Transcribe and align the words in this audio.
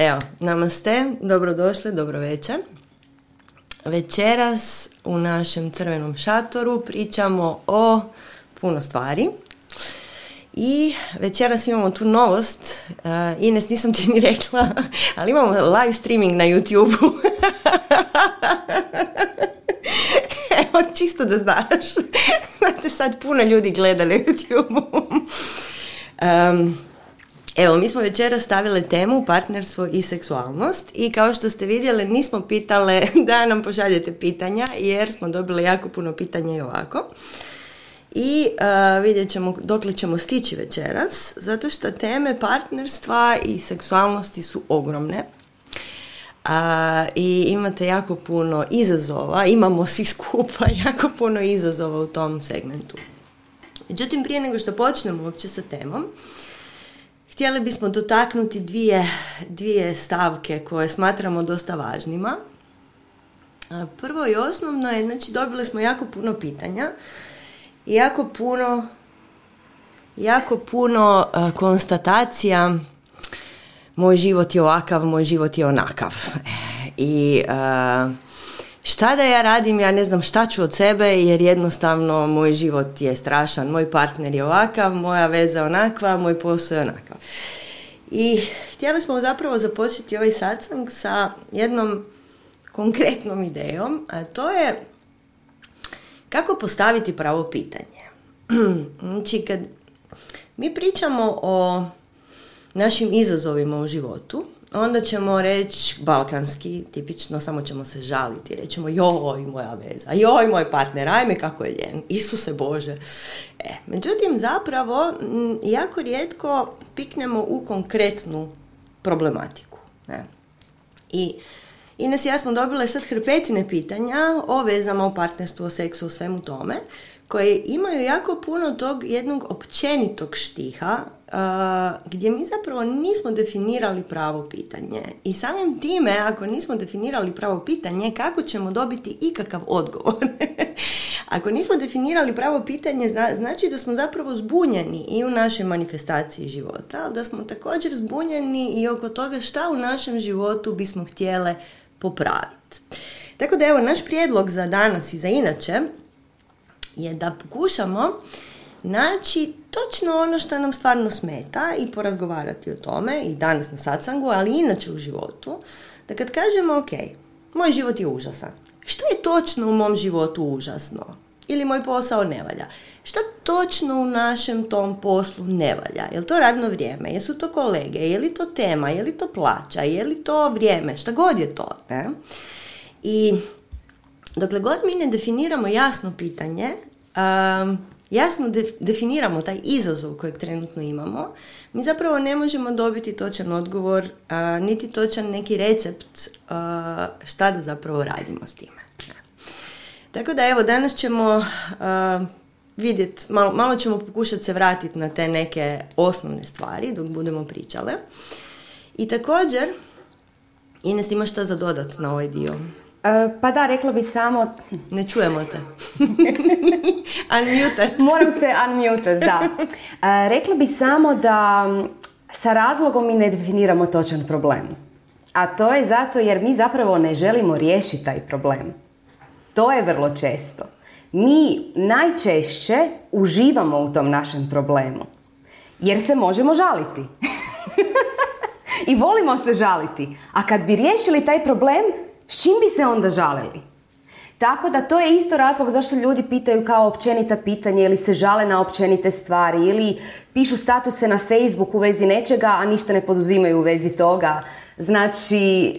Evo, 0.00 0.18
namaste, 0.38 1.04
dobrodošli, 1.20 1.92
dobro 1.92 2.18
večer. 2.18 2.56
Večeras 3.84 4.88
u 5.04 5.18
našem 5.18 5.70
crvenom 5.70 6.16
šatoru 6.16 6.80
pričamo 6.80 7.60
o 7.66 8.00
puno 8.60 8.80
stvari. 8.80 9.28
I 10.52 10.94
večeras 11.18 11.66
imamo 11.66 11.90
tu 11.90 12.04
novost, 12.04 12.90
uh, 12.90 13.10
Ines 13.40 13.68
nisam 13.68 13.92
ti 13.92 14.08
ni 14.14 14.20
rekla, 14.20 14.68
ali 15.16 15.30
imamo 15.30 15.52
live 15.52 15.92
streaming 15.92 16.36
na 16.36 16.44
YouTube. 16.44 16.92
Evo, 20.60 20.82
čisto 20.94 21.24
da 21.24 21.38
znaš. 21.38 21.94
Znate, 22.58 22.90
sad 22.90 23.20
puno 23.22 23.42
ljudi 23.42 23.70
gleda 23.70 24.04
na 24.04 24.14
YouTube. 24.14 24.82
um, 26.22 26.89
Evo, 27.56 27.76
mi 27.76 27.88
smo 27.88 28.00
večera 28.00 28.38
stavile 28.40 28.82
temu 28.82 29.24
partnerstvo 29.26 29.86
i 29.86 30.02
seksualnost 30.02 30.90
i 30.94 31.12
kao 31.12 31.34
što 31.34 31.50
ste 31.50 31.66
vidjeli 31.66 32.08
nismo 32.08 32.40
pitale 32.40 33.02
da 33.26 33.46
nam 33.46 33.62
pošaljete 33.62 34.12
pitanja 34.12 34.68
jer 34.78 35.12
smo 35.12 35.28
dobili 35.28 35.62
jako 35.62 35.88
puno 35.88 36.12
pitanja 36.12 36.56
i 36.56 36.60
ovako. 36.60 37.08
I 38.14 38.46
uh, 38.50 39.04
vidjet 39.04 39.30
ćemo 39.30 39.54
dokle 39.62 39.92
ćemo 39.92 40.18
stići 40.18 40.56
večeras, 40.56 41.34
zato 41.36 41.70
što 41.70 41.90
teme 41.90 42.40
partnerstva 42.40 43.36
i 43.44 43.58
seksualnosti 43.58 44.42
su 44.42 44.62
ogromne. 44.68 45.24
Uh, 46.44 46.50
I 47.14 47.44
imate 47.48 47.86
jako 47.86 48.16
puno 48.16 48.64
izazova, 48.70 49.46
imamo 49.46 49.86
svi 49.86 50.04
skupa 50.04 50.64
jako 50.86 51.10
puno 51.18 51.40
izazova 51.40 51.98
u 51.98 52.06
tom 52.06 52.42
segmentu. 52.42 52.96
Međutim, 53.88 54.24
prije 54.24 54.40
nego 54.40 54.58
što 54.58 54.72
počnemo 54.72 55.22
uopće 55.22 55.48
sa 55.48 55.62
temom, 55.62 56.06
htjeli 57.32 57.60
bismo 57.60 57.88
dotaknuti 57.88 58.60
dvije, 58.60 59.10
dvije 59.48 59.94
stavke 59.96 60.58
koje 60.58 60.88
smatramo 60.88 61.42
dosta 61.42 61.74
važnima. 61.74 62.36
Prvo 63.96 64.26
i 64.26 64.34
osnovno 64.34 64.88
je, 64.88 65.06
znači 65.06 65.32
dobili 65.32 65.66
smo 65.66 65.80
jako 65.80 66.04
puno 66.04 66.34
pitanja 66.34 66.90
i 67.86 67.94
jako 67.94 68.24
puno 68.24 68.86
jako 70.16 70.58
puno 70.58 71.26
konstatacija 71.54 72.74
moj 73.96 74.16
život 74.16 74.54
je 74.54 74.62
ovakav, 74.62 75.04
moj 75.04 75.24
život 75.24 75.58
je 75.58 75.66
onakav. 75.66 76.14
I 76.96 77.42
šta 78.82 79.16
da 79.16 79.22
ja 79.22 79.42
radim, 79.42 79.80
ja 79.80 79.92
ne 79.92 80.04
znam 80.04 80.22
šta 80.22 80.46
ću 80.46 80.62
od 80.62 80.74
sebe 80.74 81.06
jer 81.06 81.42
jednostavno 81.42 82.26
moj 82.26 82.52
život 82.52 83.00
je 83.00 83.16
strašan, 83.16 83.68
moj 83.68 83.90
partner 83.90 84.34
je 84.34 84.44
ovakav, 84.44 84.94
moja 84.94 85.26
veza 85.26 85.64
onakva, 85.64 86.16
moj 86.16 86.38
posao 86.38 86.76
je 86.76 86.82
onakav. 86.82 87.16
I 88.10 88.40
htjeli 88.72 89.00
smo 89.00 89.20
zapravo 89.20 89.58
započeti 89.58 90.16
ovaj 90.16 90.32
satsang 90.32 90.90
sa 90.90 91.30
jednom 91.52 92.04
konkretnom 92.72 93.42
idejom, 93.42 94.06
a 94.10 94.24
to 94.24 94.50
je 94.50 94.80
kako 96.28 96.58
postaviti 96.60 97.16
pravo 97.16 97.50
pitanje. 97.50 98.00
znači 99.10 99.44
kad 99.46 99.60
mi 100.56 100.74
pričamo 100.74 101.38
o 101.42 101.84
našim 102.74 103.08
izazovima 103.12 103.76
u 103.76 103.86
životu, 103.86 104.44
onda 104.72 105.00
ćemo 105.00 105.42
reći 105.42 106.02
balkanski, 106.02 106.84
tipično, 106.92 107.40
samo 107.40 107.62
ćemo 107.62 107.84
se 107.84 108.02
žaliti. 108.02 108.56
Rećemo, 108.56 108.88
joj, 108.88 109.46
moja 109.46 109.74
veza, 109.74 110.12
joj, 110.12 110.46
moj 110.46 110.70
partner, 110.70 111.08
ajme 111.08 111.38
kako 111.38 111.64
je 111.64 111.70
ljen, 111.70 112.02
Isuse 112.08 112.52
Bože. 112.52 112.96
E, 113.58 113.74
međutim, 113.86 114.38
zapravo, 114.38 115.12
jako 115.62 116.02
rijetko 116.02 116.74
piknemo 116.94 117.44
u 117.48 117.64
konkretnu 117.66 118.52
problematiku. 119.02 119.78
Ne? 120.06 120.24
I 121.12 121.34
Ines 121.98 122.24
i 122.24 122.28
ja 122.28 122.38
smo 122.38 122.52
dobile 122.52 122.86
sad 122.86 123.02
hrpetine 123.04 123.68
pitanja 123.68 124.16
o 124.46 124.62
vezama, 124.62 125.06
o 125.06 125.14
partnerstvu, 125.14 125.66
o 125.66 125.70
seksu, 125.70 126.06
o 126.06 126.10
svemu 126.10 126.42
tome, 126.42 126.74
koje 127.30 127.62
imaju 127.66 128.02
jako 128.02 128.40
puno 128.46 128.70
tog 128.70 129.04
jednog 129.04 129.44
općenitog 129.48 130.36
štiha 130.36 130.98
gdje 132.06 132.30
mi 132.30 132.44
zapravo 132.44 132.84
nismo 132.84 133.30
definirali 133.30 134.02
pravo 134.02 134.48
pitanje. 134.48 135.02
I 135.24 135.32
samim 135.32 135.80
time, 135.80 136.16
ako 136.18 136.46
nismo 136.46 136.74
definirali 136.76 137.32
pravo 137.32 137.60
pitanje, 137.60 138.12
kako 138.16 138.42
ćemo 138.42 138.70
dobiti 138.70 139.16
ikakav 139.20 139.60
odgovor? 139.66 140.14
ako 141.36 141.50
nismo 141.50 141.76
definirali 141.76 142.34
pravo 142.34 142.64
pitanje, 142.64 143.08
znači 143.36 143.68
da 143.70 143.78
smo 143.78 143.94
zapravo 143.94 144.34
zbunjeni 144.36 145.06
i 145.10 145.24
u 145.24 145.30
našoj 145.30 145.64
manifestaciji 145.64 146.48
života, 146.48 146.98
ali 147.04 147.14
da 147.14 147.24
smo 147.24 147.44
također 147.44 147.94
zbunjeni 147.94 148.72
i 148.76 148.88
oko 148.88 149.08
toga 149.08 149.40
šta 149.40 149.68
u 149.72 149.76
našem 149.76 150.20
životu 150.20 150.72
bismo 150.72 151.04
htjele 151.04 151.54
popraviti. 151.98 152.80
Tako 153.36 153.56
da 153.56 153.66
evo, 153.66 153.78
naš 153.78 154.04
prijedlog 154.04 154.50
za 154.50 154.66
danas 154.66 155.12
i 155.12 155.18
za 155.18 155.28
inače 155.28 155.80
je 156.96 157.14
da 157.14 157.36
pokušamo 157.42 158.12
naći 158.82 159.52
točno 159.70 160.16
ono 160.16 160.38
što 160.38 160.58
nam 160.58 160.72
stvarno 160.72 161.10
smeta 161.10 161.72
i 161.78 161.90
porazgovarati 161.92 162.70
o 162.70 162.76
tome 162.76 163.22
i 163.22 163.34
danas 163.34 163.70
na 163.70 163.76
satsangu, 163.76 164.28
ali 164.28 164.58
inače 164.58 164.92
u 164.92 164.98
životu, 164.98 165.58
da 166.08 166.14
kad 166.14 166.30
kažemo 166.30 166.78
ok, 166.78 166.90
moj 167.54 167.72
život 167.72 168.00
je 168.00 168.06
užasan. 168.06 168.50
Što 168.86 169.04
je 169.04 169.22
točno 169.22 169.68
u 169.68 169.72
mom 169.72 169.96
životu 169.96 170.44
užasno? 170.44 171.06
Ili 171.48 171.64
moj 171.64 171.84
posao 171.84 172.24
ne 172.24 172.42
valja? 172.42 172.66
Šta 173.02 173.20
točno 173.42 174.00
u 174.00 174.04
našem 174.04 174.64
tom 174.64 175.00
poslu 175.00 175.44
ne 175.44 175.74
valja? 175.74 176.08
Je 176.12 176.20
li 176.20 176.26
to 176.26 176.40
radno 176.40 176.68
vrijeme? 176.68 177.10
Jesu 177.10 177.38
to 177.38 177.48
kolege? 177.48 177.98
Je 177.98 178.18
li 178.18 178.34
to 178.34 178.46
tema? 178.46 178.90
Je 178.90 179.02
li 179.02 179.12
to 179.12 179.28
plaća? 179.34 179.82
Je 179.82 180.04
li 180.04 180.24
to 180.24 180.48
vrijeme? 180.48 180.96
Šta 180.96 181.12
god 181.12 181.38
je 181.38 181.54
to? 181.54 181.68
Ne? 181.88 182.08
I 183.02 183.34
dokle 184.36 184.60
god 184.60 184.78
mi 184.84 184.94
ne 184.94 185.06
definiramo 185.06 185.66
jasno 185.66 186.12
pitanje, 186.18 186.68
um, 187.16 187.78
jasno 188.10 188.52
definiramo 188.80 189.42
taj 189.42 189.60
izazov 189.64 190.14
kojeg 190.14 190.38
trenutno 190.38 190.82
imamo, 190.82 191.34
mi 191.72 191.82
zapravo 191.82 192.18
ne 192.18 192.36
možemo 192.36 192.70
dobiti 192.70 193.12
točan 193.12 193.52
odgovor, 193.52 194.08
niti 194.60 194.90
točan 194.90 195.26
neki 195.26 195.56
recept 195.56 196.28
šta 197.24 197.50
da 197.50 197.62
zapravo 197.62 198.04
radimo 198.04 198.46
s 198.46 198.54
time. 198.54 198.80
Tako 200.12 200.34
da 200.34 200.48
evo, 200.48 200.62
danas 200.62 200.94
ćemo 200.94 201.46
vidjeti, 202.76 203.32
malo, 203.32 203.52
malo 203.52 203.76
ćemo 203.76 203.98
pokušati 203.98 204.44
se 204.44 204.52
vratiti 204.52 204.98
na 204.98 205.08
te 205.08 205.28
neke 205.28 205.80
osnovne 205.96 206.44
stvari 206.44 206.92
dok 206.92 207.06
budemo 207.06 207.44
pričale. 207.44 207.92
I 208.96 209.08
također, 209.08 209.62
Ines, 210.82 211.10
imaš 211.10 211.30
šta 211.30 211.44
za 211.44 211.56
dodat 211.56 211.98
na 211.98 212.12
ovaj 212.12 212.28
dio? 212.28 212.54
E, 213.04 213.40
pa 213.40 213.50
da, 213.50 213.66
rekla 213.66 213.92
bi 213.92 214.02
samo... 214.02 214.54
Ne 214.90 215.08
čujemo 215.08 215.40
te. 215.40 215.58
unmuted. 217.38 217.90
Moram 217.98 218.32
se 218.32 218.54
unmuted, 218.68 219.22
da. 219.22 219.40
E, 220.02 220.28
rekla 220.28 220.54
bi 220.54 220.66
samo 220.66 221.14
da 221.14 221.66
sa 222.32 222.52
razlogom 222.52 223.06
mi 223.06 223.14
ne 223.14 223.30
definiramo 223.30 223.86
točan 223.86 224.24
problem. 224.28 224.76
A 225.32 225.46
to 225.46 225.72
je 225.72 225.84
zato 225.84 226.18
jer 226.18 226.42
mi 226.42 226.54
zapravo 226.54 226.98
ne 226.98 227.14
želimo 227.14 227.56
riješiti 227.56 228.04
taj 228.04 228.20
problem. 228.20 228.74
To 229.54 229.72
je 229.72 229.82
vrlo 229.82 230.14
često. 230.14 230.64
Mi 231.12 231.72
najčešće 231.74 232.88
uživamo 233.12 233.78
u 233.78 233.92
tom 233.92 234.10
našem 234.10 234.48
problemu. 234.50 235.06
Jer 235.78 236.00
se 236.00 236.14
možemo 236.14 236.54
žaliti. 236.54 237.04
I 238.90 238.94
volimo 238.94 239.36
se 239.36 239.54
žaliti. 239.54 240.16
A 240.32 240.46
kad 240.46 240.60
bi 240.60 240.76
riješili 240.76 241.24
taj 241.24 241.44
problem, 241.44 241.82
s 242.30 242.42
čim 242.42 242.52
bi 242.60 242.68
se 242.76 242.86
onda 242.86 243.10
žalili? 243.10 243.60
Tako 244.38 244.70
da 244.70 244.80
to 244.80 245.00
je 245.00 245.16
isto 245.16 245.36
razlog 245.36 245.70
zašto 245.70 245.96
ljudi 245.96 246.22
pitaju 246.22 246.64
kao 246.64 246.86
općenita 246.86 247.36
pitanja 247.36 247.84
ili 247.84 247.96
se 247.96 248.12
žale 248.12 248.46
na 248.46 248.60
općenite 248.60 249.10
stvari 249.10 249.68
ili 249.68 250.02
pišu 250.32 250.56
statuse 250.56 251.08
na 251.08 251.18
Facebook 251.18 251.74
u 251.74 251.78
vezi 251.78 252.06
nečega, 252.06 252.46
a 252.46 252.64
ništa 252.64 252.92
ne 252.92 253.00
poduzimaju 253.00 253.58
u 253.58 253.62
vezi 253.62 253.96
toga. 253.96 254.42
Znači, 254.78 255.74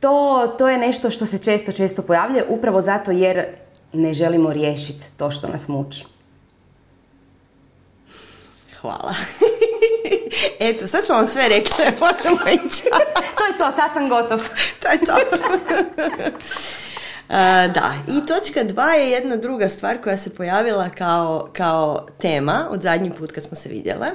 to, 0.00 0.46
to 0.58 0.68
je 0.68 0.78
nešto 0.78 1.10
što 1.10 1.26
se 1.26 1.38
često, 1.38 1.72
često 1.72 2.02
pojavljuje 2.02 2.44
upravo 2.48 2.80
zato 2.80 3.10
jer 3.10 3.46
ne 3.92 4.14
želimo 4.14 4.52
riješiti 4.52 5.06
to 5.16 5.30
što 5.30 5.48
nas 5.48 5.68
muči. 5.68 6.04
Hvala. 8.80 9.14
Eto, 10.68 10.86
sad 10.86 11.04
smo 11.04 11.14
vam 11.14 11.26
sve 11.26 11.48
rekli, 11.48 11.84
možemo 12.00 12.64
ići. 12.66 12.82
to 13.38 13.46
je 13.46 13.58
to, 13.58 13.76
sad 13.76 13.90
sam 13.94 14.08
gotov. 14.08 14.48
to 14.82 14.88
je 14.88 14.98
to. 14.98 15.14
da, 17.74 17.94
i 18.08 18.26
točka 18.26 18.64
dva 18.64 18.90
je 18.90 19.10
jedna 19.10 19.36
druga 19.36 19.68
stvar 19.68 20.02
koja 20.02 20.18
se 20.18 20.34
pojavila 20.34 20.90
kao, 20.90 21.50
kao 21.52 22.06
tema 22.18 22.66
od 22.70 22.82
zadnji 22.82 23.10
put 23.18 23.32
kad 23.32 23.44
smo 23.44 23.56
se 23.56 23.68
vidjele. 23.68 24.06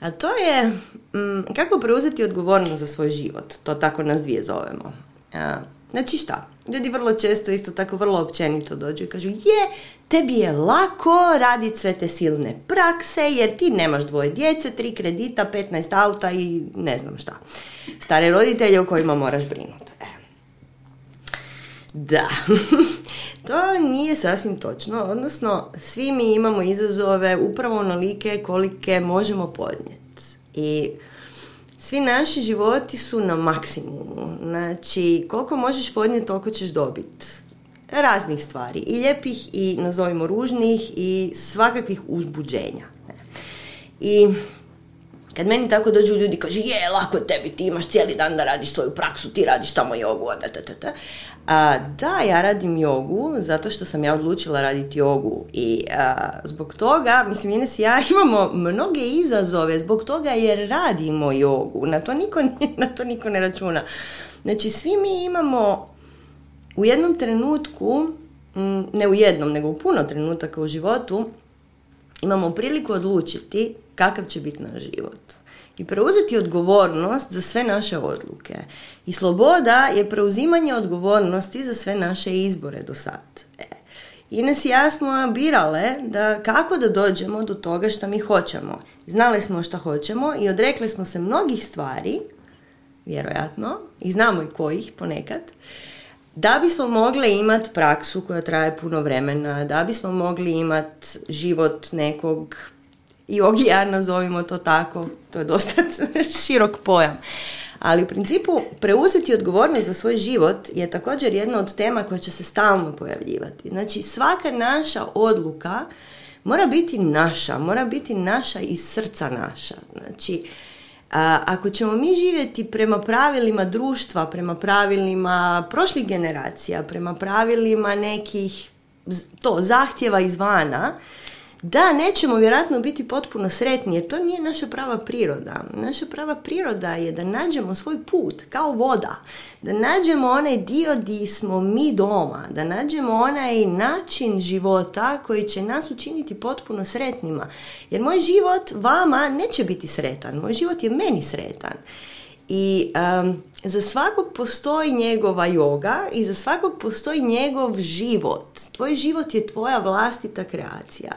A 0.00 0.10
to 0.10 0.28
je 0.28 0.66
mm, 1.14 1.52
kako 1.56 1.80
preuzeti 1.80 2.24
odgovornost 2.24 2.78
za 2.78 2.86
svoj 2.86 3.10
život. 3.10 3.54
To 3.62 3.74
tako 3.74 4.02
nas 4.02 4.22
dvije 4.22 4.42
zovemo. 4.42 4.92
znači 5.90 6.16
šta? 6.16 6.46
Ljudi 6.68 6.88
vrlo 6.88 7.12
često 7.12 7.50
isto 7.50 7.70
tako 7.70 7.96
vrlo 7.96 8.20
općenito 8.20 8.76
dođu 8.76 9.04
i 9.04 9.08
kažu 9.08 9.28
je, 9.28 9.62
tebi 10.10 10.34
je 10.34 10.52
lako 10.52 11.18
raditi 11.38 11.76
sve 11.76 11.92
te 11.92 12.08
silne 12.08 12.60
prakse 12.66 13.20
jer 13.20 13.56
ti 13.56 13.70
nemaš 13.70 14.02
dvoje 14.02 14.30
djece, 14.30 14.70
tri 14.70 14.94
kredita, 14.94 15.50
15 15.52 16.04
auta 16.04 16.30
i 16.30 16.62
ne 16.76 16.98
znam 16.98 17.18
šta. 17.18 17.32
Stare 18.00 18.30
roditelje 18.30 18.80
o 18.80 18.86
kojima 18.86 19.14
moraš 19.14 19.48
brinuti. 19.48 19.92
E. 20.00 20.06
Da, 21.92 22.28
to 23.46 23.78
nije 23.88 24.16
sasvim 24.16 24.60
točno, 24.60 25.02
odnosno 25.02 25.72
svi 25.78 26.12
mi 26.12 26.34
imamo 26.34 26.62
izazove 26.62 27.36
upravo 27.36 27.78
onolike 27.78 28.42
kolike 28.42 29.00
možemo 29.00 29.46
podnijeti. 29.46 30.22
I 30.54 30.90
svi 31.78 32.00
naši 32.00 32.40
životi 32.40 32.96
su 32.96 33.20
na 33.20 33.36
maksimumu. 33.36 34.36
Znači, 34.42 35.26
koliko 35.30 35.56
možeš 35.56 35.94
podnijeti, 35.94 36.26
toliko 36.26 36.50
ćeš 36.50 36.68
dobiti. 36.68 37.26
Raznih 37.92 38.44
stvari. 38.44 38.78
I 38.78 39.00
lijepih, 39.00 39.48
i 39.52 39.76
nazovimo 39.80 40.26
ružnih, 40.26 40.80
i 40.96 41.32
svakakvih 41.34 42.00
uzbuđenja. 42.08 42.84
I 44.00 44.26
kad 45.36 45.46
meni 45.46 45.68
tako 45.68 45.90
dođu 45.90 46.14
ljudi 46.14 46.36
kaže 46.36 46.60
je, 46.60 46.90
lako 46.94 47.20
tebi, 47.20 47.48
ti 47.48 47.66
imaš 47.66 47.88
cijeli 47.88 48.14
dan 48.14 48.36
da 48.36 48.44
radiš 48.44 48.72
svoju 48.72 48.90
praksu, 48.90 49.30
ti 49.30 49.44
radiš 49.44 49.74
tamo 49.74 49.94
jogu, 49.94 50.26
da, 50.80 50.92
a, 51.46 51.78
da, 51.98 52.20
ja 52.28 52.42
radim 52.42 52.78
jogu 52.78 53.34
zato 53.38 53.70
što 53.70 53.84
sam 53.84 54.04
ja 54.04 54.14
odlučila 54.14 54.62
raditi 54.62 54.98
jogu 54.98 55.44
i 55.52 55.84
zbog 56.44 56.74
toga, 56.74 57.24
mislim 57.28 57.52
Ines 57.52 57.78
i 57.78 57.82
ja 57.82 58.02
imamo 58.10 58.50
mnoge 58.52 59.00
izazove 59.00 59.80
zbog 59.80 60.04
toga 60.04 60.30
jer 60.30 60.68
radimo 60.68 61.32
jogu, 61.32 61.86
na 61.86 62.00
to 62.00 62.14
niko, 62.14 62.42
na 62.82 62.86
to 62.86 63.04
niko 63.04 63.28
ne 63.28 63.40
računa. 63.40 63.82
Znači 64.42 64.70
svi 64.70 64.96
mi 64.96 65.24
imamo 65.24 65.88
u 66.80 66.84
jednom 66.84 67.14
trenutku, 67.14 68.08
ne 68.92 69.08
u 69.08 69.14
jednom, 69.14 69.52
nego 69.52 69.68
u 69.68 69.78
puno 69.78 70.02
trenutaka 70.02 70.60
u 70.60 70.68
životu, 70.68 71.28
imamo 72.22 72.50
priliku 72.50 72.92
odlučiti 72.92 73.74
kakav 73.94 74.24
će 74.24 74.40
biti 74.40 74.62
naš 74.62 74.82
život 74.82 75.32
i 75.78 75.84
preuzeti 75.84 76.38
odgovornost 76.38 77.32
za 77.32 77.40
sve 77.40 77.64
naše 77.64 77.98
odluke. 77.98 78.54
I 79.06 79.12
sloboda 79.12 79.90
je 79.96 80.10
preuzimanje 80.10 80.74
odgovornosti 80.74 81.64
za 81.64 81.74
sve 81.74 81.94
naše 81.94 82.38
izbore 82.38 82.82
do 82.82 82.94
sad. 82.94 83.44
E. 83.58 83.64
Ines 84.30 84.64
i 84.64 84.68
ja 84.68 84.90
smo 84.90 85.32
birale 85.34 85.88
da 86.06 86.42
kako 86.42 86.76
da 86.76 86.88
dođemo 86.88 87.44
do 87.44 87.54
toga 87.54 87.90
što 87.90 88.06
mi 88.06 88.18
hoćemo. 88.18 88.78
Znali 89.06 89.40
smo 89.40 89.62
što 89.62 89.78
hoćemo 89.78 90.32
i 90.40 90.48
odrekli 90.48 90.88
smo 90.88 91.04
se 91.04 91.18
mnogih 91.18 91.66
stvari, 91.66 92.20
vjerojatno, 93.06 93.78
i 94.00 94.12
znamo 94.12 94.42
i 94.42 94.54
kojih 94.56 94.92
ponekad, 94.96 95.40
da 96.40 96.58
bismo 96.62 96.88
mogli 96.88 97.38
imati 97.38 97.70
praksu 97.74 98.20
koja 98.20 98.42
traje 98.42 98.76
puno 98.76 99.00
vremena, 99.00 99.64
da 99.64 99.84
bismo 99.84 100.12
mogli 100.12 100.52
imati 100.52 101.08
život 101.28 101.92
nekog 101.92 102.56
jogija, 103.28 103.84
nazovimo 103.84 104.42
to 104.42 104.58
tako, 104.58 105.06
to 105.30 105.38
je 105.38 105.44
dosta 105.44 105.82
širok 106.44 106.78
pojam. 106.84 107.18
Ali 107.78 108.02
u 108.02 108.06
principu 108.06 108.60
preuzeti 108.80 109.34
odgovornost 109.34 109.86
za 109.86 109.94
svoj 109.94 110.16
život 110.16 110.68
je 110.74 110.90
također 110.90 111.34
jedna 111.34 111.58
od 111.58 111.74
tema 111.74 112.02
koja 112.02 112.18
će 112.18 112.30
se 112.30 112.44
stalno 112.44 112.96
pojavljivati. 112.96 113.68
Znači 113.68 114.02
svaka 114.02 114.50
naša 114.50 115.04
odluka 115.14 115.80
mora 116.44 116.66
biti 116.66 116.98
naša, 116.98 117.58
mora 117.58 117.84
biti 117.84 118.14
naša 118.14 118.60
iz 118.60 118.88
srca 118.88 119.30
naša. 119.30 119.74
Znači, 119.92 120.44
ako 121.10 121.70
ćemo 121.70 121.92
mi 121.92 122.14
živjeti 122.14 122.64
prema 122.64 122.98
pravilima 122.98 123.64
društva, 123.64 124.26
prema 124.26 124.54
pravilima 124.54 125.66
prošlih 125.70 126.06
generacija, 126.06 126.82
prema 126.82 127.14
pravilima 127.14 127.94
nekih 127.94 128.70
to 129.40 129.56
zahtjeva 129.60 130.20
izvana, 130.20 130.92
da, 131.62 131.92
nećemo 131.92 132.36
vjerojatno 132.36 132.80
biti 132.80 133.08
potpuno 133.08 133.50
sretni 133.50 133.94
jer 133.94 134.06
to 134.08 134.24
nije 134.24 134.42
naša 134.42 134.66
prava 134.66 134.98
priroda. 134.98 135.64
Naša 135.74 136.06
prava 136.06 136.34
priroda 136.34 136.94
je 136.94 137.12
da 137.12 137.24
nađemo 137.24 137.74
svoj 137.74 138.04
put 138.04 138.42
kao 138.48 138.72
voda, 138.72 139.16
da 139.62 139.72
nađemo 139.72 140.28
onaj 140.28 140.56
dio 140.56 140.94
di 140.94 141.26
smo 141.26 141.60
mi 141.60 141.92
doma, 141.92 142.44
da 142.50 142.64
nađemo 142.64 143.12
onaj 143.12 143.66
način 143.66 144.40
života 144.40 145.18
koji 145.26 145.48
će 145.48 145.62
nas 145.62 145.90
učiniti 145.90 146.40
potpuno 146.40 146.84
sretnima. 146.84 147.46
Jer 147.90 148.02
moj 148.02 148.20
život 148.20 148.82
vama 148.82 149.28
neće 149.28 149.64
biti 149.64 149.86
sretan, 149.86 150.36
moj 150.36 150.52
život 150.52 150.82
je 150.82 150.90
meni 150.90 151.22
sretan. 151.22 151.74
I 152.48 152.92
za 153.64 153.80
svakog 153.80 154.26
postoji 154.34 154.92
njegova 154.92 155.46
joga 155.46 155.98
i 156.12 156.24
za 156.24 156.34
svakog 156.34 156.72
postoji 156.80 157.20
njegov 157.20 157.74
život. 157.80 158.60
Tvoj 158.72 158.96
život 158.96 159.34
je 159.34 159.46
tvoja 159.46 159.78
vlastita 159.78 160.44
kreacija. 160.44 161.12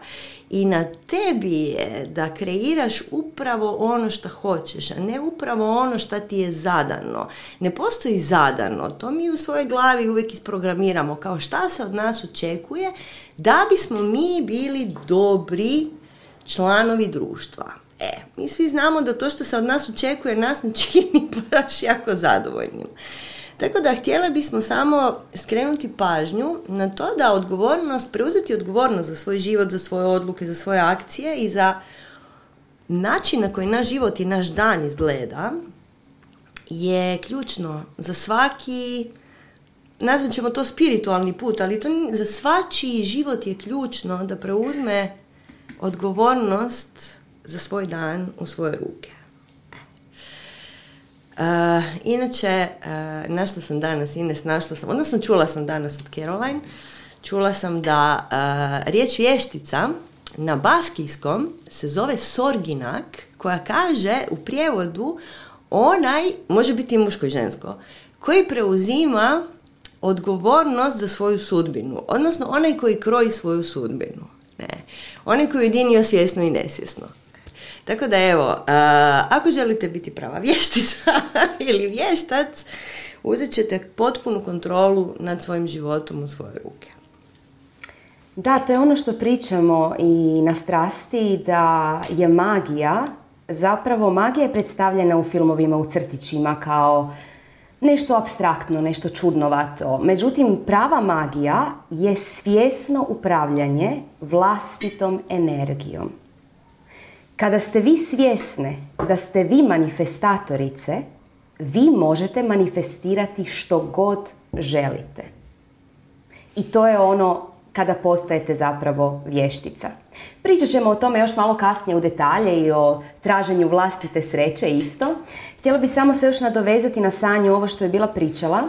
I 0.54 0.66
na 0.66 0.86
tebi 1.08 1.62
je 1.62 2.06
da 2.10 2.34
kreiraš 2.34 3.02
upravo 3.12 3.76
ono 3.80 4.10
što 4.10 4.30
hoćeš, 4.30 4.92
a 4.92 5.00
ne 5.00 5.20
upravo 5.20 5.78
ono 5.78 6.00
što 6.00 6.20
ti 6.20 6.38
je 6.38 6.52
zadano. 6.52 7.28
Ne 7.60 7.76
postoji 7.76 8.20
zadano, 8.20 8.90
to 8.90 9.12
mi 9.12 9.30
u 9.30 9.38
svojoj 9.38 9.66
glavi 9.66 10.10
uvijek 10.10 10.34
isprogramiramo 10.34 11.16
kao 11.16 11.40
šta 11.40 11.70
se 11.70 11.84
od 11.84 11.94
nas 11.94 12.24
očekuje 12.24 12.92
da 13.38 13.56
bismo 13.70 14.00
mi 14.00 14.42
bili 14.44 14.96
dobri 15.08 15.88
članovi 16.46 17.08
društva. 17.08 17.74
E, 18.00 18.12
mi 18.38 18.48
svi 18.48 18.70
znamo 18.70 19.02
da 19.02 19.18
to 19.18 19.30
što 19.30 19.44
se 19.44 19.58
od 19.58 19.64
nas 19.64 19.90
očekuje 19.90 20.36
nas 20.36 20.64
ne 20.64 20.74
čini 20.74 21.30
baš 21.52 21.84
jako 21.84 22.16
zadovoljnim. 22.16 22.88
Tako 23.58 23.82
da 23.82 23.96
htjeli 23.96 24.30
bismo 24.32 24.62
samo 24.62 25.20
skrenuti 25.36 25.90
pažnju 25.98 26.58
na 26.68 26.90
to 26.90 27.06
da 27.18 27.34
odgovornost, 27.34 28.12
preuzeti 28.12 28.54
odgovornost 28.54 29.10
za 29.10 29.16
svoj 29.16 29.38
život, 29.38 29.70
za 29.70 29.80
svoje 29.80 30.06
odluke, 30.06 30.46
za 30.46 30.56
svoje 30.56 30.80
akcije 30.80 31.38
i 31.38 31.50
za 31.50 31.80
način 32.88 33.42
na 33.42 33.54
koji 33.54 33.68
naš 33.68 33.90
život 33.90 34.20
i 34.20 34.26
naš 34.26 34.48
dan 34.48 34.86
izgleda 34.86 35.52
je 36.70 37.18
ključno 37.18 37.84
za 37.98 38.14
svaki 38.14 39.08
nazvat 40.00 40.32
ćemo 40.32 40.50
to 40.50 40.66
spiritualni 40.66 41.34
put, 41.34 41.62
ali 41.62 41.80
to 41.80 41.90
za 42.12 42.26
svačiji 42.26 43.04
život 43.04 43.48
je 43.48 43.58
ključno 43.58 44.24
da 44.24 44.36
preuzme 44.36 45.18
odgovornost 45.80 47.18
za 47.44 47.60
svoj 47.60 47.86
dan 47.86 48.30
u 48.40 48.46
svoje 48.46 48.78
ruke. 48.78 49.12
Uh, 51.38 51.84
inače, 52.04 52.68
uh, 52.80 53.36
našla 53.36 53.62
sam 53.62 53.80
danas, 53.80 54.16
Ines, 54.16 54.44
našla 54.44 54.78
sam, 54.78 54.90
odnosno 54.90 55.20
čula 55.20 55.48
sam 55.48 55.66
danas 55.66 56.00
od 56.00 56.16
Caroline, 56.16 56.60
čula 57.22 57.54
sam 57.54 57.82
da 57.82 58.28
uh, 58.32 58.92
riječ 58.92 59.20
vještica 59.20 59.90
na 60.38 60.56
baskijskom 60.56 61.54
se 61.70 61.88
zove 61.88 62.18
sorginak, 62.18 63.06
koja 63.38 63.64
kaže 63.64 64.18
u 64.32 64.36
prijevodu 64.36 65.18
onaj, 65.70 66.24
može 66.48 66.74
biti 66.74 66.96
i 66.96 66.98
muško 66.98 67.26
i 67.26 67.30
žensko, 67.30 67.76
koji 68.20 68.48
preuzima 68.48 69.48
odgovornost 70.02 70.98
za 70.98 71.08
svoju 71.08 71.40
sudbinu, 71.40 72.04
odnosno 72.08 72.46
onaj 72.50 72.78
koji 72.78 73.00
kroji 73.00 73.32
svoju 73.32 73.64
sudbinu. 73.64 74.26
Ne. 74.58 74.84
Onaj 75.26 75.48
koji 75.48 75.62
je 75.62 75.66
jedinio 75.66 76.04
svjesno 76.04 76.44
i 76.44 76.52
nesvjesno. 76.52 77.08
Tako 77.86 78.08
da 78.08 78.18
evo, 78.18 78.58
ako 79.30 79.52
želite 79.52 79.90
biti 79.90 80.12
prava 80.12 80.40
vještica 80.40 81.12
ili 81.70 81.88
vještac, 81.88 82.66
uzet 83.24 83.52
ćete 83.52 83.80
potpunu 83.96 84.40
kontrolu 84.40 85.16
nad 85.20 85.44
svojim 85.44 85.68
životom 85.68 86.24
u 86.24 86.28
svoje 86.28 86.54
ruke. 86.64 86.90
Da, 88.36 88.60
to 88.60 88.74
je 88.74 88.80
ono 88.80 88.96
što 88.96 89.14
pričamo 89.14 89.96
i 90.00 90.42
na 90.42 90.56
strasti, 90.56 91.38
da 91.46 92.02
je 92.10 92.28
magija, 92.28 93.06
zapravo 93.48 94.10
magija 94.10 94.44
je 94.44 94.54
predstavljena 94.54 95.18
u 95.18 95.24
filmovima, 95.24 95.78
u 95.78 95.86
crtićima 95.86 96.56
kao 96.56 97.14
nešto 97.82 98.16
abstraktno, 98.16 98.82
nešto 98.82 99.10
čudnovato. 99.10 99.98
Međutim, 99.98 100.58
prava 100.66 101.02
magija 101.02 101.66
je 101.90 102.16
svjesno 102.16 103.06
upravljanje 103.10 104.02
vlastitom 104.22 105.22
energijom. 105.30 106.23
Kada 107.44 107.60
ste 107.60 107.80
vi 107.80 107.98
svjesne 107.98 108.76
da 109.08 109.16
ste 109.16 109.44
vi 109.44 109.62
manifestatorice, 109.62 110.98
vi 111.60 111.90
možete 111.90 112.44
manifestirati 112.44 113.44
što 113.46 113.80
god 113.80 114.32
želite. 114.58 115.24
I 116.56 116.64
to 116.64 116.88
je 116.88 117.00
ono 117.00 117.42
kada 117.74 117.94
postajete 117.94 118.56
zapravo 118.56 119.22
vještica. 119.26 119.90
Pričat 120.42 120.70
ćemo 120.70 120.90
o 120.90 120.96
tome 120.96 121.20
još 121.20 121.36
malo 121.36 121.58
kasnije 121.58 121.98
u 121.98 122.00
detalje 122.00 122.62
i 122.62 122.72
o 122.72 123.04
traženju 123.22 123.68
vlastite 123.68 124.22
sreće 124.22 124.70
isto. 124.70 125.16
Htjela 125.60 125.78
bi 125.78 125.88
samo 125.88 126.14
se 126.14 126.26
još 126.26 126.40
nadovezati 126.40 127.02
na 127.02 127.12
Sanju 127.12 127.54
ovo 127.54 127.68
što 127.68 127.84
je 127.84 127.90
bila 127.90 128.08
pričala. 128.08 128.60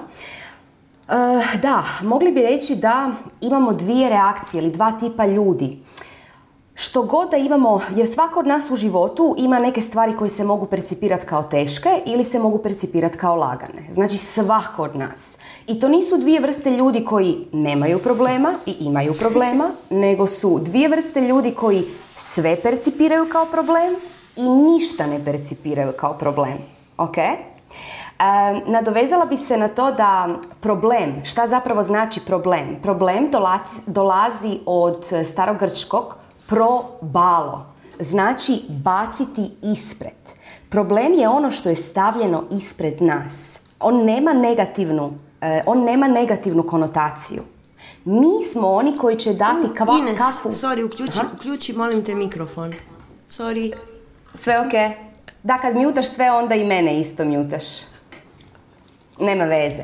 Uh, 1.09 1.61
da, 1.62 1.85
mogli 2.02 2.33
bi 2.33 2.43
reći 2.43 2.76
da 2.76 3.12
imamo 3.40 3.73
dvije 3.73 4.09
reakcije 4.09 4.62
ili 4.62 4.73
dva 4.73 4.93
tipa 4.93 5.26
ljudi. 5.26 5.84
Što 6.75 7.02
god 7.02 7.31
da 7.31 7.37
imamo, 7.37 7.81
jer 7.97 8.07
svako 8.07 8.40
od 8.40 8.47
nas 8.47 8.71
u 8.71 8.76
životu 8.76 9.35
ima 9.38 9.59
neke 9.59 9.81
stvari 9.81 10.16
koje 10.16 10.31
se 10.31 10.45
mogu 10.45 10.66
percipirati 10.66 11.26
kao 11.26 11.43
teške 11.43 12.02
ili 12.07 12.25
se 12.25 12.38
mogu 12.38 12.59
percipirati 12.59 13.19
kao 13.19 13.37
lagane. 13.37 13.83
Znači 13.90 14.19
svako 14.19 14.83
od 14.83 14.97
nas. 14.97 15.38
I 15.66 15.81
to 15.81 15.88
nisu 15.88 16.16
dvije 16.16 16.40
vrste 16.40 16.71
ljudi 16.71 17.04
koji 17.04 17.47
nemaju 17.52 17.99
problema 17.99 18.54
i 18.66 18.76
imaju 18.81 19.14
problema, 19.14 19.71
nego 19.90 20.26
su 20.26 20.59
dvije 20.62 20.88
vrste 20.88 21.21
ljudi 21.21 21.50
koji 21.50 21.85
sve 22.16 22.57
percipiraju 22.62 23.28
kao 23.33 23.47
problem 23.47 23.95
i 24.37 24.49
ništa 24.49 25.07
ne 25.07 25.25
percipiraju 25.25 25.93
kao 25.93 26.12
problem. 26.12 26.59
Ok? 26.99 27.19
E, 27.19 27.35
nadovezala 28.66 29.25
bi 29.25 29.37
se 29.37 29.57
na 29.57 29.69
to 29.69 29.93
da 29.93 30.28
problem, 30.61 31.25
šta 31.25 31.47
zapravo 31.47 31.83
znači 31.83 32.21
problem? 32.21 32.76
Problem 32.83 33.28
dolazi, 33.31 33.81
dolazi 33.87 34.59
od 34.66 35.04
starogrčkog 35.25 36.24
probalo, 36.47 37.67
znači 38.01 38.61
baciti 38.69 39.51
ispred. 39.63 40.13
Problem 40.69 41.13
je 41.13 41.29
ono 41.29 41.51
što 41.51 41.69
je 41.69 41.77
stavljeno 41.77 42.45
ispred 42.51 43.03
nas. 43.03 43.61
On 43.81 44.05
nema 44.05 44.33
negativnu, 44.33 45.13
e, 45.41 45.63
on 45.67 45.85
nema 45.85 46.09
negativnu 46.09 46.63
konotaciju. 46.63 47.43
Mi 48.05 48.45
smo 48.53 48.69
oni 48.69 48.97
koji 48.99 49.17
će 49.17 49.33
dati 49.33 49.69
kva, 49.77 49.87
Ines, 49.99 50.21
sorry, 50.45 50.85
uključi, 50.93 51.19
uključi, 51.35 51.73
molim 51.73 52.05
te 52.05 52.15
mikrofon. 52.15 52.73
Sorry. 53.29 53.73
Sve 54.35 54.61
ok. 54.61 54.73
Da, 55.43 55.59
kad 55.59 55.77
mjutaš 55.77 56.09
sve, 56.09 56.33
onda 56.33 56.55
i 56.55 56.65
mene 56.65 57.01
isto 57.01 57.25
mjutaš. 57.25 57.65
Nema 59.18 59.44
veze. 59.44 59.83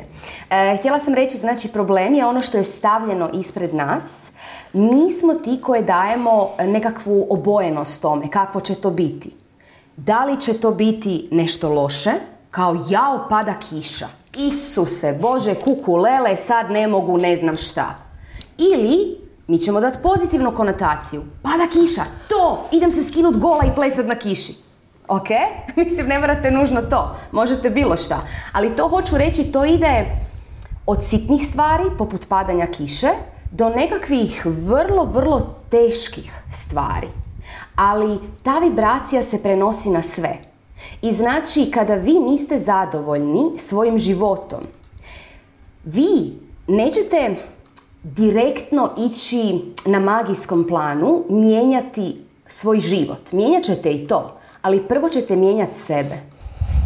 E, 0.50 0.76
htjela 0.78 1.00
sam 1.00 1.14
reći, 1.14 1.38
znači 1.38 1.68
problem 1.68 2.14
je 2.14 2.26
ono 2.26 2.40
što 2.40 2.58
je 2.58 2.64
stavljeno 2.64 3.30
ispred 3.34 3.74
nas. 3.74 4.32
Mi 4.72 5.10
smo 5.10 5.34
ti 5.34 5.60
koje 5.62 5.82
dajemo 5.82 6.50
nekakvu 6.58 7.26
obojenost 7.30 8.02
tome, 8.02 8.30
kakvo 8.30 8.60
će 8.60 8.74
to 8.74 8.90
biti. 8.90 9.36
Da 9.96 10.24
li 10.24 10.40
će 10.40 10.60
to 10.60 10.70
biti 10.70 11.28
nešto 11.30 11.72
loše, 11.72 12.10
kao 12.50 12.76
jao 12.88 13.26
pada 13.28 13.54
kiša, 13.54 14.08
Isuse, 14.36 15.18
Bože, 15.22 15.54
kuku, 15.54 15.96
lele, 15.96 16.36
sad 16.36 16.70
ne 16.70 16.86
mogu, 16.86 17.18
ne 17.18 17.36
znam 17.36 17.56
šta. 17.56 17.94
Ili 18.58 19.18
mi 19.46 19.58
ćemo 19.58 19.80
dati 19.80 19.98
pozitivnu 20.02 20.54
konotaciju. 20.56 21.22
Pada 21.42 21.66
kiša, 21.72 22.02
to, 22.28 22.68
idem 22.72 22.92
se 22.92 23.04
skinut 23.04 23.36
gola 23.36 23.64
i 23.64 23.74
plesat 23.74 24.06
na 24.06 24.14
kiši. 24.14 24.69
Ok? 25.10 25.28
Mislim, 25.76 26.06
ne 26.06 26.18
morate 26.18 26.50
nužno 26.50 26.82
to. 26.82 27.16
Možete 27.32 27.70
bilo 27.70 27.96
šta. 27.96 28.20
Ali 28.52 28.76
to 28.76 28.88
hoću 28.88 29.18
reći, 29.18 29.52
to 29.52 29.64
ide 29.64 30.06
od 30.86 31.04
sitnih 31.04 31.46
stvari, 31.46 31.84
poput 31.98 32.28
padanja 32.28 32.66
kiše, 32.66 33.08
do 33.52 33.68
nekakvih 33.68 34.42
vrlo, 34.46 35.04
vrlo 35.04 35.54
teških 35.70 36.32
stvari. 36.52 37.08
Ali 37.76 38.18
ta 38.42 38.58
vibracija 38.58 39.22
se 39.22 39.42
prenosi 39.42 39.90
na 39.90 40.02
sve. 40.02 40.38
I 41.02 41.12
znači, 41.12 41.70
kada 41.70 41.94
vi 41.94 42.18
niste 42.18 42.58
zadovoljni 42.58 43.58
svojim 43.58 43.98
životom, 43.98 44.60
vi 45.84 46.32
nećete 46.66 47.36
direktno 48.02 48.90
ići 48.98 49.60
na 49.86 50.00
magijskom 50.00 50.66
planu, 50.68 51.24
mijenjati 51.28 52.24
svoj 52.46 52.80
život. 52.80 53.32
Mijenjat 53.32 53.64
ćete 53.64 53.92
i 53.92 54.06
to, 54.06 54.39
ali 54.62 54.88
prvo 54.88 55.08
ćete 55.08 55.36
mijenjati 55.36 55.74
sebe. 55.74 56.16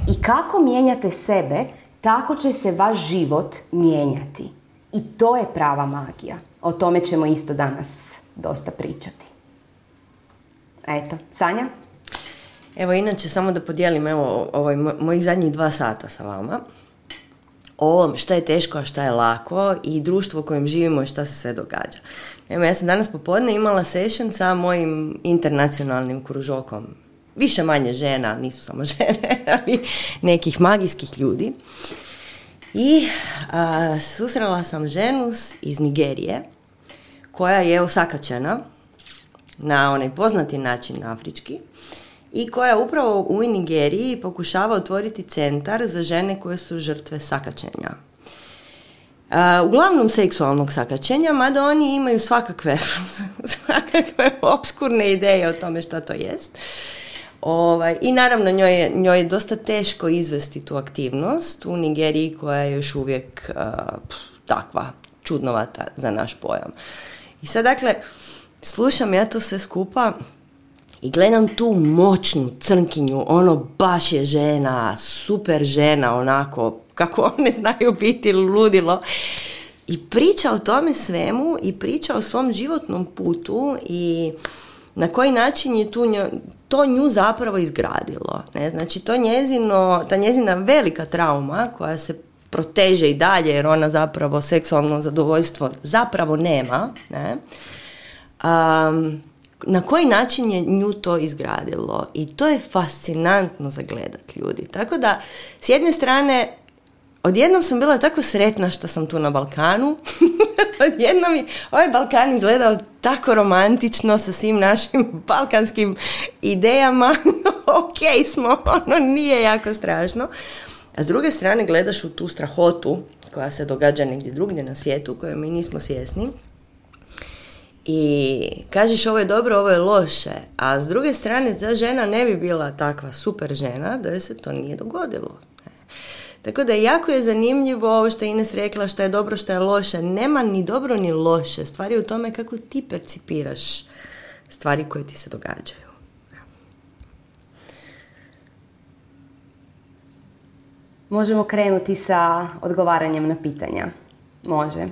I 0.08 0.22
kako 0.22 0.62
mijenjate 0.62 1.10
sebe, 1.10 1.64
tako 2.00 2.36
će 2.36 2.52
se 2.52 2.72
vaš 2.72 2.98
život 2.98 3.56
mijenjati. 3.72 4.50
I 4.92 5.04
to 5.04 5.36
je 5.36 5.46
prava 5.54 5.86
magija. 5.86 6.36
O 6.62 6.72
tome 6.72 7.04
ćemo 7.04 7.26
isto 7.26 7.54
danas 7.54 8.18
dosta 8.36 8.70
pričati. 8.70 9.24
Eto, 10.86 11.16
Sanja? 11.30 11.66
Evo, 12.76 12.92
inače, 12.92 13.28
samo 13.28 13.52
da 13.52 13.60
podijelim 13.60 14.06
evo, 14.06 14.50
ovaj, 14.52 14.76
mojih 14.76 15.24
zadnjih 15.24 15.52
dva 15.52 15.70
sata 15.70 16.08
sa 16.08 16.24
vama 16.24 16.60
o 17.78 17.92
ovom 17.92 18.16
šta 18.16 18.34
je 18.34 18.44
teško, 18.44 18.78
a 18.78 18.84
šta 18.84 19.04
je 19.04 19.10
lako 19.10 19.74
i 19.82 20.00
društvo 20.00 20.40
u 20.40 20.42
kojem 20.42 20.66
živimo 20.66 21.02
i 21.02 21.06
šta 21.06 21.24
se 21.24 21.32
sve 21.32 21.52
događa. 21.52 21.98
Evo, 22.48 22.64
ja 22.64 22.74
sam 22.74 22.86
danas 22.86 23.12
popodne 23.12 23.54
imala 23.54 23.84
session 23.84 24.32
sa 24.32 24.54
mojim 24.54 25.20
internacionalnim 25.22 26.24
kružokom 26.24 26.86
više 27.36 27.62
manje 27.62 27.92
žena, 27.92 28.38
nisu 28.38 28.64
samo 28.64 28.84
žene, 28.94 29.44
ali 29.46 29.80
nekih 30.22 30.60
magijskih 30.60 31.18
ljudi. 31.18 31.52
I 32.74 33.08
a, 33.50 33.96
susrela 34.00 34.64
sam 34.64 34.88
ženu 34.88 35.32
iz 35.62 35.80
Nigerije 35.80 36.42
koja 37.32 37.60
je 37.60 37.80
osakačena 37.80 38.58
na 39.58 39.92
onaj 39.92 40.14
poznati 40.14 40.58
način 40.58 41.04
afrički 41.04 41.60
i 42.32 42.50
koja 42.50 42.78
upravo 42.78 43.26
u 43.28 43.42
Nigeriji 43.42 44.20
pokušava 44.22 44.76
otvoriti 44.76 45.22
centar 45.22 45.86
za 45.86 46.02
žene 46.02 46.40
koje 46.40 46.58
su 46.58 46.78
žrtve 46.78 47.20
sakačenja. 47.20 47.90
Uh, 49.30 49.66
uglavnom 49.66 50.08
seksualnog 50.08 50.72
sakačenja, 50.72 51.32
mada 51.32 51.64
oni 51.64 51.94
imaju 51.94 52.20
svakakve, 52.20 52.78
svakakve 53.54 54.30
obskurne 54.42 55.12
ideje 55.12 55.48
o 55.48 55.52
tome 55.52 55.82
šta 55.82 56.00
to 56.00 56.12
jest. 56.12 56.58
Ovaj, 57.44 57.96
I 58.00 58.12
naravno 58.12 58.50
njoj 58.50 58.80
je, 58.80 58.92
njoj 58.94 59.18
je 59.18 59.24
dosta 59.24 59.56
teško 59.56 60.08
izvesti 60.08 60.64
tu 60.64 60.76
aktivnost 60.76 61.66
u 61.66 61.76
Nigeriji 61.76 62.36
koja 62.40 62.58
je 62.58 62.72
još 62.72 62.94
uvijek 62.94 63.50
uh, 63.50 63.62
takva 64.46 64.92
čudnovata 65.22 65.84
za 65.96 66.10
naš 66.10 66.34
pojam. 66.34 66.70
I 67.42 67.46
sad 67.46 67.64
dakle, 67.64 67.94
slušam 68.62 69.14
ja 69.14 69.26
to 69.26 69.40
sve 69.40 69.58
skupa 69.58 70.12
i 71.02 71.10
gledam 71.10 71.48
tu 71.48 71.72
moćnu 71.72 72.50
crnkinju, 72.60 73.24
ono 73.26 73.56
baš 73.78 74.12
je 74.12 74.24
žena, 74.24 74.96
super 74.96 75.64
žena, 75.64 76.14
onako, 76.14 76.80
kako 76.94 77.22
one 77.38 77.52
znaju 77.52 77.96
biti 78.00 78.32
ludilo. 78.32 79.02
I 79.86 80.00
priča 80.00 80.52
o 80.52 80.58
tome 80.58 80.94
svemu 80.94 81.56
i 81.62 81.78
priča 81.78 82.16
o 82.16 82.22
svom 82.22 82.52
životnom 82.52 83.06
putu 83.06 83.76
i 83.86 84.32
na 84.94 85.08
koji 85.08 85.32
način 85.32 85.76
je 85.76 85.90
tu 85.90 86.06
njo, 86.06 86.26
to 86.68 86.86
nju 86.86 87.08
zapravo 87.08 87.58
izgradilo. 87.58 88.42
Ne? 88.54 88.70
Znači 88.70 89.00
to 89.00 89.16
njezino, 89.16 90.04
ta 90.08 90.16
njezina 90.16 90.54
velika 90.54 91.04
trauma 91.04 91.68
koja 91.78 91.98
se 91.98 92.18
proteže 92.50 93.10
i 93.10 93.14
dalje 93.14 93.50
jer 93.50 93.66
ona 93.66 93.90
zapravo 93.90 94.42
seksualno 94.42 95.00
zadovoljstvo 95.00 95.70
zapravo 95.82 96.36
nema. 96.36 96.88
Ne? 97.08 97.36
Um, 98.44 99.22
na 99.66 99.80
koji 99.80 100.04
način 100.04 100.50
je 100.50 100.60
nju 100.60 100.92
to 100.92 101.18
izgradilo 101.18 102.06
i 102.14 102.26
to 102.26 102.48
je 102.48 102.60
fascinantno 102.70 103.70
za 103.70 103.82
gledat 103.82 104.36
ljudi. 104.36 104.66
Tako 104.66 104.98
da, 104.98 105.20
s 105.60 105.68
jedne 105.68 105.92
strane, 105.92 106.48
odjednom 107.24 107.62
sam 107.62 107.80
bila 107.80 107.98
tako 107.98 108.22
sretna 108.22 108.70
što 108.70 108.88
sam 108.88 109.06
tu 109.06 109.18
na 109.18 109.30
Balkanu. 109.30 109.96
odjednom 110.86 111.32
mi 111.32 111.44
ovaj 111.70 111.88
Balkan 111.88 112.36
izgledao 112.36 112.76
tako 113.00 113.34
romantično 113.34 114.18
sa 114.18 114.32
svim 114.32 114.58
našim 114.58 115.06
balkanskim 115.28 115.96
idejama. 116.42 117.16
ok 117.84 118.26
smo, 118.26 118.62
ono 118.86 118.98
nije 118.98 119.42
jako 119.42 119.74
strašno. 119.74 120.28
A 120.96 121.02
s 121.02 121.06
druge 121.06 121.30
strane 121.30 121.66
gledaš 121.66 122.04
u 122.04 122.10
tu 122.10 122.28
strahotu 122.28 122.98
koja 123.34 123.50
se 123.50 123.64
događa 123.64 124.04
negdje 124.04 124.32
drugdje 124.32 124.62
na 124.62 124.74
svijetu 124.74 125.12
u 125.12 125.16
kojoj 125.16 125.36
mi 125.36 125.50
nismo 125.50 125.80
svjesni 125.80 126.28
i 127.84 128.50
kažeš 128.70 129.06
ovo 129.06 129.18
je 129.18 129.24
dobro, 129.24 129.58
ovo 129.58 129.70
je 129.70 129.78
loše, 129.78 130.30
a 130.56 130.82
s 130.82 130.88
druge 130.88 131.14
strane 131.14 131.56
ta 131.58 131.74
žena 131.74 132.06
ne 132.06 132.24
bi 132.24 132.36
bila 132.36 132.70
takva 132.70 133.12
super 133.12 133.54
žena 133.54 133.98
da 133.98 134.20
se 134.20 134.36
to 134.36 134.52
nije 134.52 134.76
dogodilo. 134.76 135.38
Tako 136.44 136.64
da 136.64 136.72
jako 136.72 137.10
je 137.10 137.22
zanimljivo 137.22 137.98
ovo 137.98 138.10
što 138.10 138.24
je 138.24 138.30
Ines 138.30 138.54
rekla, 138.54 138.88
što 138.88 139.02
je 139.02 139.08
dobro, 139.08 139.36
što 139.36 139.52
je 139.52 139.58
loše. 139.58 140.02
Nema 140.02 140.42
ni 140.42 140.62
dobro 140.62 140.96
ni 140.96 141.12
loše. 141.12 141.66
Stvari 141.66 141.94
je 141.94 142.00
u 142.00 142.02
tome 142.02 142.32
kako 142.32 142.56
ti 142.56 142.84
percipiraš 142.88 143.84
stvari 144.48 144.84
koje 144.88 145.06
ti 145.06 145.14
se 145.14 145.30
događaju. 145.30 145.84
Možemo 151.08 151.44
krenuti 151.44 151.94
sa 151.94 152.48
odgovaranjem 152.62 153.28
na 153.28 153.36
pitanja. 153.42 153.86
Može. 154.46 154.88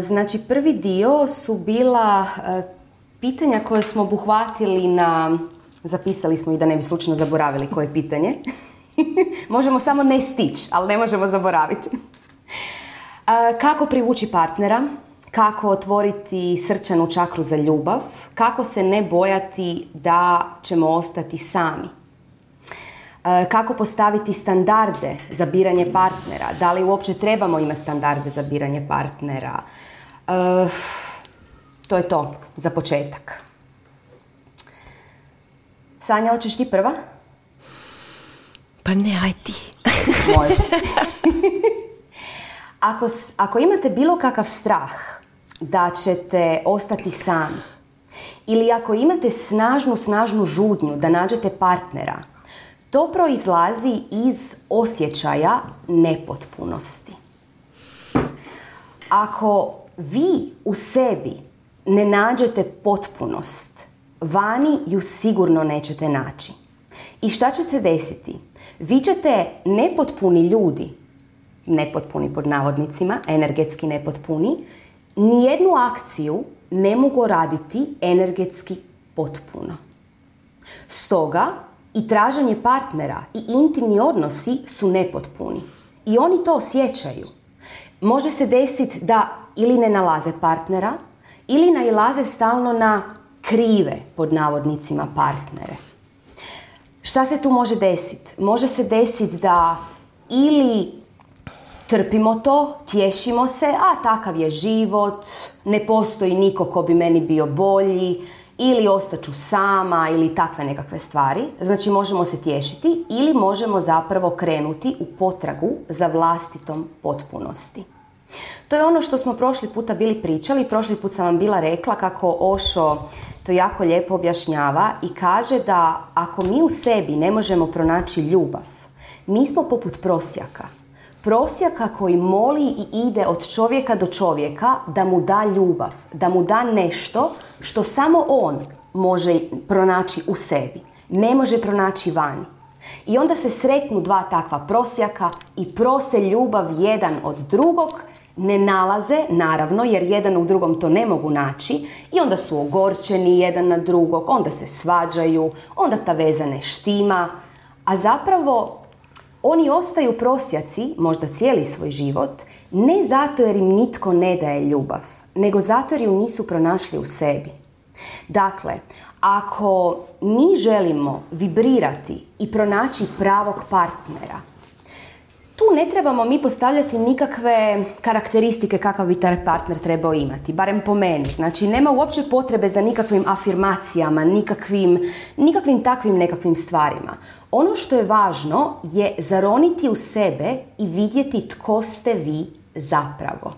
Znači, 0.00 0.38
prvi 0.48 0.72
dio 0.72 1.28
su 1.28 1.54
bila 1.54 2.26
pitanja 3.20 3.60
koje 3.60 3.82
smo 3.82 4.02
obuhvatili 4.02 4.88
na... 4.88 5.38
Zapisali 5.84 6.36
smo 6.36 6.52
i 6.52 6.58
da 6.58 6.66
ne 6.66 6.76
bi 6.76 6.82
slučajno 6.82 7.18
zaboravili 7.18 7.70
koje 7.74 7.92
pitanje. 7.92 8.34
možemo 9.48 9.78
samo 9.78 10.02
ne 10.02 10.20
stići, 10.20 10.68
ali 10.72 10.88
ne 10.88 10.98
možemo 10.98 11.28
zaboraviti. 11.28 11.90
Kako 13.60 13.86
privući 13.86 14.30
partnera? 14.30 14.82
Kako 15.30 15.68
otvoriti 15.68 16.56
srčanu 16.56 17.10
čakru 17.10 17.42
za 17.42 17.56
ljubav? 17.56 18.00
Kako 18.34 18.64
se 18.64 18.82
ne 18.82 19.02
bojati 19.02 19.88
da 19.94 20.46
ćemo 20.62 20.88
ostati 20.88 21.38
sami? 21.38 21.88
E, 23.24 23.46
kako 23.48 23.74
postaviti 23.74 24.32
standarde 24.32 25.16
za 25.30 25.46
biranje 25.46 25.92
partnera, 25.92 26.46
da 26.60 26.72
li 26.72 26.84
uopće 26.84 27.14
trebamo 27.14 27.58
imati 27.58 27.80
standarde 27.80 28.30
za 28.30 28.42
biranje 28.42 28.86
partnera. 28.88 29.62
E, 30.28 30.68
to 31.88 31.96
je 31.96 32.08
to 32.08 32.34
za 32.56 32.70
početak. 32.70 33.42
Sanja, 36.00 36.30
hoćeš 36.30 36.56
ti 36.56 36.70
prva? 36.70 36.92
Pa 38.84 38.94
ne, 38.94 39.20
aj 39.22 39.32
ti. 39.42 39.54
Može. 40.36 40.54
ako, 42.90 43.08
ako 43.36 43.58
imate 43.58 43.90
bilo 43.90 44.18
kakav 44.18 44.44
strah 44.44 44.90
da 45.60 45.90
ćete 45.90 46.62
ostati 46.64 47.10
sami, 47.10 47.62
ili 48.46 48.72
ako 48.72 48.94
imate 48.94 49.30
snažnu, 49.30 49.96
snažnu 49.96 50.46
žudnju 50.46 50.96
da 50.96 51.08
nađete 51.08 51.50
partnera, 51.50 52.22
to 52.90 53.12
proizlazi 53.12 54.00
iz 54.10 54.54
osjećaja 54.68 55.60
nepotpunosti. 55.88 57.12
Ako 59.08 59.74
vi 59.96 60.52
u 60.64 60.74
sebi 60.74 61.32
ne 61.86 62.04
nađete 62.04 62.64
potpunost, 62.64 63.84
vani 64.20 64.78
ju 64.86 65.00
sigurno 65.00 65.64
nećete 65.64 66.08
naći. 66.08 66.52
I 67.22 67.28
šta 67.28 67.50
će 67.50 67.64
se 67.64 67.80
desiti? 67.80 68.36
Vi 68.78 69.00
ćete 69.00 69.46
nepotpuni 69.64 70.48
ljudi, 70.48 70.90
nepotpuni 71.66 72.32
pod 72.34 72.46
navodnicima, 72.46 73.18
energetski 73.28 73.86
nepotpuni, 73.86 74.56
nijednu 75.16 75.74
akciju 75.74 76.44
ne 76.70 76.96
mogu 76.96 77.26
raditi 77.26 77.86
energetski 78.00 78.76
potpuno. 79.14 79.76
Stoga 80.88 81.46
i 81.94 82.08
traženje 82.08 82.56
partnera 82.62 83.24
i 83.34 83.44
intimni 83.48 84.00
odnosi 84.00 84.58
su 84.66 84.88
nepotpuni. 84.88 85.60
I 86.06 86.18
oni 86.18 86.44
to 86.44 86.54
osjećaju. 86.54 87.26
Može 88.00 88.30
se 88.30 88.46
desiti 88.46 89.00
da 89.00 89.28
ili 89.56 89.78
ne 89.78 89.88
nalaze 89.88 90.32
partnera, 90.40 90.92
ili 91.48 91.70
nailaze 91.70 92.24
stalno 92.24 92.72
na 92.72 93.02
krive, 93.40 93.96
pod 94.16 94.32
navodnicima, 94.32 95.06
partnere. 95.16 95.76
Šta 97.04 97.24
se 97.24 97.42
tu 97.42 97.50
može 97.50 97.76
desiti? 97.76 98.42
Može 98.42 98.68
se 98.68 98.84
desiti 98.84 99.36
da 99.36 99.76
ili 100.30 100.92
trpimo 101.86 102.34
to, 102.34 102.78
tješimo 102.90 103.46
se, 103.46 103.66
a 103.66 104.02
takav 104.02 104.40
je 104.40 104.50
život, 104.50 105.26
ne 105.64 105.86
postoji 105.86 106.34
niko 106.34 106.64
ko 106.64 106.82
bi 106.82 106.94
meni 106.94 107.20
bio 107.20 107.46
bolji, 107.46 108.20
ili 108.58 108.88
ostaću 108.88 109.32
sama, 109.32 110.08
ili 110.10 110.34
takve 110.34 110.64
nekakve 110.64 110.98
stvari. 110.98 111.42
Znači 111.60 111.90
možemo 111.90 112.24
se 112.24 112.42
tješiti 112.42 113.04
ili 113.10 113.34
možemo 113.34 113.80
zapravo 113.80 114.30
krenuti 114.30 114.96
u 115.00 115.06
potragu 115.18 115.70
za 115.88 116.06
vlastitom 116.06 116.88
potpunosti. 117.02 117.84
To 118.68 118.76
je 118.76 118.84
ono 118.84 119.02
što 119.02 119.18
smo 119.18 119.32
prošli 119.32 119.68
puta 119.68 119.94
bili 119.94 120.22
pričali, 120.22 120.64
prošli 120.64 120.96
put 120.96 121.12
sam 121.12 121.24
vam 121.26 121.38
bila 121.38 121.60
rekla 121.60 121.94
kako 121.94 122.36
Ošo 122.40 122.98
to 123.44 123.52
jako 123.52 123.82
lijepo 123.82 124.14
objašnjava 124.14 124.90
i 125.02 125.14
kaže 125.14 125.58
da 125.58 126.00
ako 126.14 126.42
mi 126.42 126.62
u 126.62 126.70
sebi 126.70 127.16
ne 127.16 127.30
možemo 127.30 127.66
pronaći 127.66 128.20
ljubav, 128.20 128.62
mi 129.26 129.46
smo 129.46 129.62
poput 129.62 130.00
prosjaka. 130.02 130.64
Prosjaka 131.22 131.88
koji 131.98 132.16
moli 132.16 132.62
i 132.62 133.08
ide 133.08 133.26
od 133.26 133.48
čovjeka 133.48 133.94
do 133.94 134.06
čovjeka 134.06 134.74
da 134.86 135.04
mu 135.04 135.20
da 135.20 135.44
ljubav, 135.44 135.94
da 136.12 136.28
mu 136.28 136.42
da 136.42 136.64
nešto 136.64 137.32
što 137.60 137.82
samo 137.82 138.24
on 138.28 138.58
može 138.92 139.40
pronaći 139.68 140.22
u 140.26 140.34
sebi. 140.34 140.80
Ne 141.08 141.34
može 141.34 141.60
pronaći 141.60 142.10
vani. 142.10 142.44
I 143.06 143.18
onda 143.18 143.36
se 143.36 143.50
sretnu 143.50 144.00
dva 144.00 144.22
takva 144.22 144.58
prosjaka 144.58 145.30
i 145.56 145.74
prose 145.74 146.20
ljubav 146.20 146.66
jedan 146.78 147.14
od 147.24 147.36
drugog 147.36 147.90
ne 148.36 148.58
nalaze, 148.58 149.24
naravno, 149.28 149.84
jer 149.84 150.02
jedan 150.02 150.36
u 150.36 150.44
drugom 150.44 150.80
to 150.80 150.88
ne 150.88 151.06
mogu 151.06 151.30
naći 151.30 151.86
i 152.12 152.20
onda 152.20 152.36
su 152.36 152.58
ogorčeni 152.58 153.38
jedan 153.38 153.68
na 153.68 153.78
drugog, 153.78 154.24
onda 154.28 154.50
se 154.50 154.66
svađaju, 154.66 155.50
onda 155.76 155.96
ta 155.96 156.12
veza 156.12 156.46
ne 156.46 156.62
štima, 156.62 157.28
a 157.84 157.96
zapravo 157.96 158.78
oni 159.42 159.70
ostaju 159.70 160.18
prosjaci, 160.18 160.94
možda 160.98 161.26
cijeli 161.26 161.64
svoj 161.64 161.90
život, 161.90 162.42
ne 162.70 163.06
zato 163.06 163.42
jer 163.42 163.56
im 163.56 163.68
nitko 163.68 164.12
ne 164.12 164.36
daje 164.36 164.64
ljubav, 164.64 165.00
nego 165.34 165.60
zato 165.60 165.94
jer 165.94 166.02
ju 166.02 166.12
nisu 166.12 166.46
pronašli 166.46 166.98
u 166.98 167.04
sebi. 167.04 167.50
Dakle, 168.28 168.72
ako 169.20 169.96
mi 170.20 170.56
želimo 170.56 171.22
vibrirati 171.30 172.26
i 172.38 172.52
pronaći 172.52 173.04
pravog 173.18 173.54
partnera, 173.70 174.40
tu 175.56 175.64
ne 175.74 175.86
trebamo 175.90 176.24
mi 176.24 176.42
postavljati 176.42 176.98
nikakve 176.98 177.84
karakteristike 178.00 178.78
kakav 178.78 179.06
bi 179.06 179.20
taj 179.20 179.44
partner 179.44 179.78
trebao 179.78 180.14
imati, 180.14 180.52
barem 180.52 180.80
po 180.80 180.94
meni. 180.94 181.24
Znači, 181.24 181.66
nema 181.66 181.90
uopće 181.90 182.22
potrebe 182.30 182.68
za 182.68 182.80
nikakvim 182.80 183.24
afirmacijama, 183.26 184.24
nikakvim, 184.24 185.00
nikakvim 185.36 185.82
takvim 185.82 186.16
nekakvim 186.18 186.56
stvarima. 186.56 187.16
Ono 187.50 187.74
što 187.74 187.96
je 187.96 188.02
važno 188.02 188.76
je 188.82 189.14
zaroniti 189.18 189.88
u 189.88 189.94
sebe 189.94 190.56
i 190.78 190.86
vidjeti 190.86 191.48
tko 191.48 191.82
ste 191.82 192.14
vi 192.14 192.46
zapravo. 192.74 193.52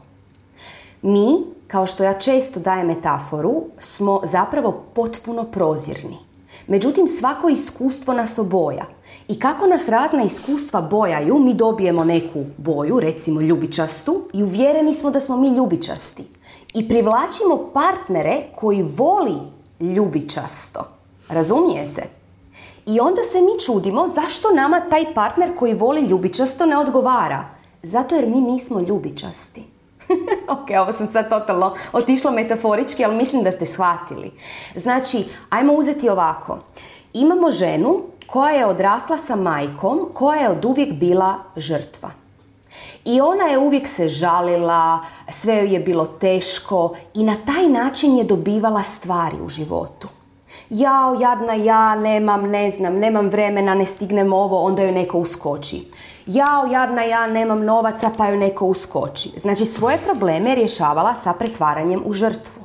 Mi, 1.02 1.36
kao 1.66 1.86
što 1.86 2.04
ja 2.04 2.14
često 2.14 2.60
dajem 2.60 2.86
metaforu, 2.86 3.62
smo 3.78 4.20
zapravo 4.24 4.84
potpuno 4.94 5.44
prozirni. 5.44 6.18
Međutim, 6.66 7.08
svako 7.08 7.48
iskustvo 7.48 8.14
nas 8.14 8.38
oboja. 8.38 8.95
I 9.28 9.38
kako 9.38 9.66
nas 9.66 9.88
razna 9.88 10.22
iskustva 10.22 10.80
bojaju, 10.80 11.38
mi 11.38 11.54
dobijemo 11.54 12.04
neku 12.04 12.44
boju, 12.56 13.00
recimo 13.00 13.40
ljubičastu, 13.40 14.22
i 14.32 14.42
uvjereni 14.42 14.94
smo 14.94 15.10
da 15.10 15.20
smo 15.20 15.36
mi 15.36 15.48
ljubičasti. 15.48 16.24
I 16.74 16.88
privlačimo 16.88 17.70
partnere 17.74 18.42
koji 18.54 18.82
voli 18.82 19.36
ljubičasto. 19.80 20.80
Razumijete? 21.28 22.02
I 22.86 23.00
onda 23.00 23.22
se 23.22 23.40
mi 23.40 23.60
čudimo 23.60 24.08
zašto 24.08 24.50
nama 24.54 24.80
taj 24.80 25.14
partner 25.14 25.56
koji 25.58 25.74
voli 25.74 26.00
ljubičasto 26.00 26.66
ne 26.66 26.78
odgovara. 26.78 27.44
Zato 27.82 28.14
jer 28.14 28.26
mi 28.26 28.40
nismo 28.40 28.80
ljubičasti. 28.80 29.64
ok, 30.54 30.68
ovo 30.82 30.92
sam 30.92 31.08
sad 31.08 31.28
totalno 31.28 31.74
otišla 31.92 32.30
metaforički, 32.30 33.04
ali 33.04 33.16
mislim 33.16 33.42
da 33.42 33.52
ste 33.52 33.66
shvatili. 33.66 34.30
Znači, 34.74 35.24
ajmo 35.50 35.72
uzeti 35.72 36.08
ovako. 36.08 36.58
Imamo 37.12 37.50
ženu 37.50 38.02
koja 38.26 38.54
je 38.54 38.66
odrasla 38.66 39.18
sa 39.18 39.36
majkom, 39.36 40.08
koja 40.14 40.40
je 40.40 40.50
od 40.50 40.64
uvijek 40.64 40.92
bila 40.92 41.34
žrtva. 41.56 42.10
I 43.04 43.20
ona 43.20 43.44
je 43.44 43.58
uvijek 43.58 43.88
se 43.88 44.08
žalila, 44.08 45.00
sve 45.28 45.56
joj 45.56 45.72
je 45.72 45.80
bilo 45.80 46.06
teško 46.06 46.94
i 47.14 47.24
na 47.24 47.36
taj 47.46 47.68
način 47.68 48.16
je 48.16 48.24
dobivala 48.24 48.82
stvari 48.82 49.36
u 49.44 49.48
životu. 49.48 50.08
Jao, 50.70 51.16
jadna 51.20 51.54
ja, 51.54 51.94
nemam, 51.94 52.50
ne 52.50 52.70
znam, 52.70 52.94
nemam 52.98 53.28
vremena, 53.28 53.74
ne 53.74 53.86
stignem 53.86 54.32
ovo, 54.32 54.60
onda 54.60 54.82
joj 54.82 54.92
neko 54.92 55.18
uskoči. 55.18 55.80
Jao, 56.26 56.66
jadna 56.66 57.02
ja, 57.02 57.26
nemam 57.26 57.64
novaca, 57.64 58.10
pa 58.16 58.26
joj 58.26 58.36
neko 58.36 58.66
uskoči. 58.66 59.28
Znači, 59.28 59.66
svoje 59.66 59.98
probleme 59.98 60.50
je 60.50 60.54
rješavala 60.54 61.14
sa 61.14 61.32
pretvaranjem 61.32 62.02
u 62.04 62.12
žrtvu. 62.12 62.62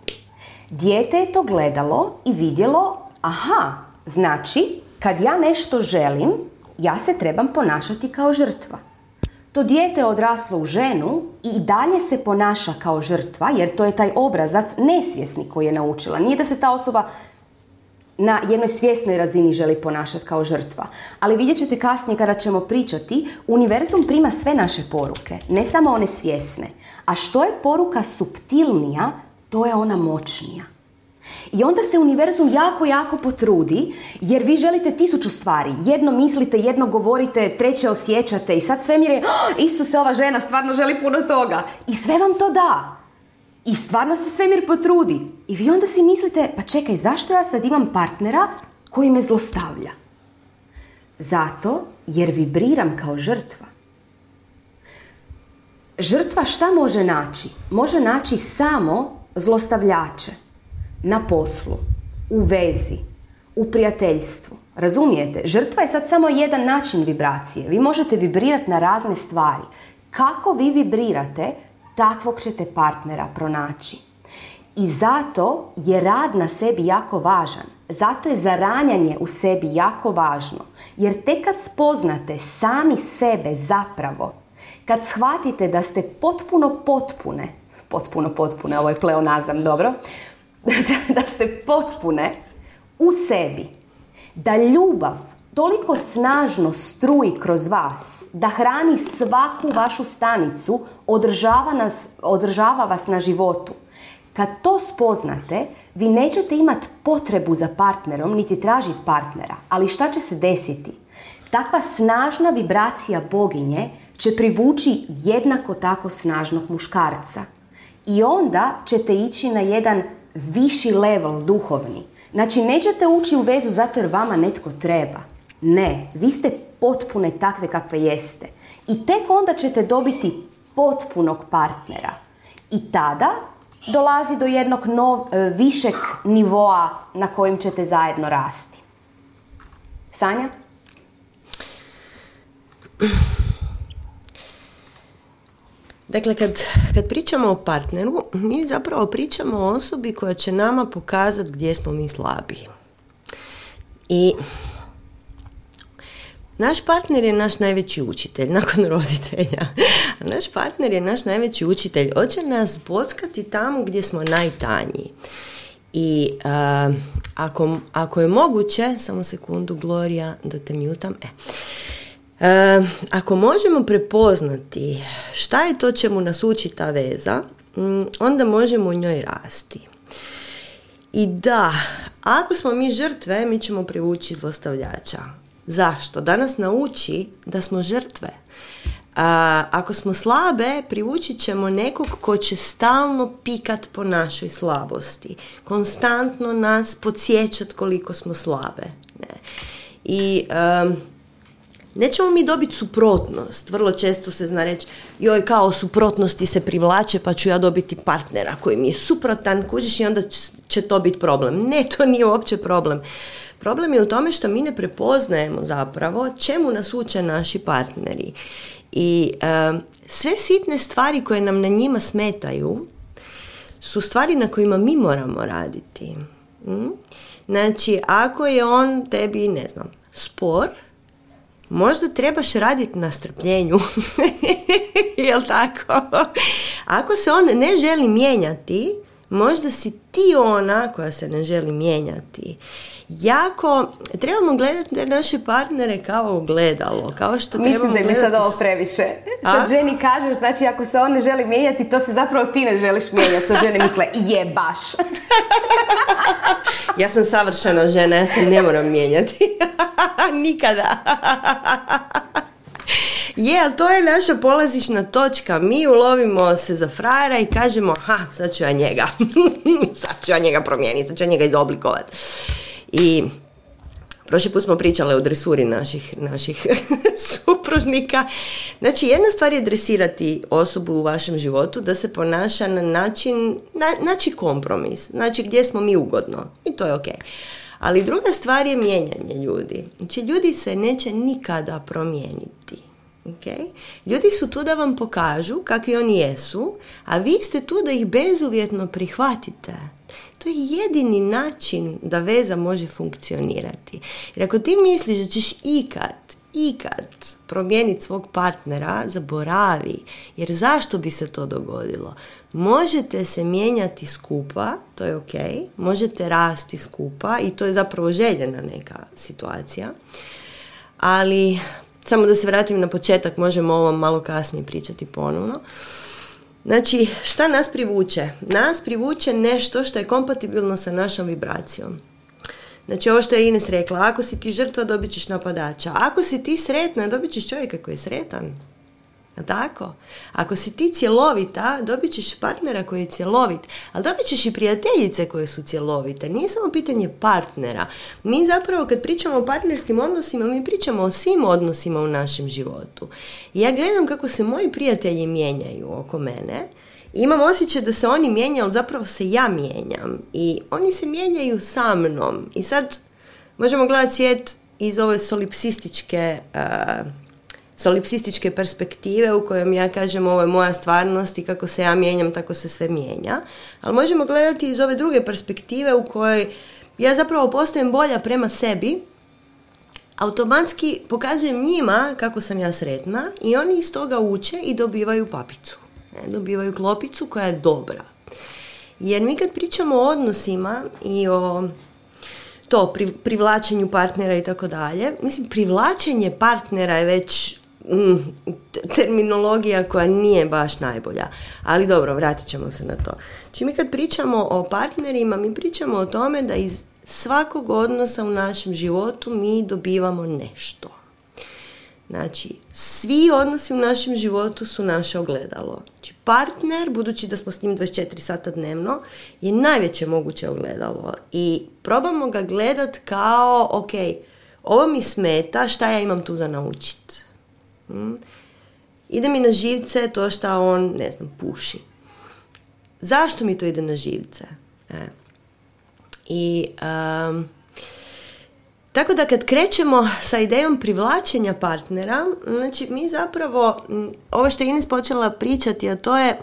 Dijete 0.69 1.17
je 1.17 1.32
to 1.32 1.43
gledalo 1.43 2.13
i 2.26 2.34
vidjelo, 2.34 2.97
aha, 3.21 3.74
znači, 4.06 4.81
kad 5.04 5.22
ja 5.22 5.38
nešto 5.38 5.82
želim, 5.82 6.32
ja 6.78 7.00
se 7.00 7.18
trebam 7.18 7.48
ponašati 7.54 8.12
kao 8.12 8.34
žrtva. 8.34 8.78
To 9.52 9.64
dijete 9.64 10.02
je 10.02 10.06
odraslo 10.06 10.58
u 10.58 10.66
ženu 10.66 11.22
i 11.44 11.60
dalje 11.60 12.00
se 12.00 12.24
ponaša 12.24 12.74
kao 12.84 13.02
žrtva, 13.02 13.50
jer 13.58 13.76
to 13.76 13.86
je 13.86 13.96
taj 13.96 14.12
obrazac 14.16 14.66
nesvjesni 14.78 15.50
koji 15.50 15.66
je 15.66 15.72
naučila. 15.72 16.20
Nije 16.20 16.38
da 16.38 16.44
se 16.44 16.60
ta 16.60 16.72
osoba 16.72 17.10
na 18.18 18.40
jednoj 18.50 18.68
svjesnoj 18.68 19.18
razini 19.18 19.52
želi 19.52 19.76
ponašati 19.82 20.26
kao 20.26 20.44
žrtva. 20.44 20.86
Ali 21.20 21.38
vidjet 21.38 21.58
ćete 21.58 21.80
kasnije 21.80 22.18
kada 22.18 22.34
ćemo 22.34 22.60
pričati, 22.60 23.28
univerzum 23.48 24.04
prima 24.08 24.32
sve 24.32 24.54
naše 24.54 24.82
poruke, 24.92 25.40
ne 25.50 25.66
samo 25.66 25.92
one 25.92 26.08
svjesne. 26.08 26.68
A 27.06 27.16
što 27.16 27.44
je 27.44 27.52
poruka 27.64 28.04
subtilnija, 28.04 29.12
to 29.50 29.66
je 29.66 29.76
ona 29.76 29.98
moćnija. 29.98 30.64
I 31.52 31.64
onda 31.64 31.82
se 31.84 32.00
univerzum 32.00 32.50
jako, 32.54 32.86
jako 32.86 33.18
potrudi, 33.18 33.96
jer 34.22 34.44
vi 34.44 34.56
želite 34.56 34.92
tisuću 34.92 35.30
stvari. 35.30 35.74
Jedno 35.86 36.12
mislite, 36.12 36.58
jedno 36.58 36.88
govorite, 36.88 37.56
treće 37.58 37.90
osjećate 37.90 38.58
i 38.58 38.62
sad 38.62 38.84
svemir 38.84 39.12
je, 39.12 39.24
oh, 39.26 39.64
Isuse, 39.64 40.00
ova 40.00 40.14
žena 40.14 40.40
stvarno 40.40 40.74
želi 40.74 41.00
puno 41.02 41.22
toga. 41.22 41.64
I 41.88 41.94
sve 41.94 42.18
vam 42.18 42.34
to 42.40 42.50
da. 42.50 42.98
I 43.66 43.76
stvarno 43.76 44.16
se 44.16 44.30
svemir 44.30 44.68
potrudi. 44.68 45.20
I 45.48 45.56
vi 45.56 45.70
onda 45.70 45.88
si 45.88 46.04
mislite, 46.04 46.52
pa 46.56 46.62
čekaj, 46.62 46.98
zašto 46.98 47.34
ja 47.34 47.44
sad 47.44 47.66
imam 47.66 47.90
partnera 47.94 48.48
koji 48.90 49.10
me 49.10 49.22
zlostavlja? 49.22 49.92
Zato 51.20 51.88
jer 52.08 52.32
vibriram 52.32 52.98
kao 52.98 53.18
žrtva. 53.18 53.66
Žrtva 56.00 56.46
šta 56.46 56.72
može 56.72 57.04
naći? 57.04 57.50
Može 57.72 58.00
naći 58.00 58.38
samo 58.38 59.20
zlostavljače 59.36 60.32
na 61.04 61.22
poslu, 61.30 61.78
u 62.30 62.40
vezi, 62.40 62.98
u 63.56 63.72
prijateljstvu. 63.72 64.58
Razumijete? 64.76 65.42
Žrtva 65.46 65.82
je 65.82 65.88
sad 65.88 66.10
samo 66.10 66.30
jedan 66.30 66.66
način 66.66 67.04
vibracije. 67.04 67.70
Vi 67.70 67.80
možete 67.80 68.16
vibrirati 68.16 68.70
na 68.70 68.80
razne 68.80 69.16
stvari. 69.16 69.64
Kako 70.10 70.54
vi 70.54 70.72
vibrirate, 70.72 71.52
takvog 71.96 72.42
ćete 72.42 72.66
partnera 72.66 73.28
pronaći. 73.36 73.98
I 74.76 74.88
zato 74.88 75.74
je 75.76 76.00
rad 76.00 76.36
na 76.36 76.48
sebi 76.48 76.86
jako 76.86 77.20
važan. 77.20 77.66
Zato 77.90 78.30
je 78.30 78.36
zaranjanje 78.36 79.18
u 79.20 79.28
sebi 79.28 79.68
jako 79.74 80.12
važno, 80.12 80.60
jer 80.98 81.22
tek 81.22 81.46
kad 81.46 81.60
spoznate 81.60 82.40
sami 82.40 82.98
sebe 82.98 83.56
zapravo, 83.56 84.34
kad 84.86 85.06
shvatite 85.06 85.68
da 85.68 85.82
ste 85.82 86.02
potpuno 86.02 86.76
potpune, 86.86 87.48
potpuno 87.90 88.30
potpune, 88.30 88.80
ovo 88.80 88.90
je 88.90 89.00
pleonazam, 89.00 89.62
dobro, 89.62 89.94
da 91.15 91.21
ste 91.21 91.63
potpune 91.65 92.36
u 93.00 93.12
sebi, 93.12 93.69
da 94.36 94.58
ljubav 94.58 95.17
toliko 95.54 95.95
snažno 95.95 96.74
struji 96.74 97.32
kroz 97.39 97.67
vas, 97.67 98.24
da 98.34 98.47
hrani 98.47 98.97
svaku 98.97 99.67
vašu 99.76 100.04
stanicu, 100.04 100.80
održava, 101.08 101.74
nas, 101.74 102.08
održava 102.21 102.86
vas 102.86 103.08
na 103.08 103.19
životu. 103.19 103.74
Kad 104.34 104.47
to 104.62 104.80
spoznate, 104.80 105.67
vi 105.95 106.10
nećete 106.10 106.58
imati 106.58 106.88
potrebu 107.04 107.56
za 107.56 107.67
partnerom, 107.78 108.34
niti 108.34 108.60
tražiti 108.60 109.00
partnera. 109.06 109.56
Ali 109.69 109.88
šta 109.88 110.12
će 110.12 110.19
se 110.19 110.36
desiti? 110.36 110.91
Takva 111.50 111.82
snažna 111.82 112.50
vibracija 112.50 113.21
boginje 113.32 113.89
će 114.17 114.36
privući 114.38 115.06
jednako 115.08 115.74
tako 115.74 116.10
snažnog 116.10 116.63
muškarca. 116.69 117.41
I 118.06 118.24
onda 118.24 118.76
ćete 118.86 119.15
ići 119.15 119.50
na 119.50 119.60
jedan 119.60 120.04
viši 120.34 120.91
level 120.91 121.41
duhovni. 121.41 122.04
Znači, 122.32 122.62
nećete 122.62 123.08
ući 123.08 123.36
u 123.36 123.41
vezu 123.41 123.70
zato 123.70 124.00
jer 124.00 124.10
vama 124.10 124.36
netko 124.36 124.70
treba. 124.72 125.20
Ne, 125.62 126.12
vi 126.13 126.32
ste 126.32 126.52
potpune 126.80 127.32
takve 127.32 127.67
kakve 127.67 128.02
jeste. 128.02 128.48
I 128.88 129.06
tek 129.06 129.30
onda 129.30 129.54
ćete 129.54 129.84
dobiti 129.84 130.44
potpunog 130.76 131.38
partnera. 131.50 132.13
I 132.72 132.91
tada 132.91 133.30
dolazi 133.88 134.38
do 134.38 134.46
jednog 134.46 134.88
nov, 134.88 135.20
e, 135.32 135.50
višeg 135.50 135.96
nivoa 136.24 136.89
na 137.13 137.28
kojem 137.28 137.58
ćete 137.58 137.86
zajedno 137.86 138.30
rasti. 138.30 138.80
Sanja? 140.12 140.50
Dakle, 146.12 146.36
kad, 146.36 146.63
kad 146.93 147.08
pričamo 147.08 147.50
o 147.50 147.56
partneru, 147.56 148.26
mi 148.34 148.65
zapravo 148.65 149.06
pričamo 149.06 149.58
o 149.58 149.67
osobi 149.67 150.13
koja 150.13 150.34
će 150.34 150.52
nama 150.52 150.86
pokazati 150.86 151.52
gdje 151.52 151.76
smo 151.76 151.91
mi 151.91 152.10
slabiji. 152.10 152.67
I 154.10 154.34
naš 156.58 156.86
partner 156.86 157.24
je 157.24 157.34
naš 157.34 157.60
najveći 157.60 158.02
učitelj 158.02 158.50
nakon 158.60 158.86
roditelja. 158.86 159.67
Naš 160.19 160.52
partner 160.52 160.93
je 160.93 161.02
naš 161.02 161.26
najveći 161.26 161.65
učitelj. 161.65 162.12
Hoće 162.15 162.43
nas 162.43 162.80
bockati 162.88 163.43
tamo 163.43 163.84
gdje 163.84 164.02
smo 164.02 164.24
najtanji. 164.24 165.12
I 165.93 166.30
uh, 166.34 166.95
ako, 167.36 167.78
ako 167.93 168.21
je 168.21 168.28
moguće, 168.28 168.95
samo 169.00 169.24
sekundu, 169.24 169.76
Gloria, 169.76 170.36
da 170.43 170.60
te 170.60 170.74
mjutam. 170.74 171.13
E. 171.21 171.28
Uh, 172.42 172.48
ako 173.12 173.36
možemo 173.36 173.84
prepoznati 173.88 175.04
šta 175.34 175.64
je 175.64 175.78
to 175.78 175.92
čemu 175.92 176.22
nas 176.22 176.44
uči 176.44 176.70
ta 176.70 176.90
veza, 176.90 177.44
mm, 177.78 178.02
onda 178.20 178.46
možemo 178.46 178.90
u 178.90 178.94
njoj 178.94 179.22
rasti. 179.22 179.80
I 181.14 181.28
da, 181.28 181.74
ako 182.24 182.56
smo 182.56 182.72
mi 182.72 182.92
žrtve, 182.92 183.46
mi 183.46 183.60
ćemo 183.60 183.84
privući 183.84 184.36
zlostavljača. 184.36 185.20
Zašto? 185.68 186.22
Da 186.22 186.38
nas 186.38 186.58
nauči 186.58 187.28
da 187.46 187.62
smo 187.62 187.82
žrtve. 187.82 188.30
A, 189.16 189.64
ako 189.72 189.94
smo 189.94 190.14
slabe, 190.14 190.84
privući 190.90 191.34
ćemo 191.34 191.70
nekog 191.70 192.08
ko 192.22 192.38
će 192.38 192.56
stalno 192.56 193.34
pikat 193.44 193.88
po 193.92 194.04
našoj 194.04 194.50
slabosti. 194.50 195.36
Konstantno 195.64 196.54
nas 196.54 196.96
podsjećat 196.96 197.74
koliko 197.74 198.14
smo 198.14 198.34
slabe. 198.34 198.84
Ne. 199.20 199.36
I 200.04 200.48
nećemo 201.96 202.30
mi 202.30 202.44
dobiti 202.44 202.76
suprotnost. 202.76 203.70
Vrlo 203.70 203.92
često 203.92 204.32
se 204.32 204.48
zna 204.48 204.64
reći, 204.64 204.88
joj 205.20 205.46
kao 205.46 205.72
suprotnosti 205.72 206.46
se 206.46 206.62
privlače 206.62 207.20
pa 207.20 207.34
ću 207.34 207.50
ja 207.50 207.58
dobiti 207.58 207.96
partnera 207.96 208.56
koji 208.62 208.78
mi 208.78 208.88
je 208.88 208.94
suprotan, 208.94 209.68
kužiš 209.70 210.00
i 210.00 210.06
onda 210.06 210.22
će 210.68 210.82
to 210.82 211.00
biti 211.00 211.20
problem. 211.20 211.64
Ne, 211.64 211.86
to 211.98 212.06
nije 212.06 212.26
uopće 212.26 212.58
problem. 212.58 213.02
Problem 213.60 213.94
je 213.94 214.02
u 214.02 214.08
tome 214.08 214.32
što 214.32 214.48
mi 214.48 214.62
ne 214.62 214.76
prepoznajemo 214.76 215.66
zapravo 215.66 216.30
čemu 216.38 216.72
nas 216.72 216.94
uče 216.94 217.24
naši 217.24 217.60
partneri. 217.60 218.34
I 218.92 219.34
sve 220.08 220.32
sitne 220.38 220.80
stvari 220.80 221.24
koje 221.24 221.42
nam 221.42 221.62
na 221.62 221.68
njima 221.68 222.00
smetaju 222.00 222.86
su 223.80 224.02
stvari 224.02 224.36
na 224.36 224.48
kojima 224.48 224.78
mi 224.78 224.96
moramo 224.96 225.46
raditi. 225.46 226.16
Mm? 226.66 226.90
Znači, 227.48 228.00
ako 228.08 228.46
je 228.46 228.66
on 228.66 229.06
tebi, 229.06 229.48
ne 229.48 229.68
znam, 229.74 229.92
spor, 230.14 230.68
možda 231.72 232.08
trebaš 232.08 232.54
raditi 232.54 233.00
na 233.00 233.12
strpljenju. 233.12 233.80
Jel 235.28 235.42
tako? 235.48 235.94
Ako 236.86 237.14
se 237.14 237.32
on 237.32 237.46
ne 237.60 237.78
želi 237.78 238.08
mijenjati, 238.08 238.96
možda 239.32 239.72
si 239.72 239.91
ti 240.12 240.36
ona 240.38 240.91
koja 240.91 241.12
se 241.12 241.28
ne 241.28 241.44
želi 241.44 241.72
mijenjati 241.72 242.58
jako, 243.20 243.91
trebamo 244.20 244.58
gledati 244.58 244.96
te 244.96 245.06
naše 245.06 245.39
partnere 245.46 245.98
kao 245.98 246.39
gledalo, 246.39 247.13
kao 247.17 247.39
što 247.39 247.58
Mislim 247.58 247.80
trebamo 247.80 248.00
da 248.00 248.08
mi 248.08 248.15
sad 248.15 248.34
ovo 248.34 248.54
previše. 248.60 249.06
Sad 249.44 249.70
ženi 249.70 249.98
kažeš, 250.00 250.38
znači 250.38 250.65
ako 250.65 250.86
se 250.86 251.00
on 251.00 251.12
ne 251.12 251.22
želi 251.22 251.46
mijenjati, 251.46 251.89
to 251.89 252.00
se 252.00 252.13
zapravo 252.13 252.46
ti 252.46 252.65
ne 252.65 252.78
želiš 252.78 253.12
mijenjati. 253.12 253.48
Sad 253.48 253.58
žene 253.62 253.80
misle, 253.80 254.06
je 254.13 254.46
baš. 254.46 255.06
ja 257.02 257.10
sam 257.10 257.26
savršena 257.26 257.88
žena, 257.88 258.15
ja 258.15 258.26
se 258.26 258.41
ne 258.41 258.62
moram 258.62 258.89
mijenjati. 258.89 259.58
Nikada. 260.44 260.98
Je, 263.36 263.60
ali 263.63 263.76
to 263.78 263.89
je 263.89 264.04
naša 264.04 264.36
polazišna 264.41 265.04
točka. 265.04 265.60
Mi 265.60 265.88
ulovimo 265.88 266.58
se 266.58 266.76
za 266.76 266.88
frajera 266.88 267.39
i 267.39 267.46
kažemo, 267.46 267.96
ha, 267.96 268.17
sad 268.38 268.56
ću 268.56 268.63
ja 268.63 268.72
njega. 268.72 269.08
sad 270.02 270.15
ću 270.26 270.32
ja 270.32 270.39
njega 270.39 270.62
promijeniti, 270.62 271.08
sad 271.08 271.17
ću 271.17 271.24
ja 271.24 271.30
njega 271.30 271.46
izoblikovati. 271.46 272.17
I 272.91 273.24
Prošli 274.32 274.52
put 274.52 274.63
smo 274.63 274.76
pričali 274.76 275.13
o 275.13 275.20
dresuri 275.20 275.65
naših, 275.65 276.13
naših 276.17 276.67
supružnika. 277.46 278.26
Znači, 278.80 279.06
jedna 279.06 279.28
stvar 279.34 279.54
je 279.54 279.62
dresirati 279.62 280.44
osobu 280.50 280.94
u 280.94 281.04
vašem 281.04 281.38
životu 281.38 281.82
da 281.82 281.96
se 281.96 282.13
ponaša 282.13 282.67
na 282.67 282.82
način, 282.82 283.60
znači 284.02 284.32
kompromis, 284.32 285.10
znači 285.12 285.44
gdje 285.44 285.63
smo 285.63 285.82
mi 285.82 285.96
ugodno 285.96 286.52
i 286.65 286.72
to 286.72 286.86
je 286.86 286.94
ok. 286.94 287.08
Ali 287.80 288.04
druga 288.04 288.32
stvar 288.32 288.67
je 288.67 288.76
mijenjanje 288.76 289.36
ljudi. 289.46 289.84
Znači, 289.98 290.22
ljudi 290.22 290.54
se 290.54 290.76
neće 290.76 291.13
nikada 291.13 291.80
promijeniti. 291.80 292.91
Okay? 293.26 293.70
Ljudi 294.06 294.28
su 294.40 294.50
tu 294.50 294.64
da 294.64 294.74
vam 294.74 294.96
pokažu 294.96 295.62
kakvi 295.64 295.96
oni 295.96 296.18
jesu, 296.18 296.76
a 297.06 297.18
vi 297.18 297.38
ste 297.42 297.62
tu 297.62 297.76
da 297.86 297.92
ih 297.92 298.06
bezuvjetno 298.06 298.88
prihvatite. 298.88 299.74
To 300.38 300.50
je 300.50 300.56
jedini 300.56 301.20
način 301.20 302.00
da 302.02 302.20
veza 302.20 302.56
može 302.56 302.88
funkcionirati. 302.88 304.00
Jer 304.36 304.44
ako 304.44 304.60
ti 304.60 304.76
misliš 304.84 305.20
da 305.20 305.28
ćeš 305.28 305.54
ikad, 305.64 306.16
ikad 306.54 307.08
promijeniti 307.48 308.02
svog 308.02 308.28
partnera, 308.32 309.04
zaboravi. 309.08 309.98
Jer 310.38 310.52
zašto 310.52 310.98
bi 310.98 311.12
se 311.12 311.28
to 311.28 311.46
dogodilo? 311.46 312.16
Možete 312.54 313.26
se 313.26 313.44
mijenjati 313.44 314.06
skupa, 314.06 314.74
to 314.96 315.06
je 315.06 315.16
ok, 315.16 315.34
možete 315.78 316.30
rasti 316.30 316.78
skupa 316.78 317.40
i 317.40 317.50
to 317.50 317.66
je 317.66 317.74
zapravo 317.74 318.12
željena 318.12 318.62
neka 318.62 319.00
situacija. 319.16 319.90
Ali, 320.98 321.60
samo 322.06 322.26
da 322.26 322.36
se 322.36 322.48
vratim 322.48 322.80
na 322.80 322.88
početak, 322.88 323.38
možemo 323.38 323.74
o 323.74 323.78
ovom 323.78 324.00
malo 324.00 324.22
kasnije 324.22 324.66
pričati 324.66 325.06
ponovno. 325.06 325.60
Znači, 326.66 327.08
šta 327.24 327.48
nas 327.48 327.70
privuče? 327.72 328.30
Nas 328.42 328.82
privuče 328.86 329.34
nešto 329.34 329.84
što 329.84 330.00
je 330.00 330.08
kompatibilno 330.08 330.78
sa 330.78 330.92
našom 330.92 331.28
vibracijom. 331.28 332.00
Znači, 332.86 333.10
ovo 333.10 333.22
što 333.22 333.36
je 333.36 333.48
Ines 333.48 333.70
rekla, 333.70 334.00
ako 334.02 334.24
si 334.24 334.40
ti 334.40 334.52
žrtva, 334.52 334.84
dobit 334.84 335.12
ćeš 335.12 335.28
napadača. 335.28 335.92
Ako 335.96 336.24
si 336.24 336.44
ti 336.44 336.58
sretna, 336.58 337.08
dobit 337.08 337.32
ćeš 337.32 337.50
čovjeka 337.50 337.78
koji 337.78 337.94
je 337.94 337.98
sretan. 337.98 338.56
Tako? 339.46 339.94
Ako 340.34 340.56
si 340.56 340.72
ti 340.72 340.94
cjelovita, 340.96 341.82
dobit 341.82 342.12
ćeš 342.12 342.36
partnera 342.36 342.84
koji 342.84 343.02
je 343.02 343.06
cjelovit, 343.12 343.60
ali 343.91 344.04
dobit 344.04 344.26
ćeš 344.26 344.46
i 344.46 344.54
prijateljice 344.54 345.30
koje 345.30 345.48
su 345.48 345.63
cjelovite. 345.63 346.30
Nije 346.30 346.50
samo 346.50 346.72
pitanje 346.72 347.10
partnera. 347.20 347.86
Mi 348.24 348.46
zapravo 348.46 348.86
kad 348.88 349.02
pričamo 349.02 349.38
o 349.38 349.46
partnerskim 349.46 350.00
odnosima, 350.00 350.46
mi 350.46 350.65
pričamo 350.65 351.04
o 351.04 351.12
svim 351.12 351.46
odnosima 351.46 352.00
u 352.00 352.08
našem 352.08 352.50
životu. 352.50 353.08
ja 353.54 353.72
gledam 353.72 354.08
kako 354.08 354.28
se 354.28 354.44
moji 354.44 354.72
prijatelji 354.72 355.28
mijenjaju 355.28 355.91
oko 355.91 356.17
mene 356.17 356.67
imam 357.13 357.41
osjećaj 357.41 357.82
da 357.82 357.94
se 357.94 358.08
oni 358.08 358.30
mijenjaju, 358.30 358.63
ali 358.63 358.72
zapravo 358.72 359.06
se 359.06 359.30
ja 359.30 359.48
mijenjam. 359.48 360.22
I 360.34 360.62
oni 360.72 360.91
se 360.91 361.06
mijenjaju 361.06 361.60
sa 361.60 361.96
mnom. 361.96 362.50
I 362.56 362.63
sad 362.63 362.98
možemo 363.58 363.88
gledati 363.88 364.15
svijet 364.15 364.56
iz 364.80 365.00
ove 365.00 365.20
solipsističke 365.20 366.39
solipsističke 367.78 368.52
perspektive 368.52 369.34
u 369.34 369.48
kojem 369.48 369.74
ja 369.74 369.90
kažem 369.90 370.28
ovo 370.28 370.42
je 370.42 370.48
moja 370.48 370.74
stvarnost 370.74 371.38
i 371.38 371.44
kako 371.44 371.68
se 371.68 371.82
ja 371.82 371.96
mijenjam 371.96 372.32
tako 372.34 372.54
se 372.54 372.70
sve 372.70 372.90
mijenja. 372.90 373.42
Ali 373.82 373.96
možemo 373.96 374.26
gledati 374.26 374.70
iz 374.70 374.80
ove 374.80 374.96
druge 374.96 375.26
perspektive 375.26 375.94
u 375.94 376.04
kojoj 376.04 376.48
ja 376.98 377.16
zapravo 377.16 377.52
postajem 377.52 377.92
bolja 377.92 378.20
prema 378.20 378.50
sebi, 378.50 379.02
automatski 380.16 381.02
pokazujem 381.10 381.66
njima 381.66 382.16
kako 382.18 382.42
sam 382.42 382.60
ja 382.60 382.74
sretna 382.74 383.24
i 383.42 383.56
oni 383.56 383.80
iz 383.80 383.92
toga 383.92 384.20
uče 384.20 384.60
i 384.64 384.74
dobivaju 384.74 385.28
papicu. 385.28 385.78
Dobivaju 386.28 386.76
klopicu 386.76 387.26
koja 387.26 387.46
je 387.46 387.60
dobra. 387.60 388.04
Jer 389.00 389.22
mi 389.22 389.36
kad 389.36 389.54
pričamo 389.54 389.96
o 389.96 390.08
odnosima 390.08 390.84
i 391.06 391.28
o 391.28 391.64
to 392.68 392.94
privlačenju 393.24 393.90
partnera 393.90 394.36
i 394.36 394.44
tako 394.44 394.68
dalje, 394.68 395.12
mislim 395.22 395.48
privlačenje 395.48 396.32
partnera 396.40 396.98
je 396.98 397.06
već 397.06 397.58
terminologija 398.96 399.89
koja 399.89 400.08
nije 400.08 400.46
baš 400.46 400.80
najbolja. 400.80 401.28
Ali 401.63 401.88
dobro, 401.88 402.15
vratit 402.15 402.48
ćemo 402.48 402.72
se 402.72 402.86
na 402.86 402.96
to. 402.96 403.12
Znači 403.46 403.65
mi 403.65 403.74
kad 403.74 403.91
pričamo 403.91 404.48
o 404.52 404.63
partnerima, 404.63 405.38
mi 405.38 405.54
pričamo 405.54 405.98
o 405.98 406.06
tome 406.06 406.41
da 406.41 406.56
iz 406.56 406.84
svakog 407.04 407.70
odnosa 407.70 408.24
u 408.24 408.30
našem 408.30 408.76
životu 408.76 409.30
mi 409.30 409.63
dobivamo 409.63 410.26
nešto. 410.26 410.89
Znači, 412.10 412.56
svi 412.74 413.30
odnosi 413.34 413.74
u 413.74 413.78
našem 413.78 414.15
životu 414.15 414.65
su 414.65 414.84
naše 414.84 415.20
ogledalo. 415.20 415.82
Znači, 415.94 416.13
partner, 416.24 416.89
budući 416.89 417.28
da 417.28 417.38
smo 417.38 417.52
s 417.52 417.62
njim 417.62 417.78
24 417.78 418.20
sata 418.20 418.52
dnevno, 418.52 419.00
je 419.41 419.52
najveće 419.52 420.08
moguće 420.08 420.50
ogledalo. 420.50 421.13
I 421.32 421.65
probamo 421.82 422.30
ga 422.30 422.41
gledat 422.41 422.98
kao, 423.06 423.70
ok, 423.72 423.91
ovo 424.63 424.88
mi 424.88 425.02
smeta, 425.02 425.67
šta 425.67 425.91
ja 425.91 426.00
imam 426.00 426.24
tu 426.24 426.36
za 426.36 426.48
naučit? 426.48 427.26
Hmm? 427.92 428.18
Ide 429.10 429.30
mi 429.30 429.40
na 429.40 429.52
živce 429.52 430.10
to 430.14 430.30
što 430.30 430.62
on, 430.62 430.94
ne 430.98 431.12
znam, 431.12 431.38
puši. 431.40 431.80
Zašto 433.02 433.46
mi 433.46 433.58
to 433.58 433.66
ide 433.66 433.82
na 433.82 433.96
živce? 433.96 434.46
E. 434.90 435.08
I 436.28 436.68
um, 436.82 437.50
tako 438.92 439.14
da 439.14 439.26
kad 439.26 439.46
krećemo 439.46 440.08
sa 440.22 440.40
idejom 440.40 440.80
privlačenja 440.80 441.54
partnera, 441.54 442.26
znači 442.58 442.88
mi 442.90 443.10
zapravo, 443.10 443.86
ovo 444.32 444.50
što 444.50 444.64
je 444.64 444.70
Ines 444.70 444.86
počela 444.86 445.30
pričati, 445.30 445.90
a 445.90 445.96
to 445.96 446.18
je 446.18 446.38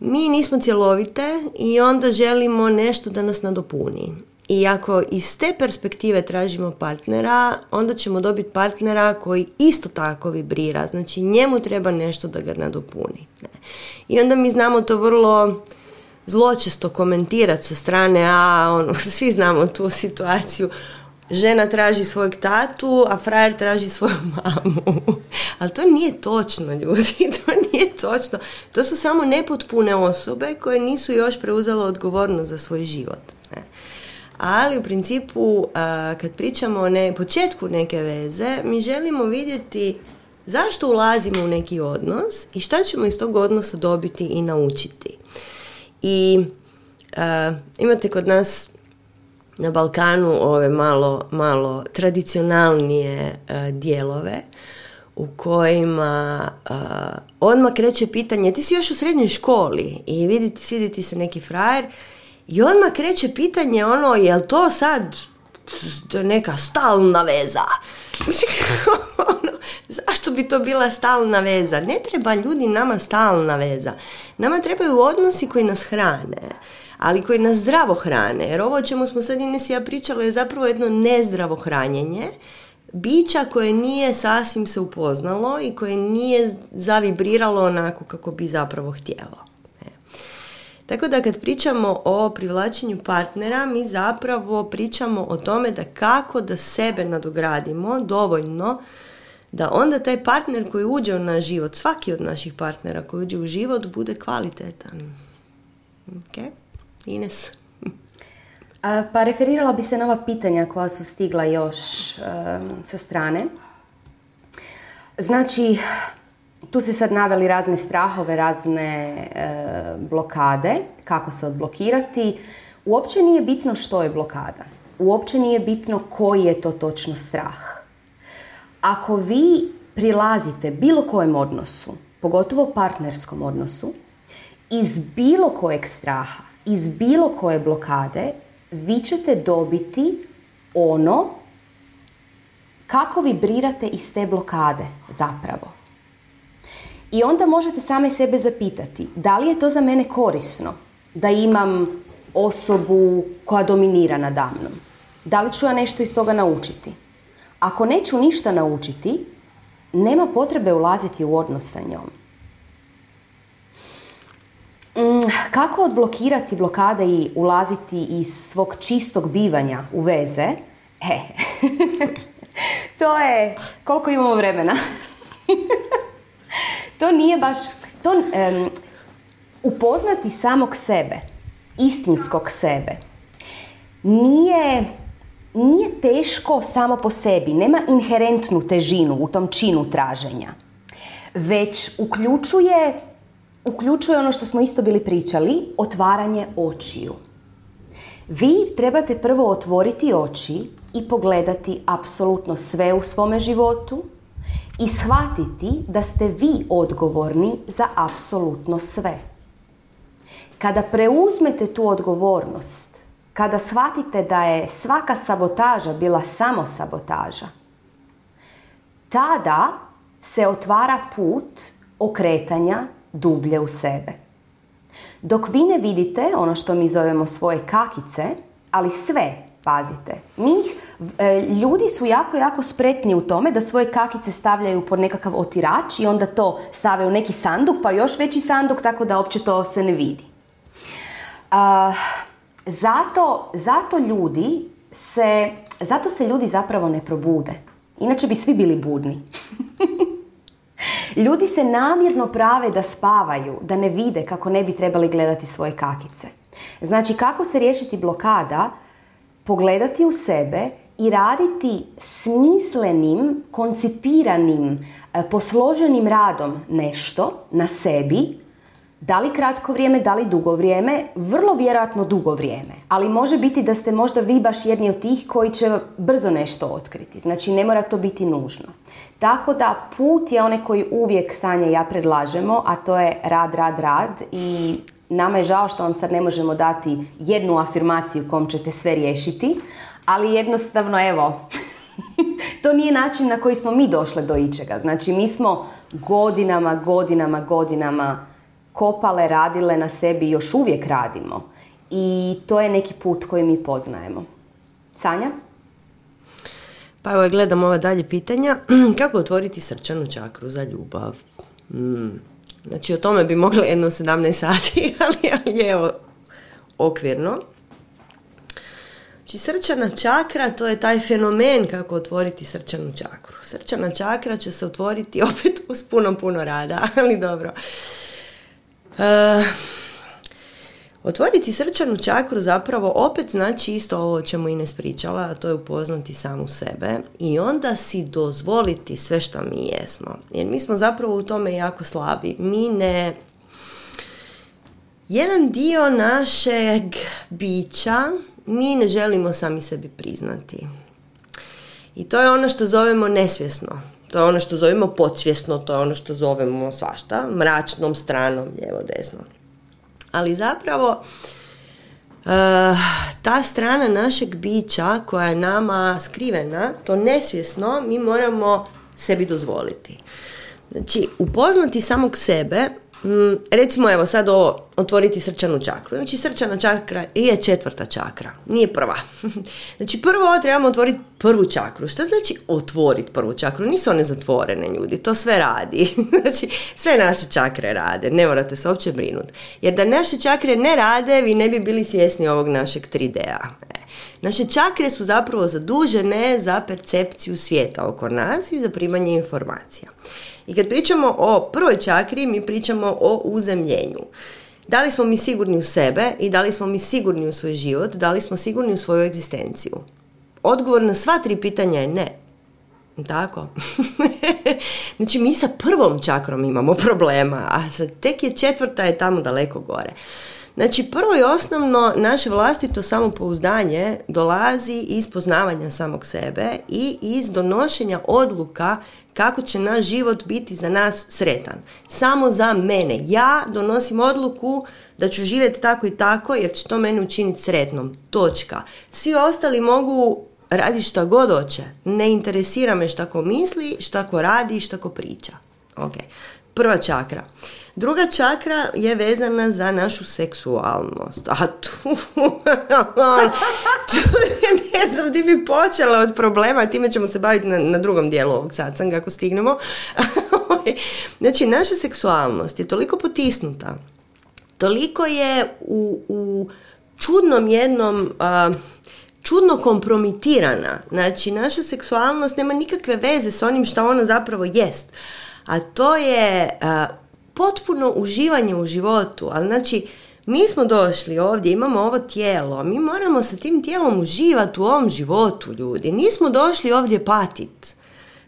mi 0.00 0.28
nismo 0.28 0.60
cjelovite 0.60 1.42
i 1.58 1.80
onda 1.80 2.12
želimo 2.12 2.68
nešto 2.68 3.10
da 3.10 3.22
nas 3.22 3.42
nadopuni. 3.42 4.12
I 4.48 4.66
ako 4.66 5.02
iz 5.10 5.38
te 5.38 5.54
perspektive 5.58 6.22
tražimo 6.22 6.70
partnera, 6.70 7.58
onda 7.70 7.94
ćemo 7.94 8.20
dobiti 8.20 8.50
partnera 8.50 9.14
koji 9.14 9.46
isto 9.58 9.88
tako 9.88 10.30
vibrira. 10.30 10.86
Znači 10.86 11.22
njemu 11.22 11.60
treba 11.60 11.90
nešto 11.90 12.28
da 12.28 12.40
ga 12.40 12.54
nadopuni. 12.54 13.26
I 14.08 14.20
onda 14.20 14.36
mi 14.36 14.50
znamo 14.50 14.80
to 14.80 14.96
vrlo 14.96 15.62
zločesto 16.26 16.88
komentirati 16.88 17.62
sa 17.62 17.74
strane, 17.74 18.24
a 18.24 18.70
ono, 18.72 18.94
svi 19.16 19.32
znamo 19.32 19.66
tu 19.66 19.90
situaciju 19.90 20.70
žena 21.30 21.66
traži 21.66 22.04
svojeg 22.04 22.36
tatu, 22.36 23.04
a 23.08 23.18
frajer 23.18 23.56
traži 23.56 23.88
svoju 23.88 24.14
mamu. 24.36 25.02
Ali 25.58 25.70
to 25.70 25.82
nije 25.84 26.20
točno, 26.20 26.72
ljudi, 26.72 27.30
to 27.36 27.52
nije 27.72 27.96
točno. 28.00 28.38
To 28.72 28.84
su 28.84 28.96
samo 28.96 29.24
nepotpune 29.24 29.94
osobe 29.94 30.54
koje 30.60 30.80
nisu 30.80 31.12
još 31.12 31.40
preuzele 31.40 31.84
odgovornost 31.84 32.50
za 32.50 32.58
svoj 32.58 32.84
život. 32.84 33.35
Ali 34.38 34.78
u 34.78 34.82
principu, 34.82 35.66
kad 36.20 36.32
pričamo 36.36 36.80
o 36.80 36.88
ne, 36.88 37.14
početku 37.14 37.68
neke 37.68 38.02
veze, 38.02 38.48
mi 38.64 38.80
želimo 38.80 39.24
vidjeti 39.24 39.96
zašto 40.46 40.88
ulazimo 40.88 41.44
u 41.44 41.48
neki 41.48 41.80
odnos 41.80 42.46
i 42.54 42.60
šta 42.60 42.76
ćemo 42.82 43.06
iz 43.06 43.18
tog 43.18 43.36
odnosa 43.36 43.76
dobiti 43.76 44.24
i 44.24 44.42
naučiti. 44.42 45.16
I 46.02 46.44
imate 47.78 48.08
kod 48.08 48.26
nas 48.26 48.70
na 49.58 49.70
Balkanu 49.70 50.38
ove 50.40 50.68
malo, 50.68 51.28
malo 51.30 51.84
tradicionalnije 51.92 53.40
uh, 53.48 53.74
dijelove 53.74 54.42
u 55.16 55.26
kojima 55.36 56.48
uh, 56.70 56.76
odmah 57.40 57.72
kreće 57.74 58.06
pitanje, 58.06 58.52
ti 58.52 58.62
si 58.62 58.74
još 58.74 58.90
u 58.90 58.94
srednjoj 58.94 59.28
školi 59.28 59.98
i 60.06 60.26
vidite, 60.26 60.60
svidi 60.60 60.88
ti 60.88 61.02
se 61.02 61.16
neki 61.16 61.40
frajer 61.40 61.84
i 62.48 62.62
odmah 62.62 62.92
kreće 62.92 63.34
pitanje 63.34 63.84
ono, 63.84 64.14
jel 64.14 64.40
to 64.48 64.70
sad 64.70 65.16
neka 66.24 66.56
stalna 66.56 67.22
veza? 67.22 67.64
Mislim, 68.26 68.50
ono, 69.18 69.58
zašto 69.88 70.30
bi 70.30 70.48
to 70.48 70.58
bila 70.58 70.90
stalna 70.90 71.40
veza? 71.40 71.80
Ne 71.80 71.96
treba 72.10 72.34
ljudi 72.34 72.66
nama 72.66 72.98
stalna 72.98 73.56
veza. 73.56 73.92
Nama 74.38 74.58
trebaju 74.58 75.00
odnosi 75.00 75.48
koji 75.48 75.64
nas 75.64 75.82
hrane 75.82 76.42
ali 76.98 77.22
koji 77.22 77.38
nas 77.38 77.56
zdravo 77.56 77.94
hrane. 77.94 78.44
Jer 78.44 78.62
ovo 78.62 78.76
o 78.76 78.82
čemu 78.82 79.06
smo 79.06 79.22
sad 79.22 79.40
Ines 79.40 79.70
i 79.70 79.72
ja 79.72 79.80
pričali 79.80 80.24
je 80.24 80.32
zapravo 80.32 80.66
jedno 80.66 80.88
nezdravo 80.88 81.56
hranjenje 81.56 82.22
bića 82.92 83.44
koje 83.52 83.72
nije 83.72 84.14
sasvim 84.14 84.66
se 84.66 84.80
upoznalo 84.80 85.60
i 85.60 85.74
koje 85.74 85.96
nije 85.96 86.56
zavibriralo 86.70 87.64
onako 87.64 88.04
kako 88.04 88.30
bi 88.30 88.48
zapravo 88.48 88.92
htjelo. 88.92 89.45
Tako 90.86 91.08
da 91.08 91.22
kad 91.22 91.40
pričamo 91.40 92.02
o 92.04 92.30
privlačenju 92.30 92.98
partnera, 93.04 93.66
mi 93.66 93.86
zapravo 93.86 94.64
pričamo 94.64 95.26
o 95.28 95.36
tome 95.36 95.70
da 95.70 95.84
kako 95.84 96.40
da 96.40 96.56
sebe 96.56 97.04
nadogradimo 97.04 98.00
dovoljno 98.00 98.82
da 99.52 99.70
onda 99.72 99.98
taj 99.98 100.24
partner 100.24 100.70
koji 100.70 100.84
uđe 100.84 101.14
u 101.14 101.18
naš 101.18 101.44
život, 101.44 101.74
svaki 101.74 102.12
od 102.12 102.20
naših 102.20 102.54
partnera 102.54 103.02
koji 103.02 103.22
uđe 103.22 103.38
u 103.38 103.46
život, 103.46 103.86
bude 103.86 104.14
kvalitetan. 104.14 105.14
Okay? 106.06 106.50
Ines? 107.06 107.50
Pa 109.12 109.24
referirala 109.24 109.72
bi 109.72 109.82
se 109.82 109.98
na 109.98 110.04
ova 110.04 110.24
pitanja 110.24 110.66
koja 110.66 110.88
su 110.88 111.04
stigla 111.04 111.44
još 111.44 111.76
sa 112.84 112.98
strane. 112.98 113.46
Znači, 115.18 115.78
tu 116.70 116.80
se 116.80 116.92
sad 116.92 117.12
naveli 117.12 117.48
razne 117.48 117.76
strahove, 117.76 118.36
razne 118.36 119.16
e, 119.34 119.94
blokade, 120.10 120.76
kako 121.04 121.30
se 121.30 121.46
odblokirati. 121.46 122.38
Uopće 122.84 123.22
nije 123.22 123.40
bitno 123.40 123.74
što 123.74 124.02
je 124.02 124.10
blokada. 124.10 124.64
Uopće 124.98 125.38
nije 125.38 125.60
bitno 125.60 126.00
koji 126.10 126.44
je 126.44 126.60
to 126.60 126.72
točno 126.72 127.14
strah. 127.14 127.56
Ako 128.80 129.16
vi 129.16 129.72
prilazite 129.94 130.70
bilo 130.70 131.02
kojem 131.02 131.36
odnosu, 131.36 131.92
pogotovo 132.20 132.72
partnerskom 132.74 133.42
odnosu, 133.42 133.92
iz 134.70 135.00
bilo 135.16 135.50
kojeg 135.50 135.86
straha, 135.86 136.42
iz 136.64 136.88
bilo 136.98 137.28
koje 137.40 137.58
blokade 137.58 138.32
vi 138.70 139.00
ćete 139.00 139.34
dobiti 139.34 140.22
ono 140.74 141.30
kako 142.86 143.20
vibrirate 143.20 143.86
iz 143.86 144.14
te 144.14 144.26
blokade 144.26 144.86
zapravo. 145.08 145.75
I 147.10 147.22
onda 147.22 147.46
možete 147.46 147.80
same 147.80 148.10
sebe 148.10 148.38
zapitati 148.38 149.08
da 149.16 149.38
li 149.38 149.48
je 149.48 149.58
to 149.58 149.70
za 149.70 149.80
mene 149.80 150.04
korisno 150.04 150.72
da 151.14 151.30
imam 151.30 151.86
osobu 152.34 153.24
koja 153.44 153.62
dominira 153.62 154.18
nadamnom. 154.18 154.72
Da 155.24 155.42
li 155.42 155.52
ću 155.52 155.66
ja 155.66 155.72
nešto 155.72 156.02
iz 156.02 156.14
toga 156.14 156.32
naučiti? 156.32 156.92
Ako 157.60 157.86
neću 157.86 158.18
ništa 158.18 158.52
naučiti, 158.52 159.26
nema 159.92 160.26
potrebe 160.26 160.72
ulaziti 160.72 161.24
u 161.24 161.36
odnos 161.36 161.70
sa 161.70 161.80
njom. 161.80 162.10
Mm, 164.96 165.30
kako 165.50 165.82
odblokirati 165.82 166.56
blokade 166.56 167.04
i 167.04 167.30
ulaziti 167.34 168.06
iz 168.10 168.34
svog 168.34 168.76
čistog 168.80 169.30
bivanja 169.30 169.84
u 169.92 170.00
veze? 170.00 170.48
E, 171.00 171.20
to 172.98 173.18
je 173.18 173.58
koliko 173.84 174.10
imamo 174.10 174.34
vremena. 174.34 174.72
to 176.98 177.12
nije 177.12 177.36
baš, 177.38 177.58
to 178.02 178.22
upoznati 179.62 180.30
samog 180.30 180.76
sebe, 180.76 181.16
istinskog 181.78 182.50
sebe, 182.50 182.96
nije, 184.02 184.84
nije 185.54 186.00
teško 186.00 186.62
samo 186.62 186.96
po 186.96 187.10
sebi, 187.10 187.54
nema 187.54 187.80
inherentnu 187.88 188.66
težinu 188.68 189.16
u 189.20 189.28
tom 189.28 189.48
činu 189.48 189.90
traženja, 189.90 190.54
već 191.34 191.98
uključuje 191.98 192.94
uključuje 193.66 194.18
ono 194.18 194.32
što 194.32 194.46
smo 194.46 194.60
isto 194.60 194.82
bili 194.82 195.04
pričali, 195.04 195.68
otvaranje 195.76 196.46
očiju. 196.56 197.14
Vi 198.28 198.54
trebate 198.76 199.18
prvo 199.18 199.50
otvoriti 199.50 200.12
oči 200.12 200.60
i 200.94 201.08
pogledati 201.08 201.80
apsolutno 201.86 202.56
sve 202.56 202.92
u 202.92 203.02
svome 203.02 203.40
životu 203.40 204.02
i 204.78 204.88
shvatiti 204.88 205.84
da 205.88 206.02
ste 206.02 206.28
vi 206.28 206.66
odgovorni 206.70 207.58
za 207.68 207.86
apsolutno 207.94 208.78
sve. 208.78 209.18
Kada 210.58 210.82
preuzmete 210.82 211.66
tu 211.66 211.88
odgovornost, 211.88 212.96
kada 213.32 213.58
shvatite 213.58 214.22
da 214.22 214.44
je 214.44 214.68
svaka 214.68 215.14
sabotaža 215.14 215.92
bila 215.92 216.22
samo 216.22 216.66
sabotaža, 216.66 217.46
tada 219.08 219.72
se 220.22 220.48
otvara 220.48 220.98
put 221.16 221.60
okretanja 221.98 222.86
dublje 223.12 223.60
u 223.60 223.68
sebe. 223.68 224.12
Dok 225.22 225.48
vi 225.48 225.64
ne 225.64 225.78
vidite 225.78 226.32
ono 226.36 226.54
što 226.54 226.74
mi 226.74 226.88
zovemo 226.88 227.26
svoje 227.26 227.58
kakice, 227.66 228.24
ali 228.70 228.90
sve, 228.90 229.45
Pazite, 229.66 230.20
mi 230.36 230.54
e, 231.18 231.40
ljudi 231.40 231.88
su 231.88 232.06
jako, 232.06 232.36
jako 232.36 232.62
spretni 232.62 233.14
u 233.14 233.20
tome 233.20 233.50
da 233.50 233.60
svoje 233.60 233.90
kakice 233.90 234.32
stavljaju 234.32 234.86
pod 234.86 234.98
nekakav 235.00 235.32
otirač 235.36 235.98
i 235.98 236.06
onda 236.06 236.26
to 236.26 236.60
stave 236.72 237.06
u 237.06 237.10
neki 237.10 237.32
sanduk, 237.32 237.76
pa 237.82 237.90
još 237.90 238.18
veći 238.18 238.40
sanduk, 238.40 238.82
tako 238.82 239.04
da 239.04 239.18
uopće 239.18 239.38
to 239.38 239.64
se 239.64 239.82
ne 239.82 239.92
vidi. 239.92 240.24
zato, 242.66 243.50
zato 243.54 243.98
ljudi 243.98 244.68
se, 244.92 245.50
zato 245.80 246.10
se 246.10 246.26
ljudi 246.26 246.46
zapravo 246.46 246.88
ne 246.88 247.00
probude. 247.00 247.52
Inače 247.98 248.26
bi 248.26 248.36
svi 248.36 248.54
bili 248.54 248.76
budni. 248.76 249.22
Ljudi 251.24 251.46
se 251.46 251.64
namjerno 251.64 252.26
prave 252.26 252.70
da 252.70 252.82
spavaju, 252.82 253.58
da 253.62 253.76
ne 253.76 253.88
vide 253.88 254.24
kako 254.26 254.50
ne 254.50 254.64
bi 254.64 254.72
trebali 254.72 255.08
gledati 255.08 255.46
svoje 255.46 255.72
kakice. 255.72 256.28
Znači, 256.80 257.14
kako 257.14 257.44
se 257.44 257.58
riješiti 257.58 257.96
blokada? 257.96 258.70
Pogledati 259.46 260.04
u 260.04 260.12
sebe 260.12 260.66
i 260.98 261.10
raditi 261.10 261.86
smislenim, 261.98 263.42
koncipiranim, 263.50 264.78
e, 265.14 265.22
posloženim 265.30 266.08
radom 266.08 266.60
nešto 266.68 267.32
na 267.50 267.66
sebi, 267.66 268.46
da 269.00 269.20
li 269.20 269.32
kratko 269.32 269.72
vrijeme, 269.72 270.00
da 270.00 270.14
li 270.14 270.24
dugo 270.24 270.54
vrijeme, 270.54 271.04
vrlo 271.14 271.54
vjerojatno 271.54 272.04
dugo 272.04 272.34
vrijeme. 272.34 272.74
Ali 272.88 273.08
može 273.08 273.38
biti 273.38 273.62
da 273.62 273.74
ste 273.74 273.92
možda 273.92 274.20
vi 274.20 274.40
baš 274.40 274.66
jedni 274.66 274.90
od 274.90 275.00
tih 275.00 275.26
koji 275.28 275.50
će 275.50 275.70
brzo 275.98 276.30
nešto 276.30 276.66
otkriti. 276.66 277.20
Znači 277.20 277.52
ne 277.52 277.64
mora 277.64 277.82
to 277.82 277.96
biti 277.96 278.26
nužno. 278.26 278.66
Tako 279.18 279.54
da 279.54 279.88
put 279.96 280.32
je 280.32 280.42
onaj 280.42 280.64
koji 280.64 280.84
uvijek 280.90 281.34
Sanja 281.34 281.66
ja 281.66 281.84
predlažemo, 281.84 282.62
a 282.66 282.76
to 282.76 282.98
je 282.98 283.20
rad, 283.24 283.54
rad, 283.54 283.78
rad 283.78 284.22
i 284.32 284.74
nama 285.08 285.38
je 285.38 285.44
žao 285.44 285.68
što 285.68 285.82
vam 285.82 285.94
sad 285.94 286.12
ne 286.12 286.20
možemo 286.20 286.54
dati 286.54 286.98
jednu 287.18 287.58
afirmaciju 287.58 288.28
kom 288.30 288.46
ćete 288.46 288.70
sve 288.70 288.94
riješiti, 288.94 289.60
ali 290.04 290.34
jednostavno 290.34 291.08
evo, 291.08 291.48
to 292.62 292.72
nije 292.72 292.92
način 292.92 293.28
na 293.28 293.36
koji 293.36 293.54
smo 293.54 293.70
mi 293.70 293.88
došli 293.88 294.22
do 294.22 294.36
ičega. 294.36 294.78
Znači 294.78 295.12
mi 295.12 295.28
smo 295.28 295.66
godinama, 295.92 296.74
godinama, 296.74 297.40
godinama 297.40 298.26
kopale, 298.72 299.28
radile 299.28 299.76
na 299.76 299.88
sebi 299.88 300.26
i 300.26 300.30
još 300.30 300.54
uvijek 300.54 300.86
radimo. 300.86 301.48
I 301.90 302.36
to 302.46 302.60
je 302.60 302.68
neki 302.68 302.94
put 302.94 303.24
koji 303.24 303.42
mi 303.42 303.62
poznajemo. 303.62 304.24
Sanja? 304.90 305.30
Pa 307.02 307.12
evo 307.12 307.28
gledam 307.28 307.62
ova 307.62 307.78
dalje 307.78 308.08
pitanja. 308.08 308.56
Kako 308.98 309.18
otvoriti 309.18 309.60
srčanu 309.60 310.06
čakru 310.06 310.48
za 310.48 310.62
ljubav? 310.64 311.16
Hmm. 311.68 312.20
Znači 312.68 312.94
o 312.94 312.96
tome 312.96 313.24
bi 313.24 313.34
mogli 313.34 313.66
jedno 313.68 313.86
17 313.86 314.32
sati, 314.32 314.94
ali, 315.04 315.40
ali 315.44 315.60
evo 315.68 315.90
okvirno. 316.78 317.42
Znači 319.26 319.38
srčana 319.38 319.88
čakra 319.88 320.50
to 320.50 320.66
je 320.66 320.80
taj 320.80 321.00
fenomen 321.00 321.66
kako 321.70 321.94
otvoriti 321.94 322.44
srčanu 322.44 322.92
čakru. 322.96 323.36
Srčana 323.42 323.90
čakra 323.90 324.36
će 324.36 324.52
se 324.52 324.66
otvoriti 324.66 325.22
opet 325.22 325.60
uz 325.68 325.82
puno, 325.82 326.14
puno 326.14 326.44
rada, 326.44 326.88
ali 327.00 327.16
dobro. 327.16 327.52
Uh, 328.98 329.04
otvoriti 331.06 331.52
srčanu 331.52 331.96
čakru 331.96 332.40
zapravo 332.40 332.92
opet 332.94 333.30
znači 333.30 333.72
isto 333.72 333.98
ovo 333.98 334.12
o 334.12 334.22
čemu 334.22 334.48
Ines 334.48 334.72
pričala, 334.72 335.20
a 335.20 335.34
to 335.34 335.48
je 335.48 335.54
upoznati 335.54 336.14
samu 336.14 336.48
sebe 336.48 336.98
i 337.18 337.38
onda 337.38 337.76
si 337.76 338.04
dozvoliti 338.04 338.96
sve 338.96 339.20
što 339.20 339.38
mi 339.42 339.72
jesmo. 339.72 340.18
Jer 340.30 340.46
mi 340.46 340.60
smo 340.60 340.76
zapravo 340.76 341.16
u 341.16 341.22
tome 341.22 341.54
jako 341.54 341.84
slabi. 341.84 342.36
Mi 342.38 342.68
ne... 342.68 343.16
Jedan 345.08 345.48
dio 345.50 345.90
našeg 345.90 346.82
bića 347.30 347.98
mi 348.46 348.74
ne 348.74 348.88
želimo 348.88 349.32
sami 349.32 349.60
sebi 349.60 349.88
priznati. 349.88 350.66
I 351.94 352.04
to 352.04 352.20
je 352.20 352.30
ono 352.30 352.48
što 352.48 352.66
zovemo 352.66 353.08
nesvjesno. 353.08 353.80
To 354.10 354.18
je 354.18 354.24
ono 354.24 354.40
što 354.40 354.56
zovemo 354.56 354.86
podsvjesno, 354.86 355.58
to 355.58 355.72
je 355.72 355.78
ono 355.78 355.94
što 355.94 356.14
zovemo 356.14 356.72
svašta, 356.72 357.28
mračnom 357.30 357.94
stranom, 357.94 358.48
lijevo, 358.60 358.82
desno. 358.96 359.35
Ali 360.16 360.34
zapravo, 360.34 360.88
uh, 362.24 362.30
ta 363.22 363.42
strana 363.42 363.88
našeg 363.88 364.34
bića 364.36 365.00
koja 365.06 365.26
je 365.26 365.36
nama 365.36 365.98
skrivena, 366.00 366.72
to 366.84 366.96
nesvjesno, 366.96 367.82
mi 367.86 367.98
moramo 367.98 368.66
sebi 368.96 369.26
dozvoliti. 369.26 369.98
Znači, 370.70 371.08
upoznati 371.18 371.80
samog 371.80 372.16
sebe 372.16 372.68
Mm, 373.04 373.34
recimo 373.50 373.90
evo 373.90 374.06
sad 374.06 374.28
ovo, 374.28 374.68
otvoriti 374.76 375.20
srčanu 375.20 375.60
čakru. 375.60 375.96
Znači 375.96 376.16
srčana 376.16 376.56
čakra 376.56 377.04
je 377.14 377.36
četvrta 377.36 377.86
čakra, 377.86 378.30
nije 378.46 378.66
prva. 378.66 378.96
znači 379.76 380.02
prvo 380.02 380.38
trebamo 380.42 380.68
otvoriti 380.68 380.98
prvu 381.18 381.50
čakru. 381.50 381.88
Što 381.88 382.02
znači 382.02 382.34
otvoriti 382.48 383.12
prvu 383.12 383.34
čakru? 383.34 383.66
Nisu 383.66 383.90
one 383.90 384.04
zatvorene 384.04 384.68
ljudi, 384.68 384.96
to 384.96 385.14
sve 385.14 385.38
radi. 385.38 385.94
znači 386.22 386.48
sve 386.76 386.98
naše 386.98 387.26
čakre 387.30 387.72
rade, 387.72 388.10
ne 388.10 388.26
morate 388.26 388.56
se 388.56 388.68
uopće 388.68 388.92
brinuti. 388.92 389.32
Jer 389.62 389.74
da 389.74 389.84
naše 389.84 390.20
čakre 390.20 390.56
ne 390.56 390.76
rade, 390.76 391.22
vi 391.22 391.34
ne 391.34 391.48
bi 391.48 391.60
bili 391.60 391.84
svjesni 391.84 392.28
ovog 392.28 392.48
našeg 392.48 392.82
3D-a. 392.92 393.48
E, 393.70 393.85
naše 394.20 394.44
čakre 394.46 394.90
su 394.90 395.04
zapravo 395.04 395.46
zadužene 395.48 396.38
za 396.38 396.60
percepciju 396.60 397.36
svijeta 397.36 397.86
oko 397.86 398.08
nas 398.08 398.52
i 398.52 398.60
za 398.60 398.70
primanje 398.70 399.14
informacija. 399.14 399.90
I 400.46 400.54
kad 400.54 400.68
pričamo 400.68 401.14
o 401.18 401.50
prvoj 401.52 401.76
čakri, 401.76 402.26
mi 402.26 402.46
pričamo 402.46 402.98
o 403.00 403.20
uzemljenju. 403.24 404.00
Da 404.68 404.82
li 404.82 404.90
smo 404.90 405.04
mi 405.04 405.16
sigurni 405.16 405.58
u 405.58 405.62
sebe 405.62 406.12
i 406.18 406.30
da 406.30 406.42
li 406.42 406.52
smo 406.52 406.66
mi 406.66 406.78
sigurni 406.78 407.28
u 407.28 407.32
svoj 407.32 407.54
život, 407.54 407.94
da 407.94 408.12
li 408.12 408.20
smo 408.20 408.36
sigurni 408.36 408.72
u 408.72 408.76
svoju 408.76 409.04
egzistenciju? 409.04 409.80
Odgovor 410.42 410.82
na 410.82 410.94
sva 410.94 411.18
tri 411.24 411.36
pitanja 411.36 411.80
je 411.80 411.88
ne. 411.88 412.18
Tako? 413.06 413.46
znači 414.96 415.18
mi 415.18 415.34
sa 415.34 415.48
prvom 415.58 415.98
čakrom 415.98 416.44
imamo 416.44 416.74
problema, 416.74 417.36
a 417.36 417.60
tek 418.00 418.22
je 418.22 418.36
četvrta 418.36 418.84
je 418.84 418.98
tamo 418.98 419.20
daleko 419.20 419.60
gore. 419.60 419.92
Znači, 420.56 420.82
prvo 420.90 421.16
i 421.18 421.22
osnovno, 421.22 421.92
naše 421.96 422.30
vlastito 422.30 422.82
samopouzdanje 422.82 423.98
dolazi 424.08 424.84
iz 424.88 425.10
poznavanja 425.10 425.70
samog 425.70 426.06
sebe 426.06 426.46
i 426.68 426.98
iz 427.00 427.30
donošenja 427.30 428.00
odluka 428.08 428.76
kako 429.14 429.42
će 429.42 429.58
naš 429.58 429.84
život 429.84 430.24
biti 430.24 430.56
za 430.56 430.68
nas 430.68 431.06
sretan. 431.08 431.58
Samo 431.88 432.30
za 432.30 432.52
mene. 432.52 433.00
Ja 433.06 433.42
donosim 433.52 434.00
odluku 434.00 434.66
da 434.98 435.08
ću 435.08 435.24
živjeti 435.24 435.60
tako 435.60 435.86
i 435.86 435.96
tako 435.96 436.34
jer 436.34 436.52
će 436.52 436.64
to 436.64 436.78
mene 436.78 437.02
učiniti 437.02 437.42
sretnom. 437.42 437.94
Točka. 438.10 438.62
Svi 438.90 439.14
ostali 439.14 439.60
mogu 439.60 440.24
raditi 440.50 440.82
šta 440.82 441.04
god 441.04 441.30
hoće. 441.30 441.62
Ne 441.84 442.12
interesira 442.12 442.74
me 442.74 442.88
šta 442.88 443.06
ko 443.06 443.22
misli, 443.22 443.76
šta 443.80 444.04
ko 444.04 444.22
radi, 444.22 444.60
šta 444.60 444.76
ko 444.76 444.88
priča. 444.88 445.32
Ok. 445.76 445.94
Prva 446.54 446.78
čakra. 446.78 447.24
Druga 447.76 448.06
čakra 448.06 448.66
je 448.74 448.94
vezana 448.94 449.50
za 449.50 449.72
našu 449.72 450.04
seksualnost. 450.04 451.28
A 451.28 451.46
tu, 451.46 451.70
tu 453.90 454.10
ne 454.72 454.90
znam, 454.92 455.12
ti 455.12 455.22
bi 455.22 455.44
počela 455.44 455.98
od 455.98 456.14
problema, 456.14 456.66
time 456.66 456.92
ćemo 456.92 457.06
se 457.06 457.18
baviti 457.18 457.46
na, 457.46 457.58
na 457.58 457.78
drugom 457.78 458.10
dijelu 458.10 458.32
ovog 458.32 458.54
satsanga 458.54 458.96
ako 458.96 459.10
stignemo. 459.10 459.56
znači, 461.20 461.46
naša 461.46 461.74
seksualnost 461.74 462.58
je 462.58 462.68
toliko 462.68 462.98
potisnuta, 462.98 463.78
toliko 464.58 465.06
je 465.06 465.44
u, 465.60 466.00
u 466.08 466.48
čudnom 466.98 467.48
jednom... 467.48 468.12
čudno 469.22 469.56
kompromitirana. 469.56 470.78
Znači, 470.88 471.30
naša 471.30 471.62
seksualnost 471.62 472.36
nema 472.36 472.54
nikakve 472.54 472.96
veze 472.96 473.30
s 473.30 473.42
onim 473.42 473.64
što 473.64 473.88
ona 473.88 474.04
zapravo 474.04 474.44
jest. 474.44 474.92
A 475.46 475.60
to 475.60 475.96
je 475.96 476.58
potpuno 477.36 477.90
uživanje 477.90 478.54
u 478.54 478.66
životu. 478.66 479.28
Ali 479.32 479.46
znači, 479.46 479.86
mi 480.26 480.48
smo 480.48 480.64
došli 480.64 481.18
ovdje, 481.18 481.52
imamo 481.52 481.80
ovo 481.80 481.98
tijelo, 481.98 482.64
mi 482.64 482.78
moramo 482.78 483.22
sa 483.22 483.36
tim 483.36 483.62
tijelom 483.62 484.00
uživati 484.00 484.60
u 484.60 484.64
ovom 484.64 484.90
životu, 484.90 485.52
ljudi. 485.52 485.92
Nismo 485.92 486.30
došli 486.30 486.72
ovdje 486.72 487.04
patit. 487.04 487.76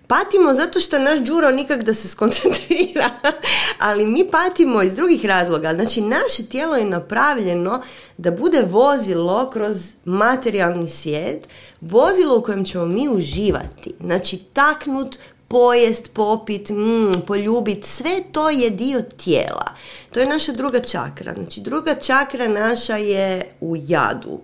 Patimo 0.08 0.54
zato 0.54 0.80
što 0.80 0.98
naš 0.98 1.18
džuro 1.18 1.50
nikak 1.50 1.82
da 1.82 1.94
se 1.94 2.08
skoncentrira, 2.08 3.10
ali 3.88 4.06
mi 4.06 4.28
patimo 4.30 4.82
iz 4.82 4.94
drugih 4.94 5.24
razloga. 5.24 5.74
Znači, 5.74 6.00
naše 6.00 6.46
tijelo 6.50 6.76
je 6.76 6.84
napravljeno 6.84 7.82
da 8.16 8.30
bude 8.30 8.62
vozilo 8.62 9.50
kroz 9.50 9.76
materijalni 10.04 10.88
svijet, 10.88 11.48
vozilo 11.80 12.38
u 12.38 12.42
kojem 12.42 12.64
ćemo 12.64 12.86
mi 12.86 13.08
uživati. 13.08 13.94
Znači, 14.00 14.38
taknut, 14.38 15.18
pojest, 15.48 16.12
popit, 16.12 16.68
mm, 16.68 17.20
poljubit, 17.26 17.84
sve 17.84 18.22
to 18.32 18.50
je 18.50 18.70
dio 18.70 19.02
tijela. 19.02 19.64
To 20.12 20.20
je 20.20 20.26
naša 20.26 20.52
druga 20.52 20.80
čakra. 20.80 21.34
Znači 21.34 21.60
druga 21.60 21.94
čakra 21.94 22.48
naša 22.48 22.96
je 22.96 23.42
u 23.60 23.76
jadu. 23.76 24.40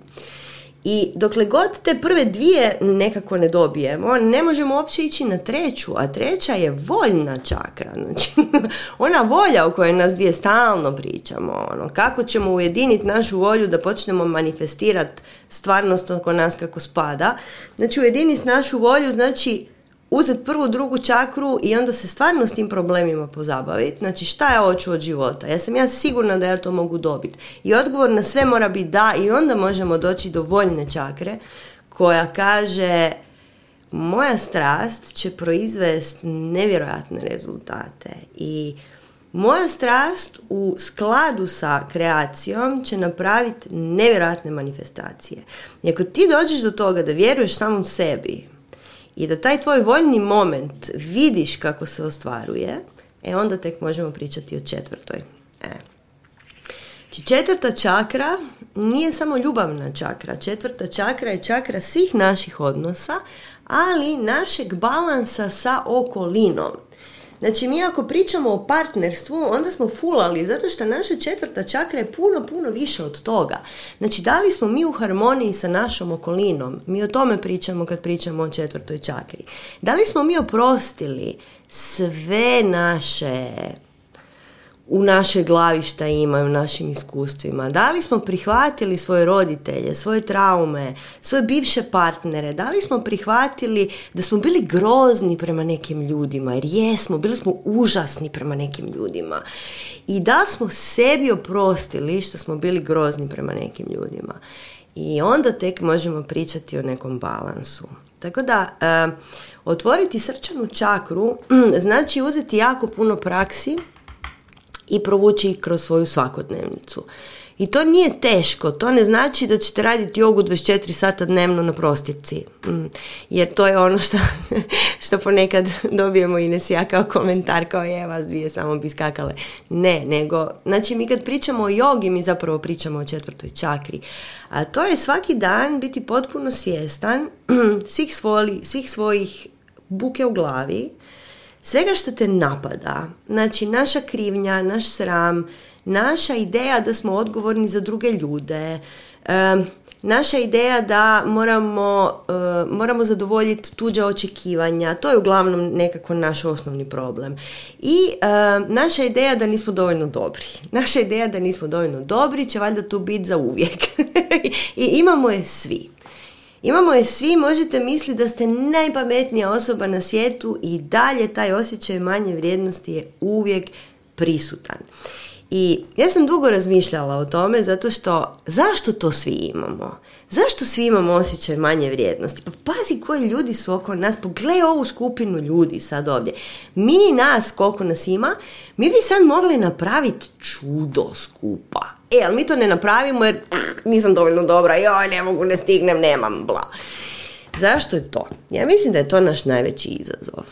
I 0.87 1.13
dokle 1.15 1.45
god 1.45 1.81
te 1.83 1.99
prve 2.03 2.25
dvije 2.25 2.79
nekako 2.81 3.37
ne 3.37 3.49
dobijemo, 3.49 4.17
ne 4.17 4.43
možemo 4.43 4.75
uopće 4.75 5.03
ići 5.03 5.25
na 5.25 5.39
treću, 5.39 5.93
a 5.97 6.07
treća 6.07 6.53
je 6.53 6.71
voljna 6.71 7.37
čakra. 7.39 7.93
Znači, 7.95 8.31
ona 8.99 9.21
volja 9.21 9.67
o 9.67 9.71
kojoj 9.71 9.93
nas 9.93 10.15
dvije 10.15 10.33
stalno 10.33 10.97
pričamo, 10.97 11.67
ono, 11.71 11.89
kako 11.89 12.23
ćemo 12.23 12.53
ujediniti 12.53 13.07
našu 13.07 13.39
volju 13.39 13.67
da 13.67 13.81
počnemo 13.81 14.25
manifestirati 14.25 15.23
stvarnost 15.49 16.11
oko 16.11 16.33
nas 16.33 16.57
kako 16.57 16.81
spada. 16.81 17.37
Znači, 17.77 18.01
ujediniti 18.01 18.49
našu 18.49 18.79
volju 18.79 19.13
znači 19.13 19.67
uzeti 20.11 20.45
prvu, 20.45 20.69
drugu 20.69 20.99
čakru 20.99 21.59
i 21.63 21.77
onda 21.77 21.93
se 21.93 22.09
stvarno 22.09 22.47
s 22.47 22.53
tim 22.53 22.69
problemima 22.69 23.27
pozabaviti. 23.27 23.99
Znači 23.99 24.25
šta 24.25 24.53
ja 24.55 24.61
hoću 24.61 24.93
od 24.93 25.01
života? 25.01 25.47
Ja 25.47 25.59
sam 25.59 25.77
ja 25.77 25.89
sigurna 25.89 26.39
da 26.39 26.47
ja 26.47 26.57
to 26.57 26.71
mogu 26.71 26.99
dobiti. 26.99 27.39
I 27.65 27.75
odgovor 27.75 28.11
na 28.11 28.23
sve 28.23 28.45
mora 28.45 28.69
biti 28.69 28.89
da 28.89 29.15
i 29.19 29.31
onda 29.31 29.55
možemo 29.55 29.99
doći 29.99 30.31
do 30.31 30.43
voljne 30.43 30.91
čakre 30.91 31.39
koja 31.89 32.33
kaže 32.33 33.13
moja 33.91 34.39
strast 34.39 35.15
će 35.15 35.31
proizvesti 35.31 36.27
nevjerojatne 36.27 37.21
rezultate 37.21 38.11
i 38.37 38.77
moja 39.33 39.69
strast 39.69 40.41
u 40.49 40.77
skladu 40.79 41.47
sa 41.47 41.87
kreacijom 41.93 42.85
će 42.85 42.97
napraviti 42.97 43.69
nevjerojatne 43.71 44.51
manifestacije. 44.51 45.43
I 45.83 45.91
ako 45.91 46.05
ti 46.05 46.21
dođeš 46.31 46.61
do 46.61 46.71
toga 46.71 47.03
da 47.03 47.13
vjeruješ 47.13 47.57
samom 47.57 47.85
sebi, 47.85 48.54
i 49.17 49.27
da 49.27 49.41
taj 49.41 49.61
tvoj 49.61 49.83
voljni 49.83 50.19
moment 50.19 50.91
vidiš 50.95 51.57
kako 51.57 51.87
se 51.87 52.03
ostvaruje, 52.03 52.85
e 53.23 53.37
onda 53.37 53.57
tek 53.57 53.81
možemo 53.81 54.11
pričati 54.11 54.57
o 54.57 54.61
četvrtoj. 54.61 55.19
E. 55.63 55.95
Znači, 57.15 57.27
četvrta 57.27 57.71
čakra 57.73 58.39
nije 58.75 59.13
samo 59.13 59.37
ljubavna 59.37 59.93
čakra. 59.93 60.37
Četvrta 60.37 60.87
čakra 60.87 61.31
je 61.31 61.43
čakra 61.43 61.81
svih 61.81 62.15
naših 62.15 62.61
odnosa, 62.61 63.13
ali 63.67 64.17
našeg 64.17 64.75
balansa 64.75 65.51
sa 65.51 65.83
okolinom. 65.87 66.73
Znači 67.45 67.69
mi 67.69 67.83
ako 67.83 68.03
pričamo 68.03 68.51
o 68.51 68.67
partnerstvu, 68.67 69.37
onda 69.51 69.71
smo 69.71 69.89
fulali, 69.89 70.47
zato 70.47 70.71
što 70.71 70.85
naša 70.85 71.17
četvrta 71.17 71.63
čakra 71.63 71.99
je 71.99 72.13
puno, 72.13 72.47
puno 72.47 72.71
više 72.71 73.05
od 73.05 73.23
toga. 73.23 73.61
Znači 73.99 74.23
da 74.23 74.41
li 74.41 74.53
smo 74.53 74.69
mi 74.69 74.85
u 74.85 74.93
harmoniji 74.93 75.53
sa 75.53 75.69
našom 75.69 76.13
okolinom? 76.13 76.81
Mi 76.87 77.03
o 77.03 77.09
tome 77.09 77.43
pričamo 77.43 77.87
kad 77.87 78.01
pričamo 78.01 78.43
o 78.43 78.49
četvrtoj 78.49 78.99
čakri. 78.99 79.45
Da 79.83 79.95
li 79.95 80.07
smo 80.07 80.23
mi 80.23 80.39
oprostili 80.39 81.37
sve 81.69 82.63
naše 82.63 83.51
u 84.87 85.03
našoj 85.03 85.43
glavi 85.43 85.83
šta 85.83 86.07
imaju, 86.07 86.47
u 86.47 86.49
našim 86.49 86.91
iskustvima. 86.91 87.71
Da 87.71 87.93
li 87.93 88.03
smo 88.03 88.19
prihvatili 88.19 88.99
svoje 88.99 89.25
roditelje, 89.25 89.95
svoje 89.95 90.21
traume, 90.21 90.95
svoje 91.21 91.43
bivše 91.43 91.83
partnere, 91.83 92.53
da 92.53 92.71
li 92.71 92.83
smo 92.83 93.01
prihvatili 93.01 93.91
da 94.15 94.23
smo 94.23 94.39
bili 94.39 94.61
grozni 94.61 95.39
prema 95.39 95.65
nekim 95.65 96.03
ljudima, 96.03 96.55
jer 96.55 96.65
jesmo, 96.65 97.19
bili 97.19 97.37
smo 97.37 97.53
užasni 97.65 98.31
prema 98.31 98.55
nekim 98.55 98.93
ljudima. 98.97 99.43
I 100.07 100.21
da 100.21 100.39
smo 100.49 100.69
sebi 100.69 101.31
oprostili 101.33 102.23
što 102.23 102.39
smo 102.39 102.57
bili 102.57 102.81
grozni 102.81 103.29
prema 103.29 103.53
nekim 103.53 103.87
ljudima. 103.91 104.35
I 104.95 105.23
onda 105.23 105.53
tek 105.53 105.81
možemo 105.81 106.23
pričati 106.23 106.79
o 106.79 106.83
nekom 106.83 107.19
balansu. 107.19 107.85
Tako 108.19 108.43
da, 108.43 108.69
eh, 108.81 109.17
otvoriti 109.65 110.19
srčanu 110.19 110.67
čakru 110.67 111.37
znači 111.85 112.23
uzeti 112.23 112.57
jako 112.57 112.87
puno 112.87 113.17
praksi, 113.17 113.77
i 114.89 115.03
provući 115.03 115.51
ih 115.51 115.61
kroz 115.61 115.83
svoju 115.83 116.07
svakodnevnicu. 116.07 117.05
I 117.59 117.67
to 117.67 117.85
nije 117.85 118.21
teško, 118.21 118.71
to 118.71 118.91
ne 118.91 119.05
znači 119.05 119.47
da 119.47 119.59
ćete 119.59 119.83
raditi 119.83 120.21
jogu 120.21 120.43
24 120.43 120.93
sata 120.93 121.25
dnevno 121.25 121.63
na 121.63 121.73
prostjepci. 121.73 122.45
Mm, 122.67 122.85
jer 123.31 123.55
to 123.55 123.67
je 123.67 123.79
ono 123.79 123.99
što, 123.99 124.17
što 125.07 125.19
ponekad 125.19 125.69
dobijemo 126.01 126.39
i 126.39 126.61
ja 126.69 126.85
kao 126.85 127.05
komentar, 127.05 127.65
kao 127.65 127.85
je 127.85 128.07
vas 128.07 128.27
dvije 128.27 128.51
samo 128.51 128.79
bi 128.79 128.91
skakale. 128.91 129.35
Ne, 129.69 130.05
nego, 130.07 130.51
znači 130.65 130.95
mi 130.95 131.07
kad 131.07 131.25
pričamo 131.25 131.63
o 131.63 131.69
jogi, 131.69 132.11
mi 132.11 132.23
zapravo 132.23 132.59
pričamo 132.59 132.99
o 132.99 133.05
četvrtoj 133.05 133.51
čakri. 133.51 134.01
A 134.49 134.65
to 134.65 134.85
je 134.85 134.97
svaki 134.97 135.35
dan 135.35 135.81
biti 135.81 136.07
potpuno 136.07 136.51
svjestan 136.51 137.29
svih, 137.87 138.17
svoli, 138.17 138.61
svih 138.65 138.91
svojih 138.91 139.47
buke 139.89 140.27
u 140.27 140.33
glavi, 140.33 140.91
svega 141.65 141.95
što 141.95 142.13
te 142.13 142.29
napada, 142.29 143.09
znači 143.29 143.67
naša 143.67 144.01
krivnja, 144.01 144.63
naš 144.63 144.89
sram, 144.89 145.49
naša 145.85 146.35
ideja 146.35 146.81
da 146.81 146.95
smo 146.95 147.13
odgovorni 147.13 147.69
za 147.69 147.81
druge 147.81 148.11
ljude, 148.13 148.81
naša 150.03 150.39
ideja 150.39 150.81
da 150.81 151.23
moramo, 151.27 152.21
moramo 152.71 153.05
zadovoljiti 153.05 153.77
tuđa 153.77 154.07
očekivanja, 154.07 154.95
to 154.95 155.11
je 155.11 155.19
uglavnom 155.19 155.73
nekako 155.73 156.15
naš 156.15 156.45
osnovni 156.45 156.89
problem. 156.89 157.37
I 157.79 157.99
naša 158.69 159.05
ideja 159.05 159.35
da 159.35 159.47
nismo 159.47 159.73
dovoljno 159.73 160.07
dobri. 160.07 160.47
Naša 160.81 161.01
ideja 161.01 161.29
da 161.29 161.39
nismo 161.39 161.69
dovoljno 161.69 162.01
dobri 162.01 162.47
će 162.47 162.59
valjda 162.59 162.89
tu 162.89 162.99
biti 162.99 163.25
za 163.25 163.37
uvijek. 163.37 163.85
I 164.77 164.85
imamo 164.85 165.31
je 165.31 165.45
svi. 165.45 165.95
Imamo 166.65 166.93
je 166.93 167.05
svi, 167.05 167.37
možete 167.37 167.81
misliti 167.81 168.19
da 168.19 168.29
ste 168.29 168.47
najpametnija 168.47 169.51
osoba 169.51 169.87
na 169.87 170.01
svijetu 170.01 170.59
i 170.63 170.79
dalje 170.79 171.35
taj 171.35 171.53
osjećaj 171.53 171.99
manje 171.99 172.37
vrijednosti 172.37 172.93
je 172.93 173.13
uvijek 173.21 173.71
prisutan. 174.15 174.77
I 175.57 175.85
ja 175.97 176.09
sam 176.09 176.27
dugo 176.27 176.51
razmišljala 176.51 177.17
o 177.17 177.25
tome 177.25 177.63
zato 177.63 177.91
što 177.91 178.33
zašto 178.47 178.93
to 178.93 179.13
svi 179.13 179.31
imamo? 179.31 179.99
Zašto 180.31 180.65
svi 180.65 180.87
imamo 180.87 181.13
osjećaj 181.13 181.57
manje 181.57 181.91
vrijednosti? 181.91 182.43
Pa 182.45 182.51
pazi 182.65 183.01
koji 183.01 183.29
ljudi 183.29 183.55
su 183.55 183.75
oko 183.75 183.95
nas, 183.95 184.17
pogledaj 184.23 184.63
ovu 184.63 184.85
skupinu 184.85 185.39
ljudi 185.39 185.81
sad 185.81 186.09
ovdje. 186.09 186.35
Mi 186.75 186.99
nas, 187.13 187.51
koliko 187.51 187.85
nas 187.85 188.07
ima, 188.07 188.37
mi 188.77 188.89
bi 188.89 188.97
sad 189.03 189.27
mogli 189.27 189.57
napraviti 189.57 190.27
čudo 190.41 191.11
skupa. 191.15 191.87
E, 192.11 192.25
ali 192.27 192.37
mi 192.37 192.47
to 192.47 192.57
ne 192.57 192.69
napravimo 192.69 193.25
jer 193.25 193.41
nisam 193.85 194.15
dovoljno 194.15 194.43
dobra, 194.43 194.77
joj, 194.77 195.09
ne 195.09 195.23
mogu, 195.23 195.45
ne 195.45 195.57
stignem, 195.57 196.01
nemam, 196.01 196.45
bla. 196.47 196.69
Zašto 197.61 197.97
je 197.97 198.11
to? 198.11 198.27
Ja 198.51 198.67
mislim 198.67 198.93
da 198.93 198.99
je 198.99 199.09
to 199.09 199.21
naš 199.21 199.45
najveći 199.45 199.89
izazov. 199.89 200.45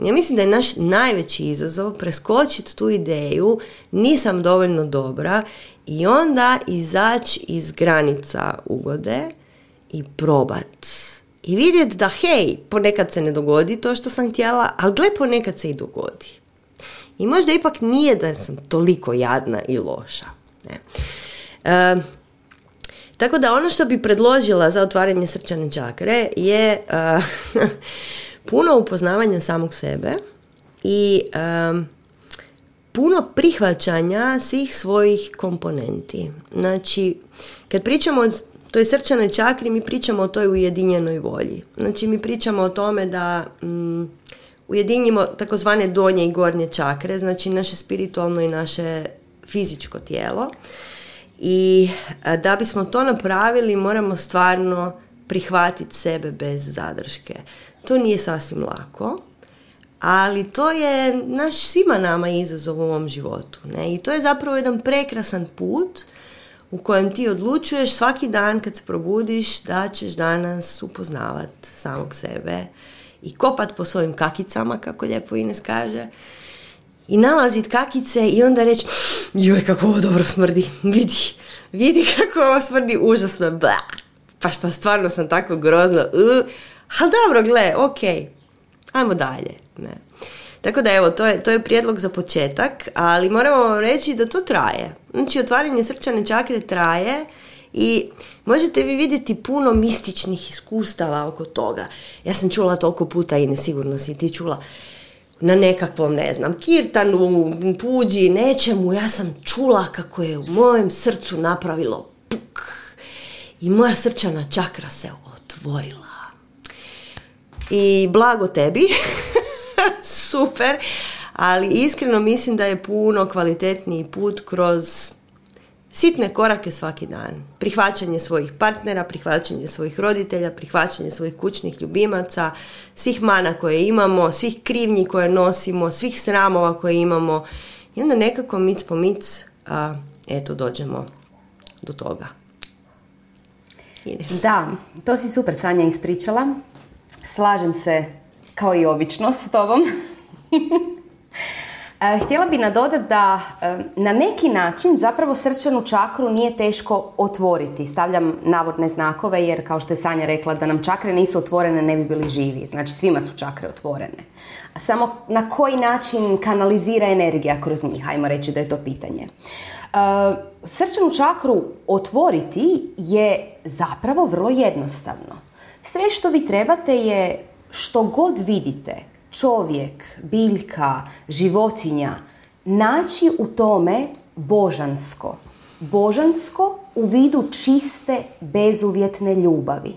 Ja 0.00 0.12
mislim 0.12 0.36
da 0.36 0.42
je 0.42 0.48
naš 0.48 0.76
najveći 0.76 1.42
izazov 1.42 1.92
preskočiti 1.92 2.76
tu 2.76 2.90
ideju 2.90 3.60
nisam 3.90 4.42
dovoljno 4.42 4.84
dobra 4.84 5.42
i 5.86 6.06
onda 6.06 6.58
izaći 6.66 7.40
iz 7.48 7.72
granica 7.72 8.58
ugode 8.64 9.30
i 9.92 10.04
probat. 10.16 10.86
I 11.42 11.56
vidjeti 11.56 11.96
da 11.96 12.08
hej, 12.08 12.56
ponekad 12.68 13.12
se 13.12 13.20
ne 13.20 13.32
dogodi 13.32 13.76
to 13.76 13.94
što 13.94 14.10
sam 14.10 14.32
htjela, 14.32 14.70
ali 14.76 14.94
gle 14.94 15.06
ponekad 15.18 15.58
se 15.58 15.70
i 15.70 15.74
dogodi. 15.74 16.26
I 17.18 17.26
možda 17.26 17.52
ipak 17.52 17.80
nije 17.80 18.14
da 18.14 18.34
sam 18.34 18.56
toliko 18.56 19.12
jadna 19.12 19.62
i 19.68 19.78
loša. 19.78 20.26
Ne. 20.64 20.78
E, 21.64 21.96
tako 23.16 23.38
da 23.38 23.54
ono 23.54 23.70
što 23.70 23.84
bi 23.84 24.02
predložila 24.02 24.70
za 24.70 24.82
otvaranje 24.82 25.26
srčane 25.26 25.72
čakre 25.72 26.28
je 26.36 26.72
e, 26.72 26.80
puno 28.46 28.78
upoznavanja 28.78 29.40
samog 29.40 29.74
sebe 29.74 30.12
i 30.82 31.22
puno 32.92 33.28
prihvaćanja 33.34 34.40
svih 34.40 34.76
svojih 34.76 35.30
komponenti. 35.36 36.30
Znači, 36.56 37.16
kad 37.68 37.82
pričamo 37.82 38.20
o 38.20 38.30
toj 38.70 38.84
srčanoj 38.84 39.28
čakri, 39.28 39.70
mi 39.70 39.80
pričamo 39.80 40.22
o 40.22 40.28
toj 40.28 40.48
ujedinjenoj 40.48 41.18
volji. 41.18 41.62
Znači, 41.76 42.06
mi 42.06 42.18
pričamo 42.18 42.62
o 42.62 42.68
tome 42.68 43.06
da 43.06 43.44
mm, 43.62 44.04
ujedinjimo 44.68 45.24
takozvane 45.24 45.88
donje 45.88 46.24
i 46.24 46.32
gornje 46.32 46.66
čakre, 46.66 47.18
znači 47.18 47.50
naše 47.50 47.76
spiritualno 47.76 48.40
i 48.40 48.48
naše 48.48 49.04
fizičko 49.46 49.98
tijelo. 49.98 50.50
I 51.38 51.90
da 52.42 52.56
bismo 52.56 52.84
to 52.84 53.04
napravili, 53.04 53.76
moramo 53.76 54.16
stvarno 54.16 54.92
prihvatiti 55.26 55.94
sebe 55.94 56.30
bez 56.30 56.74
zadrške. 56.74 57.34
To 57.86 57.98
nije 57.98 58.18
sasvim 58.18 58.62
lako, 58.62 59.20
ali 60.00 60.50
to 60.50 60.70
je 60.70 61.22
naš 61.26 61.56
svima 61.56 61.98
nama 61.98 62.28
izazov 62.28 62.78
u 62.78 62.82
ovom 62.82 63.08
životu. 63.08 63.60
Ne? 63.64 63.94
I 63.94 63.98
to 63.98 64.10
je 64.10 64.20
zapravo 64.20 64.56
jedan 64.56 64.80
prekrasan 64.80 65.46
put 65.56 66.00
u 66.70 66.78
kojem 66.78 67.14
ti 67.14 67.28
odlučuješ 67.28 67.92
svaki 67.92 68.28
dan 68.28 68.60
kad 68.60 68.76
se 68.76 68.82
probudiš 68.86 69.62
da 69.62 69.88
ćeš 69.88 70.12
danas 70.12 70.82
upoznavat 70.82 71.50
samog 71.62 72.14
sebe 72.14 72.66
i 73.22 73.34
kopat 73.34 73.76
po 73.76 73.84
svojim 73.84 74.12
kakicama, 74.12 74.78
kako 74.78 75.06
lijepo 75.06 75.36
Ines 75.36 75.60
kaže, 75.60 76.06
i 77.08 77.16
nalazit 77.16 77.68
kakice 77.68 78.28
i 78.28 78.42
onda 78.42 78.64
reći 78.64 78.86
joj 79.34 79.64
kako 79.64 79.86
ovo 79.86 80.00
dobro 80.00 80.24
smrdi, 80.24 80.70
vidi, 80.82 81.34
vidi 81.72 82.06
kako 82.16 82.40
ovo 82.40 82.60
smrdi 82.60 82.98
užasno, 83.00 83.50
bla, 83.50 83.78
pa 84.40 84.50
šta 84.50 84.70
stvarno 84.70 85.10
sam 85.10 85.28
tako 85.28 85.56
grozno, 85.56 86.00
uh, 86.00 86.46
ali 86.98 87.10
dobro, 87.10 87.42
gle, 87.42 87.74
ok, 87.76 88.28
ajmo 88.92 89.14
dalje. 89.14 89.54
Ne. 89.76 89.96
Tako 90.60 90.82
da 90.82 90.92
evo, 90.92 91.10
to 91.10 91.26
je, 91.26 91.42
to 91.42 91.50
je 91.50 91.64
prijedlog 91.64 91.98
za 91.98 92.08
početak, 92.08 92.88
ali 92.94 93.30
moramo 93.30 93.64
vam 93.64 93.78
reći 93.78 94.14
da 94.14 94.26
to 94.26 94.40
traje. 94.40 94.94
Znači, 95.14 95.40
otvaranje 95.40 95.84
srčane 95.84 96.26
čakre 96.26 96.60
traje 96.60 97.26
I 97.76 98.10
možete 98.44 98.82
vi 98.82 98.96
vidjeti 98.96 99.34
puno 99.34 99.74
mističnih 99.74 100.50
iskustava 100.50 101.26
oko 101.26 101.44
toga. 101.44 101.86
Ja 102.24 102.34
sam 102.34 102.50
čula 102.50 102.76
toliko 102.76 103.04
puta 103.04 103.36
i 103.36 103.46
nesigurno 103.46 103.98
si 103.98 104.18
ti 104.18 104.32
čula 104.32 104.62
na 105.40 105.54
nekakvom, 105.54 106.14
ne 106.14 106.34
znam, 106.34 106.60
kirtanu, 106.60 107.52
puđi, 107.80 108.28
nečemu, 108.28 108.92
ja 108.92 109.08
sam 109.08 109.36
čula 109.44 109.84
kako 109.92 110.22
je 110.22 110.38
u 110.38 110.46
mojem 110.46 110.90
srcu 110.90 111.38
napravilo 111.38 112.08
puk 112.28 112.62
i 113.60 113.70
moja 113.70 113.94
srčana 113.94 114.44
čakra 114.50 114.90
se 114.90 115.10
otvorila. 115.34 116.05
I 117.70 118.08
blago 118.10 118.46
tebi, 118.46 118.80
super, 120.30 120.76
ali 121.32 121.68
iskreno 121.68 122.20
mislim 122.20 122.56
da 122.56 122.66
je 122.66 122.82
puno 122.82 123.26
kvalitetniji 123.26 124.04
put 124.04 124.42
kroz 124.44 125.12
sitne 125.90 126.34
korake 126.34 126.70
svaki 126.70 127.06
dan. 127.06 127.44
Prihvaćanje 127.58 128.20
svojih 128.20 128.52
partnera, 128.58 129.04
prihvaćanje 129.04 129.66
svojih 129.66 130.00
roditelja, 130.00 130.50
prihvaćanje 130.50 131.10
svojih 131.10 131.36
kućnih 131.36 131.82
ljubimaca, 131.82 132.50
svih 132.94 133.22
mana 133.22 133.54
koje 133.54 133.88
imamo, 133.88 134.32
svih 134.32 134.58
krivnji 134.62 135.04
koje 135.04 135.28
nosimo, 135.28 135.92
svih 135.92 136.20
sramova 136.20 136.80
koje 136.80 137.00
imamo. 137.00 137.44
I 137.94 138.02
onda 138.02 138.16
nekako 138.16 138.58
mic 138.58 138.82
po 138.82 138.94
mic, 138.94 139.44
a, 139.66 139.94
eto, 140.28 140.54
dođemo 140.54 141.06
do 141.82 141.92
toga. 141.92 142.26
Ines. 144.04 144.42
Da, 144.42 144.66
to 145.04 145.16
si 145.16 145.30
super 145.30 145.54
Sanja 145.54 145.84
ispričala. 145.84 146.54
Slažem 147.24 147.72
se 147.72 148.04
kao 148.54 148.74
i 148.74 148.86
obično 148.86 149.32
s 149.32 149.50
tobom. 149.50 149.82
E, 152.00 152.18
htjela 152.24 152.46
bi 152.46 152.58
nadodati 152.58 153.08
da 153.08 153.40
e, 153.60 153.76
na 153.96 154.12
neki 154.12 154.48
način 154.48 154.96
zapravo 154.96 155.34
srčanu 155.34 155.82
čakru 155.82 156.30
nije 156.30 156.56
teško 156.56 157.12
otvoriti. 157.16 157.86
Stavljam 157.86 158.32
navodne 158.42 158.88
znakove 158.88 159.44
jer 159.44 159.66
kao 159.66 159.80
što 159.80 159.92
je 159.92 159.96
Sanja 159.96 160.26
rekla 160.26 160.54
da 160.54 160.66
nam 160.66 160.84
čakre 160.84 161.12
nisu 161.12 161.38
otvorene 161.38 161.82
ne 161.82 161.96
bi 161.96 162.04
bili 162.04 162.28
živi. 162.28 162.66
Znači 162.66 162.92
svima 162.92 163.20
su 163.20 163.36
čakre 163.36 163.68
otvorene. 163.68 164.18
Samo 164.78 165.16
na 165.28 165.48
koji 165.48 165.76
način 165.76 166.38
kanalizira 166.44 167.06
energija 167.06 167.60
kroz 167.60 167.84
njih, 167.84 168.08
ajmo 168.08 168.28
reći 168.28 168.52
da 168.52 168.60
je 168.60 168.68
to 168.68 168.76
pitanje. 168.76 169.22
E, 169.22 169.28
srčanu 170.64 171.10
čakru 171.16 171.62
otvoriti 171.86 172.90
je 172.96 173.56
zapravo 173.64 174.26
vrlo 174.26 174.50
jednostavno. 174.50 175.45
Sve 175.88 176.10
što 176.10 176.30
vi 176.30 176.46
trebate 176.46 176.96
je 176.96 177.44
što 177.70 178.02
god 178.02 178.38
vidite, 178.38 178.96
čovjek, 179.30 180.04
biljka, 180.22 181.02
životinja, 181.28 182.10
naći 182.64 183.30
u 183.38 183.46
tome 183.46 184.04
božansko. 184.36 185.36
Božansko 185.80 186.78
u 186.94 187.06
vidu 187.06 187.44
čiste, 187.50 188.22
bezuvjetne 188.40 189.34
ljubavi. 189.34 189.94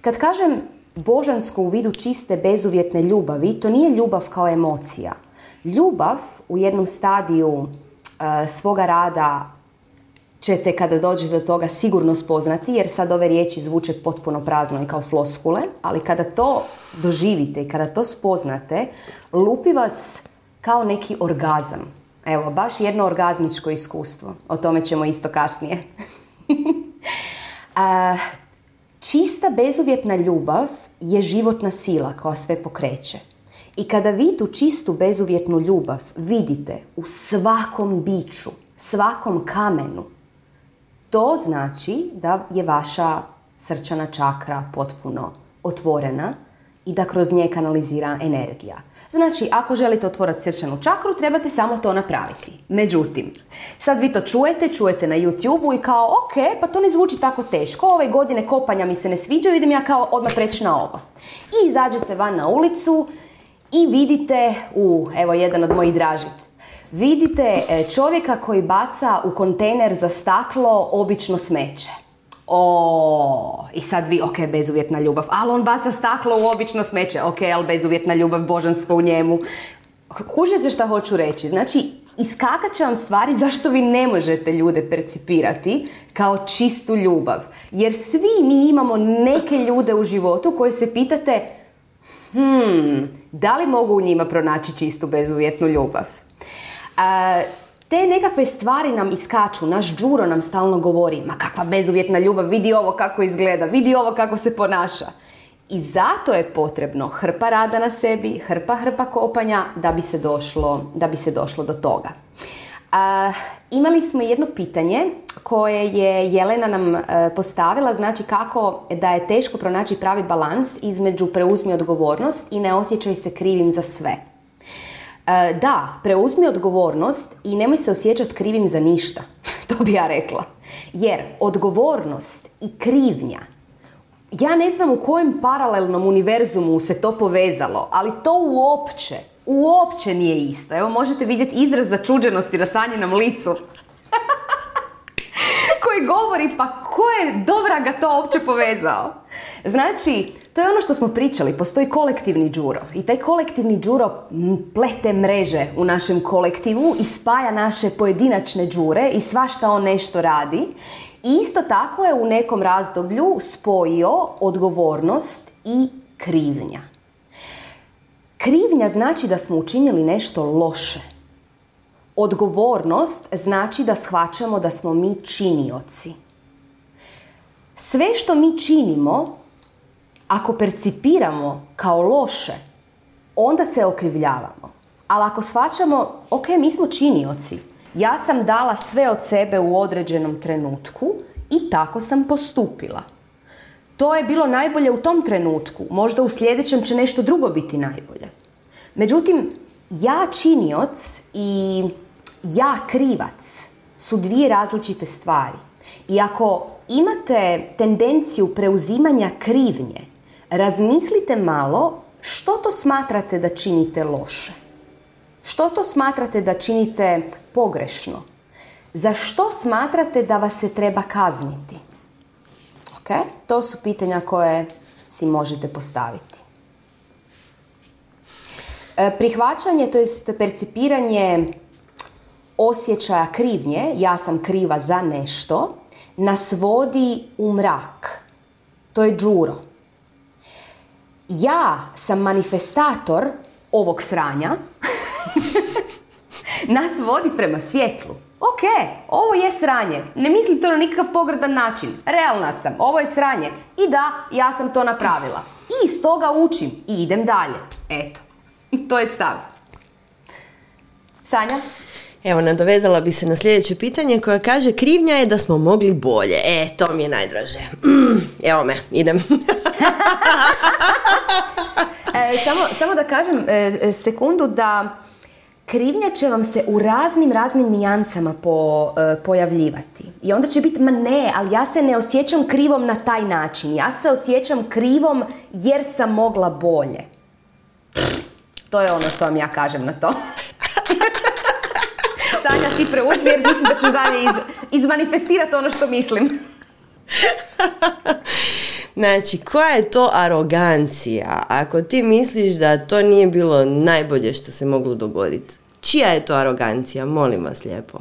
Kad 0.00 0.18
kažem 0.18 0.60
božansko 0.94 1.62
u 1.62 1.68
vidu 1.68 1.92
čiste, 1.92 2.36
bezuvjetne 2.36 3.02
ljubavi, 3.02 3.60
to 3.60 3.70
nije 3.70 3.90
ljubav 3.90 4.28
kao 4.30 4.48
emocija. 4.48 5.12
Ljubav 5.64 6.18
u 6.48 6.58
jednom 6.58 6.86
stadiju 6.86 7.66
e, 7.66 8.48
svoga 8.48 8.86
rada 8.86 9.50
ćete 10.44 10.76
kada 10.76 10.98
dođe 10.98 11.28
do 11.28 11.40
toga 11.40 11.68
sigurno 11.68 12.14
spoznati, 12.14 12.72
jer 12.72 12.88
sad 12.88 13.12
ove 13.12 13.28
riječi 13.28 13.60
zvuče 13.60 13.92
potpuno 13.92 14.44
prazno 14.44 14.82
i 14.82 14.86
kao 14.86 15.02
floskule, 15.02 15.60
ali 15.82 16.00
kada 16.00 16.24
to 16.24 16.62
doživite 17.02 17.62
i 17.62 17.68
kada 17.68 17.86
to 17.86 18.04
spoznate, 18.04 18.86
lupi 19.32 19.72
vas 19.72 20.22
kao 20.60 20.84
neki 20.84 21.16
orgazam. 21.20 21.80
Evo, 22.24 22.50
baš 22.50 22.80
jedno 22.80 23.04
orgazmičko 23.04 23.70
iskustvo. 23.70 24.34
O 24.48 24.56
tome 24.56 24.84
ćemo 24.84 25.04
isto 25.04 25.28
kasnije. 25.28 25.82
A, 27.76 28.16
čista 29.00 29.50
bezuvjetna 29.50 30.16
ljubav 30.16 30.66
je 31.00 31.22
životna 31.22 31.70
sila 31.70 32.12
koja 32.22 32.36
sve 32.36 32.62
pokreće. 32.62 33.18
I 33.76 33.88
kada 33.88 34.10
vi 34.10 34.36
tu 34.38 34.46
čistu 34.46 34.92
bezuvjetnu 34.92 35.60
ljubav 35.60 36.02
vidite 36.16 36.78
u 36.96 37.02
svakom 37.06 38.04
biću, 38.04 38.50
svakom 38.76 39.46
kamenu, 39.46 40.13
to 41.14 41.36
znači 41.44 42.10
da 42.12 42.46
je 42.50 42.62
vaša 42.62 43.22
srčana 43.58 44.06
čakra 44.06 44.62
potpuno 44.74 45.32
otvorena 45.62 46.32
i 46.86 46.92
da 46.92 47.04
kroz 47.04 47.32
nje 47.32 47.50
kanalizira 47.54 48.18
energija. 48.22 48.76
Znači, 49.10 49.48
ako 49.52 49.76
želite 49.76 50.06
otvoriti 50.06 50.40
srčanu 50.40 50.78
čakru, 50.82 51.14
trebate 51.18 51.50
samo 51.50 51.78
to 51.78 51.92
napraviti. 51.92 52.52
Međutim, 52.68 53.34
sad 53.78 54.00
vi 54.00 54.12
to 54.12 54.20
čujete, 54.20 54.68
čujete 54.68 55.06
na 55.06 55.16
YouTube-u 55.16 55.74
i 55.74 55.78
kao, 55.78 56.06
ok, 56.06 56.60
pa 56.60 56.66
to 56.66 56.80
ne 56.80 56.90
zvuči 56.90 57.20
tako 57.20 57.42
teško, 57.42 57.86
ove 57.86 58.08
godine 58.08 58.46
kopanja 58.46 58.84
mi 58.84 58.94
se 58.94 59.08
ne 59.08 59.16
sviđaju, 59.16 59.56
idem 59.56 59.70
ja 59.70 59.84
kao 59.84 60.08
odmah 60.10 60.32
preći 60.34 60.64
na 60.64 60.82
ovo. 60.82 61.00
I 61.50 61.68
izađete 61.68 62.14
van 62.14 62.36
na 62.36 62.48
ulicu 62.48 63.08
i 63.72 63.86
vidite, 63.86 64.54
u, 64.74 65.08
evo 65.16 65.34
jedan 65.34 65.64
od 65.64 65.76
mojih 65.76 65.94
dražih 65.94 66.43
vidite 66.92 67.62
e, 67.68 67.84
čovjeka 67.94 68.40
koji 68.40 68.62
baca 68.62 69.20
u 69.24 69.30
kontejner 69.30 69.94
za 69.94 70.08
staklo 70.08 70.88
obično 70.92 71.38
smeće. 71.38 71.90
O, 72.46 73.64
i 73.74 73.82
sad 73.82 74.08
vi, 74.08 74.20
ok, 74.20 74.36
bezuvjetna 74.52 75.00
ljubav, 75.00 75.24
ali 75.28 75.50
on 75.50 75.62
baca 75.62 75.92
staklo 75.92 76.36
u 76.36 76.46
obično 76.46 76.84
smeće, 76.84 77.22
ok, 77.22 77.38
ali 77.54 77.66
bezuvjetna 77.66 78.14
ljubav, 78.14 78.40
božansko 78.40 78.94
u 78.94 79.02
njemu. 79.02 79.38
Kužite 80.34 80.70
šta 80.70 80.86
hoću 80.86 81.16
reći, 81.16 81.48
znači 81.48 81.90
iskakat 82.18 82.72
će 82.76 82.84
vam 82.84 82.96
stvari 82.96 83.34
zašto 83.34 83.70
vi 83.70 83.82
ne 83.82 84.06
možete 84.06 84.52
ljude 84.52 84.90
percipirati 84.90 85.88
kao 86.12 86.46
čistu 86.46 86.96
ljubav. 86.96 87.40
Jer 87.70 87.94
svi 87.94 88.42
mi 88.42 88.68
imamo 88.68 88.96
neke 88.96 89.58
ljude 89.58 89.94
u 89.94 90.04
životu 90.04 90.54
koje 90.58 90.72
se 90.72 90.94
pitate, 90.94 91.42
hmm, 92.32 93.08
da 93.32 93.56
li 93.56 93.66
mogu 93.66 93.94
u 93.94 94.00
njima 94.00 94.24
pronaći 94.24 94.76
čistu 94.76 95.06
bezuvjetnu 95.06 95.68
ljubav? 95.68 96.23
Te 97.88 98.06
nekakve 98.06 98.46
stvari 98.46 98.92
nam 98.92 99.10
iskaču, 99.12 99.66
naš 99.66 99.96
džuro 99.96 100.26
nam 100.26 100.42
stalno 100.42 100.78
govori, 100.78 101.22
ma 101.26 101.34
kakva 101.38 101.64
bezuvjetna 101.64 102.18
ljubav, 102.18 102.48
vidi 102.48 102.72
ovo 102.72 102.92
kako 102.92 103.22
izgleda, 103.22 103.64
vidi 103.64 103.94
ovo 103.94 104.14
kako 104.14 104.36
se 104.36 104.56
ponaša. 104.56 105.06
I 105.68 105.80
zato 105.80 106.32
je 106.32 106.52
potrebno 106.54 107.08
hrpa 107.08 107.50
rada 107.50 107.78
na 107.78 107.90
sebi, 107.90 108.38
hrpa 108.38 108.76
hrpa 108.76 109.04
kopanja 109.04 109.64
da 109.76 109.92
bi 109.92 110.02
se 110.02 110.18
došlo, 110.18 110.90
da 110.94 111.08
bi 111.08 111.16
se 111.16 111.30
došlo 111.30 111.64
do 111.64 111.72
toga. 111.72 112.08
imali 113.70 114.00
smo 114.00 114.22
jedno 114.22 114.46
pitanje 114.56 115.06
koje 115.42 115.88
je 115.88 116.32
Jelena 116.32 116.66
nam 116.66 116.96
e, 116.96 117.02
postavila, 117.36 117.94
znači 117.94 118.22
kako 118.22 118.82
da 118.90 119.10
je 119.10 119.26
teško 119.26 119.58
pronaći 119.58 120.00
pravi 120.00 120.22
balans 120.22 120.78
između 120.82 121.26
preuzmi 121.26 121.72
odgovornost 121.72 122.46
i 122.50 122.60
ne 122.60 122.74
osjećaj 122.74 123.14
se 123.14 123.34
krivim 123.34 123.70
za 123.70 123.82
sve. 123.82 124.33
E, 125.26 125.54
da, 125.60 125.88
preuzmi 126.02 126.46
odgovornost 126.46 127.34
i 127.44 127.56
nemoj 127.56 127.76
se 127.76 127.90
osjećati 127.90 128.34
krivim 128.34 128.68
za 128.68 128.80
ništa. 128.80 129.22
to 129.68 129.84
bi 129.84 129.92
ja 129.92 130.06
rekla. 130.06 130.44
Jer 130.92 131.20
odgovornost 131.40 132.48
i 132.60 132.78
krivnja 132.78 133.40
ja 134.40 134.56
ne 134.56 134.70
znam 134.70 134.90
u 134.90 134.96
kojem 134.96 135.40
paralelnom 135.42 136.06
univerzumu 136.06 136.80
se 136.80 137.00
to 137.00 137.12
povezalo, 137.12 137.88
ali 137.92 138.12
to 138.24 138.32
uopće, 138.38 139.16
uopće 139.46 140.14
nije 140.14 140.36
isto. 140.36 140.74
Evo 140.74 140.88
možete 140.88 141.24
vidjeti 141.24 141.56
izraz 141.56 141.88
začuđenosti 141.88 142.58
na 142.58 142.66
sanjenom 142.66 143.12
licu. 143.14 143.56
Koji 145.94 146.06
govori 146.06 146.50
pa 146.56 146.82
ko 146.82 147.02
je 147.02 147.44
dobra 147.46 147.80
ga 147.80 147.92
to 148.00 148.20
uopće 148.20 148.38
povezao. 148.38 149.14
Znači, 149.64 150.32
to 150.52 150.60
je 150.60 150.68
ono 150.68 150.80
što 150.80 150.94
smo 150.94 151.08
pričali, 151.08 151.58
postoji 151.58 151.88
kolektivni 151.88 152.50
džuro 152.50 152.80
i 152.94 153.02
taj 153.02 153.16
kolektivni 153.16 153.78
džuro 153.78 154.10
plete 154.74 155.12
mreže 155.12 155.66
u 155.76 155.84
našem 155.84 156.20
kolektivu 156.20 156.96
i 157.00 157.04
spaja 157.04 157.50
naše 157.50 157.90
pojedinačne 157.98 158.66
džure 158.66 159.10
i 159.12 159.20
svašta 159.20 159.70
on 159.70 159.82
nešto 159.82 160.22
radi. 160.22 160.68
I 161.22 161.38
isto 161.42 161.62
tako 161.62 162.04
je 162.04 162.14
u 162.14 162.26
nekom 162.26 162.62
razdoblju 162.62 163.36
spojio 163.40 164.10
odgovornost 164.40 165.50
i 165.64 165.88
krivnja. 166.16 166.80
Krivnja 168.38 168.88
znači 168.88 169.28
da 169.28 169.38
smo 169.38 169.56
učinili 169.56 170.02
nešto 170.02 170.44
loše. 170.44 171.13
Odgovornost 172.16 173.26
znači 173.32 173.84
da 173.84 173.94
shvaćamo 173.94 174.60
da 174.60 174.70
smo 174.70 174.94
mi 174.94 175.14
činioci. 175.22 176.12
Sve 177.76 178.14
što 178.14 178.34
mi 178.34 178.58
činimo 178.58 179.36
ako 180.28 180.52
percipiramo 180.52 181.66
kao 181.76 182.02
loše, 182.02 182.52
onda 183.36 183.64
se 183.66 183.84
okrivljavamo. 183.84 184.72
Ali 185.08 185.24
ako 185.24 185.42
shvaćamo, 185.42 186.12
ok, 186.30 186.48
mi 186.48 186.70
smo 186.70 186.86
činioci, 186.86 187.58
ja 187.94 188.18
sam 188.18 188.44
dala 188.44 188.76
sve 188.76 189.10
od 189.10 189.18
sebe 189.22 189.58
u 189.58 189.80
određenom 189.80 190.40
trenutku 190.40 191.14
i 191.50 191.70
tako 191.70 192.00
sam 192.00 192.24
postupila. 192.24 193.02
To 193.96 194.14
je 194.14 194.24
bilo 194.24 194.46
najbolje 194.46 194.90
u 194.90 195.02
tom 195.02 195.22
trenutku, 195.22 195.84
možda 195.90 196.22
u 196.22 196.28
sljedećem 196.28 196.82
će 196.82 196.94
nešto 196.94 197.22
drugo 197.22 197.48
biti 197.48 197.78
najbolje. 197.78 198.28
Međutim, 198.94 199.50
ja 199.90 200.26
činioc 200.32 201.20
i 201.34 201.84
ja 202.42 202.78
krivac 202.86 203.68
su 203.98 204.16
dvije 204.16 204.48
različite 204.48 205.06
stvari. 205.06 205.58
I 206.08 206.20
ako 206.20 206.66
imate 206.88 207.74
tendenciju 207.78 208.54
preuzimanja 208.54 209.30
krivnje, 209.38 210.00
razmislite 210.50 211.36
malo 211.36 212.02
što 212.20 212.52
to 212.56 212.72
smatrate 212.72 213.38
da 213.38 213.48
činite 213.48 214.04
loše. 214.04 214.52
Što 215.42 215.68
to 215.68 215.84
smatrate 215.84 216.40
da 216.40 216.54
činite 216.54 217.22
pogrešno? 217.52 218.22
Za 218.94 219.14
što 219.14 219.50
smatrate 219.50 220.22
da 220.22 220.36
vas 220.36 220.60
se 220.60 220.68
treba 220.68 221.02
kazniti? 221.02 221.76
Ok, 223.00 223.10
to 223.46 223.62
su 223.62 223.76
pitanja 223.82 224.20
koje 224.20 224.66
si 225.08 225.26
možete 225.26 225.68
postaviti. 225.68 226.38
E, 228.96 229.18
prihvaćanje, 229.18 229.86
to 229.86 229.98
jest 229.98 230.30
percipiranje 230.38 231.48
osjećaja 232.56 233.26
krivnje, 233.32 233.92
ja 233.96 234.16
sam 234.16 234.42
kriva 234.42 234.80
za 234.80 235.02
nešto, 235.02 235.76
nas 236.16 236.52
vodi 236.52 237.24
u 237.38 237.52
mrak. 237.52 238.24
To 238.92 239.04
je 239.04 239.16
džuro. 239.16 239.54
Ja 241.28 241.78
sam 241.94 242.20
manifestator 242.20 243.26
ovog 243.72 244.02
sranja, 244.02 244.56
nas 246.78 246.92
vodi 247.06 247.30
prema 247.36 247.60
svjetlu. 247.60 248.14
Ok, 248.40 248.62
ovo 249.08 249.34
je 249.34 249.52
sranje. 249.52 250.04
Ne 250.14 250.30
mislim 250.30 250.60
to 250.60 250.70
na 250.70 250.76
nikakav 250.76 251.12
pogrdan 251.12 251.52
način. 251.52 251.88
Realna 252.06 252.52
sam, 252.52 252.74
ovo 252.78 253.00
je 253.00 253.06
sranje. 253.06 253.50
I 253.76 253.90
da, 253.90 254.12
ja 254.32 254.52
sam 254.52 254.72
to 254.72 254.84
napravila. 254.84 255.42
I 255.68 255.86
iz 255.86 256.02
toga 256.02 256.32
učim 256.32 256.70
i 256.86 257.02
idem 257.02 257.24
dalje. 257.24 257.54
Eto, 257.88 258.20
to 258.88 258.98
je 258.98 259.06
stav. 259.06 259.36
Sanja? 261.24 261.60
Evo, 262.24 262.40
nadovezala 262.40 263.00
bi 263.00 263.12
se 263.12 263.26
na 263.26 263.36
sljedeće 263.36 263.74
pitanje 263.74 264.20
koja 264.20 264.38
kaže 264.38 264.72
krivnja 264.72 265.14
je 265.14 265.26
da 265.26 265.38
smo 265.38 265.58
mogli 265.58 265.94
bolje. 265.94 266.40
E, 266.44 266.68
to 266.76 266.86
mi 266.94 267.02
je 267.02 267.08
najdraže. 267.08 267.58
Mm, 267.84 268.20
evo 268.42 268.64
me, 268.64 268.76
idem. 268.90 269.16
e, 272.14 272.38
samo, 272.44 272.60
samo 272.78 272.94
da 272.94 273.04
kažem 273.04 273.44
e, 273.48 273.92
sekundu 273.92 274.46
da 274.46 274.96
krivnja 275.66 276.10
će 276.10 276.28
vam 276.28 276.44
se 276.44 276.64
u 276.66 276.78
raznim, 276.78 277.32
raznim 277.32 277.70
nijansama 277.70 278.34
po, 278.42 278.92
e, 278.98 279.16
pojavljivati. 279.22 280.04
I 280.22 280.32
onda 280.32 280.48
će 280.48 280.60
biti, 280.60 280.80
ma 280.80 280.90
ne, 280.90 281.32
ali 281.34 281.52
ja 281.52 281.66
se 281.66 281.82
ne 281.82 281.96
osjećam 281.96 282.46
krivom 282.46 282.86
na 282.86 282.94
taj 282.94 283.22
način. 283.22 283.74
Ja 283.74 283.92
se 284.02 284.10
osjećam 284.10 284.64
krivom 284.68 285.24
jer 285.52 285.84
sam 285.96 286.12
mogla 286.12 286.50
bolje. 286.50 287.04
To 288.70 288.80
je 288.80 288.92
ono 288.92 289.08
što 289.16 289.24
vam 289.24 289.36
ja 289.36 289.48
kažem 289.48 289.84
na 289.84 289.92
to. 289.92 290.14
Sanja, 292.48 292.76
ti 292.76 292.86
preuzmi 292.90 293.30
jer 293.30 293.38
mislim 293.38 293.64
da 293.64 293.74
ću 293.74 293.92
dalje 293.92 294.24
iz, 294.24 294.30
izmanifestirati 294.80 295.54
ono 295.54 295.70
što 295.70 295.86
mislim. 295.86 296.38
Znači, 298.96 299.38
koja 299.38 299.68
je 299.68 299.90
to 299.90 300.10
arogancija 300.12 301.42
ako 301.48 301.82
ti 301.82 302.02
misliš 302.02 302.52
da 302.52 302.86
to 302.86 303.02
nije 303.02 303.26
bilo 303.26 303.64
najbolje 303.64 304.34
što 304.34 304.52
se 304.52 304.66
moglo 304.66 304.94
dogoditi? 304.94 305.54
Čija 305.80 306.08
je 306.08 306.24
to 306.24 306.34
arogancija? 306.34 307.06
Molim 307.06 307.44
vas 307.44 307.64
lijepo. 307.64 307.98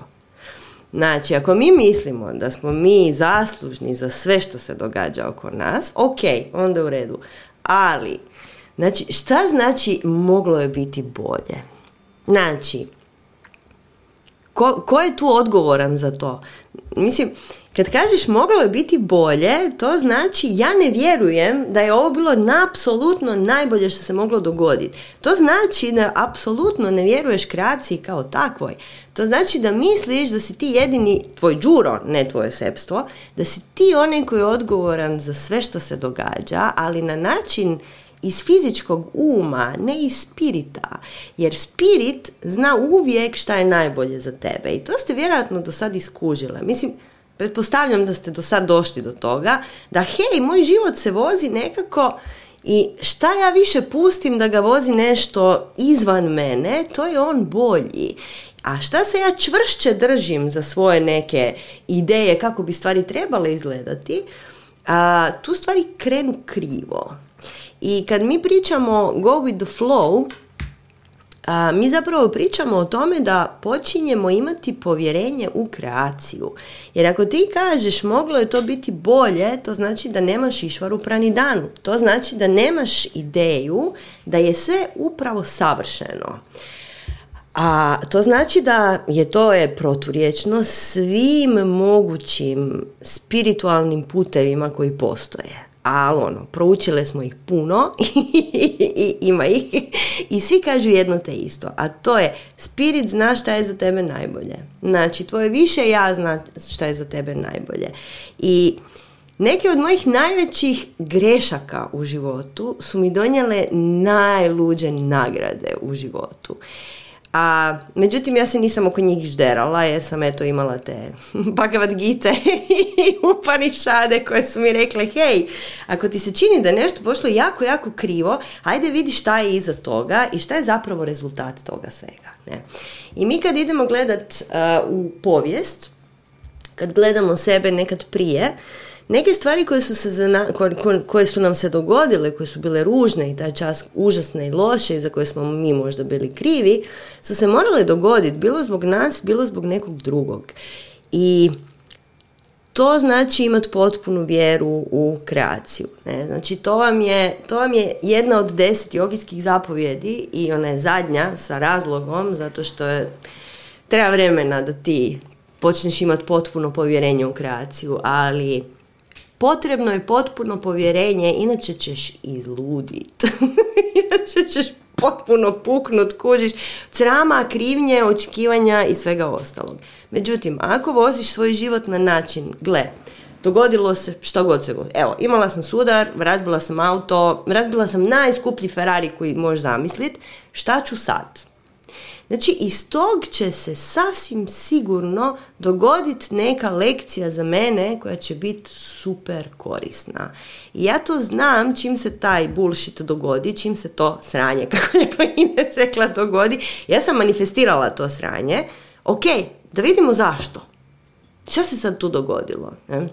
Znači, 0.93 1.35
ako 1.35 1.55
mi 1.55 1.71
mislimo 1.77 2.33
da 2.33 2.51
smo 2.51 2.71
mi 2.71 3.11
zaslužni 3.11 3.95
za 3.95 4.09
sve 4.09 4.39
što 4.39 4.59
se 4.59 4.73
događa 4.73 5.27
oko 5.27 5.49
nas, 5.49 5.91
ok, 5.95 6.19
onda 6.53 6.83
u 6.83 6.89
redu. 6.89 7.19
Ali, 7.63 8.19
znači, 8.75 9.13
šta 9.13 9.39
znači 9.49 10.01
moglo 10.03 10.59
je 10.59 10.67
biti 10.67 11.01
bolje? 11.01 11.61
Znači, 12.27 12.87
Ko, 14.53 14.83
ko 14.87 14.99
je 14.99 15.17
tu 15.17 15.35
odgovoran 15.35 15.97
za 15.97 16.11
to? 16.11 16.41
Mislim, 16.95 17.31
kad 17.75 17.91
kažeš 17.91 18.27
moglo 18.27 18.55
je 18.61 18.69
biti 18.69 18.97
bolje, 18.97 19.77
to 19.77 19.91
znači 19.99 20.47
ja 20.51 20.67
ne 20.83 20.89
vjerujem 20.91 21.65
da 21.69 21.81
je 21.81 21.93
ovo 21.93 22.09
bilo 22.09 22.35
na 22.35 22.67
apsolutno 22.69 23.35
najbolje 23.35 23.89
što 23.89 24.03
se 24.03 24.13
moglo 24.13 24.39
dogoditi. 24.39 24.97
To 25.21 25.29
znači 25.35 25.91
da 25.91 26.11
apsolutno 26.15 26.91
ne 26.91 27.03
vjeruješ 27.03 27.45
kreaciji 27.45 27.97
kao 27.97 28.23
takvoj. 28.23 28.75
To 29.13 29.25
znači 29.25 29.59
da 29.59 29.71
misliš 29.71 30.29
da 30.29 30.39
si 30.39 30.53
ti 30.53 30.67
jedini, 30.67 31.23
tvoj 31.39 31.55
džuro, 31.55 31.99
ne 32.05 32.29
tvoje 32.29 32.51
sepstvo, 32.51 33.07
da 33.35 33.45
si 33.45 33.61
ti 33.73 33.93
onaj 33.95 34.25
koji 34.25 34.39
je 34.39 34.45
odgovoran 34.45 35.19
za 35.19 35.33
sve 35.33 35.61
što 35.61 35.79
se 35.79 35.95
događa, 35.95 36.71
ali 36.75 37.01
na 37.01 37.15
način 37.15 37.79
iz 38.23 38.43
fizičkog 38.43 39.09
uma, 39.13 39.73
ne 39.79 39.99
iz 39.99 40.21
spirita. 40.21 40.99
Jer 41.37 41.55
spirit 41.55 42.31
zna 42.41 42.75
uvijek 42.75 43.35
šta 43.35 43.55
je 43.55 43.65
najbolje 43.65 44.19
za 44.19 44.31
tebe. 44.31 44.69
I 44.69 44.83
to 44.83 44.91
ste 44.91 45.13
vjerojatno 45.13 45.61
do 45.61 45.71
sad 45.71 45.95
iskužile. 45.95 46.59
Mislim, 46.61 46.93
pretpostavljam 47.37 48.05
da 48.05 48.13
ste 48.13 48.31
do 48.31 48.41
sad 48.41 48.67
došli 48.67 49.01
do 49.01 49.11
toga, 49.11 49.61
da 49.91 50.01
hej, 50.01 50.41
moj 50.41 50.63
život 50.63 50.97
se 50.97 51.11
vozi 51.11 51.49
nekako 51.49 52.19
i 52.63 52.89
šta 53.01 53.27
ja 53.33 53.49
više 53.49 53.81
pustim 53.81 54.37
da 54.37 54.47
ga 54.47 54.59
vozi 54.59 54.91
nešto 54.91 55.73
izvan 55.77 56.23
mene, 56.23 56.83
to 56.95 57.05
je 57.05 57.19
on 57.19 57.45
bolji. 57.45 58.15
A 58.63 58.81
šta 58.81 59.05
se 59.05 59.17
ja 59.17 59.35
čvršće 59.37 59.93
držim 59.93 60.49
za 60.49 60.61
svoje 60.61 60.99
neke 60.99 61.55
ideje 61.87 62.39
kako 62.39 62.63
bi 62.63 62.73
stvari 62.73 63.07
trebale 63.07 63.53
izgledati, 63.53 64.23
a, 64.87 65.29
tu 65.41 65.55
stvari 65.55 65.83
krenu 65.97 66.35
krivo. 66.45 67.15
I 67.85 68.05
kad 68.05 68.21
mi 68.21 68.41
pričamo 68.41 69.13
go 69.15 69.29
with 69.29 69.57
the 69.57 69.65
flow, 69.65 70.29
a, 71.45 71.71
mi 71.71 71.89
zapravo 71.89 72.27
pričamo 72.27 72.77
o 72.77 72.85
tome 72.85 73.19
da 73.19 73.59
počinjemo 73.61 74.29
imati 74.29 74.79
povjerenje 74.79 75.49
u 75.53 75.67
kreaciju. 75.67 76.51
Jer 76.93 77.07
ako 77.07 77.25
ti 77.25 77.49
kažeš 77.53 78.03
moglo 78.03 78.37
je 78.37 78.49
to 78.49 78.61
biti 78.61 78.91
bolje, 78.91 79.63
to 79.63 79.73
znači 79.73 80.09
da 80.09 80.21
nemaš 80.21 80.63
išvar 80.63 80.93
u 80.93 80.99
danu. 81.33 81.69
To 81.81 81.97
znači 81.97 82.35
da 82.35 82.47
nemaš 82.47 83.05
ideju 83.05 83.93
da 84.25 84.37
je 84.37 84.53
sve 84.53 84.87
upravo 84.95 85.43
savršeno. 85.43 86.39
A 87.53 87.97
to 88.11 88.21
znači 88.21 88.61
da 88.61 89.03
je 89.07 89.31
to 89.31 89.53
je 89.53 89.75
proturječno 89.75 90.63
svim 90.63 91.51
mogućim 91.51 92.85
spiritualnim 93.01 94.03
putevima 94.03 94.69
koji 94.69 94.97
postoje 94.97 95.72
ali 95.83 96.21
ono, 96.21 96.45
proučile 96.45 97.05
smo 97.05 97.23
ih 97.23 97.35
puno 97.45 97.95
i 98.95 99.15
ima 99.21 99.45
ih 99.45 99.63
i 100.29 100.39
svi 100.39 100.61
kažu 100.61 100.89
jedno 100.89 101.17
te 101.17 101.31
isto, 101.31 101.69
a 101.77 101.87
to 101.87 102.19
je 102.19 102.35
spirit 102.57 103.09
zna 103.09 103.35
šta 103.35 103.53
je 103.53 103.63
za 103.63 103.77
tebe 103.77 104.03
najbolje. 104.03 104.55
Znači, 104.81 105.23
tvoje 105.23 105.49
više 105.49 105.89
ja 105.89 106.13
zna 106.13 106.43
šta 106.69 106.85
je 106.85 106.95
za 106.95 107.05
tebe 107.05 107.35
najbolje. 107.35 107.91
I 108.39 108.75
neke 109.37 109.69
od 109.69 109.77
mojih 109.77 110.07
najvećih 110.07 110.87
grešaka 110.99 111.87
u 111.93 112.05
životu 112.05 112.77
su 112.79 112.99
mi 112.99 113.11
donijele 113.11 113.65
najluđe 114.03 114.91
nagrade 114.91 115.73
u 115.81 115.93
životu. 115.93 116.55
A, 117.33 117.77
međutim, 117.95 118.35
ja 118.35 118.47
se 118.47 118.59
nisam 118.59 118.87
oko 118.87 119.01
njih 119.01 119.27
žderala 119.27 119.83
jer 119.83 120.03
sam 120.03 120.23
eto 120.23 120.43
imala 120.43 120.77
te 120.77 120.95
Bhagavad 121.57 121.95
Gita 121.95 122.29
i 122.29 123.15
Upanišade 123.39 124.25
koje 124.25 124.45
su 124.45 124.59
mi 124.59 124.73
rekle 124.73 125.05
hej, 125.05 125.47
ako 125.87 126.09
ti 126.09 126.19
se 126.19 126.31
čini 126.31 126.61
da 126.61 126.69
je 126.69 126.75
nešto 126.75 127.03
pošlo 127.03 127.29
jako, 127.29 127.63
jako 127.63 127.91
krivo, 127.91 128.39
ajde 128.63 128.89
vidi 128.89 129.11
šta 129.11 129.39
je 129.39 129.55
iza 129.55 129.73
toga 129.73 130.27
i 130.33 130.39
šta 130.39 130.55
je 130.55 130.63
zapravo 130.63 131.05
rezultat 131.05 131.63
toga 131.63 131.89
svega. 131.91 132.29
Ne? 132.45 132.61
I 133.15 133.25
mi 133.25 133.41
kad 133.41 133.57
idemo 133.57 133.85
gledat 133.85 134.33
uh, 134.33 134.89
u 134.89 135.11
povijest, 135.21 135.91
kad 136.75 136.93
gledamo 136.93 137.35
sebe 137.35 137.71
nekad 137.71 138.05
prije, 138.05 138.57
neke 139.07 139.33
stvari 139.33 139.65
koje 139.65 139.81
su, 139.81 139.95
se 139.95 140.29
koje 141.07 141.25
su 141.25 141.41
nam 141.41 141.55
se 141.55 141.69
dogodile, 141.69 142.31
koje 142.31 142.47
su 142.47 142.59
bile 142.59 142.83
ružne 142.83 143.31
i 143.31 143.35
taj 143.35 143.53
čas 143.53 143.85
užasne 143.95 144.47
i 144.47 144.51
loše 144.51 144.95
i 144.95 144.99
za 144.99 145.09
koje 145.09 145.25
smo 145.25 145.51
mi 145.51 145.73
možda 145.73 146.03
bili 146.03 146.33
krivi, 146.35 146.83
su 147.21 147.35
se 147.35 147.47
morale 147.47 147.83
dogoditi, 147.83 148.37
bilo 148.37 148.63
zbog 148.63 148.83
nas, 148.83 149.21
bilo 149.23 149.45
zbog 149.45 149.65
nekog 149.65 150.01
drugog. 150.01 150.53
I 151.11 151.51
to 152.73 152.99
znači 152.99 153.43
imati 153.43 153.69
potpunu 153.71 154.25
vjeru 154.25 154.85
u 154.91 155.17
kreaciju. 155.25 155.87
Ne? 156.05 156.25
Znači 156.25 156.55
to 156.55 156.77
vam, 156.77 157.01
je, 157.01 157.37
to 157.47 157.55
vam 157.55 157.73
je 157.73 157.95
jedna 158.01 158.39
od 158.39 158.51
deset 158.51 158.93
jogijskih 158.93 159.43
zapovjedi 159.43 160.27
i 160.31 160.51
ona 160.51 160.67
je 160.67 160.79
zadnja 160.79 161.35
sa 161.35 161.59
razlogom 161.59 162.35
zato 162.35 162.63
što 162.63 162.85
je, 162.85 163.11
treba 163.87 164.09
vremena 164.09 164.61
da 164.61 164.73
ti 164.73 165.19
počneš 165.59 166.01
imati 166.01 166.25
potpuno 166.25 166.71
povjerenje 166.71 167.25
u 167.25 167.33
kreaciju, 167.33 167.99
ali 168.03 168.63
potrebno 169.43 169.91
je 169.91 170.05
potpuno 170.05 170.61
povjerenje, 170.61 171.33
inače 171.37 171.73
ćeš 171.73 172.11
izludit. 172.23 173.23
inače 174.01 174.49
ćeš 174.49 174.65
potpuno 174.95 175.51
puknut, 175.63 176.13
kužiš, 176.17 176.51
crama, 176.91 177.45
krivnje, 177.49 178.03
očekivanja 178.03 178.85
i 178.85 178.95
svega 178.95 179.27
ostalog. 179.27 179.77
Međutim, 180.11 180.57
ako 180.61 180.91
voziš 180.91 181.27
svoj 181.27 181.53
život 181.53 181.87
na 181.87 181.97
način, 181.97 182.53
gle, 182.61 182.83
dogodilo 183.43 183.95
se 183.95 184.13
što 184.21 184.43
god 184.43 184.65
se 184.65 184.73
god. 184.73 184.87
Evo, 184.93 185.15
imala 185.19 185.49
sam 185.49 185.63
sudar, 185.63 186.07
razbila 186.17 186.59
sam 186.59 186.79
auto, 186.79 187.43
razbila 187.47 187.87
sam 187.87 188.03
najskuplji 188.03 188.69
Ferrari 188.69 189.11
koji 189.17 189.35
možeš 189.35 189.61
zamisliti, 189.61 190.19
šta 190.51 190.81
ću 190.85 190.97
sad? 190.97 191.52
Znači, 192.33 192.51
iz 192.51 192.89
tog 192.89 193.25
će 193.31 193.51
se 193.51 193.75
sasvim 193.75 194.47
sigurno 194.47 195.37
dogoditi 195.59 196.35
neka 196.35 196.69
lekcija 196.69 197.29
za 197.29 197.43
mene 197.43 197.99
koja 197.99 198.15
će 198.15 198.35
biti 198.35 198.69
super 198.69 199.47
korisna. 199.57 200.31
I 200.73 200.83
ja 200.83 200.99
to 200.99 201.19
znam 201.19 201.75
čim 201.75 201.97
se 201.97 202.17
taj 202.17 202.47
bullshit 202.47 203.01
dogodi, 203.01 203.57
čim 203.57 203.75
se 203.75 203.89
to 203.89 204.19
sranje, 204.23 204.65
kako 204.71 204.97
je 204.97 205.07
pa 205.17 205.23
Ines 205.23 205.77
rekla, 205.77 206.07
dogodi. 206.07 206.59
Ja 206.87 207.01
sam 207.01 207.17
manifestirala 207.17 207.89
to 207.89 208.09
sranje. 208.09 208.57
Ok, 209.03 209.23
da 209.71 209.81
vidimo 209.81 210.13
zašto. 210.13 210.61
Šta 211.47 211.63
se 211.63 211.77
sad 211.77 211.97
tu 211.97 212.09
dogodilo? 212.09 212.73
Ne? 212.87 213.09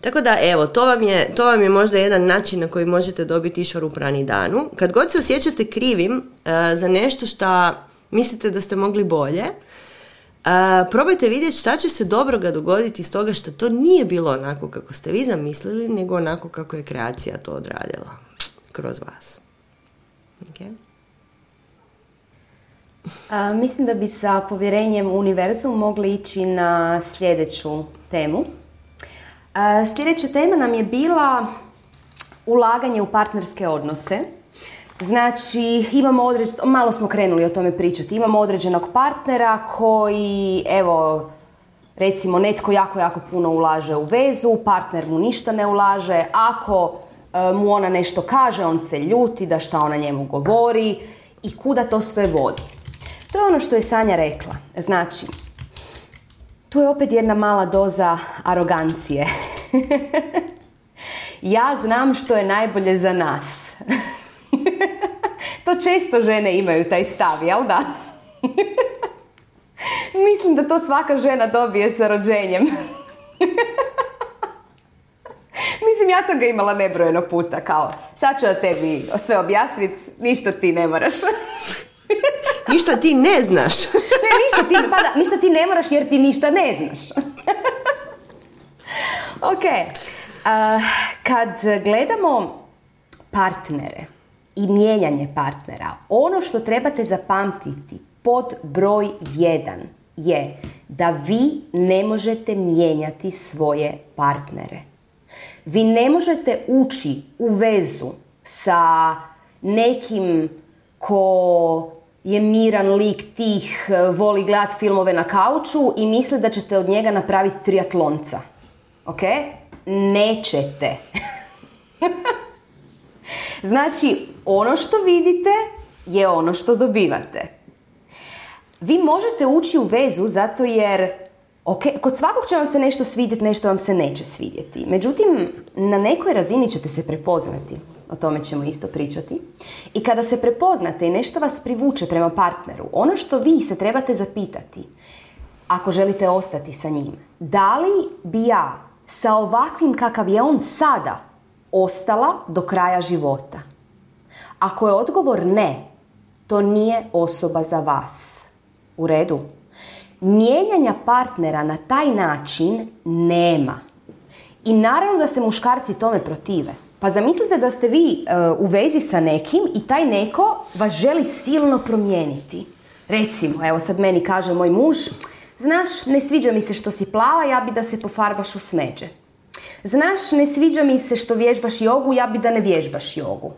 Tako 0.00 0.20
da, 0.20 0.36
evo, 0.42 0.66
to 0.66 0.86
vam, 0.86 1.02
je, 1.02 1.34
to 1.34 1.44
vam 1.44 1.62
je 1.62 1.68
možda 1.68 1.98
jedan 1.98 2.26
način 2.26 2.60
na 2.60 2.68
koji 2.68 2.86
možete 2.86 3.24
dobiti 3.24 3.60
išvar 3.60 3.84
u 3.84 3.90
prani 3.90 4.24
danu. 4.24 4.70
Kad 4.76 4.92
god 4.92 5.10
se 5.10 5.18
osjećate 5.18 5.64
krivim 5.64 6.16
uh, 6.16 6.52
za 6.74 6.88
nešto 6.88 7.26
što 7.26 7.74
mislite 8.10 8.50
da 8.50 8.60
ste 8.60 8.76
mogli 8.76 9.04
bolje, 9.04 9.42
uh, 9.42 10.50
probajte 10.90 11.28
vidjeti 11.28 11.56
šta 11.56 11.76
će 11.76 11.88
se 11.88 12.04
dobroga 12.04 12.50
dogoditi 12.50 13.02
iz 13.02 13.12
toga 13.12 13.32
što 13.32 13.50
to 13.50 13.68
nije 13.68 14.04
bilo 14.04 14.32
onako 14.32 14.68
kako 14.68 14.92
ste 14.92 15.12
vi 15.12 15.24
zamislili, 15.24 15.88
nego 15.88 16.16
onako 16.16 16.48
kako 16.48 16.76
je 16.76 16.82
kreacija 16.82 17.36
to 17.36 17.52
odradila 17.52 18.16
kroz 18.72 19.00
vas. 19.06 19.40
Okay. 20.40 20.74
A, 23.30 23.52
mislim 23.52 23.86
da 23.86 23.94
bi 23.94 24.08
sa 24.08 24.40
povjerenjem 24.48 25.06
u 25.06 25.18
univerzum 25.18 25.78
mogli 25.78 26.14
ići 26.14 26.46
na 26.46 27.00
sljedeću 27.02 27.84
temu. 28.10 28.44
A, 29.54 29.86
sljedeća 29.86 30.28
tema 30.28 30.56
nam 30.56 30.74
je 30.74 30.82
bila 30.82 31.46
ulaganje 32.46 33.02
u 33.02 33.06
partnerske 33.06 33.68
odnose. 33.68 34.37
Znači, 35.00 35.84
imamo 35.92 36.22
određen, 36.22 36.54
malo 36.64 36.92
smo 36.92 37.08
krenuli 37.08 37.44
o 37.44 37.48
tome 37.48 37.76
pričati, 37.76 38.16
imamo 38.16 38.38
određenog 38.38 38.88
partnera 38.92 39.58
koji, 39.76 40.64
evo, 40.68 41.30
recimo 41.96 42.38
netko 42.38 42.72
jako, 42.72 42.98
jako 42.98 43.20
puno 43.30 43.50
ulaže 43.50 43.96
u 43.96 44.04
vezu, 44.04 44.56
partner 44.64 45.06
mu 45.06 45.18
ništa 45.18 45.52
ne 45.52 45.66
ulaže, 45.66 46.24
ako 46.32 46.94
e, 47.32 47.52
mu 47.52 47.72
ona 47.72 47.88
nešto 47.88 48.22
kaže, 48.22 48.64
on 48.64 48.78
se 48.78 48.98
ljuti 48.98 49.46
da 49.46 49.58
šta 49.58 49.80
ona 49.80 49.96
njemu 49.96 50.24
govori 50.24 50.98
i 51.42 51.56
kuda 51.56 51.84
to 51.84 52.00
sve 52.00 52.26
vodi. 52.26 52.62
To 53.32 53.38
je 53.38 53.44
ono 53.44 53.60
što 53.60 53.74
je 53.74 53.82
Sanja 53.82 54.16
rekla. 54.16 54.54
Znači, 54.76 55.26
tu 56.68 56.80
je 56.80 56.88
opet 56.88 57.12
jedna 57.12 57.34
mala 57.34 57.66
doza 57.66 58.18
arogancije. 58.44 59.26
ja 61.42 61.76
znam 61.82 62.14
što 62.14 62.36
je 62.36 62.46
najbolje 62.46 62.96
za 62.96 63.12
nas. 63.12 63.76
To 65.68 65.80
često 65.80 66.20
žene 66.20 66.58
imaju 66.58 66.88
taj 66.88 67.04
stav, 67.04 67.42
jel 67.42 67.64
da? 67.64 67.80
Mislim 70.28 70.54
da 70.54 70.68
to 70.68 70.78
svaka 70.78 71.16
žena 71.16 71.46
dobije 71.46 71.90
sa 71.90 72.08
rođenjem. 72.08 72.62
Mislim, 75.86 76.10
ja 76.10 76.22
sam 76.26 76.38
ga 76.38 76.46
imala 76.46 76.74
nebrojeno 76.74 77.22
puta, 77.22 77.60
kao, 77.60 77.92
sad 78.14 78.40
ću 78.40 78.46
da 78.46 78.54
tebi 78.54 79.10
sve 79.18 79.38
objasniti, 79.38 79.96
ništa 80.18 80.52
ti 80.52 80.72
ne 80.72 80.86
moraš. 80.86 81.12
ništa 82.72 82.96
ti 82.96 83.14
ne 83.14 83.42
znaš. 83.42 83.92
ne, 83.94 84.30
ništa 84.44 84.68
ti, 84.68 84.90
pa 84.90 84.96
da, 84.96 85.14
ništa 85.14 85.36
ti 85.36 85.50
ne 85.50 85.66
moraš 85.66 85.86
jer 85.90 86.08
ti 86.08 86.18
ništa 86.18 86.50
ne 86.50 86.76
znaš. 86.78 87.24
ok. 89.52 89.64
Uh, 89.64 90.82
kad 91.22 91.82
gledamo 91.84 92.66
partnere 93.30 94.17
i 94.58 94.66
mijenjanje 94.66 95.28
partnera, 95.34 95.94
ono 96.08 96.40
što 96.40 96.60
trebate 96.60 97.04
zapamtiti 97.04 97.98
pod 98.22 98.44
broj 98.62 99.08
jedan 99.34 99.80
je 100.16 100.56
da 100.88 101.10
vi 101.10 101.62
ne 101.72 102.04
možete 102.04 102.54
mijenjati 102.54 103.30
svoje 103.30 103.98
partnere. 104.16 104.80
Vi 105.64 105.84
ne 105.84 106.10
možete 106.10 106.64
ući 106.68 107.22
u 107.38 107.54
vezu 107.54 108.10
sa 108.42 109.14
nekim 109.62 110.48
ko 110.98 111.90
je 112.24 112.40
miran 112.40 112.94
lik 112.94 113.24
tih, 113.36 113.90
voli 114.14 114.44
gledat 114.44 114.78
filmove 114.78 115.12
na 115.12 115.24
kauču 115.24 115.92
i 115.96 116.06
misli 116.06 116.40
da 116.40 116.50
ćete 116.50 116.78
od 116.78 116.88
njega 116.88 117.10
napraviti 117.10 117.56
triatlonca. 117.64 118.40
Ok? 119.06 119.20
Nećete. 119.86 120.96
znači, 123.62 124.26
ono 124.44 124.76
što 124.76 124.96
vidite 124.96 125.50
je 126.06 126.28
ono 126.28 126.54
što 126.54 126.76
dobivate. 126.76 127.58
Vi 128.80 128.98
možete 128.98 129.46
ući 129.46 129.78
u 129.78 129.82
vezu 129.82 130.26
zato 130.26 130.64
jer 130.64 131.10
Ok, 131.68 131.82
kod 132.00 132.16
svakog 132.16 132.46
će 132.48 132.56
vam 132.56 132.66
se 132.66 132.78
nešto 132.78 133.04
svidjeti, 133.04 133.44
nešto 133.44 133.68
vam 133.68 133.78
se 133.78 133.94
neće 133.94 134.24
svidjeti. 134.24 134.86
Međutim, 134.88 135.48
na 135.74 135.98
nekoj 135.98 136.32
razini 136.32 136.68
ćete 136.68 136.88
se 136.88 137.06
prepoznati. 137.06 137.76
O 138.10 138.16
tome 138.16 138.44
ćemo 138.44 138.64
isto 138.64 138.86
pričati. 138.86 139.40
I 139.94 140.02
kada 140.02 140.22
se 140.22 140.40
prepoznate 140.40 141.06
i 141.06 141.10
nešto 141.10 141.40
vas 141.40 141.60
privuče 141.60 142.06
prema 142.06 142.30
partneru, 142.30 142.84
ono 142.92 143.16
što 143.16 143.38
vi 143.38 143.60
se 143.60 143.76
trebate 143.76 144.14
zapitati, 144.14 144.82
ako 145.68 145.90
želite 145.90 146.28
ostati 146.28 146.72
sa 146.72 146.88
njim, 146.88 147.12
da 147.38 147.78
li 147.78 148.08
bi 148.24 148.46
ja 148.46 148.88
sa 149.06 149.34
ovakvim 149.34 149.94
kakav 149.94 150.28
je 150.28 150.42
on 150.42 150.60
sada 150.60 151.27
ostala 151.72 152.34
do 152.48 152.62
kraja 152.62 153.00
života? 153.00 153.58
Ako 154.58 154.88
je 154.88 154.94
odgovor 154.94 155.46
ne, 155.46 155.84
to 156.46 156.62
nije 156.62 157.04
osoba 157.12 157.62
za 157.62 157.80
vas. 157.80 158.44
U 158.96 159.06
redu? 159.06 159.40
Mijenjanja 160.20 160.94
partnera 161.04 161.62
na 161.64 161.76
taj 161.76 162.14
način 162.14 162.88
nema. 163.04 163.80
I 164.64 164.72
naravno 164.72 165.18
da 165.18 165.26
se 165.26 165.40
muškarci 165.40 165.94
tome 165.94 166.24
protive. 166.24 166.74
Pa 167.00 167.10
zamislite 167.10 167.58
da 167.58 167.70
ste 167.70 167.88
vi 167.88 168.24
e, 168.26 168.50
u 168.58 168.66
vezi 168.66 169.00
sa 169.00 169.20
nekim 169.20 169.62
i 169.74 169.86
taj 169.86 170.04
neko 170.06 170.64
vas 170.74 170.92
želi 170.92 171.24
silno 171.24 171.78
promijeniti. 171.78 172.66
Recimo, 173.08 173.66
evo 173.68 173.80
sad 173.80 174.00
meni 174.00 174.24
kaže 174.24 174.54
moj 174.54 174.70
muž, 174.70 174.96
znaš, 175.58 176.06
ne 176.06 176.20
sviđa 176.20 176.52
mi 176.52 176.62
se 176.62 176.74
što 176.74 176.90
si 176.90 177.12
plava, 177.12 177.44
ja 177.44 177.60
bi 177.60 177.72
da 177.72 177.84
se 177.84 178.00
pofarbaš 178.00 178.54
u 178.54 178.58
smeđe. 178.58 179.08
Znaš, 179.84 180.32
ne 180.32 180.46
sviđa 180.46 180.84
mi 180.84 180.98
se 180.98 181.16
što 181.16 181.34
vježbaš 181.34 181.80
jogu, 181.80 182.12
ja 182.12 182.26
bi 182.26 182.38
da 182.38 182.50
ne 182.50 182.60
vježbaš 182.60 183.16
jogu. 183.16 183.52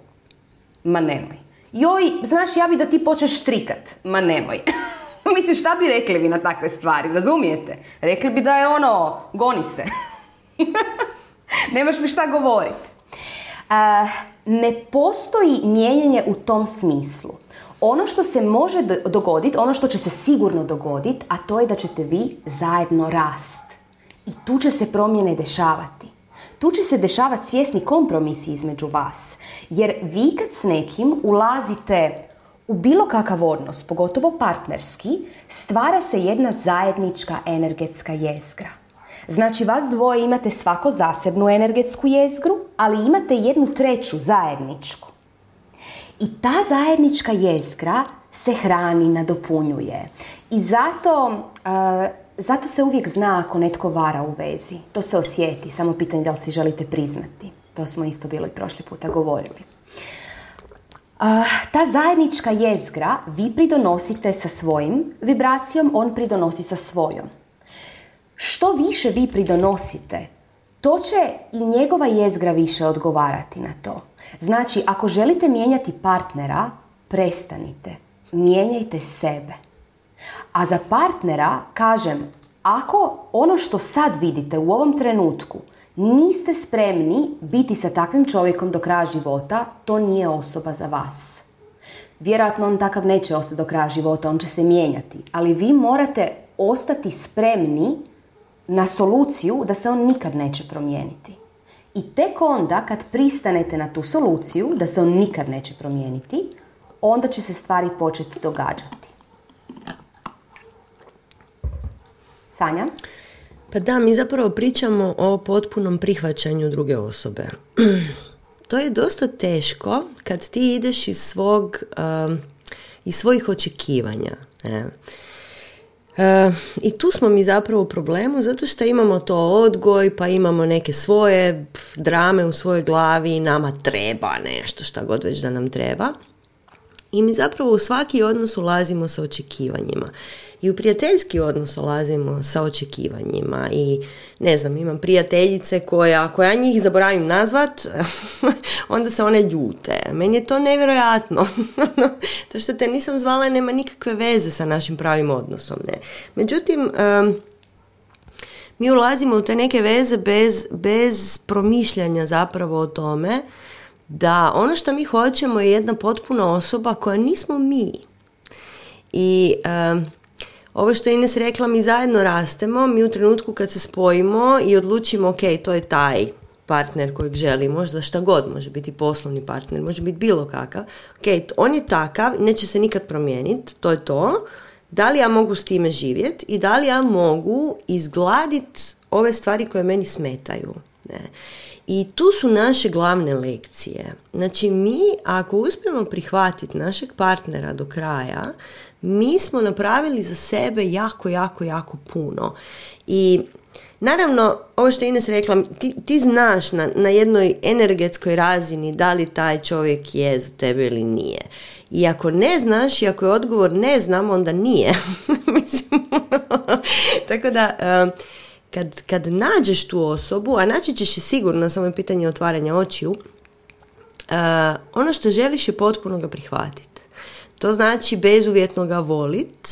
Ma 0.84 1.00
nemoj. 1.00 1.36
Joj, 1.72 2.12
znaš, 2.22 2.56
ja 2.56 2.68
bi 2.68 2.76
da 2.76 2.86
ti 2.86 3.04
počneš 3.04 3.40
štrikat. 3.40 3.94
Ma 4.04 4.20
nemoj. 4.20 4.60
Mislim, 5.36 5.54
šta 5.54 5.76
bi 5.78 5.88
rekli 5.88 6.18
vi 6.18 6.28
na 6.28 6.38
takve 6.38 6.68
stvari, 6.68 7.12
razumijete? 7.12 7.78
Rekli 8.00 8.30
bi 8.30 8.40
da 8.40 8.56
je 8.56 8.68
ono, 8.68 9.20
goni 9.32 9.62
se. 9.62 9.84
Nemaš 11.74 11.98
mi 11.98 12.08
šta 12.08 12.26
govoriti. 12.26 12.88
ne 14.44 14.84
postoji 14.92 15.60
mijenjanje 15.64 16.24
u 16.26 16.34
tom 16.34 16.66
smislu. 16.66 17.30
Ono 17.80 18.06
što 18.06 18.22
se 18.22 18.40
može 18.40 18.82
dogoditi, 19.06 19.56
ono 19.56 19.74
što 19.74 19.88
će 19.88 19.98
se 19.98 20.10
sigurno 20.10 20.64
dogoditi, 20.64 21.26
a 21.28 21.36
to 21.36 21.60
je 21.60 21.66
da 21.66 21.74
ćete 21.74 22.02
vi 22.02 22.36
zajedno 22.46 23.10
rast. 23.10 23.64
I 24.26 24.30
tu 24.46 24.58
će 24.58 24.70
se 24.70 24.92
promjene 24.92 25.34
dešavati. 25.34 25.99
Tu 26.60 26.70
će 26.70 26.82
se 26.82 26.98
dešavati 26.98 27.46
svjesni 27.46 27.80
kompromisi 27.80 28.52
između 28.52 28.86
vas. 28.86 29.38
Jer 29.70 29.94
vi 30.02 30.36
kad 30.38 30.52
s 30.52 30.62
nekim 30.62 31.20
ulazite 31.22 32.28
u 32.68 32.74
bilo 32.74 33.08
kakav 33.08 33.44
odnos, 33.44 33.82
pogotovo 33.82 34.38
partnerski, 34.38 35.08
stvara 35.48 36.02
se 36.02 36.20
jedna 36.20 36.52
zajednička 36.52 37.36
energetska 37.46 38.12
jezgra. 38.12 38.68
Znači 39.28 39.64
vas 39.64 39.90
dvoje 39.90 40.24
imate 40.24 40.50
svako 40.50 40.90
zasebnu 40.90 41.48
energetsku 41.48 42.06
jezgru, 42.06 42.58
ali 42.76 43.06
imate 43.06 43.34
jednu 43.34 43.66
treću 43.66 44.18
zajedničku. 44.18 45.08
I 46.20 46.26
ta 46.40 46.54
zajednička 46.68 47.32
jezgra 47.32 48.04
se 48.32 48.52
hrani, 48.52 49.08
nadopunjuje. 49.08 50.08
I 50.50 50.58
zato, 50.58 51.32
eh, 51.64 52.10
zato 52.40 52.68
se 52.68 52.82
uvijek 52.82 53.08
zna 53.08 53.44
ako 53.46 53.58
netko 53.58 53.88
vara 53.88 54.22
u 54.22 54.34
vezi. 54.38 54.76
To 54.92 55.02
se 55.02 55.18
osjeti, 55.18 55.70
samo 55.70 55.92
pitanje 55.92 56.24
da 56.24 56.30
li 56.30 56.36
si 56.36 56.50
želite 56.50 56.86
priznati. 56.86 57.50
To 57.74 57.86
smo 57.86 58.04
isto 58.04 58.28
bili 58.28 58.48
prošli 58.48 58.84
puta 58.84 59.08
govorili 59.08 59.70
ta 61.72 61.86
zajednička 61.92 62.50
jezgra 62.50 63.16
vi 63.26 63.52
pridonosite 63.56 64.32
sa 64.32 64.48
svojim 64.48 65.14
vibracijom, 65.20 65.90
on 65.94 66.14
pridonosi 66.14 66.62
sa 66.62 66.76
svojom. 66.76 67.28
Što 68.34 68.72
više 68.72 69.10
vi 69.10 69.26
pridonosite, 69.26 70.26
to 70.80 70.98
će 70.98 71.16
i 71.52 71.64
njegova 71.64 72.06
jezgra 72.06 72.52
više 72.52 72.86
odgovarati 72.86 73.60
na 73.60 73.72
to. 73.82 74.02
Znači, 74.40 74.82
ako 74.86 75.08
želite 75.08 75.48
mijenjati 75.48 75.92
partnera, 75.92 76.70
prestanite. 77.08 77.96
Mijenjajte 78.32 78.98
sebe. 78.98 79.52
A 80.52 80.66
za 80.66 80.78
partnera 80.88 81.60
kažem, 81.74 82.30
ako 82.62 83.18
ono 83.32 83.56
što 83.56 83.78
sad 83.78 84.20
vidite 84.20 84.58
u 84.58 84.72
ovom 84.72 84.98
trenutku 84.98 85.58
niste 85.96 86.54
spremni 86.54 87.30
biti 87.40 87.74
sa 87.74 87.90
takvim 87.90 88.24
čovjekom 88.24 88.70
do 88.70 88.78
kraja 88.78 89.04
života, 89.04 89.64
to 89.84 89.98
nije 89.98 90.28
osoba 90.28 90.72
za 90.72 90.86
vas. 90.86 91.42
Vjerojatno 92.20 92.66
on 92.66 92.78
takav 92.78 93.06
neće 93.06 93.36
ostati 93.36 93.56
do 93.56 93.64
kraja 93.64 93.88
života, 93.88 94.30
on 94.30 94.38
će 94.38 94.46
se 94.46 94.62
mijenjati. 94.62 95.18
Ali 95.32 95.54
vi 95.54 95.72
morate 95.72 96.32
ostati 96.58 97.10
spremni 97.10 97.96
na 98.66 98.86
soluciju 98.86 99.64
da 99.66 99.74
se 99.74 99.90
on 99.90 100.06
nikad 100.06 100.34
neće 100.34 100.68
promijeniti. 100.68 101.34
I 101.94 102.02
tek 102.02 102.40
onda 102.40 102.86
kad 102.86 103.10
pristanete 103.10 103.78
na 103.78 103.92
tu 103.92 104.02
soluciju 104.02 104.70
da 104.74 104.86
se 104.86 105.00
on 105.00 105.08
nikad 105.08 105.48
neće 105.48 105.74
promijeniti, 105.78 106.50
onda 107.00 107.28
će 107.28 107.40
se 107.40 107.54
stvari 107.54 107.88
početi 107.98 108.40
događati. 108.40 109.09
Sanja? 112.60 112.86
Pa 113.72 113.78
da, 113.78 113.98
mi 113.98 114.14
zapravo 114.14 114.50
pričamo 114.50 115.14
o 115.18 115.38
potpunom 115.38 115.98
prihvaćanju 115.98 116.70
druge 116.70 116.96
osobe. 116.96 117.44
to 118.68 118.78
je 118.78 118.90
dosta 118.90 119.26
teško 119.26 120.04
kad 120.24 120.48
ti 120.48 120.74
ideš 120.74 121.08
iz 121.08 121.18
svog, 121.18 121.82
um, 122.26 122.38
iz 123.04 123.16
svojih 123.16 123.48
očekivanja. 123.48 124.36
Ne? 124.64 124.84
E, 126.16 126.50
I 126.82 126.98
tu 126.98 127.10
smo 127.12 127.28
mi 127.28 127.44
zapravo 127.44 127.82
u 127.82 127.88
problemu 127.88 128.42
zato 128.42 128.66
što 128.66 128.84
imamo 128.84 129.20
to 129.20 129.36
odgoj, 129.36 130.16
pa 130.16 130.28
imamo 130.28 130.66
neke 130.66 130.92
svoje 130.92 131.66
drame 131.96 132.44
u 132.44 132.52
svojoj 132.52 132.82
glavi 132.82 133.40
nama 133.40 133.72
treba 133.82 134.38
nešto 134.44 134.84
šta 134.84 135.04
god 135.04 135.24
već 135.24 135.38
da 135.38 135.50
nam 135.50 135.70
treba. 135.70 136.08
I 137.12 137.22
mi 137.22 137.34
zapravo 137.34 137.70
u 137.70 137.78
svaki 137.78 138.22
odnos 138.22 138.56
ulazimo 138.56 139.08
sa 139.08 139.22
očekivanjima. 139.22 140.08
I 140.62 140.70
u 140.70 140.76
prijateljski 140.76 141.40
odnos 141.40 141.76
ulazimo 141.76 142.42
sa 142.42 142.62
očekivanjima. 142.62 143.68
I 143.72 144.00
ne 144.38 144.58
znam, 144.58 144.76
imam 144.76 144.98
prijateljice 144.98 145.80
koja, 145.80 146.24
ako 146.24 146.42
ja 146.42 146.54
njih 146.54 146.82
zaboravim 146.82 147.26
nazvat, 147.26 147.86
onda 148.88 149.10
se 149.10 149.24
one 149.24 149.42
ljute. 149.42 150.00
Meni 150.12 150.36
je 150.36 150.44
to 150.44 150.58
nevjerojatno. 150.58 151.46
to 152.52 152.60
što 152.60 152.72
te 152.72 152.88
nisam 152.88 153.18
zvala 153.18 153.48
nema 153.48 153.72
nikakve 153.72 154.14
veze 154.14 154.50
sa 154.50 154.64
našim 154.64 154.96
pravim 154.96 155.30
odnosom. 155.30 155.78
Ne. 155.86 155.98
Međutim, 156.34 156.90
mi 158.78 158.90
ulazimo 158.90 159.36
u 159.36 159.42
te 159.42 159.56
neke 159.56 159.82
veze 159.82 160.16
bez, 160.16 160.66
bez 160.70 161.38
promišljanja 161.38 162.26
zapravo 162.26 162.78
o 162.78 162.86
tome 162.86 163.42
da 164.08 164.52
ono 164.54 164.76
što 164.76 164.92
mi 164.92 165.04
hoćemo 165.04 165.60
je 165.60 165.70
jedna 165.70 165.94
potpuna 165.94 166.52
osoba 166.52 166.94
koja 166.94 167.16
nismo 167.16 167.58
mi. 167.58 167.92
I 169.12 169.54
ovo 170.74 170.94
što 170.94 171.10
je 171.10 171.14
Ines 171.14 171.36
rekla, 171.36 171.66
mi 171.66 171.82
zajedno 171.82 172.22
rastemo, 172.22 172.86
mi 172.86 173.04
u 173.04 173.10
trenutku 173.10 173.52
kad 173.52 173.70
se 173.70 173.78
spojimo 173.78 174.58
i 174.66 174.76
odlučimo, 174.76 175.28
ok, 175.28 175.40
to 175.64 175.72
je 175.72 175.80
taj 175.80 176.26
partner 176.66 177.14
kojeg 177.14 177.34
želimo, 177.34 177.86
za 177.86 178.02
šta 178.02 178.20
god 178.20 178.52
može 178.54 178.70
biti 178.70 178.92
poslovni 178.92 179.46
partner, 179.46 179.82
može 179.82 180.02
biti 180.02 180.18
bilo 180.18 180.48
kakav, 180.48 180.82
ok, 181.18 181.26
on 181.56 181.74
je 181.74 181.86
takav, 181.86 182.32
neće 182.38 182.66
se 182.66 182.78
nikad 182.78 183.06
promijeniti, 183.06 183.74
to 183.74 183.90
je 183.90 184.04
to, 184.04 184.44
da 184.90 185.10
li 185.10 185.18
ja 185.18 185.28
mogu 185.28 185.54
s 185.54 185.64
time 185.64 185.90
živjeti 185.90 186.46
i 186.48 186.58
da 186.58 186.76
li 186.76 186.86
ja 186.86 187.02
mogu 187.02 187.76
izgladiti 187.86 188.82
ove 189.10 189.32
stvari 189.32 189.66
koje 189.66 189.84
meni 189.84 190.04
smetaju. 190.04 190.74
Ne. 191.08 191.20
I 191.86 192.06
tu 192.14 192.24
su 192.40 192.48
naše 192.48 192.88
glavne 192.88 193.34
lekcije. 193.34 194.14
Znači 194.32 194.70
mi 194.70 195.00
ako 195.24 195.56
uspijemo 195.56 196.04
prihvatiti 196.04 196.78
našeg 196.78 197.12
partnera 197.16 197.72
do 197.72 197.84
kraja, 197.84 198.52
mi 199.02 199.38
smo 199.38 199.60
napravili 199.60 200.22
za 200.22 200.34
sebe 200.34 200.90
jako, 200.90 201.28
jako, 201.28 201.64
jako 201.64 201.96
puno. 202.12 202.54
I 203.06 203.40
naravno, 204.00 204.58
ovo 204.76 204.90
što 204.92 205.04
je 205.04 205.08
Ines 205.08 205.28
rekla, 205.28 205.62
ti, 205.78 205.94
ti 206.06 206.20
znaš 206.20 206.72
na, 206.72 206.88
na 206.96 207.08
jednoj 207.08 207.54
energetskoj 207.62 208.36
razini 208.36 208.92
da 208.92 209.12
li 209.12 209.26
taj 209.26 209.62
čovjek 209.62 210.14
je 210.14 210.40
za 210.40 210.50
tebe 210.56 210.86
ili 210.86 211.04
nije. 211.04 211.40
I 211.90 212.06
ako 212.06 212.30
ne 212.30 212.58
znaš 212.60 213.02
i 213.02 213.08
ako 213.08 213.24
je 213.26 213.32
odgovor 213.32 213.72
ne 213.72 214.00
znam, 214.00 214.30
onda 214.30 214.52
nije. 214.52 214.94
Tako 217.28 217.50
da, 217.50 217.76
kad, 218.70 219.02
kad 219.02 219.26
nađeš 219.26 219.88
tu 219.88 220.04
osobu, 220.04 220.56
a 220.56 220.66
naći 220.66 220.96
ćeš 220.96 221.16
je 221.16 221.20
sigurno, 221.20 221.68
samo 221.68 221.86
je 221.86 221.94
pitanje 221.94 222.28
otvaranja 222.28 222.74
očiju, 222.74 223.14
ono 224.92 225.12
što 225.12 225.30
želiš 225.30 225.68
je 225.68 225.76
potpuno 225.76 226.18
ga 226.18 226.28
prihvatiti. 226.28 227.02
To 227.60 227.72
znači 227.72 228.16
bezuvjetno 228.16 228.86
ga 228.86 228.98
volit 228.98 229.68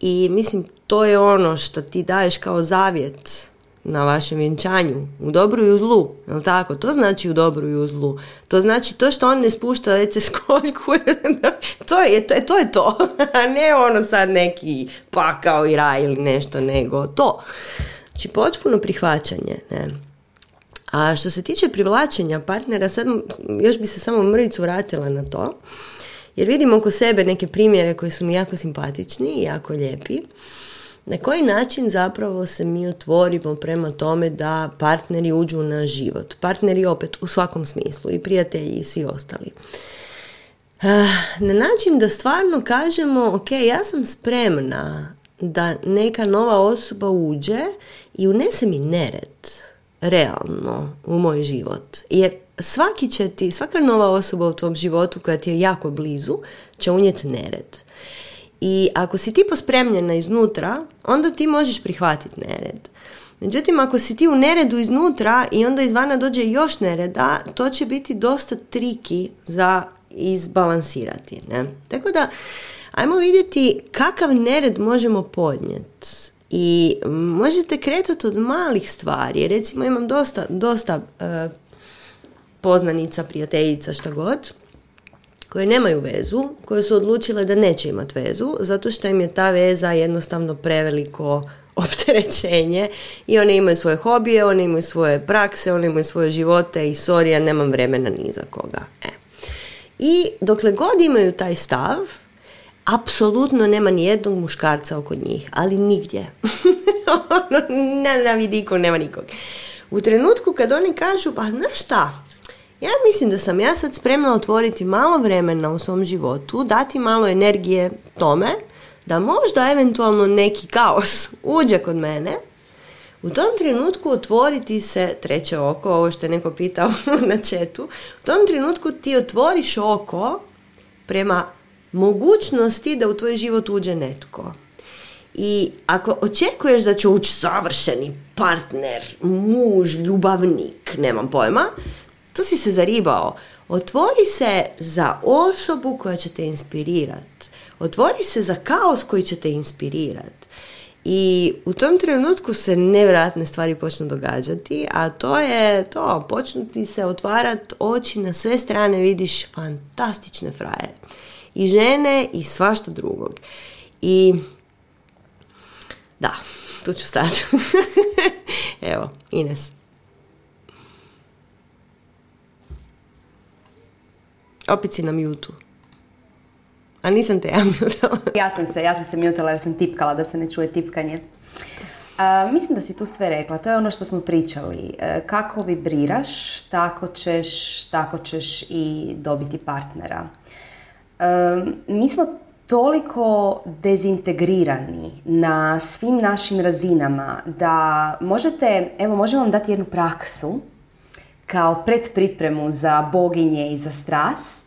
i 0.00 0.28
mislim 0.30 0.64
to 0.86 1.04
je 1.04 1.18
ono 1.18 1.56
što 1.56 1.82
ti 1.82 2.02
daješ 2.02 2.38
kao 2.38 2.62
zavjet 2.62 3.50
na 3.84 4.04
vašem 4.04 4.38
vjenčanju, 4.38 5.08
u 5.20 5.30
dobru 5.30 5.66
i 5.66 5.70
u 5.70 5.78
zlu, 5.78 6.10
jel 6.28 6.42
tako? 6.42 6.74
To 6.74 6.92
znači 6.92 7.30
u 7.30 7.32
dobru 7.32 7.68
i 7.68 7.74
u 7.74 7.86
zlu. 7.88 8.18
To 8.48 8.60
znači 8.60 8.94
to 8.94 9.10
što 9.10 9.30
on 9.30 9.40
ne 9.40 9.50
spušta 9.50 9.94
već 9.94 10.14
se 10.14 10.20
skoljku, 10.20 10.92
to 11.88 12.00
je 12.00 12.26
to, 12.26 12.34
je, 12.34 12.46
to 12.46 12.58
je 12.58 12.72
to, 12.72 12.98
a 13.34 13.46
ne 13.46 13.74
ono 13.74 14.04
sad 14.04 14.30
neki 14.30 14.88
pakao 15.10 15.66
i 15.66 15.76
raj 15.76 16.04
ili 16.04 16.16
nešto, 16.16 16.60
nego 16.60 17.06
to. 17.06 17.42
Znači 18.10 18.28
potpuno 18.28 18.78
prihvaćanje, 18.78 19.58
ne? 19.70 19.88
A 20.90 21.16
što 21.16 21.30
se 21.30 21.42
tiče 21.42 21.68
privlačenja 21.68 22.40
partnera, 22.40 22.88
sad 22.88 23.06
još 23.60 23.78
bi 23.78 23.86
se 23.86 24.00
samo 24.00 24.22
mrvicu 24.22 24.62
vratila 24.62 25.08
na 25.08 25.24
to. 25.24 25.54
Jer 26.40 26.48
vidim 26.48 26.72
oko 26.72 26.90
sebe 26.90 27.24
neke 27.24 27.46
primjere 27.46 27.94
koji 27.94 28.10
su 28.10 28.24
mi 28.24 28.34
jako 28.34 28.56
simpatični 28.56 29.32
i 29.36 29.42
jako 29.42 29.72
lijepi. 29.72 30.20
Na 31.06 31.16
koji 31.16 31.42
način 31.42 31.90
zapravo 31.90 32.46
se 32.46 32.64
mi 32.64 32.88
otvorimo 32.88 33.54
prema 33.54 33.90
tome 33.90 34.30
da 34.30 34.70
partneri 34.78 35.32
uđu 35.32 35.62
na 35.62 35.86
život. 35.86 36.34
Partneri 36.40 36.86
opet 36.86 37.16
u 37.20 37.26
svakom 37.26 37.66
smislu 37.66 38.10
i 38.10 38.18
prijatelji 38.18 38.70
i 38.70 38.84
svi 38.84 39.04
ostali. 39.04 39.50
Ah, 40.80 41.06
na 41.40 41.54
način 41.54 41.98
da 41.98 42.08
stvarno 42.08 42.62
kažemo, 42.64 43.30
ok, 43.34 43.50
ja 43.50 43.84
sam 43.84 44.06
spremna 44.06 45.14
da 45.40 45.74
neka 45.84 46.24
nova 46.24 46.60
osoba 46.60 47.08
uđe 47.08 47.60
i 48.14 48.28
unese 48.28 48.66
mi 48.66 48.78
nered 48.78 49.48
realno 50.00 50.96
u 51.06 51.18
moj 51.18 51.42
život. 51.42 51.98
Jer 52.10 52.32
svaki 52.62 53.10
će 53.10 53.28
ti, 53.28 53.50
svaka 53.50 53.80
nova 53.80 54.10
osoba 54.10 54.46
u 54.46 54.52
tvom 54.52 54.74
životu 54.74 55.20
koja 55.20 55.38
ti 55.38 55.50
je 55.50 55.60
jako 55.60 55.90
blizu 55.90 56.38
će 56.78 56.90
unijeti 56.90 57.28
nered. 57.28 57.76
I 58.60 58.88
ako 58.94 59.18
si 59.18 59.34
ti 59.34 59.44
pospremljena 59.50 60.14
iznutra, 60.14 60.84
onda 61.04 61.30
ti 61.30 61.46
možeš 61.46 61.82
prihvatiti 61.82 62.40
nered. 62.40 62.88
Međutim, 63.40 63.80
ako 63.80 63.98
si 63.98 64.16
ti 64.16 64.28
u 64.28 64.34
neredu 64.34 64.78
iznutra 64.78 65.46
i 65.52 65.66
onda 65.66 65.82
izvana 65.82 66.16
dođe 66.16 66.50
još 66.50 66.80
nereda, 66.80 67.38
to 67.54 67.70
će 67.70 67.86
biti 67.86 68.14
dosta 68.14 68.56
triki 68.70 69.30
za 69.44 69.82
izbalansirati. 70.10 71.40
Ne? 71.50 71.66
Tako 71.88 72.10
da, 72.10 72.28
ajmo 72.90 73.16
vidjeti 73.16 73.80
kakav 73.92 74.34
nered 74.34 74.78
možemo 74.78 75.22
podnijeti. 75.22 76.08
I 76.50 76.96
možete 77.06 77.76
kretati 77.76 78.26
od 78.26 78.36
malih 78.36 78.90
stvari. 78.90 79.48
Recimo 79.48 79.84
imam 79.84 80.08
dosta, 80.08 80.46
dosta 80.48 81.00
e, 81.20 81.48
poznanica, 82.60 83.24
prijateljica, 83.24 83.92
što 83.92 84.10
god, 84.10 84.52
koje 85.48 85.66
nemaju 85.66 86.00
vezu, 86.00 86.48
koje 86.64 86.82
su 86.82 86.96
odlučile 86.96 87.44
da 87.44 87.54
neće 87.54 87.88
imati 87.88 88.18
vezu, 88.18 88.56
zato 88.60 88.90
što 88.90 89.08
im 89.08 89.20
je 89.20 89.34
ta 89.34 89.50
veza 89.50 89.92
jednostavno 89.92 90.54
preveliko 90.54 91.42
opterećenje 91.84 92.88
i 93.26 93.38
one 93.38 93.56
imaju 93.56 93.76
svoje 93.76 93.96
hobije, 93.96 94.44
one 94.44 94.64
imaju 94.64 94.82
svoje 94.82 95.26
prakse, 95.26 95.72
one 95.72 95.86
imaju 95.86 96.04
svoje 96.04 96.30
živote 96.30 96.88
i 96.90 96.94
sorry, 96.94 97.26
ja 97.26 97.38
nemam 97.38 97.70
vremena 97.70 98.10
ni 98.10 98.32
za 98.32 98.42
koga. 98.50 98.80
E. 99.02 99.08
I 99.98 100.26
dokle 100.40 100.72
god 100.72 101.00
imaju 101.00 101.32
taj 101.32 101.54
stav, 101.54 101.98
apsolutno 102.84 103.66
nema 103.66 103.90
ni 103.90 104.04
jednog 104.04 104.38
muškarca 104.38 104.98
oko 104.98 105.14
njih, 105.14 105.48
ali 105.52 105.78
nigdje. 105.78 106.26
na, 108.04 108.22
na 108.24 108.32
vidiku 108.32 108.78
nema 108.78 108.98
nikog. 108.98 109.24
U 109.90 110.00
trenutku 110.00 110.52
kad 110.52 110.72
oni 110.72 110.92
kažu, 110.94 111.34
pa 111.34 111.42
znaš 111.42 111.84
šta, 111.84 112.22
ja 112.80 112.90
mislim 113.06 113.30
da 113.30 113.38
sam 113.38 113.60
ja 113.60 113.74
sad 113.74 113.94
spremna 113.94 114.34
otvoriti 114.34 114.84
malo 114.84 115.18
vremena 115.18 115.70
u 115.70 115.78
svom 115.78 116.04
životu, 116.04 116.64
dati 116.64 116.98
malo 116.98 117.26
energije 117.26 117.90
tome, 118.18 118.48
da 119.06 119.18
možda 119.18 119.70
eventualno 119.72 120.26
neki 120.26 120.66
kaos 120.66 121.28
uđe 121.42 121.78
kod 121.78 121.96
mene, 121.96 122.32
u 123.22 123.30
tom 123.30 123.46
trenutku 123.58 124.10
otvoriti 124.10 124.80
se 124.80 125.16
treće 125.22 125.58
oko, 125.58 125.90
ovo 125.90 126.10
što 126.10 126.26
je 126.26 126.30
neko 126.30 126.50
pitao 126.50 126.92
na 127.30 127.38
četu, 127.38 127.88
u 128.22 128.24
tom 128.24 128.46
trenutku 128.46 128.92
ti 128.92 129.16
otvoriš 129.16 129.76
oko 129.78 130.40
prema 131.06 131.46
mogućnosti 131.92 132.96
da 132.96 133.08
u 133.08 133.14
tvoj 133.14 133.36
život 133.36 133.68
uđe 133.68 133.94
netko. 133.94 134.54
I 135.34 135.70
ako 135.86 136.16
očekuješ 136.20 136.84
da 136.84 136.94
će 136.94 137.08
ući 137.08 137.32
savršeni 137.32 138.16
partner, 138.34 139.02
muž, 139.20 139.94
ljubavnik, 139.94 140.96
nemam 140.98 141.30
pojma, 141.30 141.64
to 142.32 142.42
si 142.42 142.56
se 142.56 142.72
zaribao. 142.72 143.36
Otvori 143.68 144.24
se 144.38 144.64
za 144.78 145.20
osobu 145.22 145.98
koja 145.98 146.16
će 146.16 146.28
te 146.28 146.46
inspirirati. 146.46 147.50
Otvori 147.78 148.24
se 148.24 148.42
za 148.42 148.54
kaos 148.54 149.04
koji 149.04 149.22
će 149.22 149.36
te 149.36 149.50
inspirirati. 149.50 150.48
I 151.04 151.54
u 151.64 151.72
tom 151.72 151.98
trenutku 151.98 152.54
se 152.54 152.76
nevjerojatne 152.76 153.46
stvari 153.46 153.74
počnu 153.74 154.06
događati, 154.06 154.86
a 154.90 155.10
to 155.10 155.38
je 155.38 155.90
to, 155.90 156.26
počnu 156.28 156.66
ti 156.72 156.86
se 156.86 157.04
otvarati 157.04 157.74
oči 157.78 158.18
na 158.18 158.32
sve 158.32 158.58
strane, 158.58 158.98
vidiš 158.98 159.46
fantastične 159.46 160.52
frajere. 160.52 160.94
i 161.54 161.68
žene 161.68 162.28
i 162.32 162.44
svašta 162.44 162.90
drugog. 162.90 163.40
I 164.02 164.34
da, 166.18 166.34
tu 166.84 166.92
ću 166.92 167.06
stati. 167.06 167.44
Evo, 168.92 169.10
Ines. 169.30 169.79
Opet 174.70 174.92
si 174.92 175.02
na 175.02 175.12
mjutu. 175.12 175.52
A 177.02 177.10
nisam 177.10 177.40
te 177.40 177.48
ja 177.48 177.64
mjutala. 177.80 178.18
ja 178.34 178.50
sam 178.50 178.66
se, 178.66 178.82
ja 178.82 178.94
sam 178.94 179.04
se 179.04 179.16
mjutala 179.16 179.50
jer 179.50 179.60
sam 179.60 179.74
tipkala 179.74 180.14
da 180.14 180.24
se 180.24 180.38
ne 180.38 180.50
čuje 180.50 180.72
tipkanje. 180.72 181.20
mislim 182.52 182.74
da 182.74 182.80
si 182.80 182.96
tu 182.96 183.06
sve 183.06 183.30
rekla, 183.30 183.58
to 183.58 183.70
je 183.70 183.76
ono 183.76 183.90
što 183.90 184.04
smo 184.04 184.20
pričali. 184.20 184.94
E, 184.98 185.20
kako 185.26 185.60
vibriraš, 185.60 186.62
tako 186.62 187.06
ćeš, 187.06 187.84
tako 187.84 188.18
ćeš 188.18 188.62
i 188.62 189.14
dobiti 189.16 189.58
partnera. 189.58 190.28
E, 191.18 191.24
mi 191.88 192.08
smo 192.08 192.26
toliko 192.66 193.60
dezintegrirani 193.82 195.10
na 195.24 195.80
svim 195.80 196.16
našim 196.16 196.60
razinama 196.60 197.42
da 197.46 198.16
možete, 198.20 198.90
evo 198.98 199.16
možemo 199.16 199.42
vam 199.42 199.50
dati 199.50 199.72
jednu 199.72 199.84
praksu 199.84 200.60
kao 201.50 201.82
predpripremu 201.86 202.72
za 202.72 203.08
boginje 203.12 203.72
i 203.72 203.78
za 203.78 203.92
strast. 203.92 204.66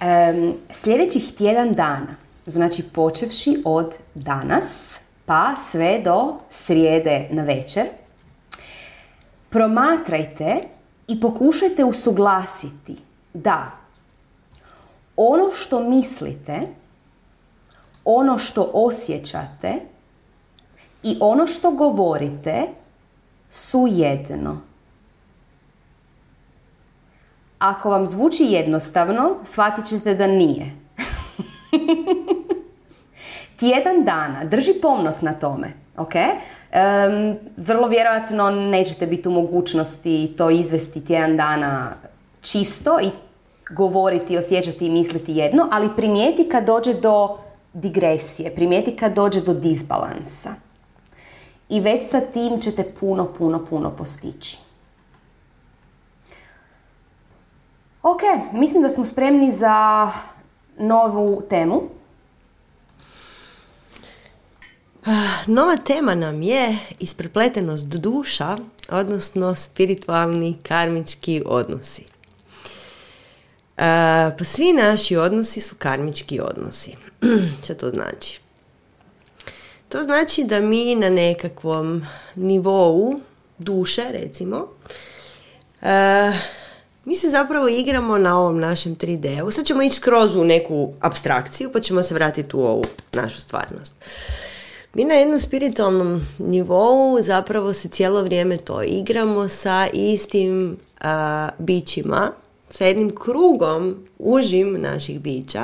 Um, 0.00 0.54
sljedećih 0.70 1.34
tjedan 1.38 1.72
dana, 1.72 2.16
znači 2.46 2.82
počevši 2.82 3.62
od 3.64 3.94
danas 4.14 5.00
pa 5.24 5.56
sve 5.56 6.00
do 6.04 6.34
srijede 6.50 7.28
na 7.30 7.42
večer, 7.42 7.84
promatrajte 9.48 10.56
i 11.08 11.20
pokušajte 11.20 11.84
usuglasiti 11.84 12.96
da 13.34 13.70
ono 15.16 15.50
što 15.50 15.80
mislite 15.80 16.60
ono 18.04 18.38
što 18.38 18.70
osjećate 18.74 19.74
i 21.02 21.16
ono 21.20 21.46
što 21.46 21.70
govorite 21.70 22.66
su 23.50 23.86
jedno. 23.90 24.60
Ako 27.70 27.90
vam 27.90 28.06
zvuči 28.06 28.44
jednostavno, 28.44 29.34
shvatit 29.44 29.84
ćete 29.84 30.14
da 30.14 30.26
nije. 30.26 30.66
Tjedan 33.60 34.04
dana, 34.04 34.44
drži 34.44 34.72
pomnost 34.82 35.22
na 35.22 35.32
tome, 35.32 35.72
ok? 35.96 36.12
vrlo 37.56 37.88
vjerojatno 37.88 38.50
nećete 38.50 39.06
biti 39.06 39.28
u 39.28 39.32
mogućnosti 39.32 40.34
to 40.36 40.50
izvesti 40.50 41.04
tjedan 41.04 41.36
dana 41.36 41.92
čisto 42.40 43.00
i 43.00 43.10
govoriti, 43.70 44.38
osjećati 44.38 44.86
i 44.86 44.90
misliti 44.90 45.32
jedno, 45.32 45.68
ali 45.72 45.96
primijeti 45.96 46.48
kad 46.48 46.64
dođe 46.64 46.94
do 46.94 47.38
digresije, 47.72 48.54
primijeti 48.54 48.96
kad 48.96 49.14
dođe 49.14 49.40
do 49.40 49.54
disbalansa. 49.54 50.50
I 51.68 51.80
već 51.80 52.04
sa 52.04 52.20
tim 52.20 52.60
ćete 52.60 52.84
puno, 53.00 53.32
puno, 53.38 53.64
puno 53.64 53.90
postići. 53.90 54.58
Ok, 58.08 58.20
mislim 58.52 58.82
da 58.82 58.90
smo 58.90 59.04
spremni 59.04 59.52
za 59.52 60.10
novu 60.78 61.42
temu. 61.50 61.82
Ah, 65.04 65.46
nova 65.46 65.76
tema 65.76 66.14
nam 66.14 66.42
je 66.42 66.78
isprepletenost 66.98 67.86
duša, 67.86 68.56
odnosno 68.90 69.54
spiritualni 69.54 70.56
karmički 70.62 71.42
odnosi. 71.46 72.04
Pa 74.38 74.44
svi 74.44 74.72
naši 74.72 75.16
odnosi 75.16 75.60
su 75.60 75.74
karmički 75.78 76.40
odnosi. 76.40 76.96
Što 77.64 77.74
to 77.74 77.90
znači? 77.90 78.40
To 79.88 80.02
znači 80.02 80.44
da 80.44 80.60
mi 80.60 80.94
na 80.94 81.08
nekakvom 81.08 82.02
nivou 82.34 83.20
duše, 83.58 84.02
recimo, 84.12 84.68
mi 87.06 87.16
se 87.16 87.30
zapravo 87.30 87.68
igramo 87.68 88.18
na 88.18 88.40
ovom 88.40 88.60
našem 88.60 88.96
3D-u. 88.96 89.50
Sad 89.50 89.64
ćemo 89.64 89.82
ići 89.82 89.96
skroz 89.96 90.34
u 90.34 90.44
neku 90.44 90.92
abstrakciju, 91.00 91.70
pa 91.72 91.80
ćemo 91.80 92.02
se 92.02 92.14
vratiti 92.14 92.56
u 92.56 92.60
ovu 92.60 92.82
našu 93.12 93.40
stvarnost. 93.40 93.94
Mi 94.94 95.04
na 95.04 95.14
jednom 95.14 95.40
spiritualnom 95.40 96.20
nivou 96.38 97.22
zapravo 97.22 97.72
se 97.72 97.88
cijelo 97.88 98.22
vrijeme 98.22 98.56
to 98.56 98.82
igramo 98.82 99.48
sa 99.48 99.86
istim 99.92 100.76
bićima, 101.58 102.30
sa 102.70 102.84
jednim 102.84 103.16
krugom 103.16 104.06
užim 104.18 104.80
naših 104.80 105.20
bića 105.20 105.62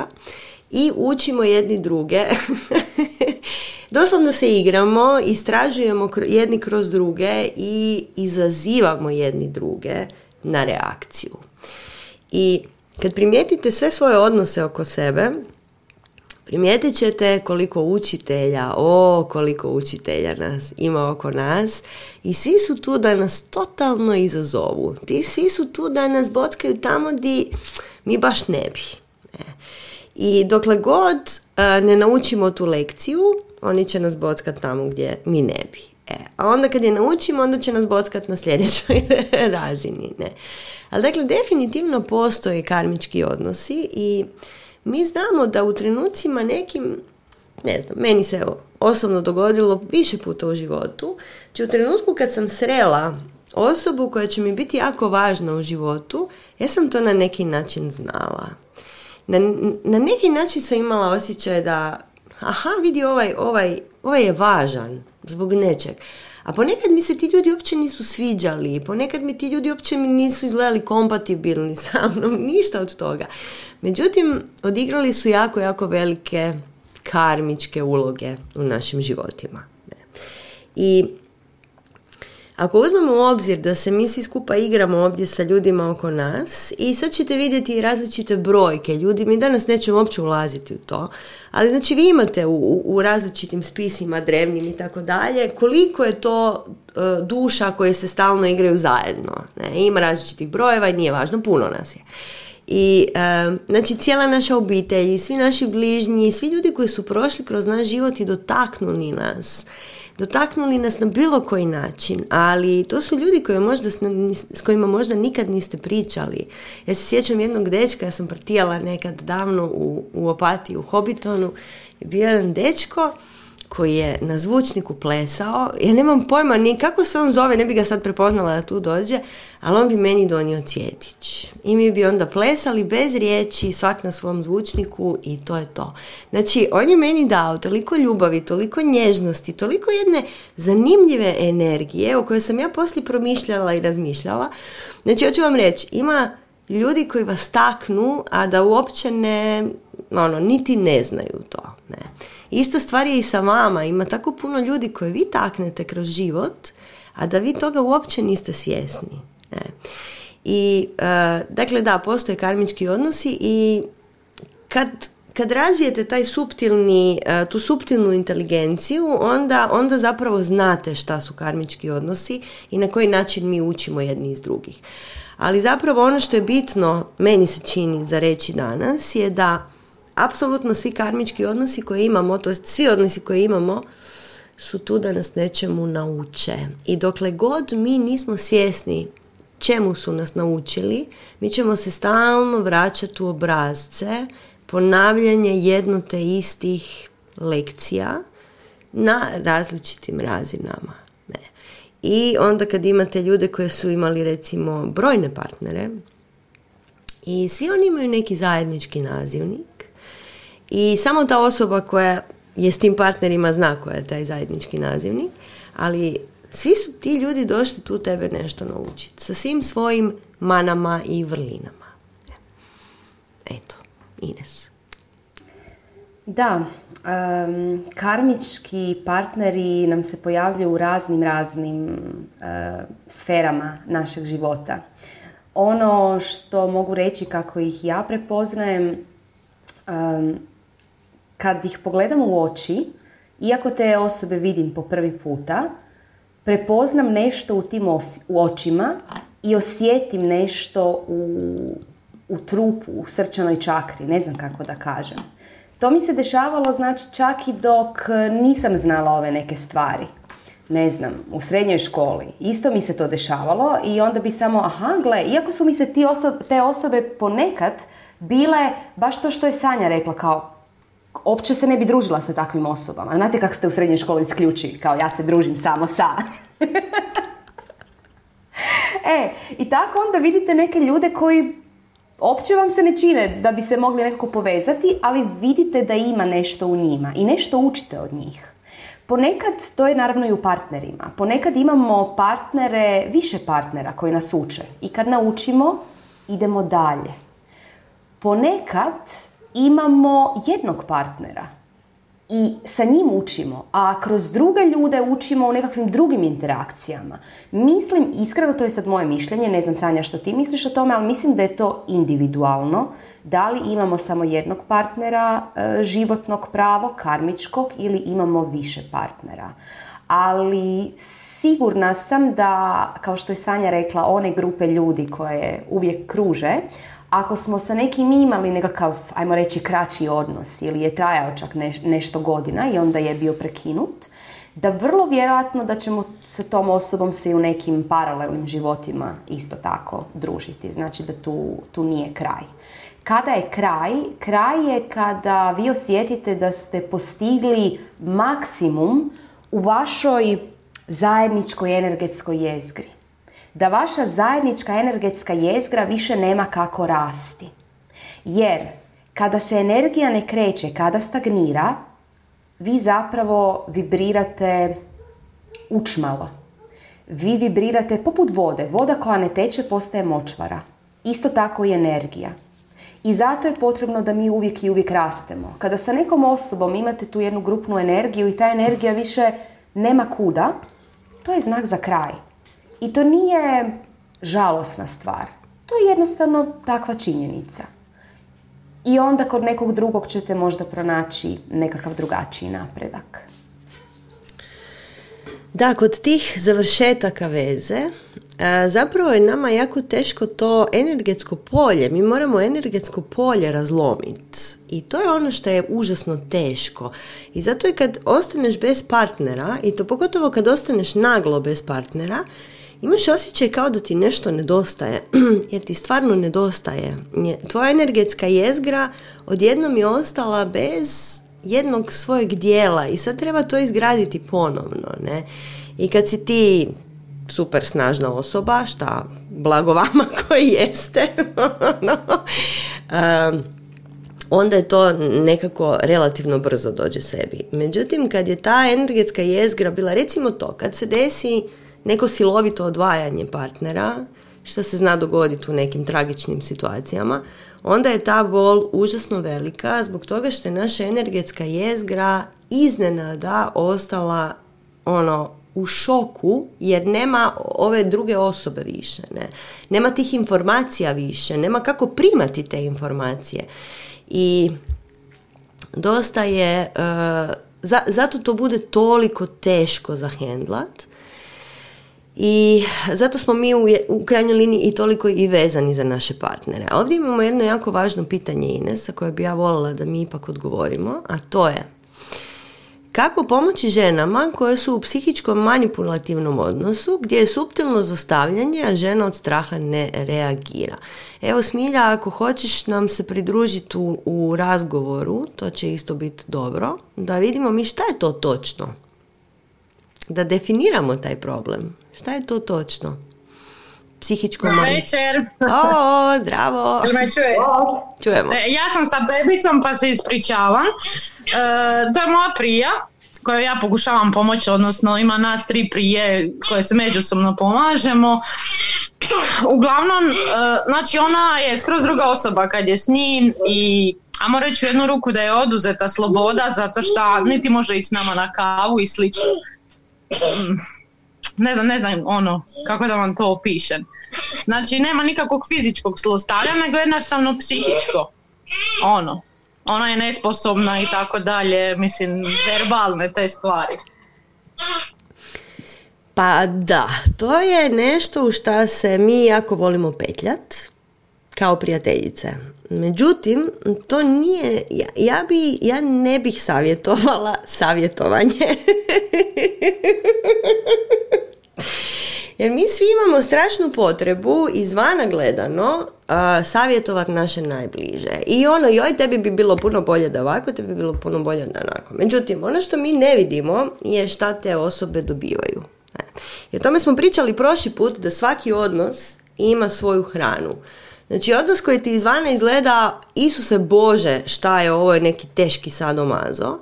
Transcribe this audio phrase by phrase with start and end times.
[0.71, 2.25] i učimo jedni druge.
[3.91, 9.95] Doslovno se igramo, istražujemo jedni kroz druge i izazivamo jedni druge
[10.43, 11.35] na reakciju.
[12.31, 12.61] I
[13.01, 15.31] kad primijetite sve svoje odnose oko sebe,
[16.45, 21.83] primijetit ćete koliko učitelja, o koliko učitelja nas ima oko nas
[22.23, 24.95] i svi su tu da nas totalno izazovu.
[25.05, 27.51] Ti svi su tu da nas bockaju tamo di
[28.05, 28.81] mi baš ne bi.
[29.33, 29.43] E.
[30.15, 31.17] I dokle god
[31.57, 33.21] e, ne naučimo tu lekciju,
[33.61, 35.92] oni će nas bockati tamo gdje mi ne bi.
[36.07, 39.01] E, a onda kad je naučimo, onda će nas bockati na sljedećoj
[39.57, 40.13] razini.
[40.17, 40.31] Ne?
[40.89, 44.25] Ali dakle, definitivno postoje karmički odnosi i
[44.83, 46.97] mi znamo da u trenucima nekim,
[47.63, 48.45] ne znam, meni se
[48.79, 53.17] osobno dogodilo više puta u životu, znači u trenutku kad sam srela
[53.53, 56.29] osobu koja će mi biti jako važna u životu,
[56.59, 58.49] ja sam to na neki način znala.
[59.27, 59.39] Na,
[59.83, 61.99] na neki način sam imala osjećaj da,
[62.39, 65.95] aha, vidi ovaj, ovaj, ovaj je važan zbog nečeg.
[66.43, 70.45] A ponekad mi se ti ljudi uopće nisu sviđali, ponekad mi ti ljudi uopće nisu
[70.45, 73.25] izgledali kompatibilni sa mnom, ništa od toga.
[73.81, 76.53] Međutim, odigrali su jako, jako velike
[77.03, 79.63] karmičke uloge u našim životima.
[80.75, 81.05] I
[82.55, 86.73] ako uzmemo u obzir da se mi svi skupa igramo ovdje sa ljudima oko nas
[86.77, 91.09] i sad ćete vidjeti različite brojke ljudi, mi danas nećemo uopće ulaziti u to,
[91.51, 96.65] ali znači vi imate u, u različitim spisima drevnim i tako dalje, koliko je to
[96.95, 99.43] e, duša koje se stalno igraju zajedno.
[99.55, 99.85] Ne?
[99.85, 102.01] Ima različitih brojeva i nije važno, puno nas je.
[102.67, 107.65] I e, znači cijela naša obitelj svi naši bližnji, svi ljudi koji su prošli kroz
[107.65, 109.65] naš život i dotaknuli nas
[110.17, 113.89] dotaknuli nas na bilo koji način, ali to su ljudi koji možda,
[114.51, 116.45] s kojima možda nikad niste pričali.
[116.85, 121.53] Ja se sjećam jednog dečka, ja sam partijala nekad davno u, u Opatiji, u Hobitonu,
[121.99, 123.11] je bio jedan dečko
[123.75, 125.69] koji je na zvučniku plesao.
[125.81, 128.79] Ja nemam pojma ni kako se on zove, ne bi ga sad prepoznala da tu
[128.79, 129.19] dođe,
[129.61, 131.47] ali on bi meni donio cvjetić.
[131.63, 135.93] I mi bi onda plesali bez riječi, svak na svom zvučniku i to je to.
[136.29, 142.41] Znači, on je meni dao toliko ljubavi, toliko nježnosti, toliko jedne zanimljive energije o kojoj
[142.41, 144.49] sam ja poslije promišljala i razmišljala.
[145.03, 146.31] Znači, hoću vam reći, ima
[146.69, 149.67] ljudi koji vas taknu, a da uopće ne,
[150.11, 151.75] ono, niti ne znaju to.
[151.89, 151.97] Ne.
[152.53, 153.83] Ista stvar je i sa vama.
[153.83, 156.67] Ima tako puno ljudi koje vi taknete kroz život,
[157.15, 159.19] a da vi toga uopće niste svjesni.
[159.51, 159.61] Ne.
[160.43, 163.83] I, uh, dakle, da, postoje karmički odnosi i
[164.69, 164.87] kad
[165.33, 171.89] kad razvijete taj suptilni, e, tu suptilnu inteligenciju, onda, onda zapravo znate šta su karmički
[171.89, 172.41] odnosi
[172.71, 174.79] i na koji način mi učimo jedni iz drugih.
[175.37, 179.69] Ali zapravo ono što je bitno, meni se čini za reći danas, je da
[180.15, 183.83] apsolutno svi karmički odnosi koje imamo, to jest svi odnosi koje imamo,
[184.57, 186.57] su tu da nas nečemu nauče.
[186.85, 189.07] I dokle god mi nismo svjesni
[189.59, 191.05] čemu su nas naučili,
[191.39, 194.25] mi ćemo se stalno vraćati u obrazce
[194.65, 198.23] ponavljanje jedno te istih lekcija
[198.91, 200.93] na različitim razinama.
[201.27, 201.39] Ne.
[202.01, 205.89] I onda kad imate ljude koji su imali recimo brojne partnere
[207.25, 209.72] i svi oni imaju neki zajednički nazivnik
[210.75, 212.21] i samo ta osoba koja
[212.55, 215.31] je s tim partnerima zna koja je taj zajednički nazivnik,
[215.77, 216.17] ali
[216.49, 221.85] svi su ti ljudi došli tu tebe nešto naučiti sa svim svojim manama i vrlinama.
[223.45, 223.75] Eto.
[224.21, 224.69] Ines.
[226.25, 226.65] Da,
[227.95, 231.99] karmički partneri nam se pojavljuju u raznim, raznim
[233.07, 234.81] sferama našeg života.
[235.53, 238.97] Ono što mogu reći kako ih ja prepoznajem,
[241.37, 242.85] kad ih pogledam u oči,
[243.39, 245.63] iako te osobe vidim po prvi puta,
[246.43, 247.87] prepoznam nešto u tim
[248.27, 248.95] u očima
[249.43, 251.75] i osjetim nešto u
[252.29, 255.17] u trupu, u srčanoj čakri, ne znam kako da kažem.
[255.79, 258.07] To mi se dešavalo znači čak i dok
[258.41, 260.05] nisam znala ove neke stvari.
[260.69, 262.25] Ne znam, u srednjoj školi.
[262.39, 265.93] Isto mi se to dešavalo i onda bi samo, aha, gle, iako su mi se
[265.93, 266.05] ti
[266.49, 267.73] te osobe ponekad
[268.19, 270.49] bile baš to što je Sanja rekla, kao
[271.23, 273.15] opće se ne bi družila sa takvim osobama.
[273.15, 276.07] Znate kako ste u srednjoj školi isključili, kao ja se družim samo sa.
[279.17, 281.55] e, i tako onda vidite neke ljude koji
[282.19, 286.25] opće vam se ne čine da bi se mogli nekako povezati, ali vidite da ima
[286.25, 288.53] nešto u njima i nešto učite od njih.
[289.05, 294.61] Ponekad, to je naravno i u partnerima, ponekad imamo partnere, više partnera koji nas uče
[294.81, 295.77] i kad naučimo,
[296.27, 297.13] idemo dalje.
[298.19, 298.93] Ponekad
[299.53, 301.47] imamo jednog partnera
[302.29, 307.19] i sa njim učimo, a kroz druge ljude učimo u nekakvim drugim interakcijama.
[307.51, 310.93] Mislim, iskreno, to je sad moje mišljenje, ne znam Sanja što ti misliš o tome,
[310.93, 312.87] ali mislim da je to individualno.
[313.23, 319.49] Da li imamo samo jednog partnera e, životnog pravo, karmičkog, ili imamo više partnera.
[320.07, 326.55] Ali sigurna sam da, kao što je Sanja rekla, one grupe ljudi koje uvijek kruže,
[327.13, 331.49] ako smo sa nekim imali nekakav, ajmo reći, kraći odnos ili je trajao čak
[331.83, 334.05] nešto godina i onda je bio prekinut,
[334.55, 339.55] da vrlo vjerojatno da ćemo sa tom osobom se i u nekim paralelnim životima isto
[339.55, 340.71] tako družiti.
[340.71, 342.43] Znači da tu, tu nije kraj.
[343.03, 343.91] Kada je kraj?
[344.19, 349.11] Kraj je kada vi osjetite da ste postigli maksimum
[349.51, 350.37] u vašoj
[350.87, 353.02] zajedničkoj energetskoj jezgri
[353.53, 357.49] da vaša zajednička energetska jezgra više nema kako rasti.
[358.25, 358.67] Jer
[359.13, 361.75] kada se energija ne kreće, kada stagnira,
[362.59, 364.75] vi zapravo vibrirate
[365.69, 366.29] učmalo.
[367.07, 368.67] Vi vibrirate poput vode.
[368.71, 370.59] Voda koja ne teče postaje močvara.
[371.03, 372.29] Isto tako i energija.
[373.03, 375.55] I zato je potrebno da mi uvijek i uvijek rastemo.
[375.57, 379.31] Kada sa nekom osobom imate tu jednu grupnu energiju i ta energija više
[379.73, 380.53] nema kuda,
[381.23, 382.13] to je znak za kraj.
[382.81, 383.77] I to nije
[384.21, 385.25] žalosna stvar.
[385.65, 387.63] To je jednostavno takva činjenica.
[388.85, 393.19] I onda kod nekog drugog ćete možda pronaći nekakav drugačiji napredak.
[395.53, 397.91] Da, kod tih završetaka veze
[398.67, 401.89] zapravo je nama jako teško to energetsko polje.
[401.89, 404.39] Mi moramo energetsko polje razlomiti.
[404.69, 406.91] I to je ono što je užasno teško.
[407.33, 412.19] I zato je kad ostaneš bez partnera, i to pogotovo kad ostaneš naglo bez partnera,
[412.83, 415.01] imaš osjećaj kao da ti nešto nedostaje,
[415.51, 416.97] jer ti stvarno nedostaje.
[417.47, 418.89] Tvoja energetska jezgra
[419.25, 424.95] odjednom je ostala bez jednog svojeg dijela i sad treba to izgraditi ponovno.
[425.03, 425.23] Ne?
[425.77, 426.67] I kad si ti
[427.29, 431.07] super snažna osoba, šta blago vama koji jeste,
[432.91, 433.43] um,
[434.29, 434.93] onda je to
[435.23, 437.39] nekako relativno brzo dođe sebi.
[437.51, 441.43] Međutim, kad je ta energetska jezgra bila, recimo to, kad se desi
[441.85, 443.95] neko silovito odvajanje partnera,
[444.43, 447.21] što se zna dogoditi u nekim tragičnim situacijama,
[447.63, 454.33] onda je ta bol užasno velika zbog toga što je naša energetska jezgra iznenada ostala
[454.85, 459.29] ono u šoku jer nema ove druge osobe više, ne?
[459.69, 463.45] Nema tih informacija više, nema kako primati te informacije.
[464.07, 464.51] I
[465.73, 466.69] dosta je, e,
[467.87, 470.87] zato to bude toliko teško za hendlat
[472.15, 472.63] i
[472.93, 473.53] zato smo mi
[473.87, 476.67] u, krajnjoj liniji i toliko i vezani za naše partnere.
[476.71, 481.01] Ovdje imamo jedno jako važno pitanje Ines, koje bi ja voljela da mi ipak odgovorimo,
[481.07, 481.73] a to je
[482.93, 489.05] kako pomoći ženama koje su u psihičkom manipulativnom odnosu gdje je suptilno zostavljanje, a žena
[489.05, 490.77] od straha ne reagira.
[491.21, 496.77] Evo Smilja, ako hoćeš nam se pridružiti u, u razgovoru, to će isto biti dobro,
[496.95, 498.73] da vidimo mi šta je to točno.
[500.07, 501.82] Da definiramo taj problem.
[501.97, 502.97] Šta je to točno?
[503.99, 505.25] Psihičko Dobar večer.
[505.39, 506.81] O, zdravo.
[506.93, 507.35] me čuje?
[508.03, 508.33] Čujemo.
[508.33, 510.65] E, ja sam sa bebicom pa se ispričavam.
[510.65, 512.69] E, to je moja prija
[513.23, 518.21] kojoj ja pokušavam pomoći, odnosno ima nas tri prije koje se međusobno pomažemo.
[519.49, 520.13] Uglavnom, e,
[520.67, 524.87] znači ona je skroz druga osoba kad je s njim i a reći u jednu
[524.87, 529.23] ruku da je oduzeta sloboda zato što niti može ići nama na kavu i slično.
[531.37, 533.85] Ne znam, ne znam ono, kako da vam to opišem.
[534.45, 538.11] Znači nema nikakvog fizičkog zlostavljanja, nego jednostavno psihičko.
[538.83, 539.21] Ono,
[539.65, 543.77] ona je nesposobna i tako dalje, mislim, verbalne te stvari.
[546.13, 550.72] Pa da, to je nešto u šta se mi jako volimo petljat,
[551.35, 552.29] kao prijateljice.
[552.69, 553.51] Međutim,
[553.87, 558.55] to nije, ja, ja, bi, ja ne bih savjetovala savjetovanje.
[562.37, 566.15] Jer mi svi imamo strašnu potrebu izvana gledano uh,
[566.45, 568.21] savjetovati naše najbliže.
[568.27, 571.45] I ono, joj, tebi bi bilo puno bolje da ovako, tebi bi bilo puno bolje
[571.45, 571.93] da onako.
[571.93, 575.63] Međutim, ono što mi ne vidimo je šta te osobe dobivaju.
[576.51, 580.55] I o tome smo pričali prošli put da svaki odnos ima svoju hranu.
[581.13, 586.59] Znači, odnos koji ti izvana izgleda, Isuse Bože, šta je ovo, neki teški sadomazo,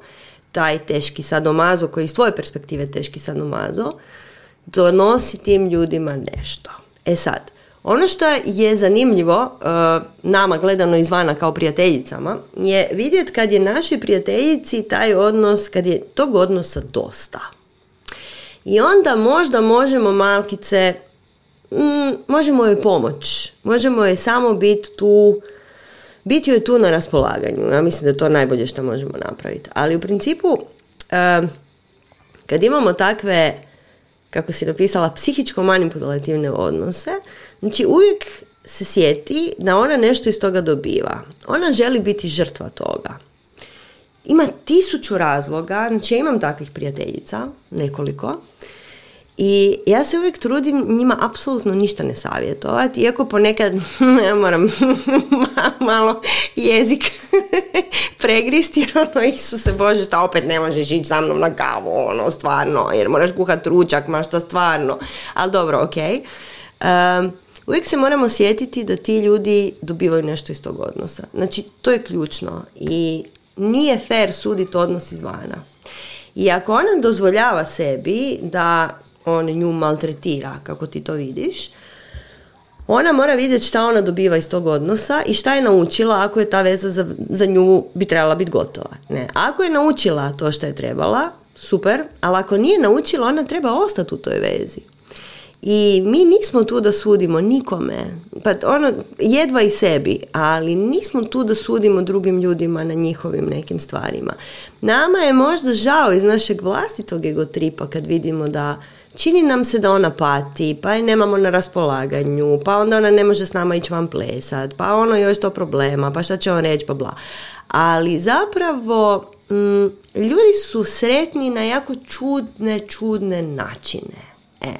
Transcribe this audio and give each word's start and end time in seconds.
taj 0.52 0.78
teški 0.78 1.23
sadomazo 1.23 1.88
koji 1.88 2.06
iz 2.06 2.14
tvoje 2.14 2.36
perspektive 2.36 2.91
teški 2.91 3.19
sadomazo, 3.19 3.91
donosi 4.65 5.38
tim 5.38 5.69
ljudima 5.69 6.15
nešto. 6.15 6.72
E 7.06 7.15
sad, 7.15 7.52
ono 7.84 8.07
što 8.07 8.26
je 8.45 8.76
zanimljivo 8.76 9.44
uh, 9.44 10.07
nama 10.23 10.57
gledano 10.57 10.98
izvana 10.98 11.36
kao 11.36 11.53
prijateljicama 11.53 12.38
je 12.57 12.90
vidjeti 12.94 13.34
kad 13.34 13.52
je 13.52 13.60
našoj 13.60 13.99
prijateljici 13.99 14.84
taj 14.84 15.14
odnos, 15.14 15.68
kad 15.68 15.86
je 15.86 16.02
tog 16.02 16.36
odnosa 16.36 16.82
dosta. 16.94 17.40
I 18.65 18.80
onda 18.80 19.15
možda 19.15 19.61
možemo 19.61 20.11
malkice, 20.11 20.94
mm, 21.72 22.18
možemo 22.27 22.65
joj 22.65 22.81
pomoć, 22.81 23.53
možemo 23.64 24.06
joj 24.06 24.15
samo 24.15 24.53
biti 24.53 24.89
tu, 24.98 25.41
biti 26.23 26.49
joj 26.49 26.64
tu 26.64 26.80
na 26.80 26.91
raspolaganju. 26.91 27.72
Ja 27.72 27.81
mislim 27.81 28.03
da 28.03 28.10
je 28.10 28.18
to 28.18 28.30
najbolje 28.30 28.68
što 28.68 28.84
možemo 28.84 29.14
napraviti. 29.30 29.69
Ali 29.73 29.95
u 29.95 29.99
principu, 29.99 30.48
uh, 30.48 31.49
kad 32.45 32.64
imamo 32.64 32.93
takve 32.93 33.61
kako 34.31 34.52
si 34.52 34.65
napisala, 34.65 35.14
psihičko-manipulativne 35.15 36.49
odnose, 36.49 37.11
znači 37.60 37.85
uvijek 37.85 38.26
se 38.65 38.85
sjeti 38.85 39.53
da 39.57 39.77
ona 39.77 39.98
nešto 39.98 40.30
iz 40.30 40.39
toga 40.39 40.61
dobiva. 40.61 41.22
Ona 41.48 41.73
želi 41.73 41.99
biti 41.99 42.30
žrtva 42.30 42.69
toga. 42.69 43.18
Ima 44.26 44.48
tisuću 44.65 45.18
razloga, 45.18 45.88
znači 45.89 46.14
ja 46.14 46.19
imam 46.19 46.39
takvih 46.39 46.72
prijateljica, 46.72 47.48
nekoliko, 47.69 48.41
i 49.44 49.80
ja 49.86 50.04
se 50.04 50.18
uvijek 50.18 50.38
trudim 50.38 50.86
njima 50.98 51.18
apsolutno 51.22 51.74
ništa 51.74 52.04
ne 52.04 52.16
savjetovati, 52.16 53.02
iako 53.02 53.26
ponekad 53.26 53.74
ja 54.28 54.36
moram 54.36 54.68
malo 55.92 56.22
jezik 56.56 57.04
pregristi, 58.22 58.80
jer 58.80 58.92
ono, 58.98 59.38
se 59.38 59.72
Bože, 59.72 60.04
šta 60.04 60.22
opet 60.22 60.48
ne 60.48 60.60
možeš 60.60 60.92
ići 60.92 61.06
sa 61.06 61.22
mnom 61.22 61.40
na 61.40 61.56
kavu, 61.56 61.92
ono, 62.08 62.32
stvarno, 62.32 62.90
jer 62.94 63.10
moraš 63.10 63.30
kuhat 63.38 63.68
ručak, 63.68 64.08
ma 64.08 64.24
šta 64.24 64.40
stvarno, 64.40 65.00
ali 65.34 65.52
dobro, 65.52 65.84
ok. 65.84 65.96
Um, 65.96 67.32
uvijek 67.68 67.86
se 67.86 67.98
moramo 67.98 68.30
sjetiti 68.30 68.84
da 68.84 68.96
ti 68.96 69.20
ljudi 69.20 69.74
dobivaju 69.82 70.24
nešto 70.24 70.52
iz 70.52 70.62
tog 70.62 70.80
odnosa. 70.80 71.24
Znači, 71.34 71.64
to 71.82 71.92
je 71.92 72.04
ključno 72.04 72.66
i 72.76 73.24
nije 73.56 74.00
fair 74.00 74.34
suditi 74.34 74.78
odnos 74.78 75.12
izvana. 75.12 75.64
I 76.36 76.52
ako 76.52 76.74
ona 76.74 77.02
dozvoljava 77.02 77.66
sebi 77.66 78.40
da 78.42 78.90
on 79.26 79.45
nju 79.45 79.72
maltretira, 79.72 80.56
kako 80.64 80.88
ti 80.88 81.03
to 81.03 81.14
vidiš, 81.14 81.69
ona 82.88 83.11
mora 83.11 83.34
vidjeti 83.34 83.65
šta 83.65 83.85
ona 83.85 84.02
dobiva 84.02 84.38
iz 84.38 84.49
tog 84.49 84.68
odnosa 84.68 85.23
i 85.26 85.34
šta 85.34 85.53
je 85.53 85.61
naučila 85.61 86.23
ako 86.23 86.39
je 86.39 86.49
ta 86.49 86.61
veza 86.61 86.89
za, 86.89 87.06
za 87.30 87.45
nju 87.45 87.84
bi 87.93 88.06
trebala 88.06 88.35
biti 88.35 88.52
gotova. 88.52 88.95
Ne. 89.10 89.27
Ako 89.34 89.64
je 89.64 89.69
naučila 89.69 90.34
to 90.34 90.52
što 90.52 90.65
je 90.65 90.76
trebala, 90.76 91.30
super, 91.56 92.03
ali 92.22 92.38
ako 92.38 92.57
nije 92.57 92.80
naučila, 92.80 93.27
ona 93.27 93.43
treba 93.43 93.73
ostati 93.73 94.15
u 94.15 94.18
toj 94.18 94.39
vezi. 94.39 94.81
I 95.61 96.02
mi 96.06 96.26
nismo 96.26 96.64
tu 96.64 96.80
da 96.80 96.91
sudimo 96.91 97.41
nikome, 97.41 97.98
pa 98.43 98.53
ono, 98.64 98.91
jedva 99.19 99.61
i 99.61 99.69
sebi, 99.69 100.19
ali 100.31 100.76
nismo 100.76 101.23
tu 101.23 101.43
da 101.43 101.56
sudimo 101.56 102.02
drugim 102.02 102.41
ljudima 102.41 102.84
na 102.84 102.93
njihovim 102.93 103.45
nekim 103.45 103.80
stvarima. 103.80 104.34
Nama 104.81 105.18
je 105.18 105.34
možda 105.34 105.73
žao 105.73 106.14
iz 106.14 106.23
našeg 106.23 106.61
vlastitog 106.61 107.26
egotripa 107.26 107.88
kad 107.88 108.06
vidimo 108.06 108.48
da 108.48 108.77
čini 109.16 109.44
nam 109.44 109.64
se 109.64 109.80
da 109.80 109.92
ona 109.92 110.10
pati, 110.10 110.78
pa 110.82 110.94
je 110.94 111.02
nemamo 111.02 111.38
na 111.38 111.50
raspolaganju, 111.50 112.60
pa 112.66 112.78
onda 112.78 112.98
ona 112.98 113.12
ne 113.12 113.24
može 113.24 113.46
s 113.46 113.54
nama 113.54 113.76
ići 113.76 113.94
van 113.94 114.08
plesat, 114.08 114.72
pa 114.78 114.94
ono 114.94 115.18
joj 115.18 115.36
to 115.36 115.50
problema, 115.50 116.12
pa 116.12 116.24
šta 116.24 116.38
će 116.38 116.52
on 116.52 116.64
reći, 116.64 116.86
pa 116.86 116.94
bla. 116.94 117.14
Ali 117.68 118.20
zapravo 118.20 119.32
mm, 119.50 119.86
ljudi 120.16 120.54
su 120.68 120.84
sretni 120.84 121.50
na 121.50 121.64
jako 121.64 121.96
čudne, 122.08 122.80
čudne 122.88 123.42
načine. 123.42 124.22
E, 124.62 124.74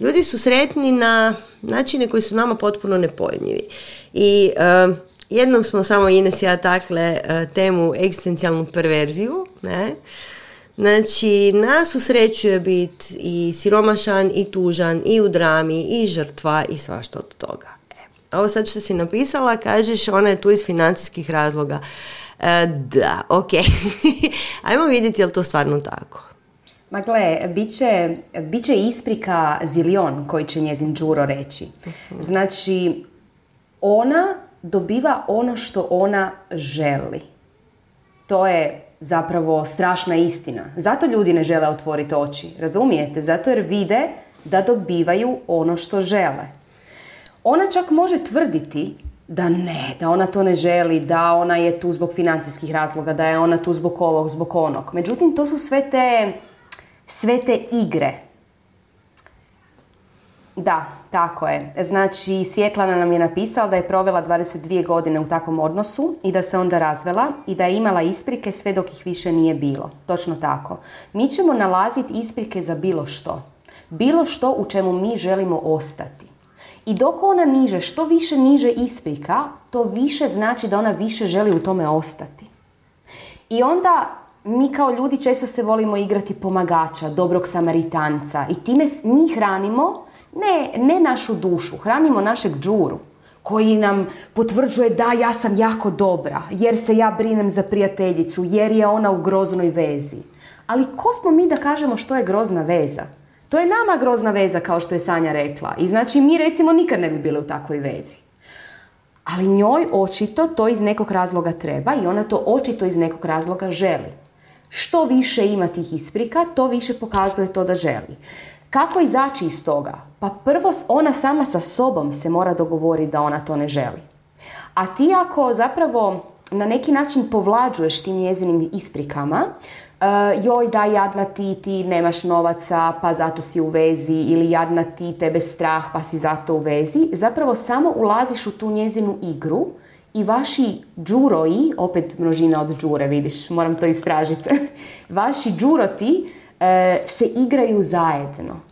ljudi 0.00 0.24
su 0.24 0.38
sretni 0.38 0.92
na 0.92 1.34
načine 1.62 2.08
koji 2.08 2.22
su 2.22 2.34
nama 2.34 2.54
potpuno 2.54 2.98
nepojmljivi. 2.98 3.68
I 4.12 4.50
uh, 4.88 4.96
jednom 5.30 5.64
smo 5.64 5.82
samo 5.82 6.08
Ines 6.08 6.42
i 6.42 6.44
ja 6.44 6.56
takle 6.56 7.20
uh, 7.24 7.54
temu 7.54 7.94
egzistencijalnu 7.94 8.66
perverziju, 8.66 9.46
ne, 9.62 9.94
Znači, 10.82 11.52
nas 11.52 11.94
usrećuje 11.94 12.60
biti 12.60 13.16
i 13.18 13.52
siromašan, 13.56 14.30
i 14.34 14.44
tužan, 14.44 15.02
i 15.04 15.20
u 15.20 15.28
drami, 15.28 15.86
i 15.88 16.06
žrtva, 16.06 16.64
i 16.68 16.78
svašta 16.78 17.18
od 17.18 17.34
toga. 17.34 17.68
E, 17.90 18.36
ovo 18.36 18.48
sad 18.48 18.68
što 18.68 18.80
si 18.80 18.94
napisala, 18.94 19.56
kažeš, 19.56 20.08
ona 20.08 20.28
je 20.28 20.40
tu 20.40 20.50
iz 20.50 20.64
financijskih 20.64 21.30
razloga. 21.30 21.80
E, 22.40 22.66
da, 22.66 23.22
ok. 23.28 23.50
Ajmo 24.68 24.84
vidjeti 24.84 25.22
je 25.22 25.26
li 25.26 25.32
to 25.32 25.42
stvarno 25.42 25.80
tako. 25.80 26.22
Ma 26.90 27.00
gle, 27.00 27.48
bit 27.54 27.76
će, 27.76 28.16
bit 28.40 28.64
će 28.64 28.74
isprika 28.74 29.60
zilion 29.64 30.28
koji 30.28 30.44
će 30.44 30.60
njezin 30.60 30.94
Đuro 30.94 31.26
reći. 31.26 31.66
Znači, 32.20 33.04
ona 33.80 34.34
dobiva 34.62 35.24
ono 35.28 35.56
što 35.56 35.86
ona 35.90 36.32
želi. 36.50 37.20
To 38.26 38.46
je 38.46 38.91
zapravo 39.02 39.64
strašna 39.64 40.16
istina. 40.16 40.62
Zato 40.76 41.06
ljudi 41.06 41.32
ne 41.32 41.44
žele 41.44 41.68
otvoriti 41.68 42.14
oči, 42.14 42.50
razumijete? 42.58 43.22
Zato 43.22 43.50
jer 43.50 43.60
vide 43.60 44.08
da 44.44 44.62
dobivaju 44.62 45.38
ono 45.46 45.76
što 45.76 46.00
žele. 46.00 46.46
Ona 47.44 47.64
čak 47.72 47.90
može 47.90 48.24
tvrditi 48.24 48.96
da 49.28 49.48
ne, 49.48 49.94
da 50.00 50.10
ona 50.10 50.26
to 50.26 50.42
ne 50.42 50.54
želi, 50.54 51.00
da 51.00 51.32
ona 51.32 51.56
je 51.56 51.80
tu 51.80 51.92
zbog 51.92 52.12
financijskih 52.14 52.70
razloga, 52.70 53.12
da 53.12 53.26
je 53.26 53.38
ona 53.38 53.58
tu 53.58 53.72
zbog 53.72 54.00
ovog, 54.02 54.28
zbog 54.28 54.56
onog. 54.56 54.90
Međutim, 54.92 55.36
to 55.36 55.46
su 55.46 55.58
sve 55.58 55.90
te, 55.90 56.32
sve 57.06 57.40
te 57.40 57.58
igre. 57.72 58.14
Da, 60.56 60.86
tako 61.10 61.48
je. 61.48 61.74
Znači, 61.84 62.44
Svjetlana 62.44 62.96
nam 62.96 63.12
je 63.12 63.18
napisala 63.18 63.68
da 63.68 63.76
je 63.76 63.88
provela 63.88 64.26
22 64.26 64.86
godine 64.86 65.20
u 65.20 65.28
takvom 65.28 65.58
odnosu 65.58 66.14
i 66.22 66.32
da 66.32 66.42
se 66.42 66.58
onda 66.58 66.78
razvela 66.78 67.26
i 67.46 67.54
da 67.54 67.64
je 67.64 67.76
imala 67.76 68.02
isprike 68.02 68.52
sve 68.52 68.72
dok 68.72 68.92
ih 68.92 69.02
više 69.04 69.32
nije 69.32 69.54
bilo. 69.54 69.90
Točno 70.06 70.36
tako. 70.36 70.78
Mi 71.12 71.28
ćemo 71.28 71.52
nalaziti 71.52 72.12
isprike 72.12 72.62
za 72.62 72.74
bilo 72.74 73.06
što. 73.06 73.42
Bilo 73.90 74.24
što 74.24 74.54
u 74.58 74.64
čemu 74.64 74.92
mi 74.92 75.16
želimo 75.16 75.60
ostati. 75.64 76.26
I 76.86 76.94
dok 76.94 77.22
ona 77.22 77.44
niže, 77.44 77.80
što 77.80 78.04
više 78.04 78.36
niže 78.36 78.70
isprika, 78.70 79.44
to 79.70 79.82
više 79.82 80.28
znači 80.28 80.68
da 80.68 80.78
ona 80.78 80.90
više 80.90 81.26
želi 81.26 81.50
u 81.50 81.62
tome 81.62 81.88
ostati. 81.88 82.46
I 83.48 83.62
onda 83.62 84.06
mi 84.44 84.72
kao 84.72 84.90
ljudi 84.90 85.22
često 85.22 85.46
se 85.46 85.62
volimo 85.62 85.96
igrati 85.96 86.34
pomagača, 86.34 87.08
dobrog 87.08 87.48
samaritanca 87.48 88.46
i 88.50 88.54
time 88.54 88.84
mi 89.04 89.34
hranimo 89.34 90.11
ne, 90.36 90.84
ne 90.84 91.00
našu 91.00 91.34
dušu, 91.34 91.76
hranimo 91.76 92.20
našeg 92.20 92.52
džuru 92.60 92.98
koji 93.42 93.76
nam 93.76 94.06
potvrđuje 94.34 94.90
da 94.90 95.12
ja 95.12 95.32
sam 95.32 95.56
jako 95.56 95.90
dobra, 95.90 96.42
jer 96.50 96.76
se 96.76 96.96
ja 96.96 97.14
brinem 97.18 97.50
za 97.50 97.62
prijateljicu, 97.62 98.44
jer 98.44 98.72
je 98.72 98.86
ona 98.86 99.10
u 99.10 99.22
groznoj 99.22 99.70
vezi. 99.70 100.16
Ali 100.66 100.86
ko 100.96 101.08
smo 101.20 101.30
mi 101.30 101.48
da 101.48 101.56
kažemo 101.56 101.96
što 101.96 102.16
je 102.16 102.24
grozna 102.24 102.62
veza? 102.62 103.02
To 103.48 103.58
je 103.58 103.66
nama 103.66 104.00
grozna 104.00 104.30
veza, 104.30 104.60
kao 104.60 104.80
što 104.80 104.94
je 104.94 105.00
Sanja 105.00 105.32
rekla. 105.32 105.74
I 105.78 105.88
znači 105.88 106.20
mi 106.20 106.38
recimo 106.38 106.72
nikad 106.72 107.00
ne 107.00 107.10
bi 107.10 107.18
bili 107.18 107.38
u 107.38 107.46
takvoj 107.46 107.78
vezi. 107.78 108.16
Ali 109.24 109.46
njoj 109.46 109.86
očito 109.92 110.46
to 110.46 110.68
iz 110.68 110.80
nekog 110.80 111.10
razloga 111.10 111.52
treba 111.52 111.94
i 111.94 112.06
ona 112.06 112.24
to 112.24 112.42
očito 112.46 112.84
iz 112.84 112.96
nekog 112.96 113.24
razloga 113.24 113.70
želi. 113.70 114.12
Što 114.68 115.04
više 115.04 115.46
ima 115.46 115.66
tih 115.66 115.92
isprika, 115.92 116.44
to 116.54 116.66
više 116.66 116.94
pokazuje 116.94 117.52
to 117.52 117.64
da 117.64 117.74
želi. 117.74 118.16
Kako 118.70 119.00
izaći 119.00 119.46
iz 119.46 119.64
toga? 119.64 120.11
Pa 120.22 120.30
prvo 120.44 120.72
ona 120.88 121.12
sama 121.12 121.44
sa 121.44 121.60
sobom 121.60 122.12
se 122.12 122.30
mora 122.30 122.54
dogovoriti 122.54 123.12
da 123.12 123.20
ona 123.20 123.40
to 123.40 123.56
ne 123.56 123.68
želi. 123.68 124.02
A 124.74 124.86
ti 124.86 125.14
ako 125.16 125.54
zapravo 125.54 126.24
na 126.50 126.66
neki 126.66 126.92
način 126.92 127.30
povlađuješ 127.30 128.02
tim 128.02 128.16
njezinim 128.16 128.70
isprikama, 128.72 129.44
uh, 129.44 130.44
joj 130.44 130.68
da 130.68 130.84
jadna 130.84 131.24
ti, 131.24 131.54
ti 131.62 131.84
nemaš 131.84 132.22
novaca 132.24 132.92
pa 133.02 133.14
zato 133.14 133.42
si 133.42 133.60
u 133.60 133.68
vezi 133.68 134.12
ili 134.12 134.50
jadna 134.50 134.84
ti, 134.84 135.12
tebe 135.12 135.40
strah 135.40 135.84
pa 135.92 136.02
si 136.02 136.18
zato 136.18 136.54
u 136.54 136.58
vezi, 136.58 137.08
zapravo 137.12 137.54
samo 137.54 137.90
ulaziš 137.96 138.46
u 138.46 138.58
tu 138.58 138.70
njezinu 138.70 139.18
igru 139.22 139.66
i 140.14 140.24
vaši 140.24 140.82
džuroji, 141.04 141.72
opet 141.78 142.18
množina 142.18 142.62
od 142.62 142.80
džure 142.80 143.06
vidiš, 143.06 143.50
moram 143.50 143.74
to 143.74 143.86
istražiti, 143.86 144.50
vaši 145.08 145.52
džuroti 145.52 146.24
uh, 146.24 146.66
se 147.06 147.24
igraju 147.24 147.82
zajedno. 147.82 148.71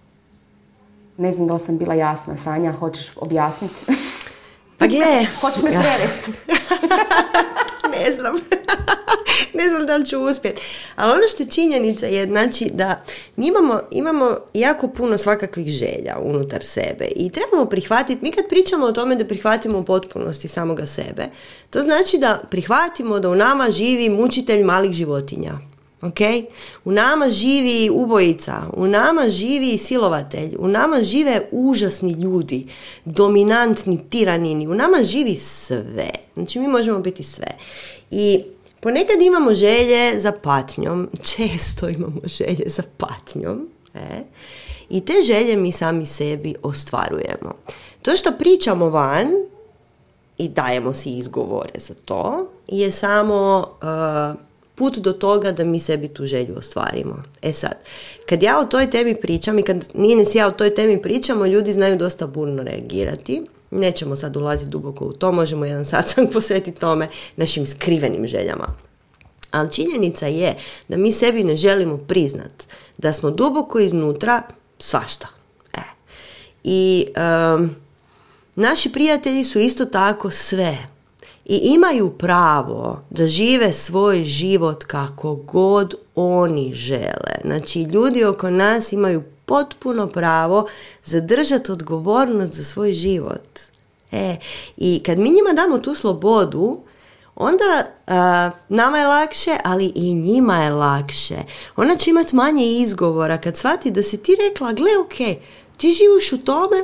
Ne 1.21 1.33
znam 1.33 1.47
da 1.47 1.55
li 1.55 1.61
sam 1.61 1.79
bila 1.79 1.95
jasna, 1.95 2.37
Sanja, 2.37 2.73
hoćeš 2.73 3.11
objasniti? 3.17 3.75
Pa 4.79 4.87
gle... 4.87 5.27
Hoćeš 5.41 5.63
me 5.63 5.71
prevesti? 5.71 6.33
ne 7.97 8.13
znam. 8.13 8.35
ne 9.55 9.69
znam 9.69 9.87
da 9.87 9.97
li 9.97 10.07
ću 10.07 10.21
uspjeti. 10.21 10.61
Ali 10.97 11.13
ono 11.13 11.23
što 11.35 11.43
je 11.43 11.49
činjenica 11.49 12.07
je 12.07 12.27
znači 12.27 12.71
da 12.75 13.03
mi 13.37 13.47
imamo, 13.47 13.81
imamo 13.91 14.37
jako 14.55 14.89
puno 14.89 15.19
svakakvih 15.19 15.69
želja 15.69 16.19
unutar 16.23 16.65
sebe 16.65 17.09
i 17.17 17.31
trebamo 17.31 17.65
prihvatiti, 17.65 18.25
mi 18.25 18.33
kad 18.33 18.49
pričamo 18.49 18.87
o 18.87 18.93
tome 18.93 19.17
da 19.17 19.25
prihvatimo 19.25 19.79
u 19.79 19.85
potpunosti 19.85 20.49
samoga 20.49 20.87
sebe, 20.87 21.25
to 21.71 21.81
znači 21.81 22.19
da 22.19 22.41
prihvatimo 22.51 23.19
da 23.19 23.29
u 23.29 23.35
nama 23.35 23.71
živi 23.71 24.09
mučitelj 24.09 24.65
malih 24.65 24.93
životinja. 24.93 25.70
Ok? 26.03 26.21
U 26.85 26.93
nama 26.93 27.31
živi 27.31 27.91
ubojica, 27.93 28.63
u 28.73 28.87
nama 28.87 29.31
živi 29.31 29.79
silovatelj, 29.79 30.57
u 30.59 30.69
nama 30.69 31.03
žive 31.03 31.49
užasni 31.51 32.13
ljudi, 32.13 32.67
dominantni 33.05 34.01
tiranini, 34.11 34.69
u 34.69 34.75
nama 34.75 35.03
živi 35.03 35.37
sve. 35.37 36.11
Znači 36.35 36.59
mi 36.59 36.69
možemo 36.69 36.99
biti 36.99 37.23
sve. 37.23 37.47
I 38.11 38.43
ponekad 38.81 39.23
imamo 39.23 39.55
želje 39.55 40.21
za 40.21 40.33
patnjom, 40.33 41.09
često 41.37 41.89
imamo 41.89 42.21
želje 42.25 42.65
za 42.67 42.83
patnjom. 42.97 43.69
E? 43.95 44.23
I 44.91 45.01
te 45.01 45.13
želje 45.27 45.57
mi 45.57 45.73
sami 45.73 46.07
sebi 46.07 46.55
ostvarujemo. 46.63 47.55
To 48.03 48.17
što 48.17 48.33
pričamo 48.39 48.91
van 48.91 49.29
i 50.39 50.49
dajemo 50.49 50.95
si 50.95 51.11
izgovore 51.11 51.79
za 51.79 51.95
to 52.05 52.47
je 52.69 52.91
samo... 52.91 53.67
Uh, 53.83 54.50
put 54.81 54.99
do 54.99 55.13
toga 55.13 55.53
da 55.53 55.65
mi 55.65 55.81
sebi 55.81 56.09
tu 56.09 56.27
želju 56.27 56.55
ostvarimo. 56.59 57.23
E 57.43 57.53
sad, 57.53 57.75
kad 58.29 58.43
ja 58.43 58.59
o 58.59 58.65
toj 58.65 58.91
temi 58.91 59.15
pričam 59.15 59.59
i 59.59 59.63
kad 59.63 59.89
nije 59.95 60.25
ja 60.35 60.47
o 60.47 60.51
toj 60.51 60.75
temi 60.75 61.03
pričamo, 61.03 61.47
ljudi 61.47 61.73
znaju 61.73 61.97
dosta 61.97 62.27
burno 62.27 62.63
reagirati. 62.63 63.43
Nećemo 63.71 64.17
sad 64.17 64.37
ulaziti 64.37 64.71
duboko 64.71 65.05
u 65.05 65.13
to, 65.13 65.33
možemo 65.33 65.65
jedan 65.65 65.85
sam 65.85 66.27
posvetiti 66.33 66.81
tome 66.81 67.09
našim 67.37 67.67
skrivenim 67.67 68.27
željama. 68.27 68.67
Ali 69.51 69.73
činjenica 69.73 70.27
je 70.27 70.57
da 70.89 70.97
mi 70.97 71.13
sebi 71.13 71.45
ne 71.45 71.57
želimo 71.57 71.97
priznat 71.99 72.67
da 72.99 73.13
smo 73.13 73.31
duboko 73.31 73.79
iznutra 73.79 74.43
svašta. 74.79 75.29
E. 75.75 75.83
I 76.65 77.07
naši 78.55 78.93
prijatelji 78.93 79.45
su 79.45 79.59
isto 79.59 79.85
tako 79.85 80.31
sve 80.31 80.79
i 81.51 81.57
imaju 81.57 82.11
pravo 82.11 83.03
da 83.11 83.27
žive 83.27 83.73
svoj 83.73 84.25
život 84.25 84.85
kako 84.85 85.35
god 85.35 85.95
oni 86.15 86.75
žele. 86.75 87.35
Znači, 87.45 87.83
ljudi 87.83 88.25
oko 88.25 88.51
nas 88.51 88.93
imaju 88.93 89.23
potpuno 89.45 90.07
pravo 90.07 90.67
zadržati 91.05 91.73
odgovornost 91.73 92.53
za 92.53 92.63
svoj 92.63 92.93
život. 92.93 93.61
E, 94.13 94.37
I 94.77 95.03
kad 95.07 95.19
mi 95.19 95.31
njima 95.31 95.53
damo 95.57 95.79
tu 95.79 95.95
slobodu, 95.95 96.81
onda 97.35 97.87
nama 98.69 98.99
je 98.99 99.07
lakše, 99.07 99.57
ali 99.65 99.93
i 99.95 100.15
njima 100.15 100.65
je 100.65 100.71
lakše. 100.71 101.37
Ona 101.77 101.97
će 101.97 102.11
imati 102.11 102.37
manje 102.37 102.67
izgovora 102.67 103.39
kad 103.39 103.57
shvati 103.57 103.91
da 103.91 104.03
si 104.03 104.23
ti 104.23 104.37
rekla, 104.49 104.73
gle, 104.73 104.91
ok, 105.05 105.39
ti 105.77 105.93
živiš 105.93 106.33
u 106.33 106.45
tome, 106.45 106.77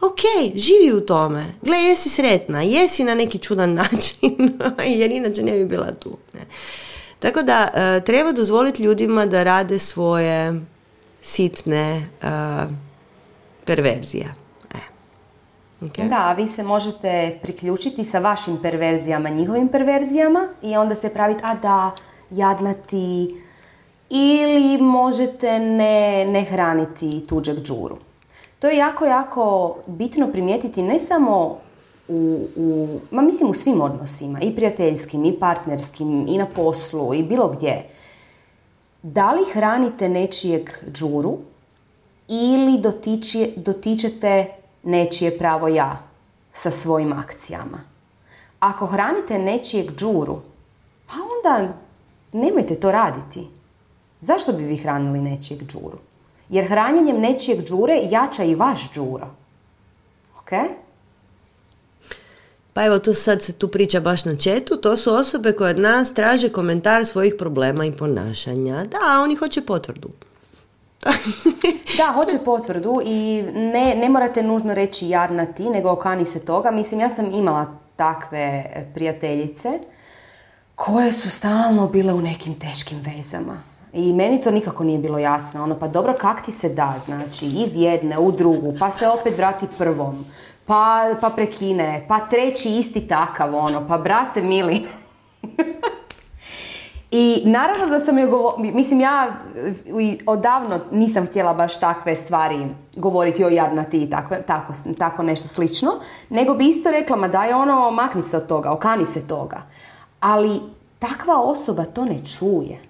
ok, 0.00 0.20
živi 0.54 0.96
u 0.96 1.06
tome. 1.06 1.44
Gle, 1.62 1.76
jesi 1.76 2.08
sretna, 2.08 2.62
jesi 2.62 3.04
na 3.04 3.14
neki 3.14 3.38
čudan 3.38 3.74
način, 3.82 4.58
jer 4.86 5.10
inače 5.10 5.42
ne 5.42 5.52
bi 5.52 5.64
bila 5.64 5.92
tu. 5.92 6.16
Ne. 6.34 6.40
Tako 7.18 7.42
da 7.42 7.68
e, 7.74 8.00
treba 8.04 8.32
dozvoliti 8.32 8.82
ljudima 8.82 9.26
da 9.26 9.42
rade 9.42 9.78
svoje 9.78 10.60
sitne 11.26 12.08
uh, 12.22 12.72
perverzije. 13.64 14.34
E. 14.74 14.78
Okay. 15.80 16.08
Da, 16.08 16.32
vi 16.32 16.46
se 16.48 16.62
možete 16.62 17.38
priključiti 17.42 18.04
sa 18.04 18.18
vašim 18.18 18.58
perverzijama, 18.62 19.28
njihovim 19.28 19.68
perverzijama 19.68 20.48
i 20.62 20.76
onda 20.76 20.94
se 20.94 21.12
praviti, 21.12 21.40
a 21.44 21.54
da, 21.54 21.90
jadna 22.30 22.74
ti, 22.74 23.42
ili 24.10 24.78
možete 24.78 25.58
ne, 25.58 26.26
ne 26.26 26.44
hraniti 26.44 27.26
tuđeg 27.28 27.58
džuru. 27.58 27.96
To 28.58 28.68
je 28.68 28.76
jako, 28.76 29.04
jako 29.04 29.76
bitno 29.86 30.32
primijetiti 30.32 30.82
ne 30.82 30.98
samo 30.98 31.58
u, 32.08 32.48
u, 32.56 33.00
ma 33.10 33.22
mislim 33.22 33.50
u 33.50 33.54
svim 33.54 33.80
odnosima, 33.80 34.40
i 34.40 34.56
prijateljskim, 34.56 35.24
i 35.24 35.38
partnerskim, 35.38 36.26
i 36.28 36.38
na 36.38 36.46
poslu, 36.46 37.14
i 37.14 37.22
bilo 37.22 37.48
gdje. 37.48 37.86
Da 39.02 39.32
li 39.32 39.44
hranite 39.52 40.08
nečijeg 40.08 40.70
džuru 40.92 41.38
ili 42.28 42.78
dotiči, 42.78 43.52
dotičete 43.56 44.46
nečije 44.82 45.38
pravo 45.38 45.68
ja 45.68 45.98
sa 46.52 46.70
svojim 46.70 47.12
akcijama? 47.12 47.78
Ako 48.60 48.86
hranite 48.86 49.38
nečijeg 49.38 49.90
džuru, 49.96 50.40
pa 51.06 51.14
onda 51.14 51.72
nemojte 52.32 52.74
to 52.74 52.92
raditi. 52.92 53.46
Zašto 54.20 54.52
bi 54.52 54.64
vi 54.64 54.76
hranili 54.76 55.20
nečijeg 55.20 55.62
džuru? 55.62 55.98
Jer 56.48 56.68
hranjenjem 56.68 57.20
nečijeg 57.20 57.64
džure 57.64 58.00
jača 58.10 58.44
i 58.44 58.54
vaš 58.54 58.90
džuro. 58.94 59.26
Ok? 60.38 60.50
Pa 62.72 62.84
evo 62.84 62.98
tu 62.98 63.14
sad 63.14 63.42
se 63.42 63.52
tu 63.52 63.68
priča 63.68 64.00
baš 64.00 64.24
na 64.24 64.36
četu, 64.36 64.76
to 64.76 64.96
su 64.96 65.14
osobe 65.14 65.52
koje 65.52 65.70
od 65.70 65.78
nas 65.78 66.14
traže 66.14 66.48
komentar 66.48 67.06
svojih 67.06 67.34
problema 67.38 67.86
i 67.86 67.92
ponašanja. 67.92 68.84
Da, 68.84 69.22
oni 69.22 69.34
hoće 69.34 69.60
potvrdu. 69.60 70.08
da, 71.98 72.12
hoće 72.12 72.38
potvrdu 72.44 73.00
i 73.04 73.42
ne, 73.54 73.94
ne 73.94 74.08
morate 74.08 74.42
nužno 74.42 74.74
reći 74.74 75.08
jadna 75.08 75.46
ti, 75.46 75.70
nego 75.70 75.90
okani 75.90 76.26
se 76.26 76.40
toga. 76.40 76.70
Mislim, 76.70 77.00
ja 77.00 77.10
sam 77.10 77.32
imala 77.34 77.66
takve 77.96 78.64
prijateljice 78.94 79.68
koje 80.74 81.12
su 81.12 81.30
stalno 81.30 81.88
bile 81.88 82.12
u 82.12 82.20
nekim 82.20 82.54
teškim 82.54 82.98
vezama. 83.00 83.62
I 83.96 84.12
meni 84.12 84.40
to 84.40 84.50
nikako 84.50 84.84
nije 84.84 84.98
bilo 84.98 85.18
jasno. 85.18 85.62
Ono, 85.62 85.78
pa 85.78 85.88
dobro, 85.88 86.14
kak 86.20 86.44
ti 86.44 86.52
se 86.52 86.68
da, 86.68 86.94
znači, 87.04 87.46
iz 87.46 87.76
jedne 87.76 88.18
u 88.18 88.32
drugu, 88.32 88.74
pa 88.78 88.90
se 88.90 89.08
opet 89.08 89.36
vrati 89.36 89.66
prvom, 89.78 90.24
pa, 90.66 91.04
pa 91.20 91.30
prekine, 91.30 92.04
pa 92.08 92.20
treći 92.20 92.68
isti 92.68 93.08
takav, 93.08 93.54
ono, 93.54 93.88
pa 93.88 93.98
brate 93.98 94.42
mili. 94.42 94.82
I 97.10 97.42
naravno 97.44 97.86
da 97.86 98.00
sam 98.00 98.18
joj 98.18 98.26
govorila, 98.26 98.74
mislim 98.74 99.00
ja 99.00 99.36
odavno 100.26 100.80
nisam 100.92 101.26
htjela 101.26 101.54
baš 101.54 101.80
takve 101.80 102.16
stvari 102.16 102.66
govoriti 102.96 103.44
o 103.44 103.48
jadna 103.48 103.84
ti 103.84 104.10
tako, 104.10 104.34
tako, 104.46 104.72
tako 104.98 105.22
nešto 105.22 105.48
slično, 105.48 105.90
nego 106.28 106.54
bi 106.54 106.68
isto 106.68 106.90
rekla, 106.90 107.16
ma 107.16 107.28
daj 107.28 107.52
ono, 107.52 107.90
makni 107.90 108.22
se 108.22 108.36
od 108.36 108.46
toga, 108.46 108.72
okani 108.72 109.06
se 109.06 109.26
toga. 109.26 109.62
Ali 110.20 110.60
takva 110.98 111.40
osoba 111.40 111.84
to 111.84 112.04
ne 112.04 112.18
čuje. 112.38 112.85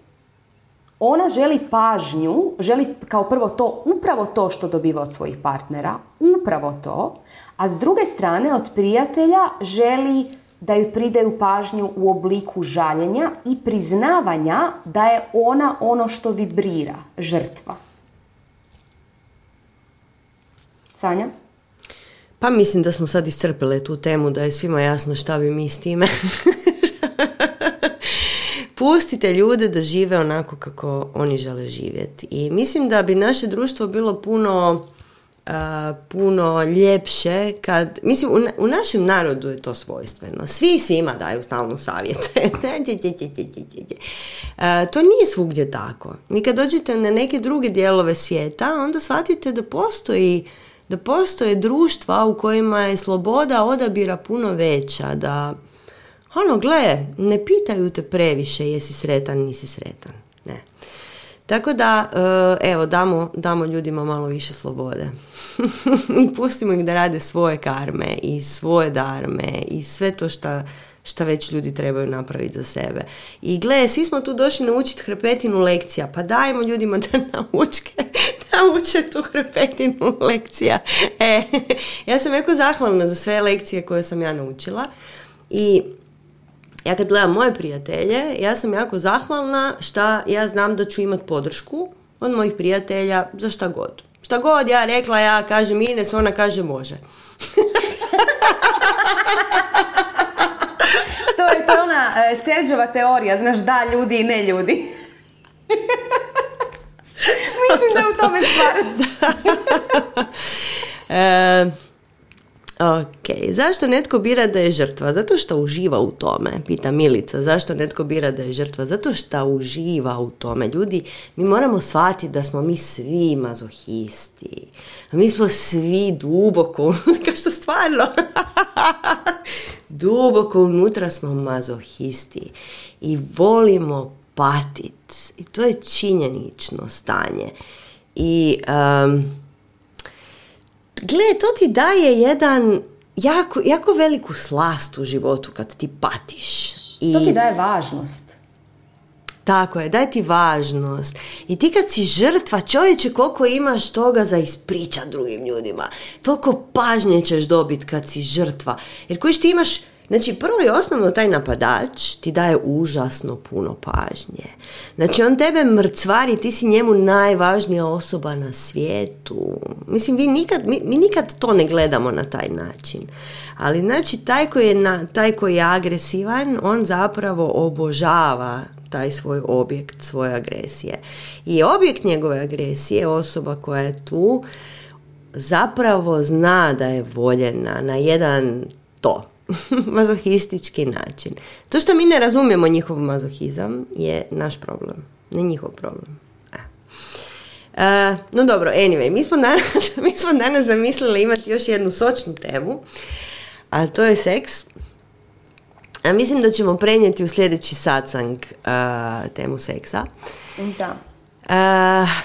Ona 0.98 1.28
želi 1.28 1.59
pažnju, 1.70 2.52
želi 2.59 2.94
kao 3.09 3.28
prvo 3.28 3.48
to, 3.48 3.82
upravo 3.97 4.27
to 4.27 4.51
što 4.51 4.68
dobiva 4.68 5.02
od 5.02 5.14
svojih 5.14 5.36
partnera, 5.43 5.98
upravo 6.20 6.78
to, 6.85 7.14
a 7.56 7.68
s 7.68 7.78
druge 7.78 8.05
strane 8.05 8.55
od 8.55 8.70
prijatelja 8.74 9.48
želi 9.60 10.27
da 10.60 10.74
ju 10.74 10.93
pridaju 10.93 11.39
pažnju 11.39 11.90
u 11.97 12.10
obliku 12.10 12.62
žaljenja 12.62 13.31
i 13.44 13.56
priznavanja 13.64 14.73
da 14.85 15.05
je 15.05 15.20
ona 15.32 15.77
ono 15.81 16.09
što 16.09 16.31
vibrira, 16.31 16.97
žrtva. 17.18 17.77
Sanja? 20.94 21.27
Pa 22.39 22.51
mislim 22.51 22.82
da 22.82 22.93
smo 22.93 23.06
sad 23.06 23.28
iscrpile 23.28 23.85
tu 23.85 23.97
temu, 23.97 24.31
da 24.31 24.43
je 24.43 24.52
svima 24.52 24.81
jasno 24.81 25.14
šta 25.14 25.39
bi 25.39 25.51
mi 25.51 25.68
s 25.68 25.78
time. 25.78 26.06
Pustite 28.78 29.35
ljude 29.35 29.69
da 29.69 29.82
žive 29.82 30.19
onako 30.19 30.57
kako 30.57 31.11
oni 31.15 31.39
žele 31.39 31.69
živjeti. 31.69 32.28
I 32.31 32.51
mislim 32.51 32.89
da 32.89 33.03
bi 33.03 33.15
naše 33.15 33.47
društvo 33.47 33.86
bilo 33.86 34.23
puno 34.23 34.86
puno 36.09 36.62
ljepše 36.62 37.53
kad, 37.61 37.98
mislim 38.03 38.31
u, 38.31 38.65
u, 38.65 38.66
našem 38.66 39.05
narodu 39.05 39.48
je 39.48 39.62
to 39.62 39.74
svojstveno. 39.74 40.47
Svi 40.47 40.78
svima 40.78 41.15
daju 41.15 41.43
stalno 41.43 41.78
savjete. 41.78 42.51
to 44.93 45.03
nije 45.03 45.27
svugdje 45.27 45.70
tako. 45.70 46.15
Mi 46.28 46.43
kad 46.43 46.57
dođete 46.57 46.97
na 46.97 47.11
neke 47.11 47.40
druge 47.40 47.69
dijelove 47.69 48.15
svijeta, 48.15 48.65
onda 48.85 49.01
shvatite 49.01 49.53
da 49.53 49.62
postoji 49.62 50.44
da 50.89 50.97
postoje 50.97 51.55
društva 51.55 52.24
u 52.24 52.39
kojima 52.39 52.81
je 52.81 52.97
sloboda 52.97 53.65
odabira 53.65 54.16
puno 54.16 54.53
veća, 54.53 55.15
da 55.15 55.55
ono, 56.37 56.59
gle, 56.59 57.07
ne 57.19 57.45
pitaju 57.45 57.91
te 57.91 58.03
previše 58.03 58.71
jesi 58.71 58.93
sretan, 58.93 59.39
nisi 59.39 59.67
sretan. 59.67 60.13
Ne. 60.45 60.63
Tako 61.47 61.73
da, 61.73 62.11
e, 62.61 62.71
evo, 62.71 62.87
damo, 62.87 63.33
damo 63.35 63.65
ljudima 63.65 64.05
malo 64.05 64.27
više 64.27 64.53
slobode. 64.53 65.11
I 66.23 66.35
pustimo 66.35 66.73
ih 66.73 66.85
da 66.85 66.95
rade 66.95 67.21
svoje 67.21 67.57
karme 67.57 68.19
i 68.23 68.41
svoje 68.41 68.91
darme 68.91 69.63
i 69.69 69.83
sve 69.83 70.11
to 70.11 70.29
što 70.29 70.61
šta 71.05 71.25
već 71.25 71.53
ljudi 71.53 71.75
trebaju 71.75 72.07
napraviti 72.07 72.59
za 72.59 72.65
sebe. 72.65 73.01
I 73.43 73.59
gle, 73.59 73.89
svi 73.89 74.05
smo 74.05 74.21
tu 74.21 74.35
došli 74.35 74.67
naučiti 74.67 75.03
hrpetinu 75.03 75.61
lekcija, 75.61 76.13
pa 76.15 76.23
dajmo 76.23 76.63
ljudima 76.63 76.99
da 76.99 77.19
naučke, 77.33 77.93
nauče 78.53 79.11
tu 79.11 79.23
hrpetinu 79.23 80.17
lekcija. 80.21 80.79
E, 81.19 81.43
ja 82.11 82.19
sam 82.19 82.35
jako 82.35 82.55
zahvalna 82.55 83.09
za 83.09 83.15
sve 83.15 83.41
lekcije 83.41 83.83
koje 83.83 84.03
sam 84.03 84.23
ja 84.23 84.33
naučila 84.33 84.85
i 85.51 85.83
ja 86.87 86.97
kad 86.97 87.09
gledam 87.09 87.33
moje 87.33 87.55
prijatelje, 87.55 88.23
ja 88.39 88.57
sam 88.57 88.75
jako 88.75 88.99
zahvalna 88.99 89.73
šta 89.81 90.23
ja 90.27 90.49
znam 90.49 90.77
da 90.77 90.85
ću 90.85 91.01
imat 91.01 91.21
podršku 91.27 91.89
od 92.21 92.31
mojih 92.31 92.53
prijatelja 92.59 93.27
za 93.33 93.51
šta 93.51 93.69
god. 93.69 94.03
Šta 94.23 94.39
god 94.39 94.69
ja 94.69 94.85
rekla, 94.85 95.19
ja 95.19 95.43
kažem 95.43 95.83
Ines, 95.83 96.15
ona 96.15 96.33
kaže 96.33 96.63
može. 96.63 96.95
to 101.37 101.43
je 101.43 101.67
to 101.67 101.73
ona 101.83 102.13
Serđova 102.45 102.87
teorija, 102.87 103.39
znaš 103.39 103.59
da 103.59 103.85
ljudi 103.93 104.17
i 104.17 104.25
ne 104.25 104.43
ljudi. 104.43 104.95
Mislim 107.71 107.91
da 107.95 108.01
je 108.01 108.09
u 108.09 108.15
tome 108.15 108.41
stvar. 108.43 108.75
e, 111.19 111.86
Ok, 112.81 113.36
zašto 113.51 113.86
netko 113.86 114.19
bira 114.19 114.47
da 114.47 114.59
je 114.59 114.73
žrtva? 114.73 115.12
Zato 115.12 115.36
što 115.36 115.57
uživa 115.57 116.01
u 116.01 116.11
tome, 116.11 116.51
pita 116.66 116.90
Milica. 116.90 117.43
Zašto 117.43 117.74
netko 117.74 118.05
bira 118.05 118.31
da 118.31 118.43
je 118.43 118.53
žrtva? 118.53 118.86
Zato 118.86 119.15
što 119.15 119.44
uživa 119.44 120.19
u 120.19 120.31
tome. 120.31 120.69
Ljudi, 120.69 121.05
mi 121.36 121.44
moramo 121.44 121.81
shvatiti 121.81 122.28
da 122.28 122.43
smo 122.43 122.62
mi 122.62 122.77
svi 122.77 123.36
mazohisti. 123.36 124.66
Mi 125.12 125.31
smo 125.31 125.48
svi 125.48 126.12
duboko 126.20 126.82
unutra, 126.82 127.36
što 127.40 127.51
stvarno. 127.51 128.05
duboko 129.89 130.62
unutra 130.62 131.11
smo 131.11 131.35
mazohisti. 131.35 132.51
I 133.01 133.19
volimo 133.36 134.16
patit. 134.35 135.32
I 135.36 135.44
to 135.44 135.62
je 135.62 135.81
činjenično 135.81 136.89
stanje. 136.89 137.51
I... 138.15 138.61
Um, 139.05 139.45
gle, 141.02 141.39
to 141.40 141.47
ti 141.59 141.68
daje 141.68 142.20
jedan 142.20 142.82
jako, 143.16 143.60
jako 143.64 143.93
veliku 143.93 144.35
slast 144.35 144.98
u 144.98 145.05
životu 145.05 145.51
kad 145.55 145.77
ti 145.77 145.89
patiš. 146.01 146.74
I... 147.01 147.12
To 147.12 147.20
ti 147.20 147.32
daje 147.32 147.55
važnost. 147.55 148.23
Tako 149.44 149.81
je, 149.81 149.89
daje 149.89 150.10
ti 150.10 150.23
važnost. 150.23 151.16
I 151.48 151.56
ti 151.56 151.73
kad 151.73 151.90
si 151.90 152.05
žrtva, 152.05 152.60
čovječe, 152.60 153.12
koliko 153.12 153.47
imaš 153.47 153.90
toga 153.90 154.24
za 154.24 154.36
ispričat 154.36 155.09
drugim 155.09 155.47
ljudima. 155.47 155.89
Toliko 156.23 156.62
pažnje 156.73 157.23
ćeš 157.23 157.44
dobiti 157.44 157.86
kad 157.86 158.09
si 158.09 158.23
žrtva. 158.23 158.78
Jer 159.09 159.18
koji 159.18 159.35
ti 159.35 159.51
imaš 159.51 159.81
Znači, 160.09 160.35
prvo 160.35 160.55
i 160.66 160.69
osnovno 160.69 161.11
taj 161.11 161.28
napadač 161.28 162.15
ti 162.15 162.33
daje 162.33 162.57
užasno 162.65 163.37
puno 163.37 163.74
pažnje. 163.74 164.45
Znači, 164.97 165.23
on 165.23 165.37
tebe 165.37 165.65
mrcvari, 165.65 166.37
ti 166.37 166.53
si 166.53 166.66
njemu 166.66 166.95
najvažnija 166.95 167.87
osoba 167.87 168.35
na 168.35 168.53
svijetu. 168.53 169.61
Mislim, 169.87 170.16
vi 170.16 170.27
nikad, 170.27 170.66
mi, 170.66 170.81
mi 170.85 170.97
nikad 170.97 171.39
to 171.39 171.53
ne 171.53 171.66
gledamo 171.66 172.11
na 172.11 172.24
taj 172.24 172.49
način. 172.49 173.01
Ali, 173.59 173.81
znači, 173.81 174.16
taj 174.16 174.47
koji, 174.47 174.69
je 174.69 174.74
na, 174.74 175.07
taj 175.07 175.33
koji 175.33 175.55
je 175.55 175.62
agresivan, 175.62 176.59
on 176.62 176.87
zapravo 176.87 177.53
obožava 177.55 178.61
taj 178.91 179.11
svoj 179.11 179.43
objekt, 179.49 180.03
svoje 180.03 180.35
agresije. 180.35 180.99
I 181.47 181.62
objekt 181.62 182.05
njegove 182.05 182.41
agresije, 182.41 183.07
osoba 183.07 183.57
koja 183.57 183.83
je 183.83 184.05
tu, 184.05 184.45
zapravo 185.35 186.23
zna 186.23 186.73
da 186.73 186.87
je 186.87 187.05
voljena 187.15 187.81
na 187.81 187.97
jedan 187.97 188.65
to, 189.01 189.24
mazohistički 189.97 190.86
način. 190.86 191.35
To 191.68 191.81
što 191.81 191.94
mi 191.94 192.05
ne 192.05 192.18
razumijemo 192.18 192.68
njihov 192.68 192.98
mazohizam 192.98 193.86
je 193.97 194.27
naš 194.31 194.60
problem, 194.60 194.97
ne 195.31 195.43
njihov 195.43 195.70
problem. 195.70 196.20
E, 197.77 198.16
no 198.32 198.44
dobro, 198.44 198.70
anyway, 198.70 199.10
mi 199.10 199.24
smo, 199.24 199.36
danas, 199.36 199.90
mi 200.05 200.10
smo 200.10 200.32
danas 200.32 200.66
zamislili 200.66 201.23
imati 201.23 201.51
još 201.51 201.68
jednu 201.68 201.90
sočnu 201.90 202.35
temu, 202.35 202.81
a 203.70 203.86
to 203.86 204.05
je 204.05 204.16
seks. 204.16 204.64
A 206.02 206.12
mislim 206.12 206.43
da 206.43 206.51
ćemo 206.51 206.77
prenijeti 206.77 207.24
u 207.24 207.28
sljedeći 207.28 207.74
satsang 207.74 208.39
uh, 208.39 209.32
temu 209.35 209.59
seksa. 209.59 210.05
Da. 210.78 210.97
Uh, 211.48 211.52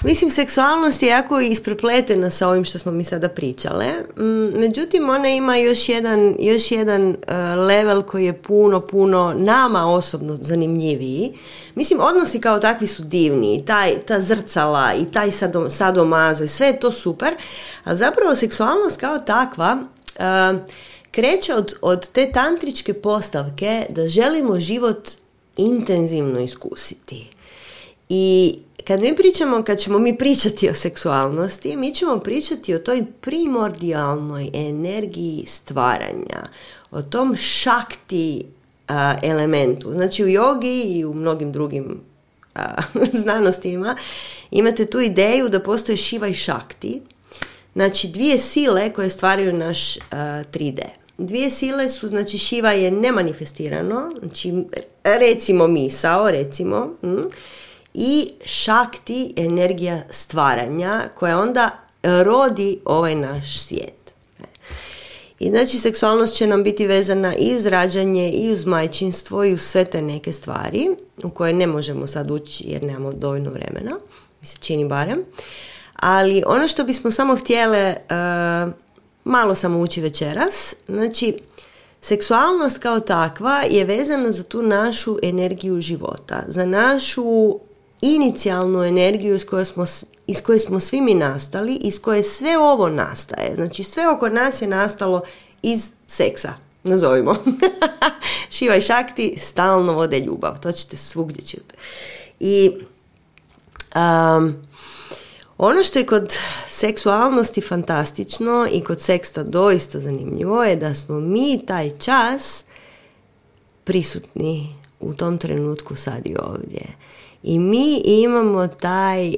mislim, 0.04 0.30
seksualnost 0.30 1.02
je 1.02 1.08
jako 1.08 1.40
isprepletena 1.40 2.30
sa 2.30 2.48
ovim 2.48 2.64
što 2.64 2.78
smo 2.78 2.92
mi 2.92 3.04
sada 3.04 3.28
pričale. 3.28 3.86
Mm, 4.16 4.58
međutim, 4.60 5.08
ona 5.08 5.28
ima 5.28 5.56
još 5.56 5.88
jedan, 5.88 6.36
još 6.38 6.70
jedan 6.70 7.08
uh, 7.08 7.16
level 7.66 8.02
koji 8.02 8.24
je 8.24 8.42
puno, 8.42 8.80
puno 8.80 9.34
nama 9.36 9.86
osobno 9.86 10.36
zanimljiviji. 10.40 11.32
Mislim, 11.74 12.00
odnosi 12.02 12.40
kao 12.40 12.60
takvi 12.60 12.86
su 12.86 13.02
divni. 13.02 13.64
Taj, 13.66 14.00
ta 14.00 14.20
zrcala 14.20 14.94
i 14.94 15.04
taj 15.12 15.30
sadom, 15.30 15.70
sadomazo 15.70 16.44
i 16.44 16.48
sve 16.48 16.66
je 16.66 16.80
to 16.80 16.92
super. 16.92 17.34
Ali 17.84 17.98
zapravo 17.98 18.34
seksualnost 18.34 19.00
kao 19.00 19.18
takva 19.18 19.78
uh, 19.78 20.60
kreće 21.10 21.54
od, 21.54 21.74
od 21.82 22.08
te 22.08 22.30
tantričke 22.32 22.94
postavke 22.94 23.86
da 23.90 24.08
želimo 24.08 24.60
život 24.60 25.08
intenzivno 25.56 26.40
iskusiti. 26.40 27.30
I 28.08 28.58
kad 28.86 29.00
mi 29.00 29.16
pričamo, 29.16 29.62
kad 29.62 29.78
ćemo 29.78 29.98
mi 29.98 30.18
pričati 30.18 30.70
o 30.70 30.74
seksualnosti, 30.74 31.76
mi 31.76 31.94
ćemo 31.94 32.18
pričati 32.18 32.74
o 32.74 32.78
toj 32.78 33.04
primordijalnoj 33.20 34.50
energiji 34.54 35.44
stvaranja, 35.46 36.48
o 36.90 37.02
tom 37.02 37.36
šakti 37.36 38.44
elementu. 39.22 39.92
Znači 39.92 40.24
u 40.24 40.28
jogi 40.28 40.82
i 40.82 41.04
u 41.04 41.14
mnogim 41.14 41.52
drugim 41.52 42.00
znanostima, 43.22 43.96
imate 44.50 44.86
tu 44.86 45.00
ideju 45.00 45.48
da 45.48 45.60
postoje 45.60 45.96
šiva 45.96 46.28
i 46.28 46.34
šakti, 46.34 47.02
znači 47.74 48.08
dvije 48.08 48.38
sile 48.38 48.90
koje 48.90 49.10
stvaraju 49.10 49.52
naš 49.52 49.96
3D. 50.10 50.80
Dvije 51.18 51.50
sile 51.50 51.88
su, 51.88 52.08
znači 52.08 52.38
šiva 52.38 52.72
je 52.72 52.90
nemanifestirano, 52.90 54.12
znači 54.18 54.52
recimo 55.04 55.66
misao, 55.66 56.30
recimo, 56.30 56.96
hm, 57.00 57.16
i 57.94 58.30
šakti 58.44 59.34
energija 59.36 60.02
stvaranja 60.10 61.02
koja 61.14 61.38
onda 61.38 61.70
rodi 62.02 62.78
ovaj 62.84 63.14
naš 63.14 63.58
svijet. 63.58 64.14
I 65.38 65.50
znači 65.50 65.76
seksualnost 65.76 66.34
će 66.34 66.46
nam 66.46 66.62
biti 66.62 66.86
vezana 66.86 67.34
i 67.36 67.54
uz 67.54 67.66
rađanje 67.66 68.30
i 68.30 68.52
uz 68.52 68.64
majčinstvo 68.64 69.44
i 69.44 69.52
uz 69.52 69.60
sve 69.60 69.84
te 69.84 70.02
neke 70.02 70.32
stvari 70.32 70.88
u 71.22 71.30
koje 71.30 71.52
ne 71.52 71.66
možemo 71.66 72.06
sad 72.06 72.30
ući 72.30 72.64
jer 72.66 72.82
nemamo 72.82 73.12
dovoljno 73.12 73.50
vremena, 73.50 73.90
mi 74.40 74.46
se 74.46 74.58
čini 74.60 74.88
barem. 74.88 75.24
Ali 75.96 76.42
ono 76.46 76.68
što 76.68 76.84
bismo 76.84 77.10
samo 77.10 77.36
htjele 77.36 77.96
uh, 77.96 78.72
malo 79.24 79.54
samo 79.54 79.80
ući 79.80 80.00
večeras, 80.00 80.74
znači 80.88 81.38
seksualnost 82.00 82.78
kao 82.78 83.00
takva 83.00 83.62
je 83.70 83.84
vezana 83.84 84.32
za 84.32 84.42
tu 84.42 84.62
našu 84.62 85.18
energiju 85.22 85.80
života, 85.80 86.42
za 86.48 86.66
našu 86.66 87.58
inicijalnu 88.02 88.84
energiju 88.84 89.34
iz 89.34 89.46
koje 89.46 89.64
smo 89.64 89.86
iz 90.26 90.42
koje 90.42 90.58
smo 90.58 90.80
svi 90.80 91.00
mi 91.00 91.14
nastali, 91.14 91.74
iz 91.74 92.00
koje 92.00 92.22
sve 92.22 92.58
ovo 92.58 92.88
nastaje. 92.88 93.54
Znači 93.54 93.82
sve 93.82 94.08
oko 94.08 94.28
nas 94.28 94.62
je 94.62 94.68
nastalo 94.68 95.22
iz 95.62 95.90
seksa, 96.06 96.52
nazovimo. 96.82 97.36
Šiva 98.50 98.76
i 98.76 98.80
šakti 98.80 99.34
stalno 99.38 99.92
vode 99.92 100.20
ljubav, 100.20 100.60
to 100.60 100.72
ćete 100.72 100.96
svugdje 100.96 101.42
čuti. 101.42 101.74
I 102.40 102.70
um, 103.94 104.54
ono 105.58 105.84
što 105.84 105.98
je 105.98 106.06
kod 106.06 106.36
seksualnosti 106.68 107.60
fantastično 107.60 108.68
i 108.72 108.84
kod 108.84 109.00
seksta 109.00 109.42
doista 109.42 110.00
zanimljivo 110.00 110.64
je 110.64 110.76
da 110.76 110.94
smo 110.94 111.20
mi 111.20 111.66
taj 111.66 111.90
čas 111.98 112.64
prisutni 113.84 114.74
u 115.00 115.14
tom 115.14 115.38
trenutku 115.38 115.96
sad 115.96 116.26
i 116.26 116.36
ovdje. 116.38 116.82
I 117.42 117.58
mi 117.58 118.02
imamo 118.04 118.66
taj 118.66 119.34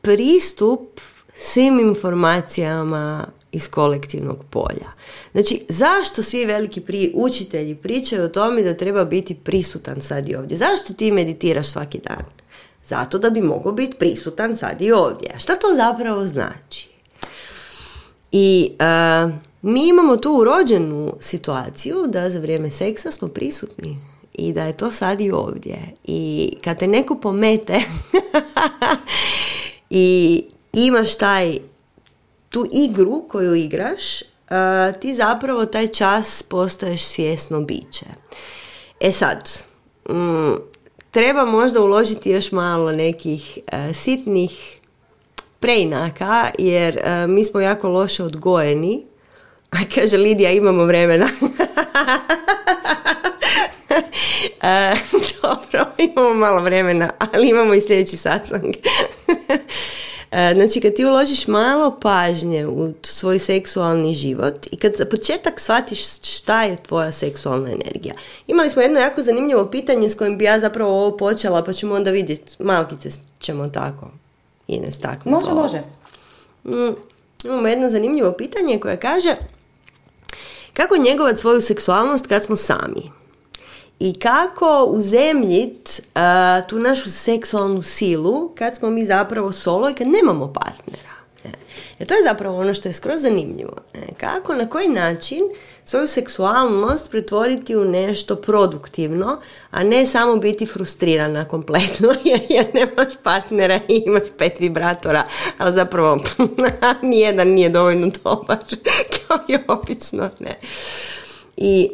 pristup 0.00 1.00
svim 1.34 1.80
informacijama 1.80 3.26
iz 3.52 3.68
kolektivnog 3.68 4.38
polja. 4.50 4.88
Znači, 5.32 5.64
zašto 5.68 6.22
svi 6.22 6.46
veliki 6.46 6.80
pri, 6.80 7.12
učitelji 7.14 7.74
pričaju 7.74 8.24
o 8.24 8.28
tome 8.28 8.62
da 8.62 8.74
treba 8.74 9.04
biti 9.04 9.34
prisutan 9.34 10.00
sad 10.00 10.28
i 10.28 10.34
ovdje? 10.34 10.56
Zašto 10.56 10.94
ti 10.94 11.12
meditiraš 11.12 11.68
svaki 11.68 11.98
dan? 11.98 12.24
Zato 12.84 13.18
da 13.18 13.30
bi 13.30 13.42
mogao 13.42 13.72
biti 13.72 13.96
prisutan 13.98 14.56
sad 14.56 14.82
i 14.82 14.92
ovdje. 14.92 15.30
A 15.36 15.38
šta 15.38 15.56
to 15.56 15.66
zapravo 15.76 16.26
znači? 16.26 16.88
I 18.32 18.72
mi 19.62 19.88
imamo 19.88 20.16
tu 20.16 20.32
urođenu 20.32 21.16
situaciju 21.20 21.96
da 22.06 22.30
za 22.30 22.38
vrijeme 22.38 22.70
seksa 22.70 23.10
smo 23.10 23.28
prisutni 23.28 24.13
i 24.34 24.52
da 24.52 24.64
je 24.64 24.76
to 24.76 24.92
sad 24.92 25.20
i 25.20 25.30
ovdje. 25.30 25.78
I 26.04 26.50
kad 26.64 26.78
te 26.78 26.86
neko 26.86 27.14
pomete 27.14 27.80
i 29.90 30.44
imaš 30.72 31.16
taj 31.16 31.58
tu 32.48 32.66
igru 32.72 33.24
koju 33.28 33.54
igraš, 33.54 34.20
ti 35.00 35.14
zapravo 35.14 35.66
taj 35.66 35.88
čas 35.88 36.42
postaješ 36.42 37.02
svjesno 37.02 37.60
biće. 37.60 38.06
E 39.00 39.12
sad, 39.12 39.50
mm, 40.10 40.54
treba 41.10 41.44
možda 41.44 41.80
uložiti 41.80 42.30
još 42.30 42.52
malo 42.52 42.92
nekih 42.92 43.58
sitnih 43.94 44.78
preinaka, 45.60 46.50
jer 46.58 47.00
mi 47.28 47.44
smo 47.44 47.60
jako 47.60 47.88
loše 47.88 48.24
odgojeni. 48.24 49.06
A 49.70 49.76
kaže 49.94 50.16
Lidija, 50.16 50.50
imamo 50.50 50.84
vremena. 50.84 51.28
E, 54.62 54.94
dobro, 55.42 55.86
imamo 55.98 56.34
malo 56.34 56.60
vremena, 56.60 57.10
ali 57.32 57.48
imamo 57.48 57.74
i 57.74 57.80
sljedeći 57.80 58.16
satsang. 58.16 58.74
E, 60.34 60.54
znači, 60.54 60.80
kad 60.80 60.94
ti 60.94 61.04
uložiš 61.04 61.46
malo 61.46 61.96
pažnje 62.00 62.66
u 62.66 62.92
svoj 63.02 63.38
seksualni 63.38 64.14
život 64.14 64.66
i 64.70 64.76
kad 64.76 64.94
za 64.94 65.04
početak 65.04 65.60
shvatiš 65.60 66.00
šta 66.22 66.62
je 66.62 66.76
tvoja 66.76 67.12
seksualna 67.12 67.70
energija. 67.70 68.14
Imali 68.46 68.70
smo 68.70 68.82
jedno 68.82 69.00
jako 69.00 69.22
zanimljivo 69.22 69.66
pitanje 69.66 70.10
s 70.10 70.14
kojim 70.14 70.38
bi 70.38 70.44
ja 70.44 70.60
zapravo 70.60 70.90
ovo 70.90 71.16
počela, 71.16 71.64
pa 71.64 71.72
ćemo 71.72 71.94
onda 71.94 72.10
vidjeti, 72.10 72.56
malkice 72.58 73.08
ćemo 73.38 73.68
tako 73.68 74.06
i 74.66 74.80
ne 74.80 74.92
Može, 75.24 75.50
može. 75.50 75.82
Mm, 76.64 76.94
imamo 77.44 77.68
jedno 77.68 77.90
zanimljivo 77.90 78.32
pitanje 78.32 78.78
koje 78.78 79.00
kaže 79.00 79.34
kako 80.72 80.96
njegovati 80.96 81.40
svoju 81.40 81.60
seksualnost 81.60 82.26
kad 82.26 82.44
smo 82.44 82.56
sami? 82.56 83.10
I 83.98 84.18
kako 84.18 84.84
uzemljit 84.88 86.00
uh, 86.14 86.68
tu 86.68 86.78
našu 86.78 87.10
seksualnu 87.10 87.82
silu 87.82 88.52
kad 88.54 88.76
smo 88.76 88.90
mi 88.90 89.06
zapravo 89.06 89.52
solo 89.52 89.90
i 89.90 89.94
kad 89.94 90.06
nemamo 90.06 90.52
partnera. 90.52 91.14
Jer 91.98 92.08
to 92.08 92.14
je 92.14 92.24
zapravo 92.28 92.58
ono 92.58 92.74
što 92.74 92.88
je 92.88 92.92
skroz 92.92 93.20
zanimljivo. 93.20 93.76
Kako, 94.16 94.54
na 94.54 94.68
koji 94.68 94.88
način 94.88 95.42
svoju 95.84 96.06
seksualnost 96.06 97.10
pretvoriti 97.10 97.76
u 97.76 97.84
nešto 97.84 98.36
produktivno, 98.36 99.40
a 99.70 99.82
ne 99.82 100.06
samo 100.06 100.36
biti 100.36 100.66
frustrirana 100.66 101.48
kompletno 101.48 102.14
jer 102.48 102.66
nemaš 102.74 103.14
partnera 103.22 103.80
i 103.88 104.02
imaš 104.06 104.28
pet 104.38 104.60
vibratora, 104.60 105.24
ali 105.58 105.72
zapravo 105.72 106.20
nijedan 107.02 107.48
nije 107.48 107.68
dovoljno 107.68 108.10
dobar 108.24 108.58
kao 109.28 109.38
i 109.48 109.56
obično. 109.68 110.30
Ne. 110.38 110.58
I 111.56 111.90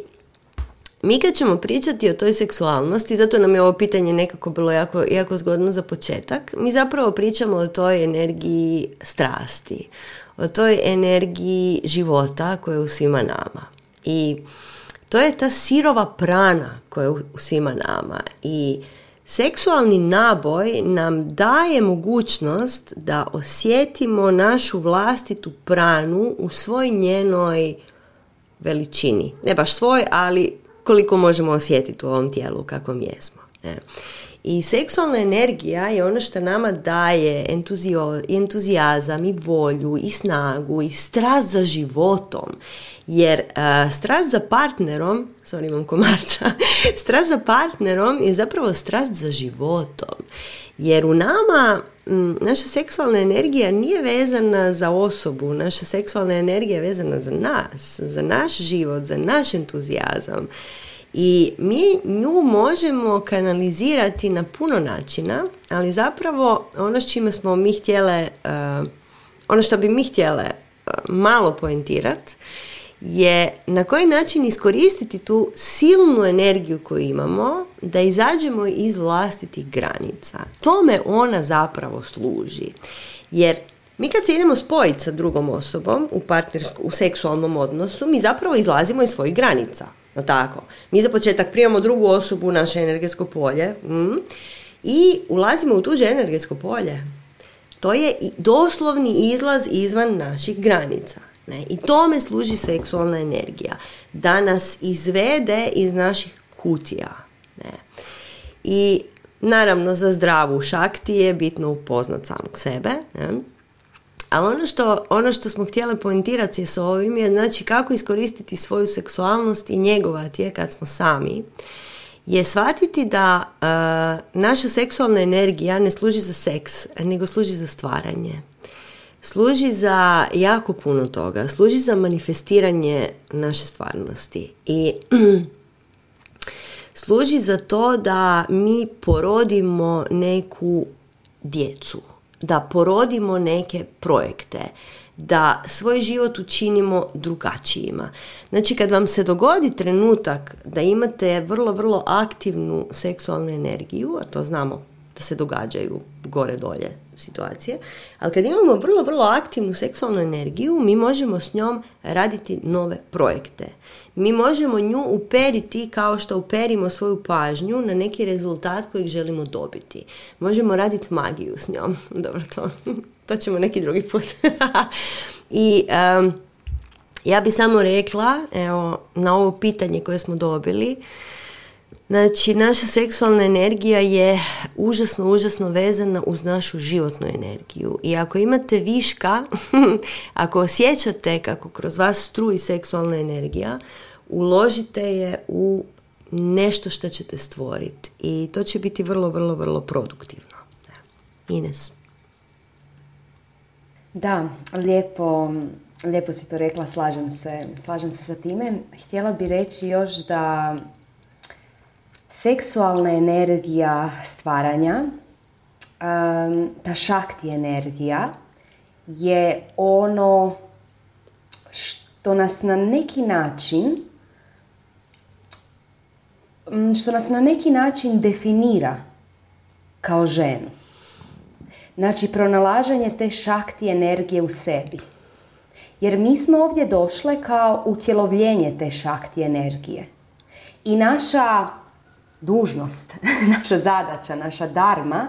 mi 1.01 1.19
kad 1.19 1.33
ćemo 1.33 1.57
pričati 1.57 2.09
o 2.09 2.13
toj 2.13 2.33
seksualnosti, 2.33 3.17
zato 3.17 3.37
nam 3.37 3.55
je 3.55 3.61
ovo 3.61 3.73
pitanje 3.73 4.13
nekako 4.13 4.49
bilo 4.49 4.71
jako, 4.71 5.03
jako 5.11 5.37
zgodno 5.37 5.71
za 5.71 5.81
početak, 5.81 6.53
mi 6.57 6.71
zapravo 6.71 7.11
pričamo 7.11 7.57
o 7.57 7.67
toj 7.67 8.03
energiji 8.03 8.87
strasti, 9.01 9.87
o 10.37 10.47
toj 10.47 10.79
energiji 10.83 11.81
života 11.83 12.57
koja 12.57 12.73
je 12.73 12.79
u 12.79 12.87
svima 12.87 13.21
nama. 13.21 13.65
I 14.05 14.37
to 15.09 15.19
je 15.19 15.37
ta 15.37 15.49
sirova 15.49 16.05
prana 16.05 16.79
koja 16.89 17.03
je 17.03 17.09
u 17.09 17.37
svima 17.37 17.73
nama. 17.73 18.21
I 18.43 18.81
seksualni 19.25 19.99
naboj 19.99 20.81
nam 20.81 21.35
daje 21.35 21.81
mogućnost 21.81 22.93
da 22.95 23.27
osjetimo 23.33 24.31
našu 24.31 24.79
vlastitu 24.79 25.51
pranu 25.65 26.35
u 26.37 26.49
svoj 26.49 26.89
njenoj 26.89 27.75
veličini. 28.59 29.33
Ne 29.43 29.55
baš 29.55 29.73
svoj, 29.73 30.03
ali 30.11 30.60
koliko 30.91 31.17
možemo 31.17 31.51
osjetiti 31.51 32.05
u 32.05 32.09
ovom 32.09 32.31
tijelu 32.31 32.63
kako 32.63 32.93
mi 32.93 33.05
jesmo. 33.05 33.41
Ne? 33.63 33.77
I 34.43 34.61
seksualna 34.61 35.17
energija 35.17 35.87
je 35.87 36.05
ono 36.05 36.21
što 36.21 36.39
nama 36.39 36.71
daje 36.71 37.45
entuzio, 37.49 38.21
entuzijazam 38.29 39.25
i 39.25 39.33
volju 39.33 39.97
i 40.03 40.11
snagu 40.11 40.81
i 40.81 40.89
strast 40.89 41.47
za 41.49 41.65
životom. 41.65 42.49
Jer 43.07 43.39
uh, 43.39 43.91
strast 43.93 44.31
za 44.31 44.39
partnerom, 44.39 45.27
sorry 45.45 45.67
imam 45.67 45.83
komarca, 45.83 46.51
strast 47.03 47.29
za 47.29 47.39
partnerom 47.45 48.19
je 48.21 48.33
zapravo 48.33 48.73
strast 48.73 49.13
za 49.13 49.31
životom. 49.31 50.15
Jer 50.77 51.05
u 51.05 51.13
nama 51.13 51.81
naša 52.41 52.67
seksualna 52.67 53.19
energija 53.19 53.71
nije 53.71 54.01
vezana 54.01 54.73
za 54.73 54.89
osobu, 54.89 55.53
naša 55.53 55.85
seksualna 55.85 56.33
energija 56.33 56.75
je 56.75 56.81
vezana 56.81 57.19
za 57.19 57.31
nas, 57.31 57.99
za 57.99 58.21
naš 58.21 58.57
život, 58.57 59.03
za 59.03 59.17
naš 59.17 59.53
entuzijazam. 59.53 60.47
I 61.13 61.53
mi 61.57 61.99
nju 62.03 62.41
možemo 62.43 63.19
kanalizirati 63.19 64.29
na 64.29 64.43
puno 64.43 64.79
načina, 64.79 65.45
ali 65.69 65.91
zapravo 65.91 66.69
ono 66.77 67.01
s 67.01 67.11
čime 67.11 67.31
smo 67.31 67.55
mi 67.55 67.73
htjele, 67.73 68.27
uh, 68.43 68.87
ono 69.47 69.61
što 69.61 69.77
bi 69.77 69.89
mi 69.89 70.03
htjele 70.03 70.45
uh, 70.85 70.93
malo 71.09 71.55
poentirati, 71.55 72.35
je 73.01 73.53
na 73.67 73.83
koji 73.83 74.05
način 74.05 74.45
iskoristiti 74.45 75.19
tu 75.19 75.51
silnu 75.55 76.25
energiju 76.25 76.79
koju 76.83 76.99
imamo 76.99 77.65
da 77.81 77.99
izađemo 77.99 78.67
iz 78.67 78.95
vlastitih 78.95 79.67
granica. 79.67 80.39
Tome 80.59 80.99
ona 81.05 81.43
zapravo 81.43 82.03
služi. 82.03 82.67
Jer 83.31 83.55
mi 83.97 84.09
kad 84.09 84.25
se 84.25 84.33
idemo 84.33 84.55
spojiti 84.55 84.99
sa 84.99 85.11
drugom 85.11 85.49
osobom 85.49 86.07
u, 86.11 86.21
u 86.79 86.91
seksualnom 86.91 87.57
odnosu, 87.57 88.07
mi 88.07 88.21
zapravo 88.21 88.55
izlazimo 88.55 89.03
iz 89.03 89.09
svojih 89.09 89.35
granica. 89.35 89.85
No 90.15 90.23
tako. 90.23 90.63
Mi 90.91 91.01
za 91.01 91.09
početak 91.09 91.51
primamo 91.51 91.79
drugu 91.79 92.07
osobu 92.07 92.47
u 92.47 92.51
naše 92.51 92.79
energetsko 92.79 93.25
polje 93.25 93.75
mm, 93.83 94.15
i 94.83 95.21
ulazimo 95.29 95.75
u 95.75 95.81
tuđe 95.81 96.05
energetsko 96.05 96.55
polje. 96.55 97.03
To 97.79 97.93
je 97.93 98.13
doslovni 98.37 99.11
izlaz 99.33 99.67
izvan 99.71 100.17
naših 100.17 100.59
granica. 100.59 101.30
Ne? 101.47 101.65
I 101.69 101.77
tome 101.77 102.21
služi 102.21 102.55
seksualna 102.55 103.19
energija. 103.19 103.75
Da 104.13 104.41
nas 104.41 104.77
izvede 104.81 105.69
iz 105.75 105.93
naših 105.93 106.41
kutija. 106.57 107.11
Ne? 107.57 107.71
I 108.63 109.01
naravno 109.41 109.95
za 109.95 110.11
zdravu 110.11 110.61
šakti 110.61 111.15
je 111.15 111.33
bitno 111.33 111.69
upoznat 111.69 112.25
samog 112.25 112.57
sebe. 112.59 112.89
Ne? 113.13 113.29
Ali 114.29 114.55
ono 114.55 114.67
što, 114.67 115.05
ono 115.09 115.33
što 115.33 115.49
smo 115.49 115.65
htjeli 115.65 115.99
poentirati 115.99 116.65
s 116.65 116.77
ovim 116.77 117.17
je 117.17 117.29
znači 117.29 117.63
kako 117.63 117.93
iskoristiti 117.93 118.55
svoju 118.55 118.87
seksualnost 118.87 119.69
i 119.69 119.77
njegovati 119.77 120.41
je 120.43 120.51
kad 120.51 120.71
smo 120.71 120.87
sami 120.87 121.43
je 122.25 122.43
shvatiti 122.43 123.05
da 123.05 123.43
e, 123.43 123.65
naša 124.33 124.69
seksualna 124.69 125.21
energija 125.21 125.79
ne 125.79 125.91
služi 125.91 126.19
za 126.19 126.33
seks, 126.33 126.87
nego 126.99 127.27
služi 127.27 127.55
za 127.55 127.67
stvaranje. 127.67 128.41
Služi 129.21 129.73
za 129.73 130.25
jako 130.33 130.73
puno 130.73 131.07
toga. 131.07 131.47
Služi 131.47 131.79
za 131.79 131.95
manifestiranje 131.95 133.09
naše 133.31 133.65
stvarnosti. 133.65 134.53
I 134.65 134.93
služi 137.03 137.39
za 137.39 137.57
to 137.57 137.97
da 137.97 138.45
mi 138.49 138.87
porodimo 139.01 140.05
neku 140.11 140.85
djecu. 141.43 142.01
Da 142.41 142.67
porodimo 142.71 143.39
neke 143.39 143.85
projekte 143.99 144.59
da 145.17 145.63
svoj 145.67 146.01
život 146.01 146.39
učinimo 146.39 147.05
drugačijima. 147.13 148.09
Znači 148.49 148.75
kad 148.75 148.91
vam 148.91 149.07
se 149.07 149.23
dogodi 149.23 149.75
trenutak 149.75 150.55
da 150.65 150.81
imate 150.81 151.39
vrlo, 151.39 151.71
vrlo 151.71 152.03
aktivnu 152.07 152.87
seksualnu 152.91 153.49
energiju, 153.49 154.17
a 154.21 154.23
to 154.23 154.43
znamo 154.43 154.83
da 155.17 155.23
se 155.23 155.35
događaju 155.35 155.99
gore 156.23 156.57
dolje 156.57 156.91
situacije, 157.21 157.77
ali 158.19 158.33
kad 158.33 158.45
imamo 158.45 158.73
vrlo, 158.75 159.03
vrlo 159.03 159.23
aktivnu 159.23 159.73
seksualnu 159.73 160.21
energiju, 160.21 160.79
mi 160.79 160.95
možemo 160.95 161.39
s 161.39 161.53
njom 161.53 161.83
raditi 162.03 162.59
nove 162.63 162.97
projekte. 163.11 163.65
Mi 164.15 164.31
možemo 164.31 164.79
nju 164.79 165.03
uperiti 165.07 165.89
kao 165.89 166.19
što 166.19 166.37
uperimo 166.37 166.89
svoju 166.89 167.23
pažnju 167.23 167.81
na 167.81 167.93
neki 167.93 168.25
rezultat 168.25 168.85
kojeg 168.91 169.07
želimo 169.07 169.45
dobiti. 169.45 170.05
Možemo 170.39 170.75
raditi 170.75 171.13
magiju 171.13 171.57
s 171.57 171.67
njom. 171.67 171.97
Dobro, 172.23 172.41
to, 172.55 172.69
to 173.27 173.35
ćemo 173.35 173.59
neki 173.59 173.81
drugi 173.81 174.01
put. 174.01 174.23
I 175.49 175.85
ja 177.23 177.41
bi 177.41 177.51
samo 177.51 177.83
rekla, 177.83 178.45
evo, 178.51 178.99
na 179.15 179.37
ovo 179.37 179.51
pitanje 179.51 179.99
koje 179.99 180.19
smo 180.19 180.35
dobili, 180.35 180.95
Znači, 182.07 182.55
naša 182.55 182.85
seksualna 182.85 183.43
energija 183.43 183.99
je 183.99 184.39
užasno, 184.75 185.31
užasno 185.31 185.69
vezana 185.69 186.23
uz 186.27 186.43
našu 186.43 186.79
životnu 186.79 187.27
energiju. 187.27 187.99
I 188.03 188.15
ako 188.15 188.37
imate 188.37 188.79
viška, 188.79 189.43
ako 190.33 190.59
osjećate 190.59 191.39
kako 191.39 191.69
kroz 191.69 191.97
vas 191.97 192.17
struji 192.17 192.59
seksualna 192.59 193.17
energija, 193.17 193.79
uložite 194.29 195.01
je 195.01 195.43
u 195.47 195.83
nešto 196.31 196.89
što 196.89 197.09
ćete 197.09 197.37
stvoriti. 197.37 198.11
I 198.19 198.49
to 198.53 198.63
će 198.63 198.79
biti 198.79 199.03
vrlo, 199.03 199.29
vrlo, 199.29 199.55
vrlo 199.55 199.81
produktivno. 199.81 200.45
Ines. 201.49 201.91
Da, 204.13 204.49
lijepo, 204.73 205.53
lijepo 206.03 206.33
si 206.33 206.49
to 206.49 206.57
rekla, 206.57 206.87
slažem 206.87 207.31
se, 207.31 207.67
slažem 207.83 208.11
se 208.11 208.23
sa 208.23 208.35
time. 208.35 208.73
Htjela 209.05 209.33
bi 209.33 209.47
reći 209.47 209.87
još 209.87 210.25
da 210.27 210.75
seksualna 212.31 213.11
energija 213.11 214.11
stvaranja, 214.23 215.03
ta 216.83 216.95
šakti 216.95 217.49
energija 217.49 218.29
je 219.07 219.63
ono 219.77 220.55
što 221.71 222.33
nas 222.33 222.61
na 222.61 222.75
neki 222.75 223.21
način 223.21 223.97
što 227.01 227.11
nas 227.11 227.29
na 227.29 227.41
neki 227.41 227.71
način 227.71 228.21
definira 228.21 228.97
kao 230.01 230.27
ženu. 230.27 230.69
Znači, 231.95 232.27
pronalaženje 232.27 233.11
te 233.17 233.29
šakti 233.29 233.89
energije 233.89 234.41
u 234.41 234.49
sebi. 234.49 234.97
Jer 236.01 236.17
mi 236.17 236.37
smo 236.37 236.57
ovdje 236.57 236.85
došle 236.85 237.41
kao 237.41 237.83
utjelovljenje 237.85 238.75
te 238.79 238.91
šakti 238.91 239.41
energije. 239.41 240.07
I 240.85 240.95
naša 240.95 241.80
dužnost, 242.41 243.13
naša 243.57 243.77
zadaća, 243.77 244.35
naša 244.35 244.67
darma 244.67 245.27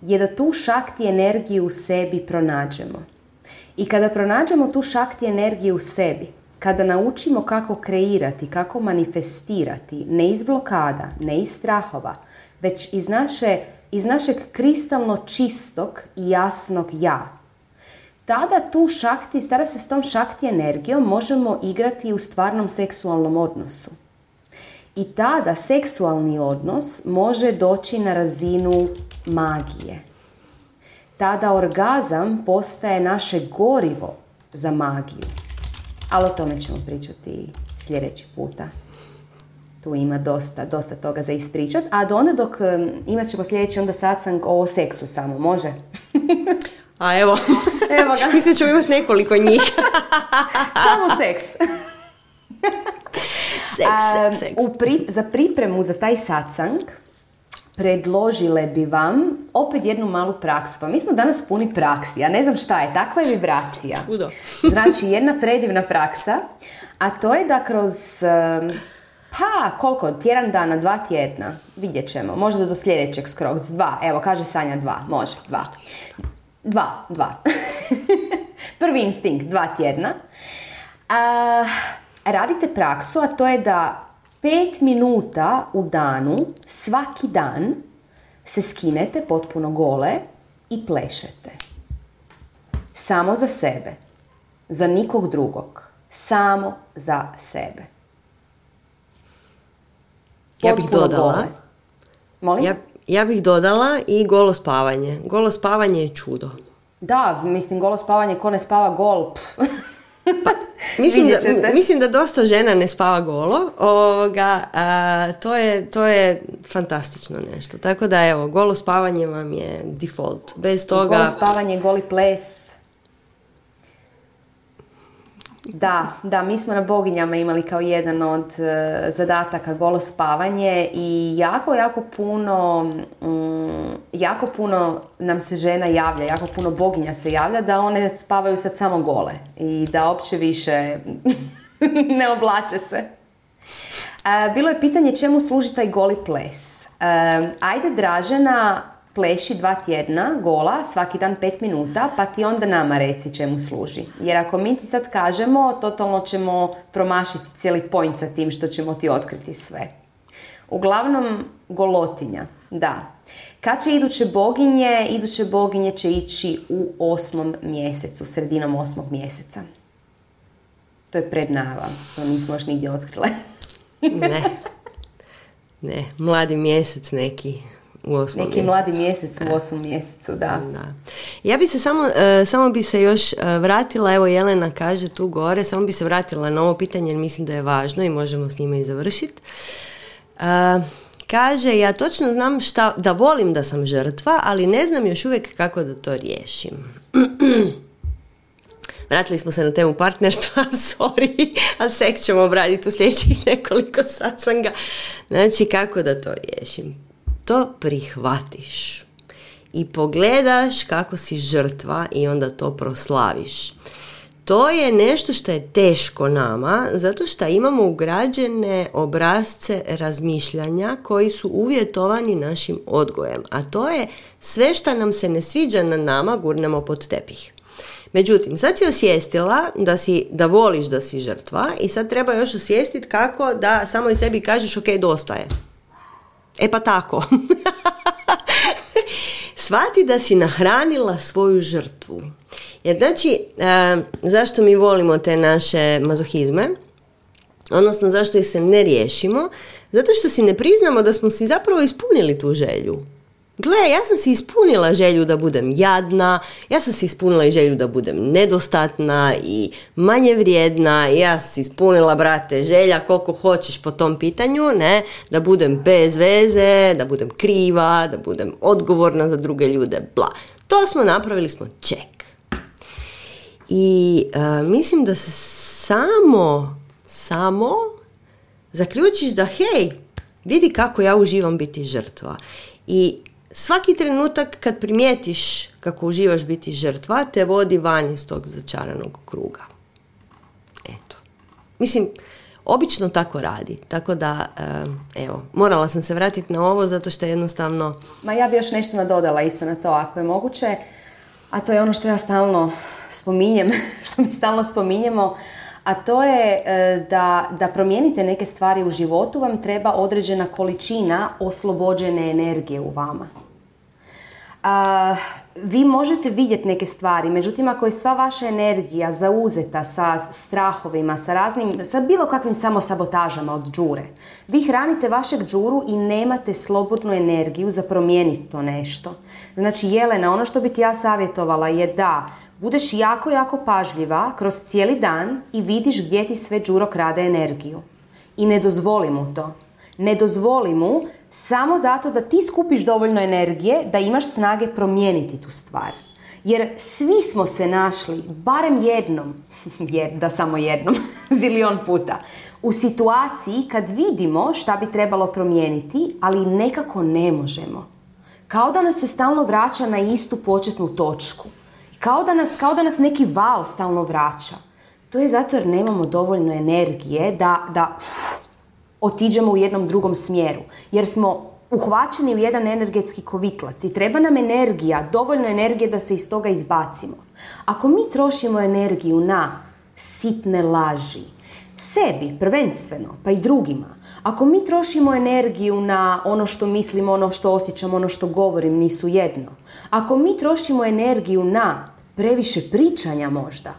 je 0.00 0.18
da 0.18 0.34
tu 0.34 0.52
šakti 0.52 1.06
energiju 1.06 1.66
u 1.66 1.70
sebi 1.70 2.26
pronađemo. 2.26 3.02
I 3.76 3.86
kada 3.86 4.08
pronađemo 4.08 4.68
tu 4.68 4.82
šakti 4.82 5.26
energiju 5.26 5.76
u 5.76 5.78
sebi, 5.78 6.26
kada 6.58 6.84
naučimo 6.84 7.42
kako 7.42 7.74
kreirati, 7.74 8.46
kako 8.46 8.80
manifestirati, 8.80 10.04
ne 10.08 10.30
iz 10.30 10.44
blokada, 10.44 11.08
ne 11.20 11.38
iz 11.38 11.52
strahova, 11.52 12.14
već 12.60 12.92
iz, 12.92 13.08
naše, 13.08 13.58
iz 13.90 14.04
našeg 14.04 14.36
kristalno 14.52 15.16
čistog 15.26 16.02
i 16.16 16.30
jasnog 16.30 16.88
ja, 16.92 17.38
tada 18.24 18.70
tu 18.70 18.88
šakti, 18.88 19.48
tada 19.48 19.66
se 19.66 19.78
s 19.78 19.88
tom 19.88 20.02
šakti 20.02 20.46
energijom 20.46 21.02
možemo 21.02 21.60
igrati 21.62 22.12
u 22.12 22.18
stvarnom 22.18 22.68
seksualnom 22.68 23.36
odnosu. 23.36 23.90
I 24.96 25.04
tada 25.04 25.54
seksualni 25.54 26.38
odnos 26.38 27.04
može 27.04 27.52
doći 27.52 27.98
na 27.98 28.14
razinu 28.14 28.88
magije. 29.26 30.02
Tada 31.16 31.52
orgazam 31.52 32.42
postaje 32.46 33.00
naše 33.00 33.40
gorivo 33.56 34.16
za 34.52 34.70
magiju. 34.70 35.26
Ali 36.10 36.24
o 36.24 36.28
tome 36.28 36.60
ćemo 36.60 36.78
pričati 36.86 37.48
sljedeći 37.86 38.26
puta. 38.36 38.64
Tu 39.82 39.94
ima 39.94 40.18
dosta, 40.18 40.64
dosta 40.64 40.94
toga 40.94 41.22
za 41.22 41.32
ispričat. 41.32 41.84
A 41.90 42.04
do 42.04 42.16
onda 42.16 42.32
dok 42.32 42.56
imat 43.06 43.28
ćemo 43.28 43.44
sljedeći 43.44 43.80
onda 43.80 43.92
satsang 43.92 44.42
o 44.44 44.66
seksu 44.66 45.06
samo, 45.06 45.38
može? 45.38 45.72
A 46.98 47.18
evo, 47.18 47.38
evo 48.00 48.14
ga. 48.24 48.32
mislim 48.34 48.54
ćemo 48.54 48.70
imati 48.70 48.90
nekoliko 48.90 49.36
njih. 49.36 49.62
samo 50.86 51.16
seks. 51.18 51.42
seks, 53.82 54.38
seks, 54.38 54.52
U 54.56 54.72
za 55.08 55.22
pripremu 55.22 55.82
za 55.82 55.94
taj 55.94 56.16
satsang 56.16 56.80
predložile 57.76 58.66
bi 58.66 58.84
vam 58.86 59.22
opet 59.52 59.84
jednu 59.84 60.06
malu 60.06 60.34
praksu. 60.40 60.80
Pa 60.80 60.88
mi 60.88 60.98
smo 60.98 61.12
danas 61.12 61.48
puni 61.48 61.74
praksi. 61.74 62.20
Ja 62.20 62.28
ne 62.28 62.42
znam 62.42 62.56
šta 62.56 62.80
je. 62.80 62.94
Takva 62.94 63.22
je 63.22 63.28
vibracija. 63.28 63.98
Čudo. 64.06 64.30
znači, 64.72 65.06
jedna 65.06 65.34
predivna 65.40 65.82
praksa. 65.82 66.38
A 66.98 67.10
to 67.10 67.34
je 67.34 67.44
da 67.44 67.64
kroz... 67.64 68.24
Pa, 69.38 69.70
koliko? 69.78 70.10
Tjedan 70.10 70.50
dana, 70.50 70.76
dva 70.76 70.98
tjedna. 70.98 71.52
Vidjet 71.76 72.08
ćemo. 72.08 72.36
Možda 72.36 72.66
do 72.66 72.74
sljedećeg 72.74 73.28
skrog. 73.28 73.60
Dva. 73.68 73.98
Evo, 74.02 74.20
kaže 74.20 74.44
Sanja 74.44 74.76
dva. 74.76 74.98
Može, 75.08 75.36
dva. 75.48 75.64
Dva, 76.62 76.86
dva. 77.08 77.34
Prvi 78.80 79.00
instinkt, 79.00 79.44
dva 79.44 79.66
tjedna. 79.76 80.14
A, 81.08 81.64
radite 82.24 82.74
praksu, 82.74 83.18
a 83.18 83.26
to 83.26 83.48
je 83.48 83.58
da 83.58 84.06
pet 84.40 84.80
minuta 84.80 85.66
u 85.72 85.82
danu, 85.82 86.36
svaki 86.66 87.28
dan, 87.28 87.74
se 88.44 88.62
skinete 88.62 89.24
potpuno 89.28 89.70
gole 89.70 90.12
i 90.70 90.86
plešete. 90.86 91.50
Samo 92.94 93.36
za 93.36 93.46
sebe. 93.46 93.94
Za 94.68 94.86
nikog 94.86 95.30
drugog. 95.30 95.82
Samo 96.10 96.74
za 96.94 97.26
sebe. 97.38 97.82
ja 100.62 100.74
bih 100.74 100.90
dodala. 100.90 101.44
Molim? 102.40 102.64
Ja, 102.64 102.74
ja 103.06 103.24
bih 103.24 103.42
dodala 103.42 103.98
i 104.06 104.26
golo 104.26 104.54
spavanje. 104.54 105.20
Golo 105.24 105.50
spavanje 105.50 106.02
je 106.02 106.14
čudo. 106.14 106.50
Da, 107.00 107.42
mislim, 107.44 107.80
golo 107.80 107.96
spavanje, 107.96 108.34
ko 108.34 108.50
ne 108.50 108.58
spava 108.58 108.90
gol. 108.90 109.34
Pa, 110.24 110.50
mislim, 110.98 111.28
da, 111.62 111.68
mislim 111.74 112.00
da 112.00 112.08
dosta 112.08 112.44
žena 112.44 112.74
ne 112.74 112.88
spava 112.88 113.20
golo. 113.20 113.70
Ovoga, 113.78 114.60
to, 115.42 115.56
je, 115.56 115.90
to 115.90 116.06
je 116.06 116.42
fantastično 116.72 117.38
nešto. 117.54 117.78
Tako 117.78 118.06
da 118.06 118.26
evo, 118.26 118.48
golo 118.48 118.74
spavanje 118.74 119.26
vam 119.26 119.52
je 119.52 119.80
default. 119.84 120.52
Bez 120.56 120.86
toga... 120.86 121.16
Golo 121.16 121.30
spavanje, 121.36 121.80
goli 121.80 122.02
ples, 122.02 122.61
da, 125.64 126.12
da, 126.22 126.42
mi 126.42 126.58
smo 126.58 126.74
na 126.74 126.80
boginjama 126.80 127.36
imali 127.36 127.62
kao 127.62 127.80
jedan 127.80 128.22
od 128.22 128.60
e, 128.60 129.10
zadataka 129.10 129.74
golo 129.74 130.00
spavanje 130.00 130.90
i 130.94 131.34
jako, 131.36 131.74
jako 131.74 132.02
puno, 132.16 132.84
mm, 133.22 133.94
jako 134.12 134.46
puno 134.56 135.00
nam 135.18 135.40
se 135.40 135.56
žena 135.56 135.86
javlja, 135.86 136.24
jako 136.24 136.46
puno 136.46 136.70
boginja 136.70 137.14
se 137.14 137.30
javlja 137.30 137.60
da 137.60 137.80
one 137.80 138.08
spavaju 138.08 138.56
sad 138.56 138.76
samo 138.76 138.98
gole 138.98 139.32
i 139.56 139.88
da 139.92 140.10
opće 140.10 140.36
više 140.36 140.98
ne 142.18 142.28
oblače 142.28 142.78
se. 142.78 143.04
E, 144.24 144.50
bilo 144.54 144.68
je 144.68 144.80
pitanje 144.80 145.16
čemu 145.16 145.40
služi 145.40 145.74
taj 145.74 145.86
goli 145.86 146.16
ples. 146.24 146.86
E, 146.86 146.88
ajde 147.60 147.90
Dražena, 147.96 148.82
pleši 149.14 149.54
dva 149.54 149.74
tjedna, 149.74 150.34
gola, 150.42 150.84
svaki 150.84 151.18
dan 151.18 151.36
pet 151.40 151.60
minuta, 151.60 152.10
pa 152.16 152.26
ti 152.26 152.44
onda 152.44 152.66
nama 152.66 152.98
reci 152.98 153.34
čemu 153.34 153.58
služi. 153.58 154.04
Jer 154.20 154.36
ako 154.36 154.58
mi 154.58 154.76
ti 154.76 154.86
sad 154.86 155.10
kažemo, 155.10 155.72
totalno 155.80 156.20
ćemo 156.20 156.74
promašiti 156.92 157.44
cijeli 157.56 157.82
point 157.82 158.18
sa 158.18 158.26
tim 158.26 158.50
što 158.50 158.66
ćemo 158.66 158.94
ti 158.94 159.08
otkriti 159.08 159.54
sve. 159.54 159.88
Uglavnom, 160.70 161.44
golotinja. 161.68 162.46
Da. 162.70 162.94
Kad 163.60 163.84
će 163.84 163.94
iduće 163.94 164.26
boginje? 164.26 165.06
Iduće 165.10 165.44
boginje 165.44 165.90
će 165.92 166.10
ići 166.10 166.60
u 166.68 166.92
osmom 166.98 167.54
mjesecu, 167.62 168.26
sredinom 168.26 168.74
osmog 168.74 169.06
mjeseca. 169.10 169.62
To 171.10 171.18
je 171.18 171.30
prednava, 171.30 171.88
to 172.16 172.24
nismo 172.24 172.54
još 172.54 172.66
nigdje 172.66 172.90
otkrile. 172.90 173.28
ne. 174.00 174.42
Ne, 175.80 176.04
mladi 176.18 176.56
mjesec 176.56 177.12
neki 177.12 177.62
u 178.04 178.14
osmom 178.14 178.46
Neki 178.48 178.62
mladi 178.62 178.92
mjesec 178.98 179.40
u 179.40 179.54
osmom 179.54 179.82
mjesecu, 179.82 180.32
da. 180.32 180.60
da. 180.72 180.94
Ja 181.42 181.56
bi 181.56 181.66
se 181.66 181.78
samo, 181.78 182.00
uh, 182.02 182.48
samo 182.48 182.70
bi 182.70 182.82
se 182.82 183.02
još 183.02 183.32
uh, 183.32 183.38
vratila, 183.62 184.14
evo 184.14 184.26
Jelena 184.26 184.70
kaže 184.70 185.08
tu 185.08 185.28
gore, 185.28 185.64
samo 185.64 185.86
bi 185.86 185.92
se 185.92 186.04
vratila 186.04 186.50
na 186.50 186.62
ovo 186.62 186.74
pitanje 186.74 187.10
jer 187.10 187.18
mislim 187.18 187.46
da 187.46 187.52
je 187.52 187.62
važno 187.62 188.02
i 188.02 188.08
možemo 188.08 188.50
s 188.50 188.58
njima 188.58 188.76
i 188.76 188.84
završiti. 188.84 189.42
Uh, 190.36 190.42
kaže, 191.26 191.78
ja 191.78 191.92
točno 191.92 192.32
znam 192.32 192.60
šta, 192.60 192.94
da 192.96 193.12
volim 193.12 193.52
da 193.52 193.62
sam 193.62 193.86
žrtva, 193.86 194.40
ali 194.42 194.66
ne 194.66 194.86
znam 194.86 195.06
još 195.06 195.24
uvijek 195.24 195.56
kako 195.56 195.84
da 195.84 195.94
to 195.94 196.16
riješim. 196.16 196.72
Vratili 199.10 199.38
smo 199.38 199.52
se 199.52 199.64
na 199.64 199.72
temu 199.72 199.94
partnerstva, 199.94 200.64
sorry, 200.88 201.60
a 201.78 201.88
seks 201.88 202.20
ćemo 202.20 202.40
obraditi 202.40 202.88
u 202.88 202.92
sljedećih 202.92 203.46
nekoliko 203.46 204.02
satsanga. 204.02 204.72
Znači, 205.28 205.64
kako 205.64 206.02
da 206.02 206.20
to 206.20 206.34
riješim? 206.34 207.11
To 207.44 207.74
prihvatiš 207.80 209.04
i 209.72 209.84
pogledaš 209.84 210.84
kako 210.84 211.16
si 211.16 211.38
žrtva 211.38 212.06
i 212.12 212.28
onda 212.28 212.50
to 212.50 212.76
proslaviš. 212.76 213.74
To 214.44 214.70
je 214.70 214.92
nešto 214.92 215.32
što 215.32 215.52
je 215.52 215.66
teško 215.72 216.28
nama, 216.28 216.88
zato 216.92 217.26
što 217.26 217.46
imamo 217.46 217.84
ugrađene 217.84 218.88
obrazce 218.92 219.82
razmišljanja 219.88 220.96
koji 221.02 221.30
su 221.30 221.48
uvjetovani 221.48 222.34
našim 222.34 222.80
odgojem, 222.86 223.42
a 223.50 223.62
to 223.62 223.88
je 223.88 224.06
sve 224.40 224.74
što 224.74 224.94
nam 224.94 225.12
se 225.12 225.28
ne 225.28 225.42
sviđa 225.42 225.82
na 225.82 225.96
nama 225.96 226.36
gurnemo 226.36 226.80
pod 226.80 227.08
tepih. 227.08 227.52
Međutim, 228.12 228.58
sad 228.58 228.78
si 228.78 228.84
osvijestila 228.88 229.58
da, 229.76 229.96
si, 229.96 230.26
da 230.30 230.46
voliš 230.46 230.86
da 230.86 231.00
si 231.00 231.20
žrtva 231.20 231.66
i 231.80 231.88
sad 231.88 232.08
treba 232.08 232.32
još 232.32 232.54
osvijestiti 232.54 233.08
kako 233.08 233.54
da 233.54 233.86
samo 233.86 234.10
i 234.10 234.16
sebi 234.16 234.40
kažeš 234.40 234.76
ok, 234.76 234.88
dosta 235.00 235.34
je. 235.34 235.71
E 236.58 236.70
pa 236.70 236.80
tako. 236.80 237.22
Svati 239.56 240.04
da 240.04 240.18
si 240.18 240.34
nahranila 240.34 241.18
svoju 241.18 241.60
žrtvu. 241.60 242.22
Jer 242.84 242.98
znači, 242.98 243.40
e, 243.58 243.96
zašto 244.22 244.62
mi 244.62 244.76
volimo 244.76 245.18
te 245.18 245.36
naše 245.36 246.00
mazohizme? 246.02 246.68
Odnosno, 247.70 248.10
zašto 248.10 248.38
ih 248.38 248.46
se 248.46 248.60
ne 248.60 248.82
riješimo? 248.82 249.48
Zato 249.92 250.12
što 250.18 250.28
si 250.28 250.42
ne 250.42 250.54
priznamo 250.54 251.02
da 251.02 251.12
smo 251.12 251.30
si 251.30 251.46
zapravo 251.46 251.80
ispunili 251.80 252.38
tu 252.38 252.54
želju. 252.54 252.98
Gle, 253.58 253.90
ja 253.90 253.98
sam 254.08 254.16
si 254.16 254.32
ispunila 254.32 254.94
želju 254.94 255.24
da 255.24 255.36
budem 255.36 255.72
jadna, 255.76 256.40
ja 256.68 256.80
sam 256.80 256.92
si 256.92 257.06
ispunila 257.06 257.44
i 257.44 257.52
želju 257.52 257.76
da 257.76 257.86
budem 257.86 258.16
nedostatna 258.16 259.34
i 259.44 259.70
manje 259.96 260.34
vrijedna, 260.34 261.06
ja 261.06 261.38
sam 261.38 261.48
si 261.48 261.60
ispunila, 261.60 262.14
brate, 262.14 262.64
želja 262.64 263.00
koliko 263.06 263.32
hoćeš 263.32 263.82
po 263.82 263.90
tom 263.90 264.18
pitanju, 264.18 264.62
ne, 264.76 265.02
da 265.30 265.40
budem 265.40 265.82
bez 265.84 266.16
veze, 266.16 266.94
da 266.98 267.04
budem 267.04 267.30
kriva, 267.30 268.08
da 268.10 268.18
budem 268.18 268.52
odgovorna 268.60 269.28
za 269.28 269.36
druge 269.36 269.68
ljude, 269.68 270.10
bla. 270.16 270.28
To 270.68 270.86
smo 270.86 271.04
napravili, 271.04 271.48
smo 271.48 271.66
ček. 271.80 272.24
I 273.68 274.24
uh, 274.34 274.68
mislim 274.68 275.04
da 275.04 275.14
se 275.14 275.30
samo, 275.30 276.80
samo 277.04 277.74
zaključiš 278.72 279.30
da 279.30 279.44
hej, 279.44 279.90
vidi 280.44 280.72
kako 280.72 281.02
ja 281.02 281.16
uživam 281.16 281.58
biti 281.58 281.84
žrtva. 281.84 282.36
I 282.86 283.18
svaki 283.52 283.96
trenutak 283.96 284.56
kad 284.60 284.80
primijetiš 284.80 285.68
kako 285.80 286.06
uživaš 286.06 286.44
biti 286.44 286.72
žrtva, 286.72 287.24
te 287.24 287.44
vodi 287.44 287.78
van 287.78 288.12
iz 288.14 288.26
tog 288.26 288.48
začaranog 288.48 289.18
kruga. 289.24 289.60
Eto. 290.84 291.16
Mislim, 291.78 292.08
obično 292.64 293.08
tako 293.08 293.40
radi. 293.40 293.78
Tako 293.88 294.14
da, 294.14 294.46
evo, 295.14 295.42
morala 295.52 295.88
sam 295.88 296.02
se 296.02 296.14
vratiti 296.14 296.52
na 296.52 296.66
ovo 296.66 296.86
zato 296.86 297.10
što 297.10 297.26
je 297.26 297.30
jednostavno... 297.30 298.00
Ma 298.22 298.32
ja 298.32 298.48
bi 298.48 298.56
još 298.56 298.70
nešto 298.70 298.96
nadodala 298.96 299.42
isto 299.42 299.64
na 299.64 299.74
to, 299.74 299.88
ako 299.88 300.18
je 300.18 300.24
moguće. 300.24 300.76
A 301.50 301.60
to 301.60 301.72
je 301.72 301.82
ono 301.82 301.92
što 301.92 302.08
ja 302.08 302.18
stalno 302.18 302.72
spominjem, 303.10 303.70
što 304.12 304.22
mi 304.22 304.32
stalno 304.32 304.64
spominjemo, 304.64 305.36
a 305.84 305.94
to 305.94 306.22
je 306.22 306.62
e, 306.64 307.06
da, 307.10 307.48
da 307.58 307.68
promijenite 307.68 308.24
neke 308.24 308.46
stvari 308.46 308.84
u 308.84 308.90
životu 308.90 309.40
vam 309.40 309.62
treba 309.62 309.92
određena 309.92 310.46
količina 310.46 311.28
oslobođene 311.38 312.30
energije 312.30 312.80
u 312.80 312.90
vama. 312.90 313.41
Vi 315.54 315.84
možete 315.84 316.30
vidjeti 316.30 316.68
neke 316.68 316.86
stvari, 316.86 317.30
međutim 317.30 317.68
ako 317.68 317.86
je 317.86 317.92
sva 317.92 318.14
vaša 318.14 318.48
energija 318.48 319.12
zauzeta 319.12 319.84
sa 319.84 320.18
strahovima, 320.32 321.16
sa 321.16 321.34
raznim, 321.34 321.72
sa 321.84 322.00
bilo 322.00 322.26
kakvim 322.26 322.54
samosabotažama 322.54 323.54
od 323.54 323.70
džure, 323.70 324.02
vi 324.48 324.62
hranite 324.62 325.08
vašeg 325.08 325.40
džuru 325.40 325.82
i 325.88 325.96
nemate 325.96 326.54
slobodnu 326.54 327.12
energiju 327.12 327.70
za 327.70 327.82
promijeniti 327.82 328.48
to 328.50 328.62
nešto. 328.62 329.14
Znači 329.54 329.88
Jelena, 329.88 330.32
ono 330.32 330.44
što 330.44 330.60
bi 330.60 330.68
ti 330.68 330.80
ja 330.80 330.94
savjetovala 330.94 331.68
je 331.68 331.86
da 331.86 332.26
budeš 332.58 332.92
jako, 332.92 333.30
jako 333.30 333.58
pažljiva 333.64 334.32
kroz 334.38 334.54
cijeli 334.54 335.00
dan 335.00 335.42
i 335.52 335.60
vidiš 335.60 336.06
gdje 336.06 336.26
ti 336.26 336.36
sve 336.36 336.60
džuro 336.60 336.86
krade 336.86 337.22
energiju. 337.22 337.82
I 338.36 338.46
ne 338.46 338.58
dozvoli 338.58 339.10
mu 339.10 339.34
to. 339.34 339.54
Ne 339.98 340.14
dozvoli 340.14 340.74
mu 340.74 341.02
samo 341.34 341.78
zato 341.78 342.10
da 342.10 342.20
ti 342.20 342.42
skupiš 342.42 342.84
dovoljno 342.84 343.20
energije 343.20 343.84
da 343.92 343.98
imaš 343.98 344.30
snage 344.32 344.66
promijeniti 344.66 345.40
tu 345.40 345.50
stvar. 345.50 345.92
Jer 346.44 346.68
svi 346.78 347.22
smo 347.32 347.46
se 347.46 347.66
našli, 347.66 348.22
barem 348.28 348.76
jednom, 348.82 349.34
da 350.20 350.30
samo 350.30 350.56
jednom, 350.56 350.96
zilion 351.40 351.78
puta, 351.86 352.18
u 352.62 352.72
situaciji 352.72 353.68
kad 353.70 353.90
vidimo 353.90 354.54
šta 354.54 354.76
bi 354.76 354.92
trebalo 354.92 355.26
promijeniti, 355.26 356.16
ali 356.20 356.46
nekako 356.46 357.02
ne 357.02 357.32
možemo. 357.32 357.88
Kao 358.48 358.72
da 358.72 358.82
nas 358.82 359.00
se 359.00 359.06
stalno 359.06 359.44
vraća 359.44 359.86
na 359.86 359.98
istu 359.98 360.36
početnu 360.36 360.88
točku. 360.88 361.48
Kao 361.98 362.24
da 362.24 362.34
nas, 362.34 362.56
kao 362.56 362.74
da 362.74 362.82
nas 362.82 362.98
neki 362.98 363.24
val 363.24 363.64
stalno 363.64 364.02
vraća. 364.02 364.56
To 365.10 365.18
je 365.18 365.28
zato 365.28 365.56
jer 365.56 365.66
nemamo 365.66 366.04
dovoljno 366.04 366.52
energije 366.52 367.32
da, 367.32 367.66
da 367.74 367.96
otiđemo 369.02 369.52
u 369.52 369.56
jednom 369.56 369.88
drugom 369.88 370.14
smjeru. 370.14 370.60
Jer 370.92 371.06
smo 371.06 371.50
uhvaćeni 371.70 372.34
u 372.34 372.38
jedan 372.38 372.66
energetski 372.66 373.22
kovitlac 373.22 373.84
i 373.84 373.92
treba 373.92 374.20
nam 374.20 374.36
energija, 374.36 375.08
dovoljno 375.12 375.48
energije 375.48 375.90
da 375.90 376.00
se 376.00 376.14
iz 376.14 376.28
toga 376.28 376.48
izbacimo. 376.48 377.16
Ako 377.64 377.88
mi 377.88 378.10
trošimo 378.12 378.60
energiju 378.60 379.20
na 379.20 379.60
sitne 379.96 380.62
laži, 380.62 381.24
sebi 381.76 382.36
prvenstveno, 382.40 383.16
pa 383.24 383.30
i 383.30 383.36
drugima, 383.36 383.94
ako 384.22 384.44
mi 384.44 384.64
trošimo 384.64 385.14
energiju 385.14 385.80
na 385.80 386.20
ono 386.24 386.46
što 386.46 386.66
mislimo, 386.66 387.12
ono 387.12 387.30
što 387.30 387.52
osjećam, 387.52 387.94
ono 387.94 388.08
što 388.08 388.26
govorim, 388.26 388.76
nisu 388.78 389.08
jedno. 389.08 389.50
Ako 389.90 390.16
mi 390.16 390.38
trošimo 390.38 390.84
energiju 390.84 391.44
na 391.44 391.86
previše 392.16 392.60
pričanja 392.70 393.30
možda, 393.30 393.74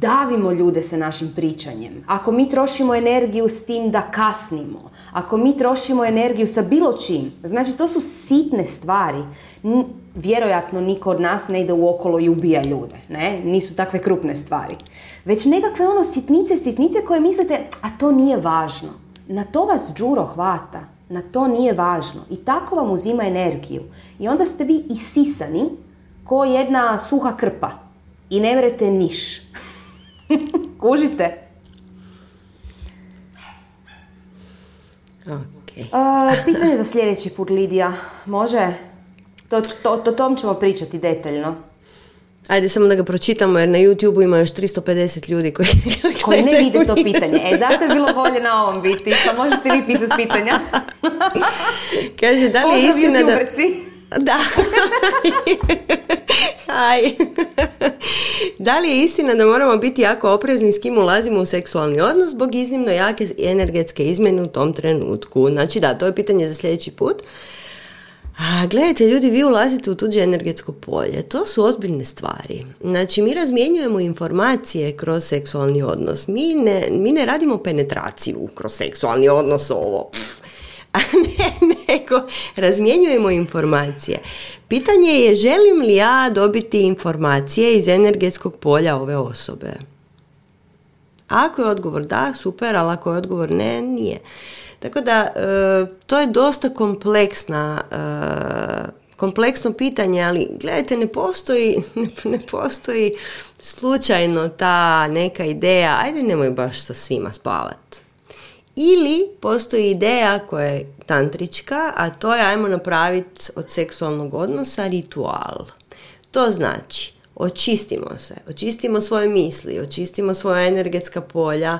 davimo 0.00 0.52
ljude 0.52 0.82
sa 0.82 0.96
našim 0.96 1.32
pričanjem, 1.36 2.04
ako 2.06 2.32
mi 2.32 2.50
trošimo 2.50 2.94
energiju 2.94 3.48
s 3.48 3.64
tim 3.64 3.90
da 3.90 4.02
kasnimo, 4.02 4.90
ako 5.12 5.36
mi 5.36 5.56
trošimo 5.56 6.04
energiju 6.04 6.46
sa 6.46 6.62
bilo 6.62 6.92
čim, 6.92 7.32
znači 7.44 7.72
to 7.72 7.88
su 7.88 8.00
sitne 8.00 8.64
stvari. 8.64 9.22
Vjerojatno 10.14 10.80
niko 10.80 11.10
od 11.10 11.20
nas 11.20 11.48
ne 11.48 11.60
ide 11.60 11.72
u 11.72 11.88
okolo 11.88 12.20
i 12.20 12.28
ubija 12.28 12.62
ljude, 12.62 12.96
ne? 13.08 13.40
Nisu 13.44 13.74
takve 13.74 14.02
krupne 14.02 14.34
stvari. 14.34 14.76
Već 15.24 15.44
nekakve 15.44 15.88
ono 15.88 16.04
sitnice, 16.04 16.56
sitnice 16.56 16.98
koje 17.06 17.20
mislite, 17.20 17.60
a 17.82 17.88
to 17.98 18.12
nije 18.12 18.36
važno. 18.36 18.88
Na 19.28 19.44
to 19.44 19.64
vas 19.64 19.92
džuro 19.94 20.24
hvata, 20.24 20.80
na 21.08 21.22
to 21.22 21.46
nije 21.48 21.72
važno. 21.72 22.20
I 22.30 22.36
tako 22.36 22.76
vam 22.76 22.90
uzima 22.90 23.24
energiju. 23.24 23.82
I 24.18 24.28
onda 24.28 24.46
ste 24.46 24.64
vi 24.64 24.84
isisani 24.90 25.70
ko 26.24 26.44
jedna 26.44 26.98
suha 26.98 27.36
krpa. 27.36 27.70
I 28.30 28.40
ne 28.40 28.56
vrete 28.56 28.90
niš. 28.90 29.40
Kužite? 30.80 31.38
Okay. 35.26 36.44
pitanje 36.44 36.76
za 36.76 36.84
sljedeći 36.84 37.30
put, 37.30 37.50
Lidija. 37.50 37.92
Može? 38.26 38.74
To, 39.48 39.60
to, 39.60 39.96
to 39.96 40.12
tom 40.12 40.36
ćemo 40.36 40.54
pričati 40.54 40.98
detaljno. 40.98 41.54
Ajde 42.48 42.68
samo 42.68 42.86
da 42.86 42.94
ga 42.94 43.04
pročitamo 43.04 43.58
jer 43.58 43.68
na 43.68 43.78
YouTube 43.78 44.24
ima 44.24 44.38
još 44.38 44.50
350 44.50 45.30
ljudi 45.30 45.52
koji, 45.54 45.68
koji 46.24 46.42
ne 46.42 46.58
vide 46.58 46.86
to 46.86 46.94
pitanje. 46.94 47.40
E, 47.44 47.58
zato 47.58 47.84
je 47.84 47.90
bilo 47.94 48.08
bolje 48.14 48.40
na 48.40 48.64
ovom 48.64 48.82
biti. 48.82 49.14
Pa 49.26 49.42
možete 49.44 49.70
vi 49.70 49.86
pisati 49.86 50.12
pitanja. 50.16 50.60
Kaže, 52.20 52.48
da 52.48 52.64
li 52.64 52.82
je 52.82 52.88
istina 52.88 53.22
da... 53.22 53.38
Da. 54.10 54.38
Aj. 56.66 57.00
da 58.58 58.78
li 58.78 58.88
je 58.88 59.04
istina 59.04 59.34
da 59.34 59.46
moramo 59.46 59.76
biti 59.76 60.02
jako 60.02 60.32
oprezni 60.32 60.72
s 60.72 60.80
kim 60.80 60.98
ulazimo 60.98 61.40
u 61.40 61.46
seksualni 61.46 62.00
odnos 62.00 62.30
zbog 62.30 62.54
iznimno 62.54 62.90
jake 62.90 63.28
energetske 63.38 64.04
izmjene 64.04 64.42
u 64.42 64.46
tom 64.46 64.72
trenutku? 64.72 65.48
Znači 65.50 65.80
da, 65.80 65.98
to 65.98 66.06
je 66.06 66.14
pitanje 66.14 66.48
za 66.48 66.54
sljedeći 66.54 66.90
put. 66.90 67.22
A, 68.38 68.66
gledajte, 68.66 69.06
ljudi, 69.06 69.30
vi 69.30 69.44
ulazite 69.44 69.90
u 69.90 69.94
tuđe 69.94 70.20
energetsko 70.20 70.72
polje. 70.72 71.22
To 71.22 71.46
su 71.46 71.64
ozbiljne 71.64 72.04
stvari. 72.04 72.66
Znači, 72.80 73.22
mi 73.22 73.34
razmjenjujemo 73.34 74.00
informacije 74.00 74.96
kroz 74.96 75.24
seksualni 75.24 75.82
odnos. 75.82 76.28
Mi 76.28 76.54
ne, 76.54 76.88
mi 76.90 77.12
ne 77.12 77.26
radimo 77.26 77.58
penetraciju 77.58 78.48
kroz 78.54 78.72
seksualni 78.72 79.28
odnos 79.28 79.70
ovo. 79.70 80.10
A 80.98 80.98
ne, 81.16 81.76
nego 81.88 82.26
razmjenjujemo 82.56 83.30
informacije. 83.30 84.18
Pitanje 84.68 85.10
je 85.10 85.36
želim 85.36 85.80
li 85.86 85.94
ja 85.94 86.30
dobiti 86.34 86.80
informacije 86.80 87.78
iz 87.78 87.88
energetskog 87.88 88.56
polja 88.56 88.96
ove 88.96 89.16
osobe? 89.16 89.72
Ako 91.28 91.62
je 91.62 91.68
odgovor 91.68 92.06
da, 92.06 92.32
super, 92.36 92.76
ali 92.76 92.92
ako 92.92 93.12
je 93.12 93.18
odgovor 93.18 93.50
ne, 93.50 93.82
nije. 93.82 94.20
Tako 94.78 95.00
da, 95.00 95.32
e, 95.36 95.86
to 96.06 96.18
je 96.18 96.26
dosta 96.26 96.68
kompleksna 96.70 97.82
e, 97.92 99.06
kompleksno 99.16 99.72
pitanje, 99.72 100.22
ali 100.22 100.48
gledajte, 100.60 100.96
ne 100.96 101.06
postoji, 101.08 101.82
ne, 102.24 102.38
postoji 102.50 103.12
slučajno 103.60 104.48
ta 104.48 105.08
neka 105.08 105.44
ideja, 105.44 105.98
ajde 106.04 106.22
nemoj 106.22 106.50
baš 106.50 106.80
sa 106.80 106.94
svima 106.94 107.32
spavat. 107.32 108.05
Ili 108.76 109.28
postoji 109.40 109.90
ideja 109.90 110.38
koja 110.38 110.66
je 110.66 110.92
tantrička, 111.06 111.92
a 111.96 112.10
to 112.10 112.34
je 112.34 112.42
ajmo 112.42 112.68
napraviti 112.68 113.50
od 113.56 113.70
seksualnog 113.70 114.34
odnosa 114.34 114.86
ritual. 114.86 115.66
To 116.30 116.50
znači, 116.50 117.12
očistimo 117.34 118.18
se, 118.18 118.34
očistimo 118.48 119.00
svoje 119.00 119.28
misli, 119.28 119.80
očistimo 119.80 120.34
svoja 120.34 120.66
energetska 120.66 121.20
polja, 121.20 121.78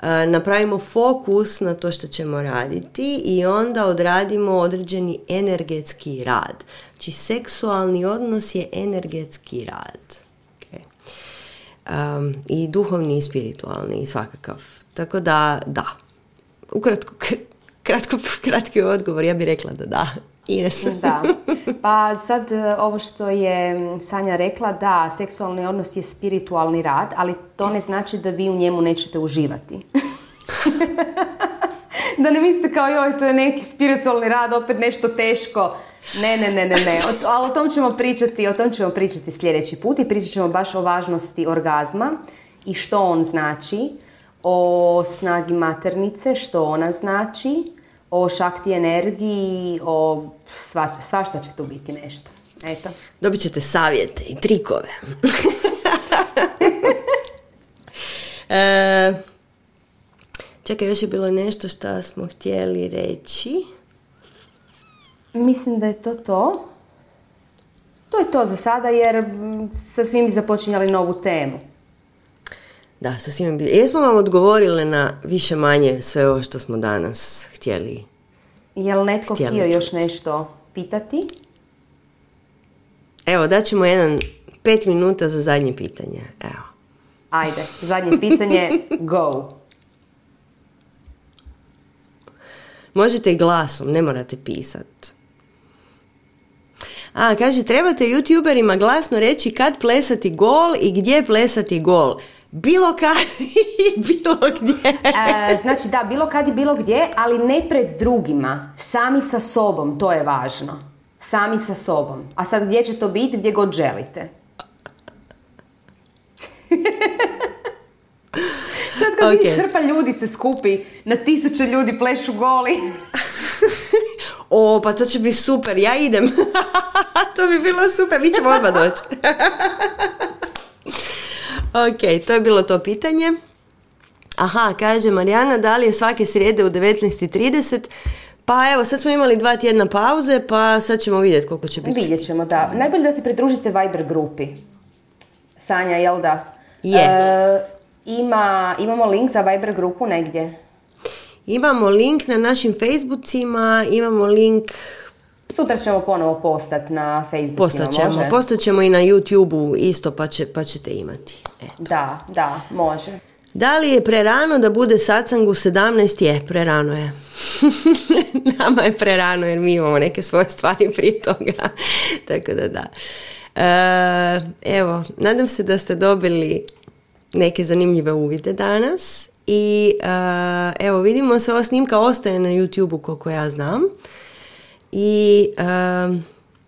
e, 0.00 0.26
napravimo 0.26 0.78
fokus 0.78 1.60
na 1.60 1.74
to 1.74 1.92
što 1.92 2.06
ćemo 2.06 2.42
raditi 2.42 3.22
i 3.24 3.46
onda 3.46 3.86
odradimo 3.86 4.52
određeni 4.52 5.18
energetski 5.28 6.24
rad. 6.24 6.64
Znači, 6.92 7.12
seksualni 7.12 8.04
odnos 8.04 8.54
je 8.54 8.68
energetski 8.72 9.64
rad. 9.64 10.16
Okay. 10.60 10.80
I 12.48 12.68
duhovni 12.68 13.18
i 13.18 13.22
spiritualni 13.22 13.96
i 13.96 14.06
svakakav. 14.06 14.62
Tako 14.94 15.20
da, 15.20 15.60
da. 15.66 16.05
Ukratko, 16.76 17.14
kratko, 17.82 18.16
kratki 18.44 18.82
odgovor, 18.82 19.24
ja 19.24 19.34
bih 19.34 19.46
rekla 19.46 19.72
da 19.72 19.86
da. 19.86 20.06
Ines. 20.46 20.84
Da. 21.02 21.22
Pa 21.82 22.16
sad 22.26 22.52
e, 22.52 22.76
ovo 22.78 22.98
što 22.98 23.28
je 23.28 23.80
Sanja 24.00 24.36
rekla, 24.36 24.72
da, 24.72 25.10
seksualni 25.16 25.66
odnos 25.66 25.96
je 25.96 26.02
spiritualni 26.02 26.82
rad, 26.82 27.14
ali 27.16 27.34
to 27.56 27.70
ne 27.70 27.80
znači 27.80 28.18
da 28.18 28.30
vi 28.30 28.50
u 28.50 28.56
njemu 28.56 28.82
nećete 28.82 29.18
uživati. 29.18 29.80
da 32.22 32.30
ne 32.30 32.40
mislite 32.40 32.72
kao 32.72 32.88
joj, 32.88 33.18
to 33.18 33.24
je 33.24 33.32
neki 33.32 33.64
spiritualni 33.64 34.28
rad, 34.28 34.52
opet 34.52 34.78
nešto 34.78 35.08
teško. 35.08 35.76
Ne, 36.20 36.36
ne, 36.36 36.48
ne, 36.48 36.66
ne, 36.66 36.76
ne. 36.76 36.98
O, 36.98 37.28
ali 37.28 37.50
o 37.50 37.54
tom 37.54 37.70
ćemo 37.70 37.90
pričati, 37.90 38.46
o 38.46 38.52
tom 38.52 38.70
ćemo 38.70 38.90
pričati 38.90 39.30
sljedeći 39.30 39.76
put 39.76 39.98
i 39.98 40.08
pričat 40.08 40.30
ćemo 40.30 40.48
baš 40.48 40.74
o 40.74 40.82
važnosti 40.82 41.46
orgazma 41.46 42.12
i 42.64 42.74
što 42.74 43.00
on 43.00 43.24
znači, 43.24 43.90
o 44.48 45.04
snagi 45.06 45.54
maternice, 45.54 46.34
što 46.34 46.64
ona 46.64 46.92
znači, 46.92 47.72
o 48.10 48.28
šakti 48.28 48.72
energiji, 48.72 49.80
o 49.82 50.24
svašta, 50.46 51.00
svašta 51.00 51.40
će 51.40 51.50
tu 51.56 51.64
biti 51.64 51.92
nešto. 51.92 52.30
Eto. 52.64 52.88
Dobit 53.20 53.40
ćete 53.40 53.60
savjete 53.60 54.24
i 54.24 54.40
trikove. 54.40 54.88
e, 58.48 59.12
čekaj, 60.64 60.88
još 60.88 61.02
je 61.02 61.08
bilo 61.08 61.30
nešto 61.30 61.68
što 61.68 62.02
smo 62.02 62.26
htjeli 62.26 62.88
reći. 62.88 63.64
Mislim 65.32 65.78
da 65.78 65.86
je 65.86 66.02
to 66.02 66.14
to. 66.14 66.68
To 68.10 68.18
je 68.18 68.30
to 68.30 68.46
za 68.46 68.56
sada 68.56 68.88
jer 68.88 69.24
sa 69.94 70.04
svim 70.04 70.26
bi 70.26 70.32
započinjali 70.32 70.90
novu 70.90 71.22
temu. 71.22 71.75
Da, 73.06 73.18
sasvim 73.18 73.58
bi... 73.58 73.64
Jesmo 73.64 74.00
vam 74.00 74.16
odgovorile 74.16 74.84
na 74.84 75.20
više 75.24 75.56
manje 75.56 76.02
sve 76.02 76.28
ovo 76.28 76.42
što 76.42 76.58
smo 76.58 76.76
danas 76.76 77.48
htjeli 77.54 78.04
Je 78.74 78.96
li 78.96 79.04
netko 79.04 79.34
htio 79.34 79.64
još 79.64 79.92
nešto 79.92 80.54
pitati? 80.74 81.20
Evo, 83.26 83.46
daćemo 83.46 83.84
jedan 83.84 84.18
pet 84.62 84.86
minuta 84.86 85.28
za 85.28 85.40
zadnje 85.40 85.76
pitanje. 85.76 86.20
Evo. 86.40 86.62
Ajde, 87.30 87.66
zadnje 87.82 88.20
pitanje, 88.20 88.70
go. 89.00 89.52
Možete 92.94 93.32
i 93.32 93.36
glasom, 93.36 93.92
ne 93.92 94.02
morate 94.02 94.36
pisat. 94.44 94.86
A, 97.12 97.34
kaže, 97.34 97.62
trebate 97.62 98.04
youtuberima 98.04 98.78
glasno 98.78 99.20
reći 99.20 99.50
kad 99.50 99.80
plesati 99.80 100.30
gol 100.30 100.74
i 100.80 100.92
gdje 100.92 101.26
plesati 101.26 101.80
gol. 101.80 102.16
Bilo 102.62 102.96
kad 103.00 103.16
i 103.78 104.00
bilo 104.00 104.38
gdje. 104.60 104.90
E, 105.04 105.58
znači 105.62 105.88
da, 105.88 106.04
bilo 106.08 106.28
kad 106.28 106.48
i 106.48 106.52
bilo 106.52 106.74
gdje, 106.74 107.10
ali 107.16 107.38
ne 107.38 107.68
pred 107.68 107.86
drugima. 107.98 108.74
Sami 108.78 109.22
sa 109.22 109.40
sobom, 109.40 109.98
to 109.98 110.12
je 110.12 110.22
važno. 110.22 110.72
Sami 111.20 111.58
sa 111.58 111.74
sobom. 111.74 112.28
A 112.34 112.44
sad 112.44 112.66
gdje 112.66 112.84
će 112.84 112.98
to 112.98 113.08
biti, 113.08 113.36
gdje 113.36 113.52
god 113.52 113.72
želite. 113.72 114.28
Sad 118.98 119.16
kad 119.18 119.28
okay. 119.28 119.38
vidiš 119.38 119.52
hrpa 119.52 119.80
ljudi 119.80 120.12
se 120.12 120.26
skupi, 120.26 120.78
na 121.04 121.16
tisuće 121.16 121.66
ljudi 121.66 121.98
plešu 121.98 122.32
goli. 122.32 122.78
o, 124.50 124.80
pa 124.84 124.92
to 124.92 125.04
će 125.04 125.18
biti 125.18 125.36
super, 125.36 125.78
ja 125.78 125.96
idem. 125.96 126.28
to 127.36 127.46
bi 127.46 127.58
bilo 127.58 127.90
super, 127.96 128.20
mi 128.20 128.34
ćemo 128.34 128.48
odmah 128.48 128.74
doći. 128.74 129.02
Ok, 131.72 132.26
to 132.26 132.32
je 132.32 132.40
bilo 132.40 132.62
to 132.62 132.78
pitanje. 132.78 133.32
Aha, 134.36 134.74
kaže 134.78 135.10
Marijana, 135.10 135.58
da 135.58 135.76
li 135.76 135.86
je 135.86 135.92
svake 135.92 136.26
srijede 136.26 136.64
u 136.64 136.70
19.30? 136.70 137.80
Pa 138.44 138.72
evo, 138.72 138.84
sad 138.84 139.00
smo 139.00 139.10
imali 139.10 139.36
dva 139.36 139.56
tjedna 139.56 139.86
pauze, 139.86 140.40
pa 140.48 140.80
sad 140.80 141.00
ćemo 141.00 141.18
vidjeti 141.18 141.46
koliko 141.46 141.68
će 141.68 141.80
biti. 141.80 142.00
Vidjet 142.00 142.26
ćemo, 142.26 142.44
da. 142.44 142.70
Najbolje 142.74 143.02
da 143.02 143.12
se 143.12 143.22
pridružite 143.22 143.68
Viber 143.68 144.04
grupi. 144.04 144.46
Sanja, 145.56 145.96
jel 145.96 146.20
da? 146.20 146.54
Je. 146.82 147.00
E, 147.00 147.66
ima, 148.06 148.74
imamo 148.78 149.06
link 149.06 149.30
za 149.30 149.40
Viber 149.40 149.72
grupu 149.72 150.06
negdje? 150.06 150.58
Imamo 151.46 151.90
link 151.90 152.26
na 152.26 152.36
našim 152.36 152.72
Facebookcima, 152.72 153.84
imamo 153.90 154.26
link 154.26 154.64
Sutra 155.50 155.78
ćemo 155.78 156.00
ponovo 156.00 156.40
postati 156.40 156.92
na 156.92 157.24
Facebooku. 157.30 157.56
Postat 157.56 157.92
ćemo, 157.92 158.26
postat 158.30 158.60
ćemo 158.60 158.82
i 158.82 158.90
na 158.90 158.98
YouTubeu 158.98 159.76
isto 159.78 160.10
pa, 160.10 160.26
će, 160.26 160.46
pa 160.46 160.64
ćete 160.64 160.90
imati. 160.90 161.42
Eto. 161.62 161.74
Da, 161.78 162.18
da, 162.28 162.60
može. 162.70 163.10
Da 163.54 163.78
li 163.78 163.90
je 163.90 164.04
prerano 164.04 164.58
da 164.58 164.70
bude 164.70 164.98
satsang 164.98 165.48
u 165.48 165.54
17? 165.54 166.24
Je, 166.24 166.46
prerano 166.46 166.96
je. 166.96 167.12
Nama 168.58 168.82
je 168.82 168.96
prerano 168.98 169.46
jer 169.46 169.58
mi 169.58 169.74
imamo 169.74 169.98
neke 169.98 170.22
svoje 170.22 170.50
stvari 170.50 170.90
prije 170.96 171.20
toga. 171.20 171.52
Tako 172.28 172.52
da 172.52 172.68
da. 172.68 172.84
E, 173.54 174.40
evo, 174.62 175.04
nadam 175.16 175.48
se 175.48 175.62
da 175.62 175.78
ste 175.78 175.94
dobili 175.94 176.66
neke 177.32 177.64
zanimljive 177.64 178.12
uvide 178.12 178.52
danas. 178.52 179.28
I 179.46 179.92
e, 180.02 180.86
evo, 180.86 181.00
vidimo 181.00 181.38
se, 181.38 181.52
ova 181.52 181.62
snimka 181.64 181.98
ostaje 181.98 182.38
na 182.38 182.48
YouTubeu 182.48 183.00
koliko 183.00 183.30
ja 183.30 183.50
znam. 183.50 183.82
I 184.98 185.48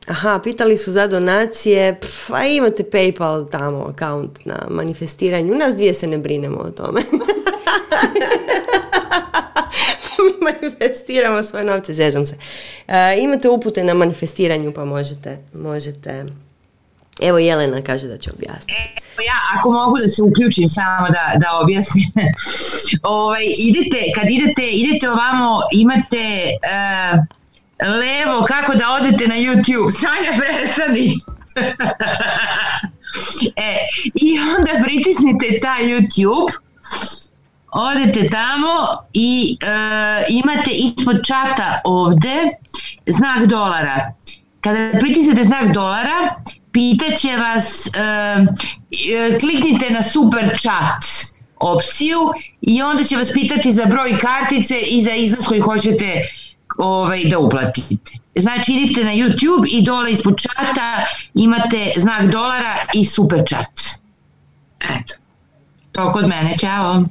aha, 0.07 0.41
pitali 0.45 0.79
su 0.79 0.93
za 0.93 1.07
donacije, 1.07 2.01
a 2.33 2.47
imate 2.47 2.83
PayPal 2.83 3.51
tamo 3.51 3.85
account 3.85 4.45
na 4.45 4.67
manifestiranju. 4.71 5.55
Nas 5.55 5.75
dvije 5.75 5.95
se 5.95 6.07
ne 6.07 6.19
brinemo 6.19 6.57
o 6.57 6.71
tome. 6.71 7.01
Mi 10.25 10.33
manifestiramo 10.41 11.43
svoje 11.43 11.65
novce, 11.65 11.95
zezam 11.95 12.27
se. 12.27 12.37
E, 12.89 13.17
imate 13.21 13.49
upute 13.49 13.85
na 13.85 13.95
manifestiranju 13.95 14.73
pa 14.73 14.85
možete, 14.85 15.39
možete 15.55 16.25
Evo 17.21 17.39
Jelena 17.39 17.83
kaže 17.83 18.09
da 18.09 18.19
će 18.19 18.31
objasniti. 18.31 18.73
Evo 18.73 19.23
ja, 19.27 19.59
ako 19.59 19.71
mogu 19.71 19.99
da 19.99 20.09
se 20.09 20.23
uključim 20.23 20.69
samo 20.69 21.07
da, 21.09 21.33
da 21.41 21.59
objasnim. 21.63 22.05
ovaj, 23.03 23.45
idete, 23.59 24.13
kad 24.15 24.25
idete, 24.31 24.71
idete 24.71 25.11
ovamo, 25.11 25.59
imate 25.73 26.51
uh, 26.63 27.38
levo 27.83 28.45
kako 28.49 28.75
da 28.75 28.91
odete 28.91 29.29
na 29.29 29.35
YouTube. 29.35 29.91
Sanja 30.01 30.39
presadi. 30.39 31.15
e, 33.57 33.77
I 34.15 34.39
onda 34.39 34.85
pritisnite 34.85 35.61
taj 35.63 35.83
YouTube, 35.83 36.53
odete 37.73 38.29
tamo 38.29 38.77
i 39.13 39.57
e, 39.61 39.67
imate 40.29 40.71
ispod 40.71 41.17
čata 41.27 41.81
ovde 41.85 42.43
znak 43.07 43.47
dolara. 43.47 44.13
Kada 44.61 44.99
pritisnete 45.01 45.45
znak 45.45 45.75
dolara, 45.75 46.35
pitaće 46.73 47.37
vas, 47.37 47.87
e, 47.87 47.91
e, 49.15 49.39
kliknite 49.39 49.91
na 49.91 50.03
super 50.03 50.59
chat 50.61 51.05
opciju 51.57 52.19
i 52.61 52.83
onda 52.83 53.05
će 53.05 53.17
vas 53.17 53.33
pitati 53.33 53.73
za 53.73 53.85
broj 53.85 54.19
kartice 54.19 54.81
i 54.81 55.03
za 55.03 55.13
iznos 55.13 55.47
koji 55.47 55.61
hoćete 55.61 56.23
ovaj, 56.79 57.25
da 57.31 57.39
uplatite. 57.39 58.13
znači 58.37 58.73
idite 58.73 59.05
na 59.05 59.13
YouTube 59.13 59.67
i 59.69 59.83
dole 59.83 60.13
ispod 60.13 60.41
čata 60.41 61.05
imate 61.35 61.93
znak 61.97 62.31
dolara 62.31 62.77
i 62.95 63.05
super 63.05 63.43
chat. 63.49 63.81
Eto. 64.81 65.15
To 65.93 66.13
kod 66.13 66.29
mene, 66.29 66.57
čao. 66.61 67.05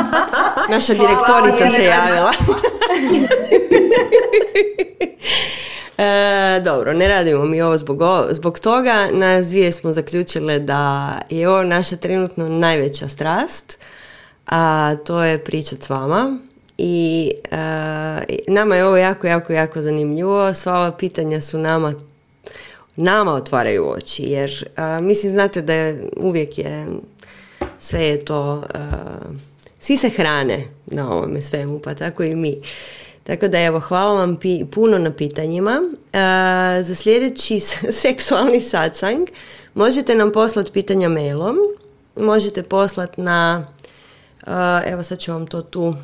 Naša 0.74 0.94
direktorica 0.94 1.68
se 1.68 1.84
javila. 1.84 2.32
E, 5.98 6.60
dobro, 6.64 6.92
ne 6.92 7.08
radimo 7.08 7.44
mi 7.44 7.62
ovo 7.62 7.78
zbog, 7.78 8.00
zbog 8.30 8.58
toga. 8.58 9.08
Nas 9.12 9.46
dvije 9.46 9.72
smo 9.72 9.92
zaključile 9.92 10.58
da 10.58 11.12
je 11.30 11.48
ovo 11.48 11.62
naša 11.62 11.96
trenutno 11.96 12.48
najveća 12.48 13.08
strast, 13.08 13.78
a 14.46 14.94
to 15.06 15.22
je 15.22 15.44
pričat 15.44 15.82
s 15.82 15.90
vama. 15.90 16.38
I 16.78 17.30
e, 17.50 17.56
nama 18.48 18.76
je 18.76 18.84
ovo 18.84 18.96
jako, 18.96 19.26
jako, 19.26 19.52
jako 19.52 19.82
zanimljivo. 19.82 20.54
Sva 20.54 20.74
ova 20.74 20.92
pitanja 20.92 21.40
su 21.40 21.58
nama 21.58 21.94
nama 22.96 23.32
otvaraju 23.32 23.90
oči, 23.90 24.22
jer 24.22 24.68
mislim 25.00 25.32
znate 25.32 25.62
da 25.62 25.74
je, 25.74 26.10
uvijek 26.16 26.58
je 26.58 26.86
sve 27.78 28.04
je 28.04 28.24
to 28.24 28.62
svi 29.84 29.96
se 29.96 30.08
hrane 30.08 30.64
na 30.86 31.12
ovome 31.12 31.42
svemu, 31.42 31.78
pa 31.78 31.94
tako 31.94 32.22
i 32.22 32.34
mi. 32.34 32.60
Tako 33.22 33.48
da 33.48 33.60
evo, 33.60 33.80
hvala 33.80 34.14
vam 34.14 34.38
puno 34.70 34.98
na 34.98 35.12
pitanjima. 35.12 35.80
Za 36.82 36.94
sljedeći 36.94 37.60
seksualni 38.02 38.60
satsang 38.60 39.28
možete 39.74 40.14
nam 40.14 40.32
poslati 40.32 40.72
pitanja 40.72 41.08
mailom. 41.08 41.56
Možete 42.16 42.62
poslati 42.62 43.20
na, 43.20 43.66
uh, 44.46 44.52
evo 44.86 45.02
sad 45.02 45.18
ću 45.18 45.32
vam 45.32 45.46
to 45.46 45.62
tu, 45.62 45.94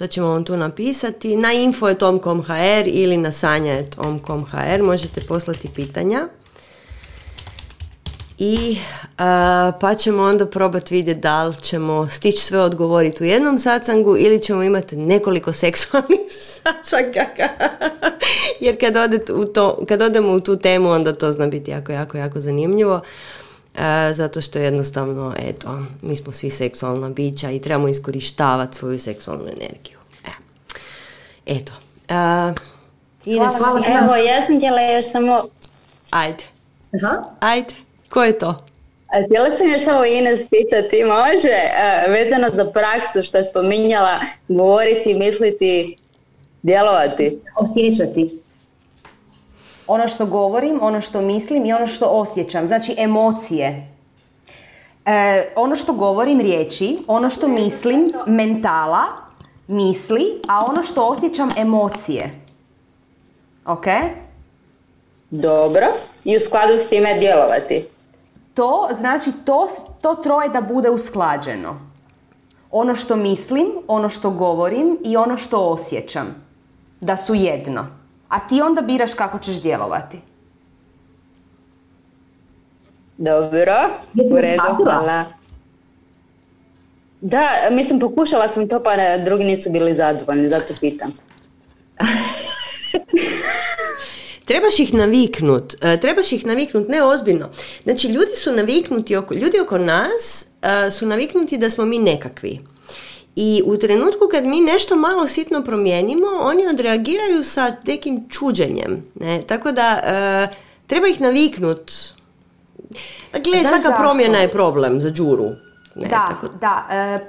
to 0.00 0.06
ćemo 0.06 0.28
vam 0.28 0.44
tu 0.44 0.56
napisati, 0.56 1.36
na 1.36 1.52
info.com.hr 1.52 2.86
ili 2.86 3.16
na 3.16 3.32
sanja.com.hr 3.32 4.82
možete 4.82 5.20
poslati 5.20 5.68
pitanja 5.74 6.28
i 8.38 8.76
pa 9.80 9.94
ćemo 9.98 10.22
onda 10.22 10.46
probati 10.46 10.94
vidjeti 10.94 11.20
da 11.20 11.44
li 11.44 11.54
ćemo 11.62 12.08
stići 12.08 12.38
sve 12.38 12.60
odgovoriti 12.60 13.22
u 13.22 13.26
jednom 13.26 13.58
sacangu 13.58 14.16
ili 14.16 14.42
ćemo 14.42 14.62
imati 14.62 14.96
nekoliko 14.96 15.52
seksualnih 15.52 16.20
sacanga. 16.62 17.48
Jer 18.60 18.80
kad, 18.80 18.96
odete 18.96 19.32
u 19.32 19.44
to, 19.44 19.84
kad 19.88 20.02
odemo 20.02 20.32
u 20.32 20.40
tu 20.40 20.56
temu 20.56 20.90
onda 20.90 21.14
to 21.14 21.32
zna 21.32 21.46
biti 21.46 21.70
jako, 21.70 21.92
jako, 21.92 22.18
jako 22.18 22.40
zanimljivo. 22.40 23.00
Zato 24.12 24.40
što 24.40 24.58
jednostavno, 24.58 25.34
eto, 25.38 25.78
mi 26.02 26.16
smo 26.16 26.32
svi 26.32 26.50
seksualna 26.50 27.08
bića 27.08 27.50
i 27.50 27.60
trebamo 27.60 27.88
iskorištavati 27.88 28.76
svoju 28.76 28.98
seksualnu 28.98 29.44
energiju. 29.44 29.98
E. 30.26 30.30
Eto. 31.46 31.72
Ines, 33.24 33.54
Evo, 34.02 34.16
ja 34.16 34.46
sam 34.46 34.56
htjela 34.56 34.80
još 34.80 35.10
samo... 35.12 35.42
Ajde. 36.10 36.44
Aha. 36.94 37.22
Ajde. 37.40 37.74
Ko 38.08 38.22
je 38.22 38.38
to? 38.38 38.66
A 39.06 39.24
htjela 39.26 39.56
sam 39.56 39.70
još 39.70 39.84
samo 39.84 40.04
Ines 40.04 40.40
pitati, 40.50 41.04
može 41.04 41.58
vezano 42.08 42.50
za 42.54 42.70
praksu 42.70 43.22
što 43.22 43.38
je 43.38 43.44
spominjala, 43.44 44.18
govoriti, 44.48 45.14
misliti, 45.14 45.96
djelovati? 46.62 47.38
Osjećati. 47.56 48.39
Ono 49.90 50.08
što 50.08 50.26
govorim, 50.26 50.78
ono 50.82 51.00
što 51.00 51.20
mislim 51.20 51.66
i 51.66 51.72
ono 51.72 51.86
što 51.86 52.06
osjećam. 52.06 52.66
Znači 52.66 52.94
emocije. 52.98 53.88
E, 55.06 55.52
ono 55.56 55.76
što 55.76 55.92
govorim 55.92 56.40
riječi, 56.40 56.98
ono 57.06 57.30
što 57.30 57.48
mislim 57.48 58.12
mentala, 58.26 59.02
misli, 59.66 60.42
a 60.48 60.66
ono 60.68 60.82
što 60.82 61.06
osjećam 61.06 61.48
emocije. 61.56 62.30
Ok? 63.66 63.86
Dobro. 65.30 65.86
I 66.24 66.36
u 66.36 66.40
skladu 66.40 66.72
s 66.78 66.88
time 66.88 67.18
djelovati 67.18 67.84
to 68.54 68.88
znači 68.98 69.30
to, 69.44 69.68
to 70.00 70.14
troje 70.14 70.48
da 70.48 70.60
bude 70.60 70.90
usklađeno. 70.90 71.80
Ono 72.70 72.94
što 72.94 73.16
mislim, 73.16 73.66
ono 73.88 74.08
što 74.08 74.30
govorim 74.30 74.98
i 75.04 75.16
ono 75.16 75.36
što 75.36 75.58
osjećam. 75.58 76.44
Da 77.00 77.16
su 77.16 77.34
jedno. 77.34 77.99
A 78.30 78.48
ti 78.48 78.62
onda 78.62 78.82
biraš 78.82 79.14
kako 79.14 79.38
ćeš 79.38 79.62
djelovati. 79.62 80.18
Dobro, 83.18 83.74
u 84.32 84.36
redu, 84.36 84.62
hvala. 84.84 85.24
Da, 87.20 87.48
mislim 87.70 88.00
pokušala 88.00 88.48
sam 88.48 88.68
to 88.68 88.82
pa 88.82 89.18
drugi 89.24 89.44
nisu 89.44 89.70
bili 89.70 89.94
zadovoljni, 89.94 90.48
zato 90.48 90.74
pitam. 90.80 91.12
trebaš 94.50 94.78
ih 94.78 94.94
naviknut, 94.94 95.74
e, 95.80 96.00
trebaš 96.00 96.32
ih 96.32 96.46
naviknut, 96.46 96.88
ne 96.88 97.02
ozbiljno. 97.02 97.50
Znači, 97.82 98.08
ljudi 98.08 98.36
su 98.36 98.52
naviknuti, 98.52 99.16
oko, 99.16 99.34
ljudi 99.34 99.60
oko 99.60 99.78
nas 99.78 100.46
e, 100.62 100.90
su 100.90 101.06
naviknuti 101.06 101.58
da 101.58 101.70
smo 101.70 101.84
mi 101.84 101.98
nekakvi. 101.98 102.60
I 103.36 103.62
u 103.66 103.76
trenutku 103.76 104.28
kad 104.30 104.44
mi 104.44 104.60
nešto 104.60 104.96
malo 104.96 105.26
sitno 105.26 105.62
promijenimo, 105.62 106.26
oni 106.42 106.66
odreagiraju 106.66 107.44
sa 107.44 107.72
nekim 107.86 108.28
čuđenjem. 108.28 109.04
Ne? 109.14 109.42
Tako 109.42 109.72
da, 109.72 110.00
e, 110.04 110.48
treba 110.86 111.08
ih 111.08 111.20
naviknut. 111.20 111.92
Gle, 113.32 113.58
svaka 113.58 113.96
promjena 114.00 114.38
je 114.38 114.48
problem 114.48 115.00
za 115.00 115.10
džuru. 115.10 115.48
Ne, 115.94 116.08
da, 116.08 116.26
tako... 116.28 116.48
da. 116.60 116.86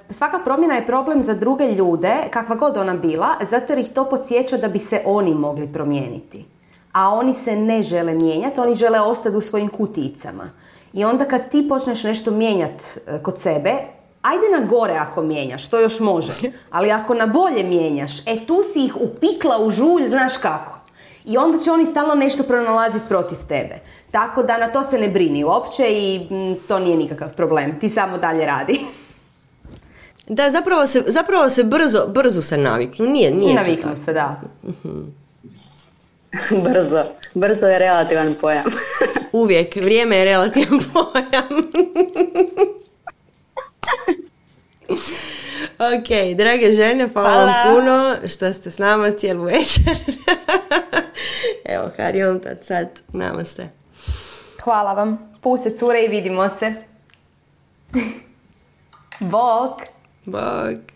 svaka 0.10 0.40
promjena 0.40 0.76
je 0.76 0.86
problem 0.86 1.24
za 1.24 1.34
druge 1.34 1.68
ljude, 1.68 2.16
kakva 2.32 2.56
god 2.56 2.78
ona 2.78 2.94
bila, 2.94 3.36
zato 3.50 3.74
jer 3.74 3.80
ih 3.80 3.90
to 3.94 4.10
podsjeća 4.10 4.58
da 4.58 4.68
bi 4.68 4.80
se 4.80 5.02
oni 5.06 5.34
mogli 5.34 5.74
promijeniti 5.74 6.46
a 6.92 7.10
oni 7.10 7.34
se 7.34 7.56
ne 7.56 7.82
žele 7.82 8.14
mijenjati, 8.14 8.60
oni 8.60 8.76
žele 8.76 9.00
ostati 9.00 9.36
u 9.36 9.42
svojim 9.42 9.70
kuticama. 9.70 10.50
I 10.94 11.06
onda 11.06 11.26
kad 11.26 11.50
ti 11.50 11.68
počneš 11.70 12.04
nešto 12.04 12.32
mijenjati 12.32 12.86
e, 13.08 13.24
kod 13.24 13.40
sebe, 13.40 13.74
ajde 14.22 14.50
na 14.60 14.66
gore 14.66 14.94
ako 14.94 15.22
mijenjaš, 15.22 15.68
to 15.68 15.80
još 15.80 16.00
može. 16.00 16.32
Ali 16.72 16.92
ako 16.92 17.14
na 17.14 17.28
bolje 17.28 17.64
mijenjaš, 17.64 18.28
e 18.28 18.46
tu 18.46 18.64
si 18.74 18.86
ih 18.86 18.96
upikla 18.96 19.60
u 19.60 19.70
žulj, 19.70 20.08
znaš 20.08 20.38
kako. 20.38 20.80
I 21.26 21.38
onda 21.38 21.60
će 21.60 21.72
oni 21.72 21.86
stalno 21.86 22.16
nešto 22.16 22.44
pronalaziti 22.44 23.06
protiv 23.08 23.38
tebe. 23.48 23.80
Tako 24.12 24.44
da 24.44 24.58
na 24.58 24.68
to 24.68 24.84
se 24.84 24.98
ne 24.98 25.08
brini 25.08 25.44
uopće 25.44 25.84
i 25.90 26.28
to 26.68 26.80
nije 26.80 26.98
nikakav 26.98 27.36
problem. 27.36 27.80
Ti 27.80 27.90
samo 27.90 28.18
dalje 28.18 28.46
radi. 28.46 28.80
Da, 30.28 30.50
zapravo 30.50 30.88
se, 30.88 31.04
zapravo 31.08 31.50
se 31.50 31.64
brzo, 31.64 32.08
brzo 32.08 32.42
se 32.42 32.58
naviknu. 32.58 33.06
Nije, 33.06 33.32
nije 33.32 33.56
naviknu 33.56 33.96
se, 33.96 34.14
da. 34.14 34.42
Mhm. 34.64 35.00
brzo. 36.66 37.04
Brzo 37.34 37.66
je 37.66 37.80
relativan 37.80 38.36
pojam. 38.42 38.64
Uvijek. 39.32 39.76
Vrijeme 39.76 40.18
je 40.18 40.26
relativan 40.26 40.80
pojam. 40.94 41.62
Ok, 45.98 46.38
drage 46.38 46.72
žene, 46.72 47.08
hvala, 47.14 47.46
vam 47.46 47.76
puno 47.76 48.16
što 48.28 48.54
ste 48.54 48.72
s 48.72 48.78
nama 48.78 49.12
cijelu 49.12 49.44
večer. 49.44 49.98
Evo, 51.74 51.90
Hariom, 51.98 52.40
tad 52.40 52.66
sad, 52.66 52.88
namaste. 53.14 53.70
Hvala 54.64 54.94
vam. 54.94 55.32
Puse 55.42 55.78
cure 55.78 56.02
i 56.02 56.08
vidimo 56.08 56.50
se. 56.50 56.74
Bok. 59.20 59.82
Bok. 60.26 60.91